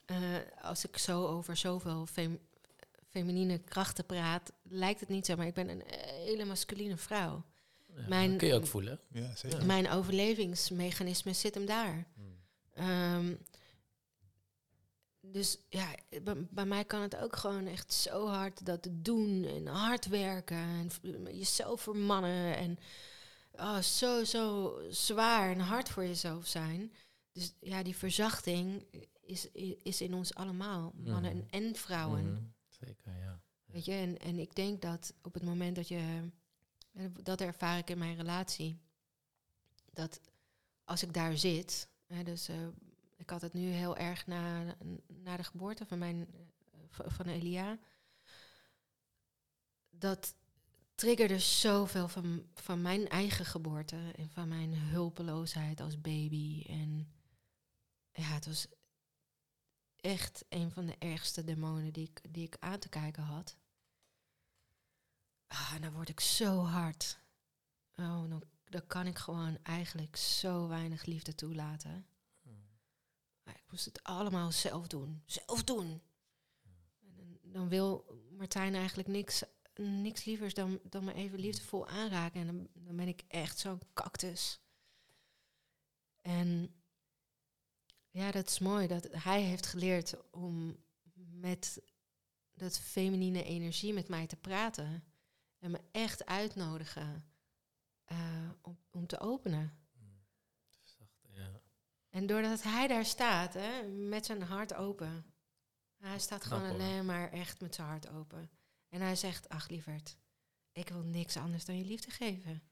eh, 0.07 0.17
als 0.63 0.85
ik 0.85 0.99
zo 0.99 1.27
over 1.27 1.57
zoveel 1.57 2.07
fem- 2.07 2.39
feminine 3.13 3.59
krachten 3.59 4.07
praat, 4.07 4.53
lijkt 4.63 5.01
het 5.01 5.09
niet 5.09 5.27
zo. 5.27 5.37
Maar 5.37 5.47
ik 5.47 5.55
ben 5.55 5.69
een 5.69 5.83
hele 6.25 6.45
masculine 6.45 6.97
vrouw. 6.97 7.45
Ja, 7.97 8.09
mijn- 8.09 8.31
dat 8.31 8.39
kun 8.39 8.49
je 8.49 8.55
ook 8.55 8.67
voelen. 8.67 9.01
Ja, 9.13 9.37
zeker. 9.37 9.67
Mijn 9.67 9.91
overlevingsmechanisme 9.91 11.33
zit 11.33 11.55
hem 11.55 11.67
daar. 11.67 12.07
Ehm, 12.75 13.35
dus 15.21 15.59
ja, 15.69 15.95
bij, 16.23 16.47
bij 16.51 16.65
mij 16.67 16.85
kan 16.85 17.01
het 17.03 17.17
ook 17.17 17.37
gewoon 17.37 17.67
echt 17.67 17.93
zo 17.93 18.27
hard 18.29 18.67
dat 18.67 18.89
doen 18.91 19.45
en 19.45 19.67
hard 19.67 20.07
werken 20.07 20.57
en 20.57 20.91
jezelf 21.37 21.81
vermannen 21.83 22.57
en 22.57 22.79
oh, 23.53 23.79
zo, 23.79 24.25
zo 24.25 24.77
zwaar 24.91 25.51
en 25.51 25.59
hard 25.61 25.89
voor 25.89 26.05
jezelf 26.05 26.47
zijn. 26.47 26.93
Dus 27.33 27.55
ja, 27.61 27.83
die 27.83 27.97
verzachting 27.97 28.85
is, 29.21 29.49
is 29.83 30.01
in 30.01 30.15
ons 30.15 30.35
allemaal, 30.35 30.93
mannen 30.97 31.37
Mhm. 31.37 31.45
en, 31.51 31.65
en 31.67 31.77
vrouwen. 31.77 32.25
Mhm, 32.33 32.43
Zeker, 32.87 33.17
ja. 33.17 33.41
Weet 33.65 33.85
je, 33.85 33.93
en, 33.93 34.19
en 34.19 34.39
ik 34.39 34.55
denk 34.55 34.83
dat 34.83 35.15
op 35.23 35.35
het 35.35 35.43
moment 35.43 35.77
dat 35.77 35.89
je, 35.89 36.31
dat 37.23 37.41
ervaar 37.41 37.79
ik 37.79 37.91
in 37.91 37.99
mijn 37.99 38.17
relatie, 38.17 38.81
dat 39.93 40.21
als 40.85 41.03
ik 41.03 41.13
daar 41.13 41.37
zit, 41.39 41.89
hè, 42.07 42.23
dus 42.23 42.49
eh, 42.49 42.67
ik 43.17 43.31
had 43.31 43.41
het 43.41 43.53
nu 43.53 43.71
heel 43.71 43.97
erg 43.97 44.27
na, 44.27 44.77
na 45.07 45.37
de 45.37 45.45
geboorte 45.45 45.87
van 45.87 45.99
mijn, 45.99 46.27
eh, 46.71 47.07
van 47.07 47.27
Elia, 47.27 47.79
dat 49.91 50.35
triggerde 50.95 51.39
zoveel 51.39 52.09
van, 52.09 52.47
van 52.55 52.83
mijn 52.83 53.09
eigen 53.09 53.45
geboorte 53.45 54.13
en 54.17 54.31
van 54.31 54.49
mijn 54.49 54.75
hulpeloosheid 54.75 55.81
als 55.81 56.01
baby. 56.01 56.65
En 56.69 57.13
ja, 58.13 58.23
het 58.23 58.47
was 58.47 58.67
echt 60.03 60.45
een 60.49 60.71
van 60.71 60.87
de 60.87 60.97
ergste 60.99 61.45
demonen 61.45 61.93
die 61.93 62.09
ik, 62.09 62.21
die 62.31 62.47
ik 62.47 62.57
aan 62.61 62.79
te 62.79 62.89
kijken 62.89 63.23
had. 63.23 63.57
Ah, 65.47 65.81
dan 65.81 65.93
word 65.93 66.09
ik 66.09 66.21
zo 66.21 66.65
hard. 66.65 67.19
Oh, 67.97 68.25
dan, 68.65 68.87
kan 68.87 69.07
ik 69.07 69.19
gewoon 69.19 69.59
eigenlijk 69.63 70.17
zo 70.17 70.69
weinig 70.69 71.05
liefde 71.05 71.35
toelaten. 71.35 72.07
Ik 73.45 73.65
moest 73.71 73.85
het 73.85 74.03
allemaal 74.03 74.53
zelf 74.53 74.87
doen. 74.87 75.23
Zelf 75.27 75.65
doen. 75.65 76.03
En 77.03 77.39
dan, 77.43 77.69
wil 77.69 78.21
Martijn 78.31 78.75
eigenlijk 78.75 79.09
niks, 79.09 79.43
niks 79.75 80.25
lievers 80.25 80.55
dan, 80.55 80.81
dan 80.83 81.05
me 81.05 81.15
even 81.15 81.39
liefdevol 81.39 81.89
aanraken. 81.89 82.41
En 82.41 82.69
dan 82.75 82.97
ben 82.97 83.09
ik 83.09 83.25
echt 83.29 83.59
zo'n 83.59 83.81
cactus. 83.95 84.61
En 86.21 86.75
ja, 88.13 88.31
dat 88.31 88.49
is 88.49 88.59
mooi. 88.59 88.87
Dat 88.87 89.09
hij 89.11 89.43
heeft 89.43 89.67
geleerd 89.67 90.31
om 90.31 90.77
met 91.31 91.83
dat 92.55 92.79
feminine 92.79 93.45
energie 93.45 93.93
met 93.93 94.09
mij 94.09 94.27
te 94.27 94.37
praten. 94.37 95.05
En 95.59 95.71
me 95.71 95.81
echt 95.91 96.27
uitnodigen 96.27 97.25
eh, 98.05 98.51
om, 98.63 98.79
om 98.91 99.07
te 99.07 99.21
openen. 99.21 99.79
Ja. 101.29 101.61
En 102.09 102.27
doordat 102.27 102.63
hij 102.63 102.87
daar 102.87 103.05
staat, 103.05 103.55
hè, 103.55 103.83
met 103.89 104.27
zijn 104.27 104.43
hart 104.43 104.75
open. 104.75 105.27
Hij 105.97 106.19
staat 106.19 106.45
gewoon 106.45 106.63
Knap, 106.63 106.75
alleen 106.75 107.05
maar 107.05 107.33
echt 107.33 107.61
met 107.61 107.75
zijn 107.75 107.87
hart 107.87 108.09
open. 108.09 108.51
En 108.89 109.01
hij 109.01 109.17
zegt, 109.17 109.49
ach 109.49 109.69
lieverd, 109.69 110.17
ik 110.73 110.89
wil 110.89 111.03
niks 111.03 111.37
anders 111.37 111.65
dan 111.65 111.79
je 111.79 111.85
liefde 111.85 112.11
geven. 112.11 112.63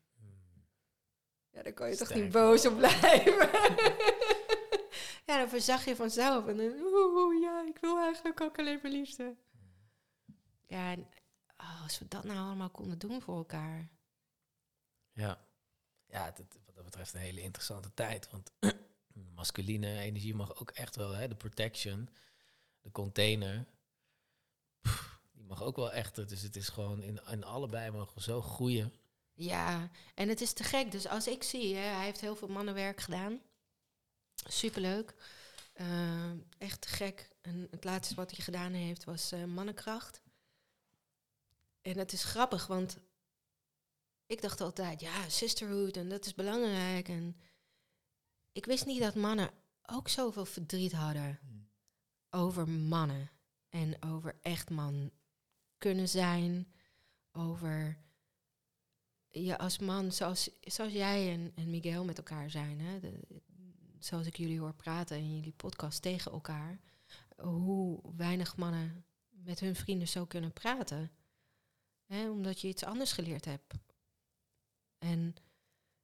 Ja, 1.51 1.63
daar 1.63 1.73
kan 1.73 1.89
je 1.89 1.97
toch 1.97 2.15
niet 2.15 2.33
boos 2.33 2.67
op 2.67 2.77
blijven. 2.77 3.51
ja, 5.31 5.39
dan 5.39 5.49
verzag 5.49 5.85
je 5.85 5.97
vanzelf. 5.97 6.47
En 6.47 6.57
dan, 6.57 6.73
oeh, 6.81 7.41
ja, 7.41 7.65
ik 7.67 7.79
wil 7.81 7.99
eigenlijk 7.99 8.41
ook 8.41 8.59
alleen 8.59 8.79
maar 8.83 8.91
liefde. 8.93 9.37
Ja, 10.67 10.91
en 10.93 11.09
oh, 11.57 11.83
als 11.83 11.99
we 11.99 12.09
dat 12.09 12.25
nou 12.25 12.39
allemaal 12.39 12.71
konden 12.71 12.99
doen 12.99 13.21
voor 13.23 13.37
elkaar. 13.37 13.89
Ja, 15.13 15.47
ja 16.07 16.25
het, 16.25 16.39
het- 16.39 16.59
wat 16.67 16.75
dat 16.75 16.85
betreft 16.85 17.15
een 17.15 17.21
hele 17.21 17.41
interessante 17.41 17.95
tijd. 17.95 18.31
Want 18.31 18.53
masculine 19.35 19.99
energie 19.99 20.35
mag 20.35 20.61
ook 20.61 20.71
echt 20.71 20.97
wel, 20.97 21.11
hè, 21.13 21.29
de 21.29 21.35
protection, 21.37 22.09
de 22.81 22.91
container, 22.91 23.67
pff, 24.81 25.21
die 25.33 25.45
mag 25.45 25.63
ook 25.63 25.77
wel 25.77 25.93
echt. 25.93 26.29
Dus 26.29 26.43
het 26.43 26.57
is 26.57 26.69
gewoon 26.69 27.03
in, 27.03 27.21
in 27.31 27.45
allebei 27.45 27.91
mogen 27.91 28.15
we 28.15 28.23
zo 28.23 28.43
groeien. 28.43 28.93
Ja, 29.33 29.91
en 30.15 30.29
het 30.29 30.41
is 30.41 30.53
te 30.53 30.65
gek. 30.65 30.91
Dus 30.91 31.07
als 31.07 31.27
ik 31.29 31.43
zie, 31.43 31.75
hè, 31.75 31.83
hij 31.95 32.05
heeft 32.05 32.21
heel 32.21 32.37
veel 32.37 32.49
mannenwerk 32.49 33.01
gedaan. 33.01 33.41
Superleuk. 34.49 35.15
Eh, 35.73 36.31
echt 36.59 36.87
gek. 36.87 37.29
En 37.41 37.69
het 37.71 37.85
laatste 37.85 38.15
wat 38.15 38.31
hij 38.31 38.45
gedaan 38.45 38.73
heeft 38.73 39.05
was 39.05 39.33
eh, 39.33 39.45
mannenkracht. 39.45 40.23
En 41.83 41.99
het 41.99 42.13
is 42.13 42.25
grappig, 42.25 42.67
want 42.67 42.99
ik 44.27 44.43
dacht 44.43 44.61
altijd, 44.61 45.01
ja, 45.01 45.29
sisterhood 45.29 45.97
en 45.97 46.09
dat 46.09 46.27
is 46.27 46.35
belangrijk. 46.35 47.09
En 47.09 47.37
ik 48.53 48.65
wist 48.65 48.87
niet 48.87 49.01
dat 49.01 49.15
mannen 49.15 49.51
ook 49.83 50.09
zoveel 50.09 50.45
verdriet 50.45 50.93
hadden 50.93 51.39
Hmm. 51.41 51.69
over 52.31 52.69
mannen. 52.69 53.31
En 53.69 54.03
over 54.03 54.39
echt 54.43 54.71
man 54.71 55.11
kunnen 55.79 56.09
zijn. 56.09 56.73
Over 57.33 57.99
je 59.29 59.59
als 59.59 59.79
man, 59.79 60.13
zoals, 60.13 60.51
zoals 60.61 60.93
jij 60.93 61.33
en, 61.33 61.53
en 61.55 61.71
Miguel 61.71 62.05
met 62.05 62.19
elkaar 62.19 62.51
zijn. 62.51 62.81
Hè? 62.81 63.01
De- 63.01 63.43
zoals 64.01 64.27
ik 64.27 64.37
jullie 64.37 64.61
hoor 64.61 64.75
praten 64.75 65.17
in 65.17 65.35
jullie 65.35 65.53
podcast 65.53 66.03
tegen 66.03 66.33
elkaar. 66.33 66.81
Hoe 67.37 68.01
weinig 68.17 68.57
mannen 68.57 69.05
met 69.29 69.61
hun 69.61 69.77
vrienden 69.77 70.09
zo 70.09 70.25
kunnen 70.27 70.53
praten. 70.53 71.11
Hè? 72.07 72.31
Omdat 72.31 72.61
je 72.61 72.69
iets 72.69 72.85
anders 72.85 73.13
geleerd 73.13 73.45
hebt. 73.45 73.75
En 74.99 75.35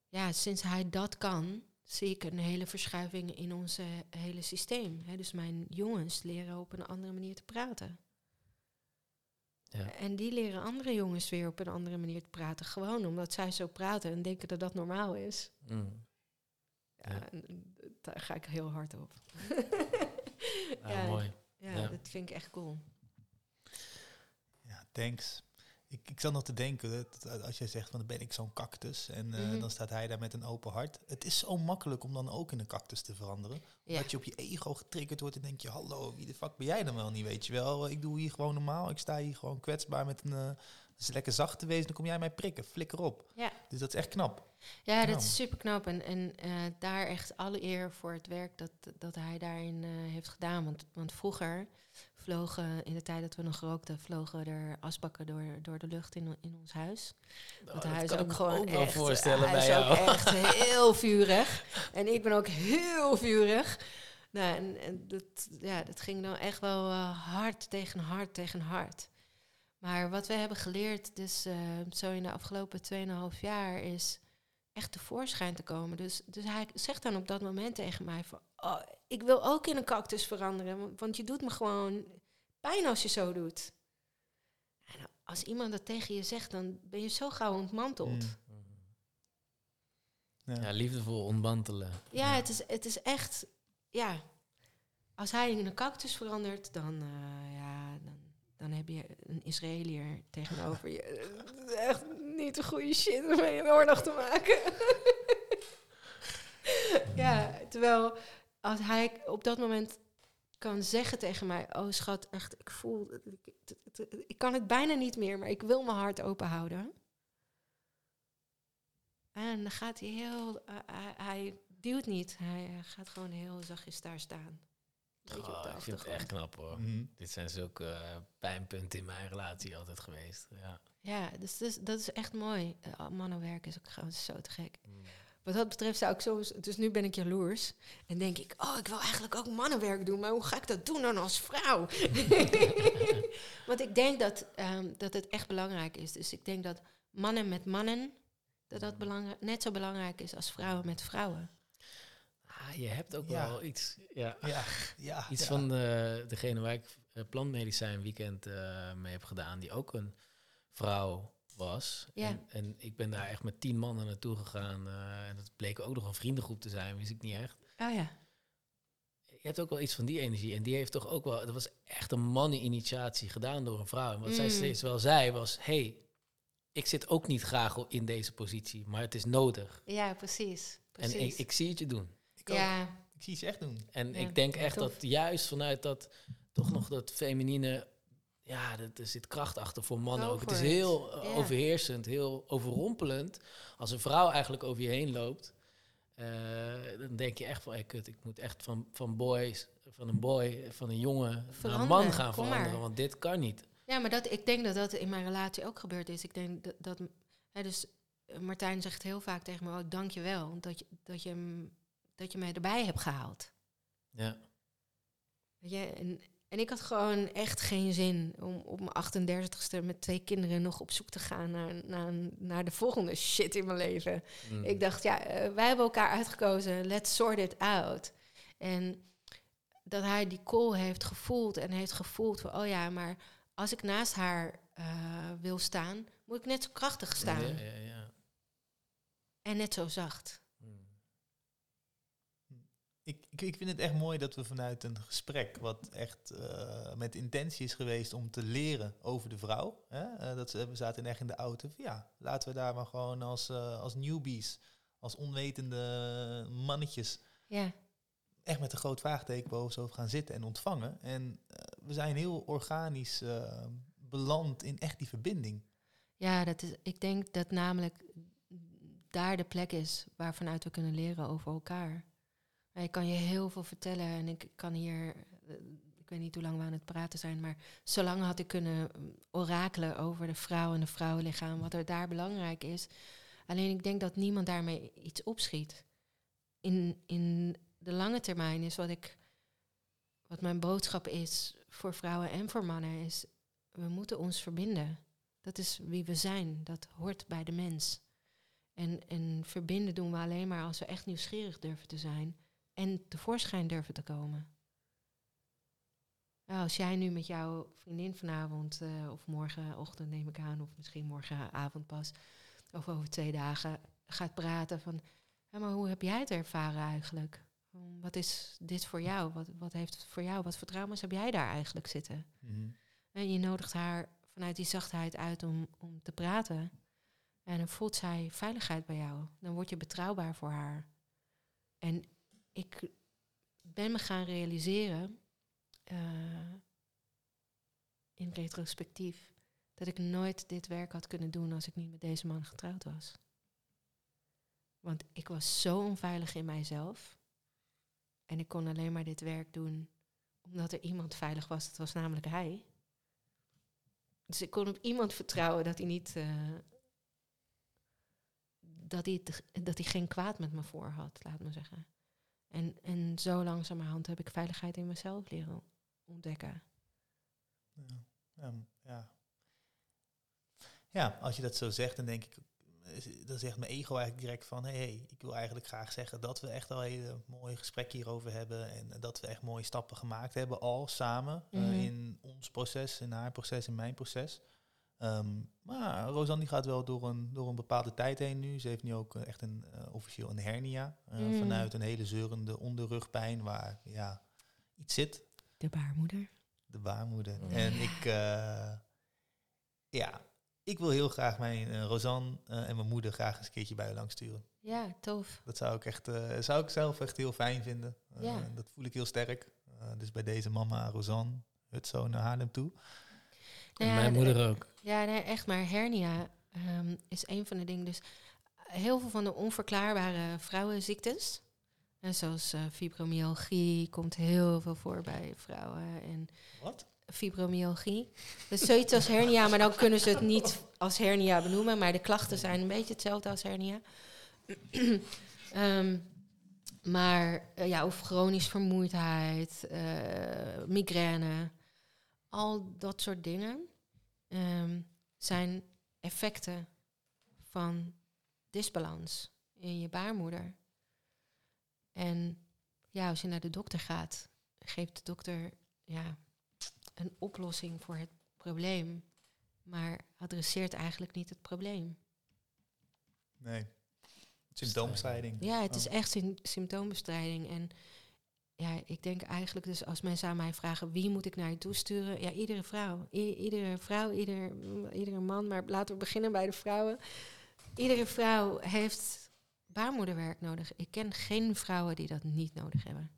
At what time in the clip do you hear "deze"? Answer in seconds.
178.05-178.33, 342.01-342.27, 410.23-410.51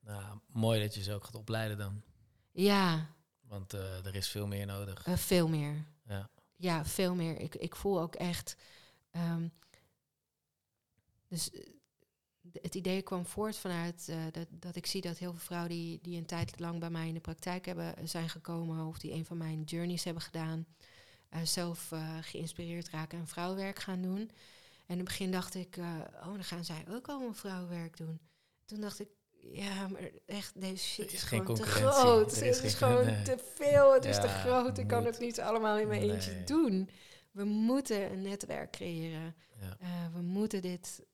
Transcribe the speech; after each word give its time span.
Nou, 0.00 0.38
mooi 0.46 0.80
dat 0.80 0.94
je 0.94 1.02
ze 1.02 1.12
ook 1.14 1.24
gaat 1.24 1.34
opleiden 1.34 1.78
dan. 1.78 2.02
Ja, 2.52 3.14
Want 3.40 3.72
eh, 3.74 4.06
er 4.06 4.14
is 4.14 4.28
veel 4.28 4.46
meer 4.46 4.66
nodig. 4.66 5.06
eh, 5.06 5.16
veel 5.16 5.48
meer. 5.48 5.84
Ja. 6.06 6.30
Ja, 6.56 6.84
veel 6.84 7.14
meer. 7.14 7.40
Ik, 7.40 7.54
ik 7.54 7.76
voel 7.76 8.00
ook 8.00 8.14
echt. 8.14 8.56
ehm, 9.10 9.48
dus 11.28 11.50
het 12.62 12.74
idee 12.74 13.02
kwam 13.02 13.26
voort 13.26 13.56
vanuit 13.56 14.08
eh, 14.08 14.16
dat, 14.32 14.46
dat 14.50 14.76
ik 14.76 14.86
zie 14.86 15.00
dat 15.00 15.18
heel 15.18 15.30
veel 15.30 15.40
vrouwen 15.40 15.70
die, 15.70 15.98
die 16.02 16.18
een 16.18 16.26
tijd 16.26 16.60
lang 16.60 16.80
bij 16.80 16.90
mij 16.90 17.08
in 17.08 17.14
de 17.14 17.20
praktijk 17.20 17.66
hebben, 17.66 18.08
zijn 18.08 18.28
gekomen 18.28 18.86
of 18.86 18.98
die 18.98 19.12
een 19.12 19.24
van 19.24 19.36
mijn 19.36 19.62
journeys 19.62 20.04
hebben 20.04 20.22
gedaan, 20.22 20.66
eh, 21.28 21.40
zelf 21.42 21.92
eh, 21.92 22.16
geïnspireerd 22.20 22.90
raken 22.90 23.18
en 23.18 23.26
vrouwenwerk 23.26 23.78
gaan 23.78 24.02
doen. 24.02 24.30
En 24.86 24.92
in 24.92 24.96
het 24.96 25.08
begin 25.08 25.30
dacht 25.30 25.54
ik, 25.54 25.76
eh, 25.76 26.00
oh, 26.14 26.32
dan 26.32 26.44
gaan 26.44 26.64
zij 26.64 26.84
ook 26.90 27.08
allemaal 27.08 27.34
vrouwenwerk 27.34 27.96
doen. 27.96 28.20
Toen 28.64 28.80
dacht 28.80 29.00
ik, 29.00 29.08
ja, 29.52 29.88
maar 29.88 30.10
echt, 30.26 30.60
deze 30.60 30.84
shit 30.84 31.12
is, 31.12 31.22
gewoon 31.22 31.54
te 31.54 31.62
groot. 31.62 32.40
Het 32.40 32.62
is 32.62 32.74
gewoon 32.74 33.04
nee. 33.04 33.22
te 33.22 33.38
veel, 33.54 33.92
het 33.92 34.04
is 34.04 34.20
te 34.20 34.28
groot. 34.28 34.78
Ik 34.78 34.86
kan 34.86 35.04
het 35.04 35.18
niet 35.18 35.40
allemaal 35.40 35.78
in 35.78 35.88
mijn 35.88 36.02
eentje 36.02 36.44
doen. 36.44 36.90
We 37.30 37.44
moeten 37.44 38.12
een 38.12 38.22
netwerk 38.22 38.70
creëren. 38.70 39.34
Ja. 39.60 39.76
Eh, 39.80 40.14
we 40.14 40.20
moeten 40.20 40.62
dit 40.62 41.04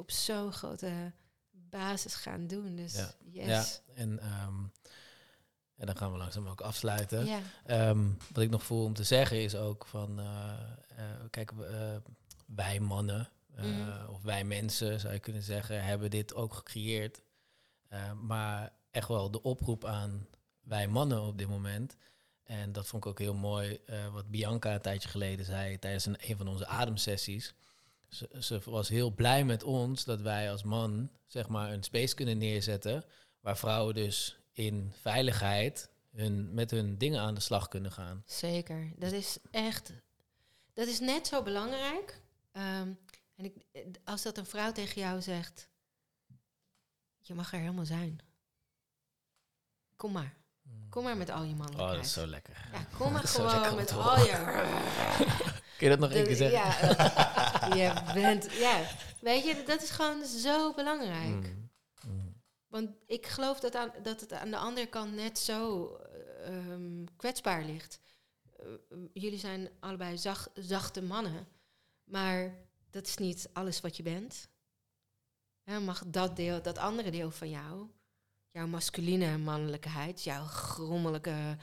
op 0.00 0.10
zo'n 0.10 0.52
grote 0.52 1.12
basis 1.52 2.14
gaan 2.14 2.46
doen. 2.46 2.76
Dus 2.76 2.94
Ja. 2.94 3.10
yes. 3.30 3.46
Ja, 3.86 3.92
en, 3.94 4.18
ehm, 4.18 4.62
en 5.76 5.86
dan 5.86 5.96
gaan 5.96 6.12
we 6.12 6.18
langzaam 6.18 6.46
ook 6.48 6.60
afsluiten. 6.60 7.24
Ja. 7.26 7.40
Ehm, 7.66 8.08
wat 8.32 8.42
ik 8.42 8.50
nog 8.50 8.62
voel 8.62 8.84
om 8.84 8.94
te 8.94 9.04
zeggen 9.04 9.42
is 9.42 9.54
ook 9.54 9.86
van, 9.86 10.20
eh, 10.20 10.52
eh, 10.96 11.04
kijk, 11.30 11.52
eh, 11.52 11.96
wij 12.46 12.80
mannen, 12.80 13.28
Mhm. 13.56 14.06
of 14.08 14.22
wij 14.22 14.44
mensen 14.44 15.00
zou 15.00 15.12
je 15.12 15.18
kunnen 15.20 15.42
zeggen, 15.42 15.84
hebben 15.84 16.10
dit 16.10 16.34
ook 16.34 16.54
gecreëerd. 16.54 17.22
Eh, 17.88 18.12
maar 18.12 18.72
echt 18.90 19.08
wel 19.08 19.30
de 19.30 19.42
oproep 19.42 19.84
aan 19.84 20.26
wij 20.60 20.88
mannen 20.88 21.22
op 21.22 21.38
dit 21.38 21.48
moment. 21.48 21.96
En 22.44 22.72
dat 22.72 22.86
vond 22.86 23.04
ik 23.04 23.10
ook 23.10 23.18
heel 23.18 23.34
mooi, 23.34 23.80
wat 24.12 24.30
Bianca 24.30 24.74
een 24.74 24.80
tijdje 24.80 25.08
geleden 25.08 25.44
zei 25.44 25.78
tijdens 25.78 26.06
een, 26.06 26.16
een 26.30 26.36
van 26.36 26.48
onze 26.48 26.66
ademsessies. 26.66 27.54
Ze, 28.10 28.28
ze 28.38 28.60
was 28.64 28.88
heel 28.88 29.10
blij 29.10 29.44
met 29.44 29.62
ons 29.62 30.04
dat 30.04 30.20
wij 30.20 30.50
als 30.50 30.62
man 30.62 31.10
zeg 31.26 31.48
maar 31.48 31.72
een 31.72 31.82
space 31.82 32.14
kunnen 32.14 32.38
neerzetten 32.38 33.04
waar 33.40 33.56
vrouwen 33.58 33.94
dus 33.94 34.38
in 34.52 34.92
veiligheid 35.00 35.90
hun, 36.10 36.54
met 36.54 36.70
hun 36.70 36.98
dingen 36.98 37.20
aan 37.20 37.34
de 37.34 37.40
slag 37.40 37.68
kunnen 37.68 37.92
gaan. 37.92 38.22
Zeker. 38.26 38.92
Dat 38.96 39.12
is 39.12 39.38
echt... 39.50 39.92
Dat 40.72 40.88
is 40.88 41.00
net 41.00 41.26
zo 41.26 41.42
belangrijk. 41.42 42.20
Ehm, 42.52 42.92
en 43.36 43.44
ik, 43.44 43.54
als 44.04 44.22
dat 44.22 44.38
een 44.38 44.46
vrouw 44.46 44.72
tegen 44.72 45.00
jou 45.00 45.22
zegt... 45.22 45.68
Je 47.20 47.34
mag 47.34 47.52
er 47.52 47.58
helemaal 47.58 47.84
zijn. 47.84 48.18
Kom 49.96 50.12
maar. 50.12 50.34
Kom 50.88 51.04
maar 51.04 51.16
met 51.16 51.30
al 51.30 51.42
je 51.42 51.52
Oh, 51.52 51.58
mannelijkheid. 51.58 51.96
dat 51.96 52.04
is 52.04 52.12
zo 52.12 52.26
lekker. 52.26 52.68
Ja, 52.72 52.86
kom 52.98 53.12
maar 53.12 53.26
gewoon 53.28 53.74
met 53.74 53.92
al 53.92 54.16
je... 54.16 54.64
Kun 55.78 55.88
je 55.90 55.96
dat 55.96 55.98
nog 55.98 56.12
één 56.12 56.24
keer 56.24 56.36
zeggen? 56.36 56.58
Ja, 56.58 57.49
je 57.76 58.02
bent... 58.14 58.52
Ja, 58.52 58.82
weet 59.20 59.44
je, 59.44 59.62
dat 59.66 59.82
is 59.82 59.90
gewoon 59.90 60.24
zo 60.24 60.72
belangrijk. 60.74 61.54
Mm. 61.54 61.70
Mm. 62.06 62.34
Want 62.68 62.90
ik 63.06 63.26
geloof 63.26 63.60
dat, 63.60 63.74
aan, 63.74 63.92
dat 64.02 64.20
het 64.20 64.32
aan 64.32 64.50
de 64.50 64.56
andere 64.56 64.86
kant 64.86 65.14
net 65.14 65.38
zo 65.38 65.86
eh, 65.96 66.56
ehm, 66.56 67.04
kwetsbaar 67.16 67.64
ligt. 67.64 68.00
Eh, 68.56 68.66
jullie 69.12 69.38
zijn 69.38 69.68
allebei 69.80 70.18
zach- 70.18 70.50
zachte 70.54 71.02
mannen, 71.02 71.46
maar 72.04 72.54
dat 72.90 73.06
is 73.06 73.16
niet 73.16 73.48
alles 73.52 73.80
wat 73.80 73.96
je 73.96 74.02
bent. 74.02 74.48
Mag 75.84 76.02
dat, 76.06 76.36
deel, 76.36 76.62
dat 76.62 76.78
andere 76.78 77.10
deel 77.10 77.30
van 77.30 77.50
jou, 77.50 77.86
jouw 78.50 78.66
masculine 78.66 79.38
mannelijkheid, 79.38 80.24
jouw 80.24 80.44
grommelijke 80.44 81.56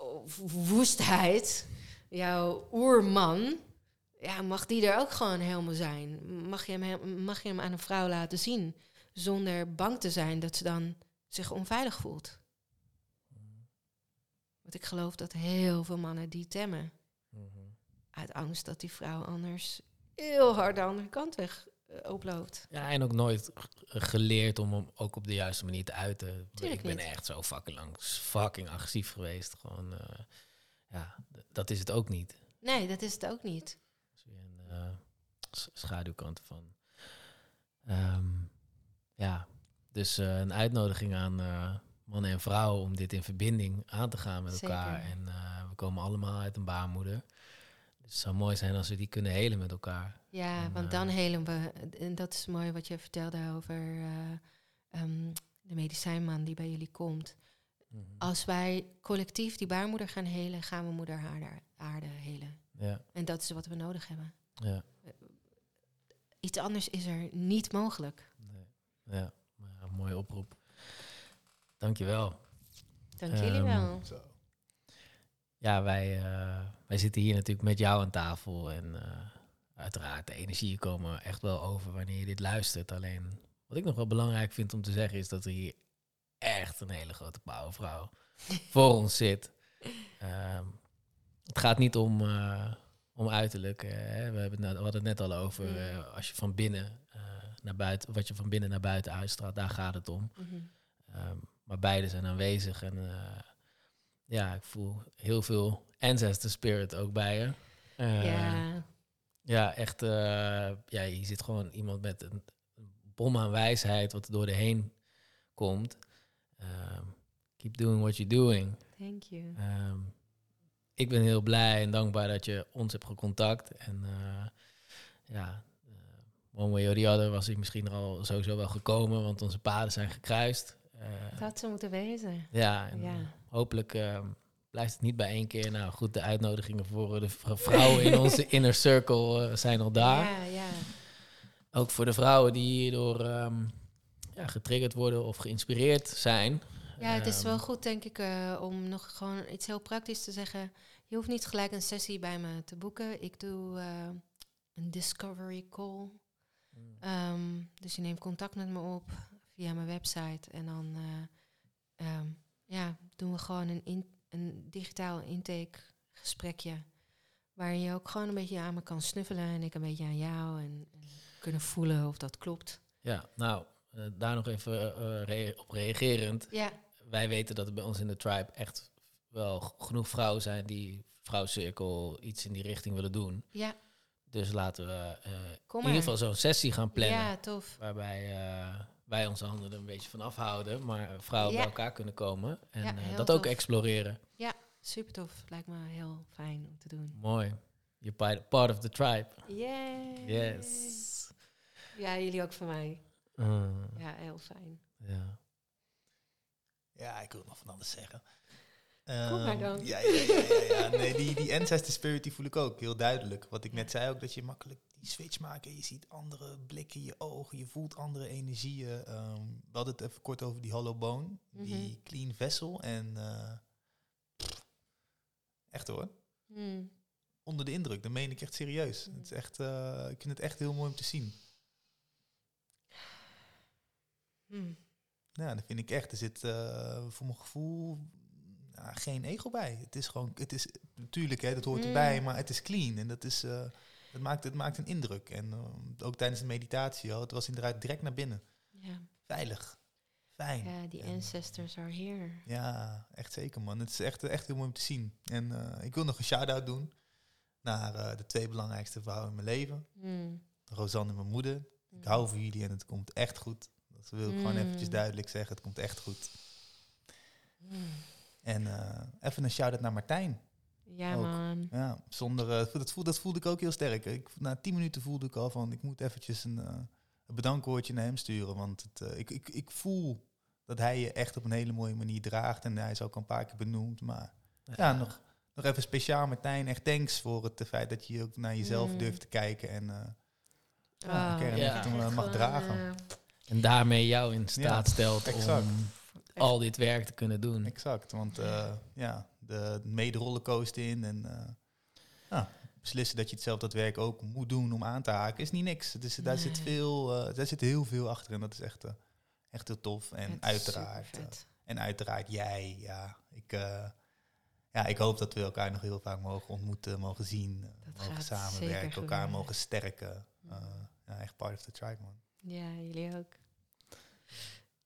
oh, 0.00 0.26
woestheid, 0.68 1.68
jouw 2.08 2.68
oerman, 2.72 3.56
ja, 4.24 4.42
mag 4.42 4.66
die 4.66 4.86
er 4.86 4.98
ook 5.00 5.10
gewoon 5.10 5.40
helemaal 5.40 5.74
zijn? 5.74 6.26
Mag 6.48 6.66
je 6.66 6.72
hem, 6.72 6.82
he- 6.82 7.06
mag 7.06 7.42
je 7.42 7.48
hem 7.48 7.60
aan 7.60 7.72
een 7.72 7.78
vrouw 7.78 8.08
laten 8.08 8.38
zien? 8.38 8.76
zonder 9.12 9.74
bang 9.74 10.00
te 10.00 10.10
zijn 10.10 10.38
dat 10.40 10.56
ze 10.56 10.64
dan 10.64 10.96
zich 11.28 11.50
onveilig 11.50 11.96
voelt. 11.96 12.38
Want 14.62 14.74
ik 14.74 14.84
geloof 14.84 15.16
dat 15.16 15.32
heel 15.32 15.84
veel 15.84 15.98
mannen 15.98 16.28
die 16.28 16.46
temmen 16.46 16.92
Mhm. 17.28 17.58
uit 18.10 18.32
angst 18.32 18.64
dat 18.64 18.80
die 18.80 18.92
vrouw 18.92 19.24
anders 19.24 19.80
heel 20.14 20.54
hard 20.54 20.74
de 20.76 20.82
andere 20.82 21.08
kant 21.08 21.34
weg 21.34 21.66
eh, 21.86 22.10
oploopt. 22.12 22.66
Ja, 22.70 22.90
en 22.90 23.02
ook 23.02 23.12
nooit 23.12 23.50
geleerd 23.86 24.58
om 24.58 24.72
hem 24.72 24.90
ook 24.94 25.16
op 25.16 25.26
de 25.26 25.34
juiste 25.34 25.64
manier 25.64 25.84
te 25.84 25.92
uiten. 25.92 26.50
Tuurlijk 26.54 26.80
ik 26.80 26.86
ben 26.86 26.96
niet. 26.96 27.06
echt 27.06 27.26
zo 27.26 27.42
fucking 27.42 27.76
lang 27.76 27.96
fucking 28.00 28.68
agressief 28.68 29.12
geweest. 29.12 29.54
Gewoon, 29.60 29.98
eh, 29.98 30.18
ja, 30.86 31.16
dat 31.52 31.70
is 31.70 31.78
het 31.78 31.90
ook 31.90 32.08
niet. 32.08 32.34
Nee, 32.60 32.88
dat 32.88 33.02
is 33.02 33.12
het 33.12 33.26
ook 33.26 33.42
niet. 33.42 33.78
Eh, 34.74 34.88
s- 35.50 35.68
schaduwkant 35.72 36.40
van. 36.44 36.64
Ehm, 37.86 38.26
ja, 39.14 39.46
dus 39.92 40.18
eh, 40.18 40.38
een 40.38 40.52
uitnodiging 40.52 41.14
aan 41.14 41.40
eh, 41.40 41.74
mannen 42.04 42.30
en 42.30 42.40
vrouwen 42.40 42.82
om 42.82 42.96
dit 42.96 43.12
in 43.12 43.22
verbinding 43.22 43.82
aan 43.86 44.08
te 44.10 44.16
gaan 44.16 44.42
met 44.42 44.52
Zeker. 44.52 44.68
elkaar. 44.76 45.02
En 45.02 45.24
we 45.68 45.74
komen 45.74 46.02
allemaal 46.02 46.40
uit 46.40 46.56
een 46.56 46.64
baarmoeder. 46.64 47.24
Dus 48.02 48.12
het 48.12 48.20
zou 48.22 48.34
mooi 48.34 48.56
zijn 48.56 48.74
als 48.74 48.88
we 48.88 48.96
die 48.96 49.06
kunnen 49.06 49.32
helen 49.32 49.58
met 49.58 49.70
elkaar. 49.70 50.20
Ja, 50.28 50.64
En, 50.64 50.72
want 50.72 50.90
dan 50.90 51.08
helen 51.08 51.44
we. 51.44 51.72
En 51.98 52.14
dat 52.14 52.34
is 52.34 52.46
mooi 52.46 52.72
wat 52.72 52.86
je 52.86 52.98
vertelde 52.98 53.50
over 53.54 53.74
eh, 53.76 54.30
ehm, 54.90 55.32
de 55.62 55.74
medicijnman 55.74 56.44
die 56.44 56.54
bij 56.54 56.70
jullie 56.70 56.90
komt. 56.90 57.36
Mhm. 57.88 58.02
Als 58.18 58.44
wij 58.44 58.86
collectief 59.00 59.56
die 59.56 59.66
baarmoeder 59.66 60.08
gaan 60.08 60.24
helen, 60.24 60.62
gaan 60.62 60.86
we 60.86 60.92
moeder 60.92 61.18
aarde, 61.18 61.48
aarde 61.76 62.06
helen. 62.06 62.58
Ja, 62.78 63.00
En 63.12 63.24
dat 63.24 63.42
is 63.42 63.50
wat 63.50 63.66
we 63.66 63.74
nodig 63.74 64.08
hebben. 64.08 64.34
Ja, 64.54 64.82
Iets 66.40 66.58
anders 66.58 66.88
is 66.88 67.06
er 67.06 67.28
niet 67.32 67.72
mogelijk. 67.72 68.28
nee, 68.36 68.66
ja. 69.04 69.32
Mooie 69.90 70.16
oproep. 70.16 70.56
Dankjewel. 71.78 72.40
Dank 73.16 73.32
jullie 73.32 73.52
Ehm, 73.52 73.64
wel. 73.64 74.00
Zo. 74.04 74.20
Ja, 75.58 75.82
wij, 75.82 76.16
eh, 76.18 76.60
wij 76.86 76.98
zitten 76.98 77.22
hier 77.22 77.34
natuurlijk 77.34 77.66
met 77.68 77.78
jou 77.78 78.00
aan 78.02 78.10
tafel. 78.10 78.72
En 78.72 79.02
eh, 79.02 79.20
uiteraard, 79.74 80.26
de 80.26 80.34
energieën 80.34 80.78
komen 80.78 81.22
echt 81.22 81.42
wel 81.42 81.62
over 81.62 81.92
wanneer 81.92 82.18
je 82.18 82.24
dit 82.24 82.40
luistert. 82.40 82.92
Alleen, 82.92 83.38
wat 83.66 83.78
ik 83.78 83.84
nog 83.84 83.94
wel 83.94 84.06
belangrijk 84.06 84.52
vind 84.52 84.74
om 84.74 84.82
te 84.82 84.92
zeggen, 84.92 85.18
is 85.18 85.28
dat 85.28 85.44
er 85.44 85.50
hier 85.50 85.72
echt 86.38 86.80
een 86.80 86.90
hele 86.90 87.14
grote 87.14 87.40
powervrouw 87.40 88.10
voor 88.72 88.90
ons 88.94 89.16
zit. 89.16 89.50
Ehm, 90.18 90.64
het 91.44 91.58
gaat 91.58 91.78
niet 91.78 91.96
om, 91.96 92.20
eh, 92.20 92.72
om 93.14 93.28
uiterlijk. 93.28 93.82
hè. 93.82 94.30
We, 94.30 94.38
hebben 94.38 94.60
we 94.60 94.66
hadden 94.66 94.92
het 94.92 95.02
net 95.02 95.20
al 95.20 95.34
over 95.34 95.68
Mm. 95.70 95.76
eh, 95.76 96.14
als 96.14 96.28
je 96.28 96.34
van 96.34 96.54
binnen 96.54 96.98
eh, 97.08 97.20
naar 97.62 97.76
buiten, 97.76 98.12
wat 98.12 98.28
je 98.28 98.34
van 98.34 98.48
binnen 98.48 98.70
naar 98.70 98.80
buiten 98.80 99.12
uitstraalt, 99.12 99.54
daar 99.54 99.70
gaat 99.70 99.94
het 99.94 100.08
om. 100.08 100.30
Mhm. 100.36 100.60
Ehm, 101.12 101.36
maar 101.64 101.78
beide 101.78 102.08
zijn 102.08 102.26
aanwezig. 102.26 102.82
En 102.82 103.10
eh, 103.10 103.38
ja, 104.24 104.54
ik 104.54 104.62
voel 104.64 105.02
heel 105.16 105.42
veel 105.42 105.86
ancestor 105.98 106.50
spirit 106.50 106.94
ook 106.94 107.12
bij 107.12 107.38
je. 107.38 107.52
Eh, 107.96 108.24
ja, 108.24 108.84
ja, 109.42 109.74
echt. 109.74 110.00
ja, 110.00 111.02
je 111.02 111.24
zit 111.24 111.42
gewoon 111.42 111.70
iemand 111.70 112.00
met 112.02 112.22
een, 112.22 112.42
bom 113.14 113.36
aan 113.38 113.50
wijsheid 113.50 114.12
wat 114.12 114.26
er 114.26 114.32
door 114.32 114.46
de 114.46 114.52
heen 114.54 114.92
komt. 115.54 115.98
Ehm, 116.58 117.02
keep 117.56 117.76
doing 117.76 118.00
what 118.00 118.16
you're 118.16 118.34
doing. 118.34 118.76
thank 118.98 119.22
you. 119.22 119.54
Ehm, 119.56 119.98
ik 120.94 121.08
ben 121.08 121.22
heel 121.22 121.40
blij 121.42 121.82
en 121.82 121.90
dankbaar 121.90 122.28
dat 122.28 122.44
je 122.44 122.66
ons 122.72 122.92
hebt 122.92 123.04
gecontact. 123.04 123.70
En 123.76 124.02
eh, 124.04 124.46
ja, 125.24 125.62
eh, 125.86 126.60
one 126.62 126.70
way 126.70 126.88
or 126.88 126.94
the 126.94 127.08
other 127.08 127.30
was 127.30 127.48
ik 127.48 127.56
misschien 127.58 127.86
er 127.86 127.92
al 127.92 128.24
sowieso 128.24 128.56
wel 128.56 128.68
gekomen, 128.68 129.22
want 129.22 129.42
onze 129.42 129.58
paden 129.58 129.92
zijn 129.92 130.10
gekruist. 130.10 130.76
Eh, 130.98 131.40
Dat 131.40 131.58
ze 131.58 131.66
moeten 131.66 131.90
wezen. 131.90 132.46
ja, 132.50 132.88
en 132.90 133.02
Ja. 133.02 133.14
hopelijk 133.48 133.94
ehm, 133.94 134.26
blijft 134.70 134.92
het 134.92 135.02
niet 135.02 135.16
bij 135.16 135.28
één 135.28 135.46
keer. 135.46 135.70
Nou 135.70 135.90
goed, 135.92 136.14
de 136.14 136.20
uitnodigingen 136.22 136.84
voor 136.86 137.20
de 137.20 137.28
vrouwen 137.28 138.02
in 138.04 138.18
onze 138.18 138.46
inner 138.56 138.74
circle 138.74 139.56
zijn 139.56 139.80
al 139.80 139.90
daar. 139.92 140.24
Ja, 140.24 140.44
ja. 140.44 140.66
Ook 141.72 141.90
voor 141.90 142.04
de 142.04 142.12
vrouwen 142.12 142.52
die 142.52 142.80
hierdoor 142.80 143.20
ehm, 143.20 143.64
ja, 144.34 144.46
getriggerd 144.46 144.94
worden 144.94 145.24
of 145.24 145.36
geïnspireerd 145.36 146.08
zijn. 146.08 146.62
Ja, 147.00 147.08
het 147.12 147.26
is 147.26 147.36
Ehm, 147.36 147.44
wel 147.44 147.58
goed, 147.58 147.82
denk 147.82 148.04
ik, 148.04 148.18
eh, 148.18 148.58
om 148.60 148.88
nog 148.88 149.16
gewoon 149.16 149.44
iets 149.50 149.66
heel 149.66 149.78
praktisch 149.80 150.24
te 150.24 150.32
zeggen. 150.32 150.72
Je 151.06 151.16
hoeft 151.16 151.28
niet 151.28 151.46
gelijk 151.46 151.72
een 151.72 151.82
sessie 151.82 152.18
bij 152.18 152.38
me 152.38 152.64
te 152.64 152.76
boeken. 152.76 153.22
Ik 153.22 153.40
doe 153.40 153.78
eh, 153.78 154.08
een 154.74 154.90
discovery 154.90 155.66
call. 155.70 156.08
mm, 156.70 156.96
Ehm, 157.00 157.62
dus 157.74 157.96
je 157.96 158.02
neemt 158.02 158.18
contact 158.18 158.54
met 158.54 158.68
me 158.68 158.78
op 158.78 159.10
via 159.54 159.72
mijn 159.74 159.86
website. 159.86 160.50
En 160.50 160.66
dan 160.66 160.96
eh, 161.96 162.06
ehm, 162.06 162.26
ja, 162.64 162.96
doen 163.16 163.32
we 163.32 163.38
gewoon 163.38 163.68
een, 163.68 163.80
in, 163.84 164.04
een 164.28 164.66
digitaal 164.70 165.20
intake 165.20 165.78
gesprekje. 166.12 166.82
Waarin 167.52 167.80
je 167.80 167.94
ook 167.94 168.08
gewoon 168.08 168.28
een 168.28 168.34
beetje 168.34 168.58
aan 168.58 168.74
me 168.74 168.82
kan 168.82 169.02
snuffelen. 169.02 169.44
En 169.44 169.62
ik 169.62 169.74
een 169.74 169.80
beetje 169.80 170.04
aan 170.04 170.16
jou. 170.18 170.60
En, 170.62 170.86
en 170.92 171.00
kunnen 171.38 171.60
voelen 171.60 172.08
of 172.08 172.16
dat 172.16 172.38
klopt. 172.38 172.80
Ja, 173.00 173.28
nou, 173.36 173.64
daar 174.12 174.34
nog 174.34 174.46
even 174.46 175.58
op 175.58 175.70
reagerend. 175.70 176.46
Ja, 176.50 176.72
Wij 177.14 177.28
weten 177.28 177.54
dat 177.54 177.66
er 177.66 177.72
bij 177.72 177.84
ons 177.84 178.00
in 178.00 178.06
de 178.06 178.16
tribe 178.16 178.52
echt 178.54 178.90
wel 179.28 179.60
genoeg 179.60 180.08
vrouwen 180.08 180.42
zijn 180.42 180.66
die 180.66 181.04
vrouwcirkel 181.22 182.18
iets 182.20 182.46
in 182.46 182.52
die 182.52 182.62
richting 182.62 182.94
willen 182.94 183.12
doen. 183.12 183.44
ja, 183.50 183.74
Dus 184.30 184.52
laten 184.52 184.86
we 184.86 185.18
eh, 185.22 185.32
in 185.72 185.78
ieder 185.78 185.94
geval 185.94 186.16
zo'n 186.16 186.34
sessie 186.34 186.72
gaan 186.72 186.92
plannen. 186.92 187.18
Ja, 187.18 187.36
tof. 187.36 187.76
Waarbij 187.78 188.32
eh, 188.36 188.80
wij 189.04 189.26
onze 189.26 189.44
handen 189.44 189.72
er 189.72 189.78
een 189.78 189.84
beetje 189.84 190.10
van 190.10 190.20
afhouden. 190.20 190.84
Maar 190.84 191.10
vrouwen 191.22 191.52
Ja. 191.52 191.58
bij 191.58 191.66
elkaar 191.68 191.92
kunnen 191.92 192.14
komen. 192.14 192.58
En 192.70 192.82
Ja, 192.82 192.96
eh, 192.96 193.16
dat 193.16 193.30
ook 193.30 193.46
exploreren. 193.46 194.18
Super 194.80 195.12
tof. 195.12 195.44
Lijkt 195.48 195.66
me 195.66 195.86
heel 195.86 196.24
fijn 196.30 196.66
om 196.68 196.78
te 196.78 196.88
doen. 196.88 197.14
Mooi. 197.20 197.54
Je 197.98 198.12
part 198.12 198.48
part 198.48 198.70
of 198.70 198.78
the 198.78 198.88
tribe. 198.88 199.26
Yay. 199.46 200.24
Yes. 200.26 201.30
Ja, 201.98 202.18
jullie 202.18 202.42
ook 202.42 202.52
van 202.52 202.66
mij. 202.66 203.00
Mm, 203.36 203.86
Ja, 203.98 204.14
heel 204.14 204.38
fijn. 204.38 204.80
ja. 204.96 205.38
Ja, 206.96 207.20
ik 207.20 207.32
wil 207.32 207.42
nog 207.46 207.58
van 207.58 207.68
alles 207.68 207.90
zeggen. 207.90 208.22
Kom 209.04 209.14
maar 209.14 209.48
Ehm, 209.48 209.58
dan. 209.58 209.84
Ja, 209.86 209.98
ja, 209.98 210.08
ja, 210.10 210.38
ja, 210.42 210.62
ja. 210.62 210.88
Nee, 210.88 211.14
die, 211.16 211.34
die 211.34 211.54
ancestor 211.58 211.92
spirit 211.92 212.22
die 212.22 212.32
voel 212.32 212.46
ik 212.46 212.56
ook 212.56 212.80
heel 212.80 212.96
duidelijk. 212.96 213.46
Wat 213.50 213.64
ik 213.64 213.72
net 213.72 213.90
zei 213.90 214.10
ook, 214.10 214.20
dat 214.20 214.34
je 214.34 214.42
makkelijk 214.42 214.80
die 214.94 215.10
switch 215.10 215.40
maakt. 215.40 215.66
en 215.66 215.74
Je 215.76 215.82
ziet 215.84 216.08
andere 216.08 216.58
blikken 216.58 217.00
in 217.00 217.06
je 217.06 217.14
ogen, 217.20 217.58
je 217.58 217.66
voelt 217.66 217.96
andere 217.96 218.28
energieën. 218.28 219.04
Ehm, 219.04 219.46
we 219.46 219.72
hadden 219.72 219.94
het 219.96 220.02
even 220.10 220.22
kort 220.22 220.42
over 220.42 220.60
die 220.60 220.72
hollow 220.72 220.98
bone, 220.98 221.28
die 221.50 221.74
Mhm. 221.90 222.02
clean 222.02 222.34
vessel. 222.34 222.82
En 222.82 223.14
pff, 224.36 224.66
echt 225.70 225.86
hoor, 225.88 226.08
Hmm. 226.46 226.90
onder 227.42 227.64
de 227.64 227.72
indruk. 227.72 228.02
Dat 228.02 228.12
meen 228.12 228.30
ik 228.30 228.40
echt 228.40 228.54
serieus. 228.54 229.06
Mhm. 229.06 229.16
Het 229.16 229.24
is 229.24 229.32
echt, 229.32 229.60
eh, 229.60 230.06
ik 230.10 230.20
vind 230.22 230.28
het 230.36 230.40
echt 230.40 230.58
heel 230.58 230.74
mooi 230.74 230.90
om 230.90 230.96
te 230.96 231.04
zien. 231.04 231.32
Ja, 235.36 235.54
dat 235.54 235.64
vind 235.66 235.78
ik 235.78 235.90
echt. 235.90 236.10
Er 236.10 236.16
zit 236.18 236.44
eh, 236.44 237.04
voor 237.08 237.26
mijn 237.26 237.38
gevoel 237.38 237.98
nou, 238.72 238.94
geen 238.96 239.24
ego 239.24 239.50
bij. 239.50 239.78
Het 239.80 239.96
is 239.96 240.08
gewoon, 240.08 240.30
het 240.34 240.52
is 240.52 240.66
natuurlijk, 240.94 241.40
hè, 241.40 241.54
dat 241.54 241.64
hoort 241.64 241.80
Mm. 241.80 241.86
erbij, 241.86 242.22
maar 242.22 242.36
het 242.36 242.50
is 242.50 242.62
clean 242.62 242.96
en 242.98 243.08
dat 243.08 243.24
is, 243.24 243.42
het 243.42 244.20
maakt, 244.20 244.44
het 244.44 244.54
maakt 244.54 244.78
een 244.78 244.86
indruk. 244.86 245.30
En 245.30 245.52
eh, 245.52 246.06
ook 246.06 246.16
tijdens 246.16 246.40
de 246.40 246.46
meditatie, 246.46 247.14
oh, 247.14 247.20
het 247.20 247.30
was 247.30 247.48
inderdaad 247.48 247.80
direct 247.80 248.02
naar 248.02 248.14
binnen, 248.14 248.42
Ja. 248.70 249.02
veilig, 249.26 249.78
fijn. 250.34 250.64
ja, 250.64 250.86
die 250.86 251.02
En, 251.02 251.12
ancestors 251.14 251.78
are 251.78 251.92
here. 251.92 252.30
Ja, 252.46 253.06
echt 253.12 253.32
zeker 253.32 253.60
man. 253.60 253.78
Het 253.78 253.90
is 253.90 254.00
echt, 254.00 254.22
echt 254.22 254.46
heel 254.46 254.56
mooi 254.56 254.68
om 254.68 254.74
te 254.74 254.80
zien. 254.82 255.18
En 255.24 255.78
ik 255.82 255.94
wil 255.94 256.04
nog 256.04 256.18
een 256.18 256.24
shout-out 256.24 256.66
doen 256.66 256.92
naar 257.60 258.16
de 258.16 258.26
twee 258.26 258.48
belangrijkste 258.48 259.02
vrouwen 259.02 259.28
in 259.28 259.34
mijn 259.34 259.46
leven. 259.46 259.86
Hmm. 259.92 260.42
Rosanne 260.64 261.10
en 261.10 261.16
mijn 261.16 261.28
moeder. 261.30 261.56
Ik 261.56 261.64
Hmm. 261.90 262.02
hou 262.02 262.28
van 262.28 262.42
jullie 262.42 262.64
en 262.64 262.70
het 262.70 262.84
komt 262.84 263.12
echt 263.12 263.38
goed. 263.38 263.68
Dat 264.10 264.18
wil 264.20 264.30
ik 264.30 264.36
gewoon 264.36 264.56
eventjes 264.56 264.88
duidelijk 264.88 265.28
zeggen. 265.28 265.54
Het 265.54 265.64
komt 265.64 265.78
echt 265.78 265.98
goed. 265.98 266.30
Hmm. 267.68 267.86
En 268.42 268.66
eh, 268.66 269.00
even 269.20 269.44
een 269.44 269.50
shout-out 269.50 269.80
naar 269.80 269.92
Martijn. 269.92 270.40
Ja, 270.84 271.14
Ook. 271.14 271.22
man. 271.22 271.68
Ja, 271.70 271.98
zonder, 272.08 272.50
eh, 272.50 272.72
dat, 272.72 272.92
voelde, 272.92 273.10
dat 273.10 273.18
voelde 273.18 273.38
ik 273.38 273.46
ook 273.46 273.60
heel 273.60 273.72
sterk. 273.72 274.04
Ik, 274.04 274.28
na 274.38 274.56
tien 274.56 274.74
minuten 274.74 275.02
voelde 275.02 275.26
ik 275.26 275.36
al 275.36 275.50
van, 275.50 275.72
ik 275.72 275.82
moet 275.82 276.00
eventjes 276.00 276.44
een, 276.44 276.58
eh, 276.58 276.74
een 277.26 277.34
bedankwoordje 277.34 277.92
naar 277.92 278.04
hem 278.04 278.16
sturen. 278.16 278.54
Want 278.56 278.82
het, 278.82 279.00
eh, 279.10 279.18
ik, 279.18 279.30
ik, 279.30 279.48
ik 279.48 279.70
voel 279.70 280.28
dat 280.64 280.78
hij 280.78 281.00
je 281.00 281.12
echt 281.12 281.36
op 281.36 281.44
een 281.44 281.50
hele 281.52 281.72
mooie 281.72 281.94
manier 281.94 282.20
draagt. 282.20 282.64
En 282.64 282.76
hij 282.76 282.90
is 282.90 283.02
ook 283.02 283.14
al 283.14 283.20
een 283.20 283.26
paar 283.26 283.44
keer 283.44 283.56
benoemd. 283.56 284.00
Maar 284.00 284.32
ja, 284.76 284.92
nog, 284.92 285.20
nog 285.54 285.64
even 285.64 285.82
speciaal 285.82 286.26
Martijn. 286.26 286.68
Echt 286.68 286.84
thanks 286.84 287.20
voor 287.20 287.44
het 287.44 287.62
feit 287.66 287.88
dat 287.90 288.06
je 288.06 288.22
ook 288.22 288.36
naar 288.36 288.56
jezelf 288.56 288.90
Mm. 288.90 288.98
durft 288.98 289.20
te 289.20 289.26
kijken. 289.26 289.68
En 289.68 289.90
eh, 289.90 290.06
Ja, 290.98 291.86
een 291.86 291.92
eh, 291.92 291.98
mag 291.98 292.14
gewoon, 292.14 292.30
dragen. 292.30 292.94
En 293.48 293.60
daarmee 293.60 294.06
jou 294.06 294.34
in 294.34 294.48
staat 294.48 294.86
Ja, 294.86 294.92
stelt 294.92 295.26
exact. 295.26 295.62
om 295.62 295.90
al 296.34 296.58
dit 296.58 296.76
werk 296.76 297.04
te 297.06 297.12
kunnen 297.12 297.40
doen. 297.40 297.66
exact, 297.66 298.12
want 298.12 298.38
eh, 298.38 298.72
ja, 298.94 299.28
de 299.38 299.80
mede-rollercoaster 299.84 300.88
in 300.88 301.04
en 301.04 301.24
eh, 301.24 301.52
ja, 302.30 302.50
beslissen 302.80 303.16
dat 303.16 303.28
je 303.28 303.34
het 303.34 303.44
zelf 303.44 303.58
dat 303.58 303.72
werk 303.72 303.98
ook 303.98 304.22
moet 304.22 304.48
doen 304.48 304.72
om 304.72 304.84
aan 304.84 305.02
te 305.02 305.10
haken 305.10 305.42
is 305.42 305.50
niet 305.50 305.64
niks. 305.64 305.96
Is, 305.96 306.14
daar, 306.14 306.38
zit 306.38 306.58
veel, 306.58 307.26
eh, 307.26 307.34
daar 307.34 307.46
zit 307.46 307.60
heel 307.60 307.84
veel 307.84 308.08
achter 308.08 308.32
en 308.32 308.40
dat 308.40 308.52
is 308.52 308.60
echt, 308.60 308.84
echt 309.50 309.68
heel 309.68 309.80
tof. 309.80 310.12
En 310.12 310.30
het 310.30 310.42
uiteraard, 310.42 311.46
en 311.64 311.80
uiteraard 311.80 312.32
jij, 312.32 312.76
ja, 312.78 313.16
ik, 313.30 313.52
eh, 313.52 313.84
ja, 314.72 314.86
ik 314.86 314.98
hoop 314.98 315.18
dat 315.18 315.34
we 315.34 315.42
elkaar 315.42 315.70
nog 315.70 315.80
heel 315.80 316.00
vaak 316.00 316.20
mogen 316.20 316.48
ontmoeten, 316.48 317.00
mogen 317.00 317.24
zien, 317.24 317.60
Dat 317.84 317.96
mogen 317.96 318.14
gaat 318.14 318.24
samenwerken, 318.24 318.80
zeker 318.80 319.00
elkaar 319.00 319.30
mogen 319.30 319.54
sterken. 319.54 320.26
Eh, 320.48 320.56
ja, 321.06 321.20
echt 321.20 321.36
part 321.36 321.54
of 321.54 321.62
the 321.62 321.70
tribe, 321.70 322.02
man. 322.02 322.22
Ja, 322.46 322.74
jullie 322.76 323.16
ook. 323.16 323.32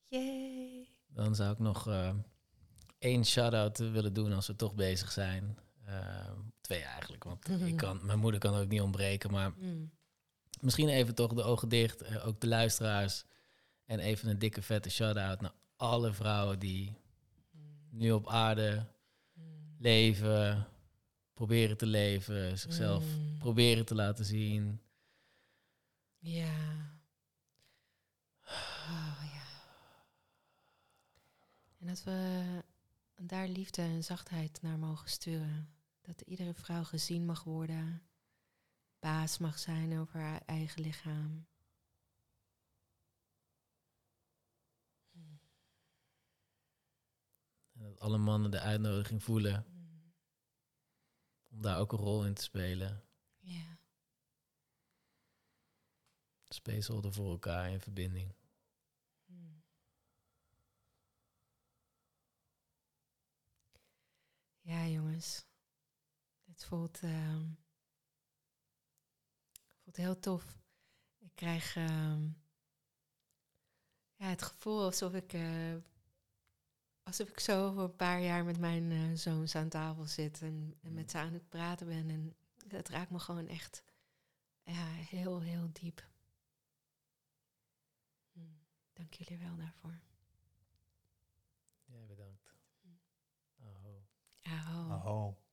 Yay. 0.07 0.89
Dan 1.07 1.35
zou 1.35 1.53
ik 1.53 1.59
nog 1.59 1.89
eh, 1.89 2.15
één 2.99 3.25
shout-out 3.25 3.79
willen 3.79 4.13
doen 4.13 4.33
als 4.33 4.47
we 4.47 4.57
toch 4.57 4.75
bezig 4.75 5.13
zijn. 5.13 5.59
Eh, 5.85 6.31
twee 6.61 6.83
eigenlijk, 6.83 7.25
want 7.25 7.49
ik 7.73 7.77
kan, 7.77 8.07
mijn 8.07 8.19
moeder 8.19 8.41
kan 8.41 8.55
ook 8.55 8.69
niet 8.69 8.81
ontbreken. 8.81 9.31
Maar 9.31 9.53
Hmm. 9.59 9.91
misschien 10.61 10.89
even 10.89 11.15
toch 11.15 11.33
de 11.35 11.43
ogen 11.43 11.69
dicht, 11.69 12.03
eh, 12.03 12.27
ook 12.27 12.41
de 12.41 12.47
luisteraars. 12.47 13.25
En 13.85 13.99
even 13.99 14.29
een 14.29 14.39
dikke 14.39 14.63
vette 14.63 14.91
shout-out 14.91 15.41
naar 15.41 15.55
alle 15.77 16.13
vrouwen 16.13 16.59
die 16.59 16.95
nu 17.91 18.13
op 18.13 18.29
aarde 18.29 18.87
Hmm. 19.35 19.77
leven, 19.79 20.67
proberen 21.35 21.77
te 21.77 21.87
leven, 21.87 22.59
zichzelf 22.59 23.05
Mm. 23.05 23.39
proberen 23.39 23.85
te 23.85 23.95
laten 23.95 24.25
zien. 24.25 24.81
Ja. 26.19 26.87
Oh, 28.91 29.23
ja. 29.33 29.47
En 31.89 31.95
dat 31.95 32.05
we 32.05 32.45
daar 33.17 33.49
liefde 33.49 33.83
en 33.83 34.05
zachtheid 34.05 34.63
naar 34.63 34.79
mogen 34.79 35.09
sturen. 35.09 35.75
Dat 36.01 36.21
iedere 36.21 36.55
vrouw 36.55 36.85
gezien 36.85 37.27
mag 37.27 37.45
worden. 37.45 38.03
Baas 38.99 39.39
mag 39.39 39.59
zijn 39.59 39.99
over 39.99 40.21
haar 40.21 40.43
eigen 40.47 40.83
lichaam. 40.83 41.47
En 47.73 47.83
dat 47.83 48.01
alle 48.01 48.19
mannen 48.19 48.51
de 48.51 48.61
uitnodiging 48.61 49.23
voelen 49.23 49.67
Mm. 49.69 50.13
om 51.49 51.63
daar 51.63 51.79
ook 51.79 51.93
een 51.93 51.99
rol 51.99 52.25
in 52.25 52.35
te 52.35 52.43
spelen. 52.43 53.05
Ja. 53.39 53.79
Holden 56.87 57.13
voor 57.13 57.31
elkaar 57.31 57.71
in 57.71 57.81
verbinding. 57.81 58.38
Ja, 64.69 64.87
jongens. 64.87 65.47
Het 66.45 66.65
voelt, 66.65 67.01
ehm, 67.03 67.47
voelt 69.79 69.97
heel 69.97 70.19
tof. 70.19 70.59
Ik 71.19 71.31
krijg 71.35 71.77
ehm, 71.77 72.25
ja, 74.17 74.27
het 74.27 74.43
gevoel 74.43 74.83
alsof 74.85 75.15
ik, 75.15 75.33
eh, 75.33 75.75
alsof 77.03 77.29
ik 77.29 77.41
zo 77.41 77.79
een 77.79 77.97
paar 77.97 78.21
jaar 78.21 78.45
met 78.45 78.59
mijn 78.59 78.93
eh, 78.93 79.17
zoons 79.17 79.55
aan 79.55 79.69
tafel 79.69 80.07
zit 80.07 80.43
en, 80.43 80.79
en 80.83 80.95
met 80.95 81.11
ze 81.11 81.19
aan 81.19 81.33
het 81.33 81.49
praten 81.49 81.87
ben. 81.87 82.11
En 82.11 82.37
dat 82.67 82.89
raakt 82.89 83.11
me 83.11 83.19
gewoon 83.19 83.47
echt 83.47 83.83
ja, 84.63 84.87
heel, 84.87 85.41
heel 85.41 85.71
diep. 85.73 86.09
Hm, 88.33 88.41
Dank 88.93 89.15
jullie 89.15 89.39
wel 89.39 89.57
daarvoor. 89.57 90.08
Oh. 94.51 94.93
Aho. 94.95 95.09
Aho. 95.09 95.48